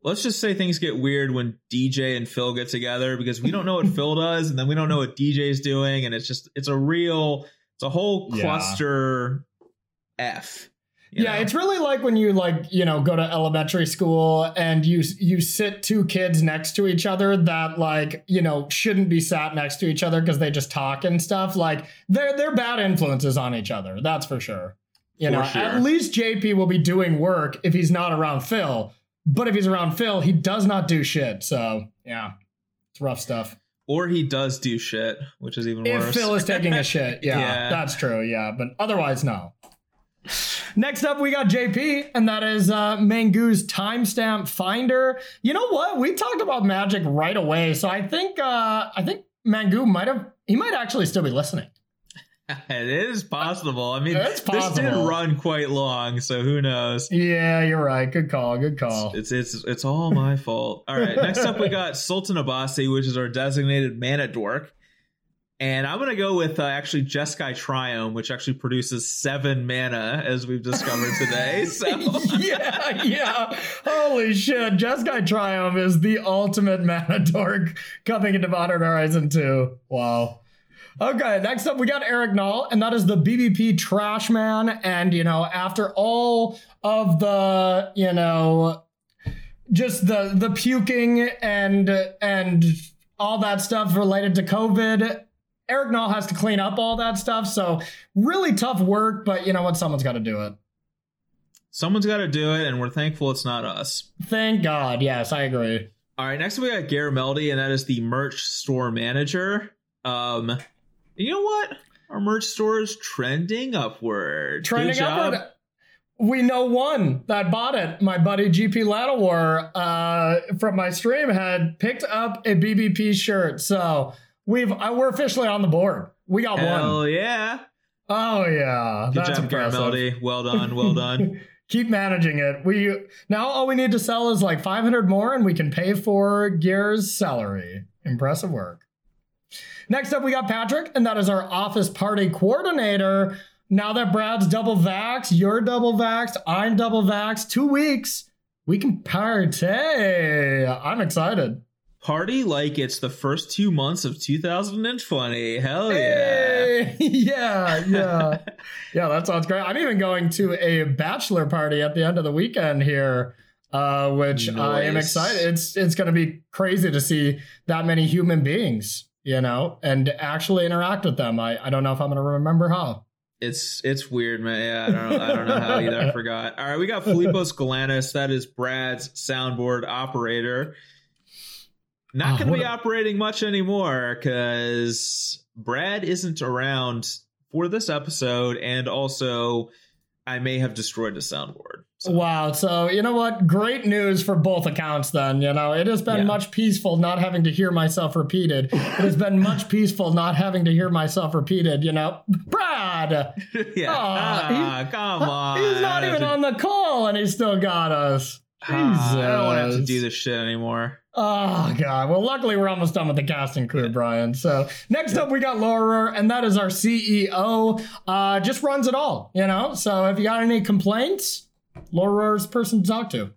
let's 0.04 0.24
just 0.24 0.40
say 0.40 0.54
things 0.54 0.80
get 0.80 0.98
weird 0.98 1.32
when 1.32 1.58
DJ 1.72 2.18
and 2.18 2.28
Phil 2.28 2.54
get 2.54 2.70
together 2.70 3.18
because 3.18 3.42
we 3.42 3.52
don't 3.52 3.66
know 3.66 3.76
what 3.76 3.88
Phil 3.96 4.16
does 4.16 4.50
and 4.50 4.58
then 4.58 4.68
we 4.68 4.76
don't 4.76 4.90
know 4.90 4.98
what 4.98 5.16
DJ's 5.16 5.62
doing 5.62 6.06
and 6.06 6.14
it's 6.14 6.28
just 6.28 6.50
it's 6.56 6.68
a 6.68 6.76
real 6.76 7.46
it's 7.76 7.84
a 7.84 7.90
whole 7.90 8.30
cluster 8.32 9.46
yeah. 10.20 10.38
F. 10.38 10.70
Yeah, 11.14 11.36
know? 11.36 11.42
it's 11.42 11.54
really 11.54 11.78
like 11.78 12.04
when 12.04 12.16
you 12.16 12.32
like, 12.32 12.72
you 12.72 12.86
know, 12.86 13.02
go 13.02 13.18
to 13.18 13.22
elementary 13.22 13.86
school 13.86 14.46
and 14.56 14.86
you 14.86 15.04
you 15.20 15.42
sit 15.42 15.84
two 15.84 16.06
kids 16.06 16.42
next 16.42 16.76
to 16.78 16.88
each 16.88 17.06
other 17.06 17.36
that 17.36 17.78
like, 17.78 18.24
you 18.28 18.42
know, 18.42 18.68
shouldn't 18.70 19.10
be 19.10 19.20
sat 19.20 19.54
next 19.54 19.78
to 19.78 19.88
each 19.88 20.04
other 20.04 20.22
because 20.22 20.40
they 20.40 20.52
just 20.52 20.72
talk 20.72 21.04
and 21.04 21.22
stuff. 21.22 21.58
Like 21.58 21.86
they're 22.08 22.38
they're 22.38 22.56
bad 22.56 22.80
influences 22.80 23.38
on 23.38 23.54
each 23.54 23.72
other. 23.72 24.00
That's 24.02 24.26
for 24.26 24.40
sure. 24.40 24.78
You 25.22 25.30
know, 25.30 25.44
sure. 25.44 25.62
at 25.62 25.84
least 25.84 26.14
JP 26.14 26.56
will 26.56 26.66
be 26.66 26.80
doing 26.80 27.20
work 27.20 27.60
if 27.64 27.76
he's 27.76 27.92
not 27.92 28.12
around 28.12 28.42
Phil. 28.42 28.92
But 29.24 29.48
if 29.48 29.54
he's 29.54 29.68
around 29.68 29.92
Phil, 29.92 30.20
he 30.20 30.32
does 30.32 30.66
not 30.66 30.88
do 30.88 31.04
shit. 31.04 31.44
So 31.44 31.86
yeah, 32.04 32.32
it's 32.92 33.00
rough 33.00 33.20
stuff. 33.20 33.56
Or 33.88 34.08
he 34.08 34.24
does 34.24 34.58
do 34.58 34.80
shit, 34.80 35.20
which 35.38 35.60
is 35.60 35.68
even 35.68 35.86
if 35.86 36.00
worse. 36.00 36.16
If 36.16 36.16
Phil 36.16 36.34
is 36.34 36.44
taking 36.44 36.74
a 36.74 36.84
shit, 36.84 37.20
yeah, 37.24 37.38
yeah, 37.38 37.70
that's 37.70 37.96
true. 37.96 38.22
Yeah, 38.22 38.52
but 38.58 38.70
otherwise, 38.80 39.24
no. 39.24 39.54
Next 40.76 41.04
up, 41.04 41.20
we 41.20 41.30
got 41.30 41.50
JP, 41.50 42.12
and 42.16 42.28
that 42.28 42.42
is 42.42 42.72
uh, 42.72 42.98
Mangu's 42.98 43.68
timestamp 43.68 44.48
finder. 44.48 45.20
You 45.44 45.54
know 45.54 45.68
what? 45.68 46.00
We 46.00 46.14
talked 46.14 46.42
about 46.42 46.66
magic 46.66 47.04
right 47.06 47.38
away, 47.38 47.76
so 47.76 47.88
I 47.90 48.08
think 48.08 48.40
uh, 48.40 48.90
I 48.96 49.04
think 49.06 49.26
Mangu 49.46 49.86
might 49.86 50.08
have 50.08 50.32
he 50.48 50.56
might 50.56 50.74
actually 50.74 51.06
still 51.06 51.24
be 51.24 51.30
listening. 51.30 51.68
It 52.70 52.88
is 52.88 53.24
possible. 53.24 53.92
I 53.92 54.00
mean, 54.00 54.16
possible. 54.16 54.60
this 54.60 54.74
did 54.74 54.94
run 54.94 55.38
quite 55.38 55.70
long, 55.70 56.20
so 56.20 56.42
who 56.42 56.62
knows? 56.62 57.12
Yeah, 57.12 57.64
you're 57.64 57.84
right. 57.84 58.12
Good 58.12 58.30
call. 58.30 58.58
Good 58.58 58.80
call. 58.80 59.14
It's 59.16 59.32
it's 59.32 59.54
it's, 59.54 59.64
it's 59.66 59.86
all 59.86 60.12
my 60.12 60.36
fault. 60.36 60.84
All 60.88 61.00
right. 61.00 61.16
Next 61.16 61.40
up, 61.40 61.60
we 61.60 61.70
got 61.70 61.98
Sultan 61.98 62.38
Abasi, 62.38 62.92
which 62.92 63.06
is 63.06 63.18
our 63.18 63.30
designated 63.30 64.00
mana 64.00 64.28
dork. 64.28 64.74
And 65.62 65.86
I'm 65.86 66.00
gonna 66.00 66.16
go 66.16 66.36
with 66.36 66.60
uh, 66.60 66.64
actually 66.64 67.04
Jeskai 67.04 67.52
Triome, 67.52 68.14
which 68.14 68.32
actually 68.32 68.56
produces 68.56 69.08
seven 69.08 69.68
mana, 69.68 70.24
as 70.26 70.48
we've 70.48 70.64
discovered 70.64 71.14
today. 71.20 71.66
So 71.72 71.88
yeah, 72.38 73.04
yeah. 73.04 73.60
Holy 73.86 74.34
shit, 74.34 74.74
Jeskai 74.74 75.28
Triome 75.28 75.78
is 75.78 76.00
the 76.00 76.18
ultimate 76.18 76.84
mana 76.84 77.20
dork 77.20 77.78
coming 78.06 78.34
into 78.34 78.48
Modern 78.48 78.82
Horizon 78.82 79.30
2. 79.30 79.78
Wow. 79.90 80.41
Okay, 81.02 81.40
next 81.42 81.66
up 81.66 81.78
we 81.78 81.88
got 81.88 82.04
Eric 82.04 82.36
Null, 82.36 82.68
and 82.70 82.80
that 82.84 82.94
is 82.94 83.08
the 83.08 83.18
BBP 83.18 83.76
trash 83.76 84.30
man. 84.30 84.70
And 84.84 85.16
you 85.16 85.24
know, 85.24 85.44
after 85.44 85.92
all 85.96 86.60
of 86.84 87.18
the, 87.18 87.92
you 87.96 88.14
know, 88.14 88.84
just 89.72 90.06
the 90.06 90.32
the 90.36 90.52
puking 90.52 91.22
and 91.42 91.90
and 92.22 92.64
all 93.18 93.40
that 93.40 93.62
stuff 93.62 93.98
related 93.98 94.36
to 94.36 94.44
COVID, 94.44 95.24
Eric 95.68 95.90
Null 95.90 96.10
has 96.10 96.28
to 96.28 96.36
clean 96.36 96.60
up 96.60 96.78
all 96.78 96.98
that 96.98 97.18
stuff. 97.18 97.48
So 97.48 97.82
really 98.14 98.54
tough 98.54 98.80
work, 98.80 99.26
but 99.26 99.48
you 99.48 99.54
know 99.54 99.64
what? 99.64 99.78
Someone's 99.78 100.04
got 100.04 100.14
to 100.14 100.20
do 100.20 100.42
it. 100.42 100.54
Someone's 101.72 102.06
got 102.06 102.18
to 102.18 102.28
do 102.28 102.54
it, 102.54 102.68
and 102.68 102.80
we're 102.80 102.92
thankful 102.92 103.32
it's 103.32 103.44
not 103.46 103.66
us. 103.66 104.12
Thank 104.26 104.62
God. 104.62 105.02
Yes, 105.02 105.32
I 105.32 105.44
agree. 105.44 105.90
All 106.20 106.28
right, 106.28 106.38
next 106.38 106.60
we 106.60 106.70
got 106.70 106.84
Garameldi, 106.84 107.50
and 107.50 107.58
that 107.58 107.72
is 107.72 107.86
the 107.86 108.02
merch 108.02 108.44
store 108.44 108.92
manager. 108.92 109.72
Um, 110.06 110.58
you 111.22 111.32
know 111.32 111.42
what? 111.42 111.78
Our 112.10 112.20
merch 112.20 112.44
store 112.44 112.82
is 112.82 112.98
trending 112.98 113.74
upward. 113.76 114.66
Trending 114.66 115.00
upward. 115.00 115.42
We 116.20 116.44
know 116.44 116.66
one 116.66 117.24
that 117.28 117.50
bought 117.50 117.74
it. 117.76 118.02
My 118.02 118.18
buddy 118.18 118.50
GP 118.50 118.84
Latawar 118.84 119.72
uh, 119.74 120.58
from 120.60 120.76
my 120.76 120.92
stream 120.92 121.30
had 121.30 121.80
picked 121.80 122.04
up 122.04 122.46
a 122.46 122.54
BBP 122.54 123.16
shirt. 123.16 123.60
So 123.62 124.14
we've 124.46 124.72
uh, 124.72 124.94
we're 124.96 125.10
officially 125.10 125.48
on 125.48 125.62
the 125.62 125.68
board. 125.68 126.12
We 126.28 126.44
got 126.44 126.60
Hell 126.60 126.70
one. 126.70 126.82
Oh 126.82 127.04
yeah. 127.06 127.60
Oh 128.08 128.46
yeah. 128.46 129.10
Good 129.14 129.26
That's 129.26 129.30
job, 129.30 129.44
impressive. 129.46 130.22
Well 130.22 130.44
done. 130.44 130.76
Well 130.76 130.94
done. 130.94 131.42
Keep 131.70 131.90
managing 131.90 132.40
it. 132.40 132.66
We 132.66 132.94
now 133.30 133.48
all 133.48 133.66
we 133.66 133.76
need 133.76 133.94
to 133.94 134.00
sell 134.00 134.30
is 134.30 134.44
like 134.44 134.62
500 134.62 135.10
more, 135.10 135.34
and 135.34 135.46
we 135.46 135.54
can 135.54 135.72
pay 135.72 135.94
for 135.94 136.50
Gear's 136.50 137.16
salary. 137.16 137.86
Impressive 138.04 138.52
work. 138.52 138.82
Next 139.92 140.14
up, 140.14 140.24
we 140.24 140.32
got 140.32 140.48
Patrick, 140.48 140.90
and 140.96 141.06
that 141.06 141.18
is 141.18 141.28
our 141.28 141.44
office 141.52 141.90
party 141.90 142.30
coordinator. 142.30 143.38
Now 143.70 143.92
that 143.92 144.14
Brad's 144.14 144.48
double 144.48 144.78
vax, 144.78 145.38
you're 145.38 145.60
double 145.60 145.96
vaxxed, 145.96 146.38
I'm 146.48 146.78
double 146.78 147.04
vaxxed, 147.04 147.50
two 147.50 147.68
weeks, 147.68 148.32
we 148.66 148.78
can 148.78 149.04
party. 149.04 149.68
I'm 149.68 151.02
excited. 151.02 151.64
Party 152.02 152.46
like 152.46 152.80
it's 152.80 153.00
the 153.00 153.10
first 153.10 153.52
two 153.52 153.70
months 153.70 154.06
of 154.06 154.18
2020. 154.18 155.60
Hell 155.60 155.92
yeah. 155.92 155.98
Hey, 155.98 156.96
yeah, 157.00 157.84
yeah. 157.86 158.38
yeah, 158.94 159.10
that 159.10 159.28
sounds 159.28 159.46
great. 159.46 159.60
I'm 159.60 159.78
even 159.78 159.98
going 159.98 160.30
to 160.30 160.54
a 160.54 160.84
bachelor 160.86 161.48
party 161.48 161.82
at 161.82 161.96
the 161.96 162.06
end 162.06 162.18
of 162.18 162.24
the 162.24 162.32
weekend 162.32 162.84
here. 162.84 163.36
Uh, 163.74 164.12
which 164.12 164.50
nice. 164.50 164.58
I 164.58 164.82
am 164.84 164.96
excited. 164.96 165.48
It's 165.50 165.76
it's 165.76 165.96
going 165.96 166.08
to 166.08 166.14
be 166.14 166.44
crazy 166.52 166.92
to 166.92 167.00
see 167.02 167.40
that 167.68 167.86
many 167.86 168.06
human 168.06 168.42
beings 168.42 169.10
you 169.24 169.42
know, 169.42 169.80
and 169.84 170.10
actually 170.10 170.66
interact 170.66 171.06
with 171.06 171.18
them. 171.18 171.40
I, 171.40 171.64
I 171.64 171.70
don't 171.70 171.84
know 171.84 171.94
if 171.94 172.02
I'm 172.02 172.08
going 172.08 172.18
to 172.18 172.22
remember 172.22 172.70
how. 172.70 173.06
It's 173.40 173.82
it's 173.84 174.10
weird, 174.12 174.42
man. 174.42 174.62
Yeah, 174.62 174.86
I 174.86 175.10
don't 175.10 175.20
I 175.20 175.36
don't 175.36 175.48
know 175.48 175.60
how 175.60 175.80
either. 175.80 176.00
I 176.00 176.12
forgot. 176.12 176.60
All 176.60 176.66
right, 176.66 176.78
we 176.78 176.86
got 176.86 177.04
Filipos 177.04 177.54
Galanis. 177.56 178.14
That 178.14 178.30
is 178.30 178.46
Brad's 178.46 179.10
soundboard 179.10 179.84
operator. 179.88 180.76
not 182.14 182.34
ah, 182.34 182.38
going 182.38 182.54
to 182.54 182.60
be 182.60 182.66
operating 182.66 183.18
much 183.18 183.42
anymore 183.42 184.16
because 184.16 185.44
Brad 185.56 186.04
isn't 186.04 186.44
around 186.44 187.10
for 187.52 187.68
this 187.68 187.90
episode, 187.90 188.58
and 188.58 188.88
also 188.88 189.70
I 190.28 190.38
may 190.38 190.60
have 190.60 190.76
destroyed 190.76 191.16
the 191.16 191.20
soundboard. 191.20 191.86
So. 192.02 192.14
Wow. 192.14 192.52
So, 192.54 192.90
you 192.90 193.04
know 193.04 193.14
what? 193.14 193.46
Great 193.46 193.86
news 193.86 194.24
for 194.24 194.36
both 194.36 194.66
accounts 194.66 195.12
then. 195.12 195.40
You 195.40 195.54
know, 195.54 195.74
it 195.74 195.86
has 195.86 196.02
been 196.02 196.18
yeah. 196.18 196.24
much 196.24 196.50
peaceful 196.50 196.98
not 196.98 197.20
having 197.20 197.44
to 197.44 197.52
hear 197.52 197.70
myself 197.70 198.16
repeated. 198.16 198.74
It 198.74 198.80
has 198.80 199.16
been 199.16 199.40
much 199.40 199.70
peaceful 199.70 200.12
not 200.12 200.36
having 200.36 200.66
to 200.66 200.72
hear 200.72 200.90
myself 200.90 201.36
repeated. 201.36 201.84
You 201.84 201.92
know, 201.92 202.22
Brad. 202.28 203.12
yeah. 203.76 203.94
ah, 203.96 204.88
come 204.90 205.22
on. 205.30 205.60
He's 205.60 205.80
not 205.80 206.04
even 206.04 206.24
on 206.24 206.42
the 206.42 206.54
call 206.54 207.06
and 207.06 207.16
he 207.16 207.28
still 207.28 207.60
got 207.60 207.92
us. 207.92 208.40
Jesus. 208.66 208.76
Ah, 208.76 209.20
I 209.20 209.28
don't 209.28 209.46
want 209.46 209.58
to 209.58 209.62
have 209.62 209.72
to 209.82 209.86
do 209.86 210.02
this 210.02 210.14
shit 210.16 210.40
anymore. 210.40 210.98
Oh 211.14 211.76
god. 211.78 212.10
Well, 212.10 212.24
luckily 212.24 212.58
we're 212.58 212.70
almost 212.70 212.96
done 212.96 213.08
with 213.08 213.16
the 213.16 213.24
casting 213.24 213.68
crew, 213.68 213.90
Brian. 213.90 214.34
So 214.34 214.68
next 214.90 215.18
up 215.18 215.30
we 215.30 215.40
got 215.40 215.60
Laura, 215.60 216.14
and 216.14 216.32
that 216.32 216.46
is 216.46 216.58
our 216.58 216.68
CEO. 216.68 217.86
Uh, 218.08 218.40
just 218.40 218.64
runs 218.64 218.88
it 218.88 218.96
all, 218.96 219.30
you 219.36 219.46
know. 219.46 219.76
So 219.76 220.06
if 220.08 220.18
you 220.18 220.24
got 220.24 220.42
any 220.42 220.62
complaints, 220.62 221.48
Laura's 221.92 222.48
person 222.48 222.84
to 222.84 222.88
talk 222.88 223.10
to. 223.12 223.32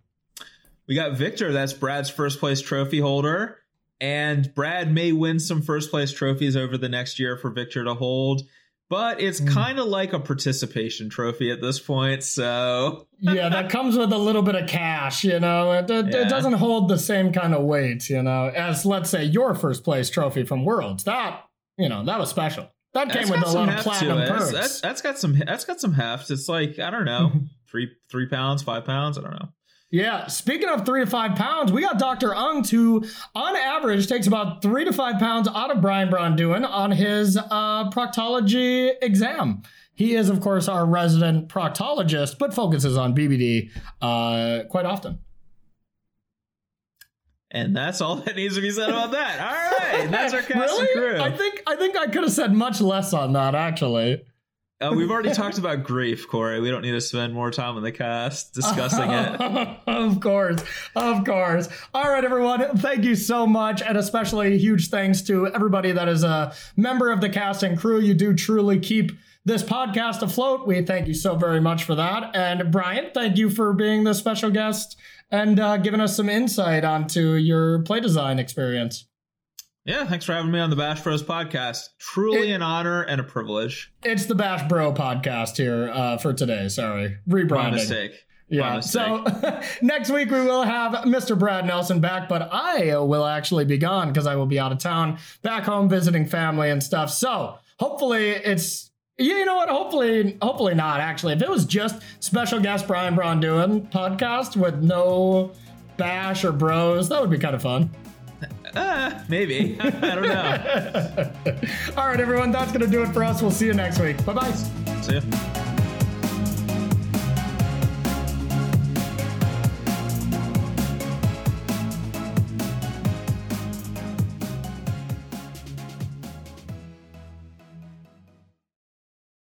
We 0.87 0.95
got 0.95 1.12
Victor. 1.12 1.53
That's 1.53 1.73
Brad's 1.73 2.11
first 2.11 2.41
place 2.41 2.61
trophy 2.61 2.99
holder, 2.99 3.59
and 4.01 4.55
Brad 4.55 4.93
may 4.93 5.12
win 5.12 5.41
some 5.41 5.62
first 5.62 5.91
place 5.91 6.12
trophies 6.12 6.57
over 6.57 6.77
the 6.77 6.89
next 6.89 7.19
year 7.19 7.37
for 7.37 7.51
Victor 7.51 7.85
to 7.85 7.95
hold 7.95 8.43
but 8.95 9.21
it's 9.21 9.41
mm. 9.41 9.51
kind 9.51 9.79
of 9.79 9.87
like 9.87 10.12
a 10.12 10.21
participation 10.21 11.09
trophy 11.09 11.51
at 11.51 11.61
this 11.61 11.81
point. 11.81 12.23
So 12.23 13.09
yeah, 13.19 13.49
that 13.49 13.71
comes 13.71 13.97
with 13.97 14.12
a 14.12 14.19
little 14.19 14.43
bit 14.43 14.55
of 14.55 14.69
cash. 14.69 15.25
You 15.25 15.41
know, 15.41 15.73
it, 15.73 15.91
it, 15.91 16.07
yeah. 16.12 16.23
it, 16.23 16.29
doesn't 16.29 16.55
hold 16.55 16.89
the 16.89 16.99
same 16.99 17.33
kind 17.33 17.55
of 17.55 17.65
weight. 17.65 18.09
You 18.09 18.23
know, 18.23 18.49
as 18.49 18.85
let's 18.85 19.11
say 19.11 19.25
your 19.25 19.55
first 19.55 19.85
place 19.85 20.11
trophy 20.11 20.45
from 20.45 20.65
Worlds. 20.65 21.05
That 21.05 21.45
you 21.79 21.89
know 21.89 22.05
that 22.05 22.19
was 22.19 22.31
special. 22.31 22.69
That 22.93 23.09
that's 23.09 23.29
came 23.29 23.31
with 23.31 23.49
a 23.49 23.51
lot 23.51 23.69
of 23.69 23.81
platinum 23.81 24.29
perks. 24.29 24.53
That's, 24.53 24.81
that's 24.81 25.03
got 25.03 25.19
some. 25.19 25.37
That's 25.45 25.65
got 25.65 25.81
some 25.81 25.93
heft. 25.93 26.31
It's 26.31 26.49
like 26.49 26.79
I 26.79 26.91
don't 26.91 27.05
know, 27.05 27.33
three 27.75 27.91
three 28.09 28.27
pounds, 28.27 28.63
five 28.63 28.85
pounds. 28.85 29.19
I 29.19 29.23
don't 29.23 29.33
know. 29.33 29.49
Yeah, 29.91 30.27
speaking 30.29 30.69
of 30.69 30.87
three 30.87 31.05
to 31.05 31.11
five 31.11 31.37
pounds, 31.37 31.71
we 31.71 31.81
got 31.81 31.99
Dr. 31.99 32.31
Ungt, 32.31 32.69
who 32.71 33.05
on 33.35 33.57
average 33.57 34.09
takes 34.09 34.27
about 34.27 34.63
three 34.63 34.85
to 34.85 34.93
five 34.93 35.21
pounds 35.21 35.49
out 35.49 35.71
of 35.71 35.81
Brian 35.81 36.11
Braun-Duin 36.11 36.65
on 36.65 36.91
his 36.91 37.37
uh, 37.37 37.91
proctology 37.91 38.93
exam. 39.03 39.63
He 39.95 40.17
is, 40.17 40.31
of 40.31 40.41
course, 40.41 40.67
our 40.67 40.85
resident 40.85 41.49
proctologist, 41.49 42.39
but 42.39 42.53
focuses 42.53 42.97
on 42.97 43.15
BBD 43.15 43.71
uh, 44.03 44.65
quite 44.69 44.87
often. 44.87 45.21
And 47.53 47.77
that's 47.77 48.01
all 48.01 48.17
that 48.17 48.35
needs 48.35 48.57
to 48.57 48.63
be 48.63 48.73
said 48.73 48.89
about 48.89 49.13
that. 49.13 49.41
All 49.41 50.01
right, 50.01 50.11
that's 50.11 50.35
our 50.35 50.43
cast 50.43 50.57
really? 50.57 50.89
crew. 50.93 51.21
I 51.21 51.37
think 51.37 51.63
I 51.69 51.77
think 51.77 51.97
I 51.97 52.07
could 52.07 52.25
have 52.25 52.33
said 52.33 52.53
much 52.53 52.81
less 52.81 53.13
on 53.13 53.35
that 53.35 53.55
actually. 53.55 54.25
Uh, 54.81 54.93
we've 54.95 55.11
already 55.11 55.33
talked 55.33 55.57
about 55.57 55.85
grief, 55.85 56.29
Corey. 56.29 56.61
We 56.61 56.71
don't 56.71 56.83
need 56.83 56.93
to 56.93 57.01
spend 57.01 57.33
more 57.33 57.51
time 57.51 57.77
on 57.77 57.83
the 57.83 57.93
cast 57.93 58.55
discussing 58.55 59.09
it. 59.09 59.41
of 59.87 60.21
course. 60.21 60.63
Of 60.97 61.25
course. 61.25 61.69
All 61.95 62.11
right, 62.11 62.25
everyone. 62.25 62.77
Thank 62.79 63.05
you 63.05 63.15
so 63.15 63.47
much. 63.47 63.83
And 63.83 63.97
especially 63.97 64.59
huge 64.59 64.89
thanks 64.89 65.23
to 65.23 65.47
everybody 65.47 65.93
that 65.93 66.09
is 66.09 66.25
a 66.25 66.53
member 66.77 67.13
of 67.13 67.21
the 67.21 67.29
cast 67.29 67.63
and 67.63 67.79
crew. 67.79 68.01
You 68.01 68.15
do 68.15 68.35
truly 68.35 68.81
keep 68.81 69.13
this 69.45 69.63
podcast 69.63 70.23
afloat. 70.23 70.67
We 70.67 70.83
thank 70.83 71.07
you 71.07 71.15
so 71.15 71.37
very 71.37 71.61
much 71.61 71.85
for 71.85 71.95
that. 71.95 72.35
And 72.35 72.73
Brian, 72.73 73.11
thank 73.15 73.37
you 73.39 73.51
for 73.51 73.75
being 73.75 74.03
the 74.03 74.15
special 74.15 74.51
guest 74.51 74.97
and 75.31 75.61
uh, 75.61 75.77
giving 75.77 76.01
us 76.01 76.17
some 76.17 76.29
insight 76.29 76.85
onto 76.85 77.35
your 77.35 77.81
play 77.83 78.01
design 78.01 78.41
experience. 78.41 79.07
Yeah, 79.86 80.06
thanks 80.06 80.24
for 80.24 80.32
having 80.32 80.51
me 80.51 80.61
on 80.61 80.70
the 80.70 80.77
Bash 80.77 81.02
Bros 81.02 81.23
podcast. 81.23 81.90
Truly 81.98 82.52
it, 82.52 82.55
an 82.55 82.62
honor 82.62 83.02
and 83.02 83.20
a 83.20 83.24
privilege. 83.24 83.93
It's 84.02 84.24
the 84.24 84.35
Bash 84.35 84.66
Bro 84.66 84.94
podcast 84.94 85.59
here 85.59 85.90
uh, 85.93 86.16
for 86.16 86.32
today. 86.32 86.69
Sorry, 86.69 87.19
rebranding. 87.28 87.51
My 87.51 87.70
mistake. 87.73 88.24
Yeah. 88.48 88.81
So 88.81 89.27
next 89.82 90.09
week 90.09 90.31
we 90.31 90.40
will 90.40 90.62
have 90.62 90.93
Mr. 91.05 91.39
Brad 91.39 91.66
Nelson 91.66 92.01
back, 92.01 92.31
but 92.31 92.48
I 92.51 92.97
will 92.97 93.27
actually 93.27 93.66
be 93.66 93.77
gone 93.77 94.09
because 94.09 94.27
I 94.27 94.36
will 94.36 94.47
be 94.47 94.59
out 94.59 94.73
of 94.73 94.78
town, 94.78 95.19
back 95.43 95.65
home 95.65 95.90
visiting 95.90 96.24
family 96.24 96.70
and 96.70 96.82
stuff. 96.82 97.11
So 97.11 97.59
hopefully 97.78 98.31
it's 98.31 98.90
you 99.19 99.44
know 99.44 99.56
what? 99.56 99.69
Hopefully, 99.69 100.39
hopefully 100.40 100.74
not. 100.74 101.01
Actually, 101.01 101.35
if 101.35 101.43
it 101.43 101.51
was 101.51 101.66
just 101.66 102.01
special 102.20 102.59
guest 102.59 102.86
Brian 102.86 103.15
Braun 103.15 103.39
doing 103.39 103.86
podcast 103.89 104.56
with 104.56 104.82
no 104.82 105.52
bash 105.98 106.43
or 106.43 106.52
bros, 106.52 107.11
that 107.11 107.20
would 107.20 107.31
be 107.31 107.39
kind 107.39 107.55
of 107.55 107.61
fun. 107.61 107.90
Uh, 108.77 109.21
maybe. 109.29 109.77
I 109.81 109.91
don't 109.91 110.23
know. 110.23 111.33
All 111.97 112.09
right, 112.09 112.21
everyone. 112.21 112.51
That's 112.51 112.73
going 112.73 112.83
to 112.83 112.91
do 112.91 113.03
it 113.03 113.09
for 113.09 113.23
us. 113.25 113.43
We'll 113.43 113.51
see 113.51 113.67
you 113.67 113.75
next 113.75 114.01
week. 114.01 114.25
Bye 114.25 114.33
bye. 114.35 114.53
See 115.03 115.15
you. 115.15 115.74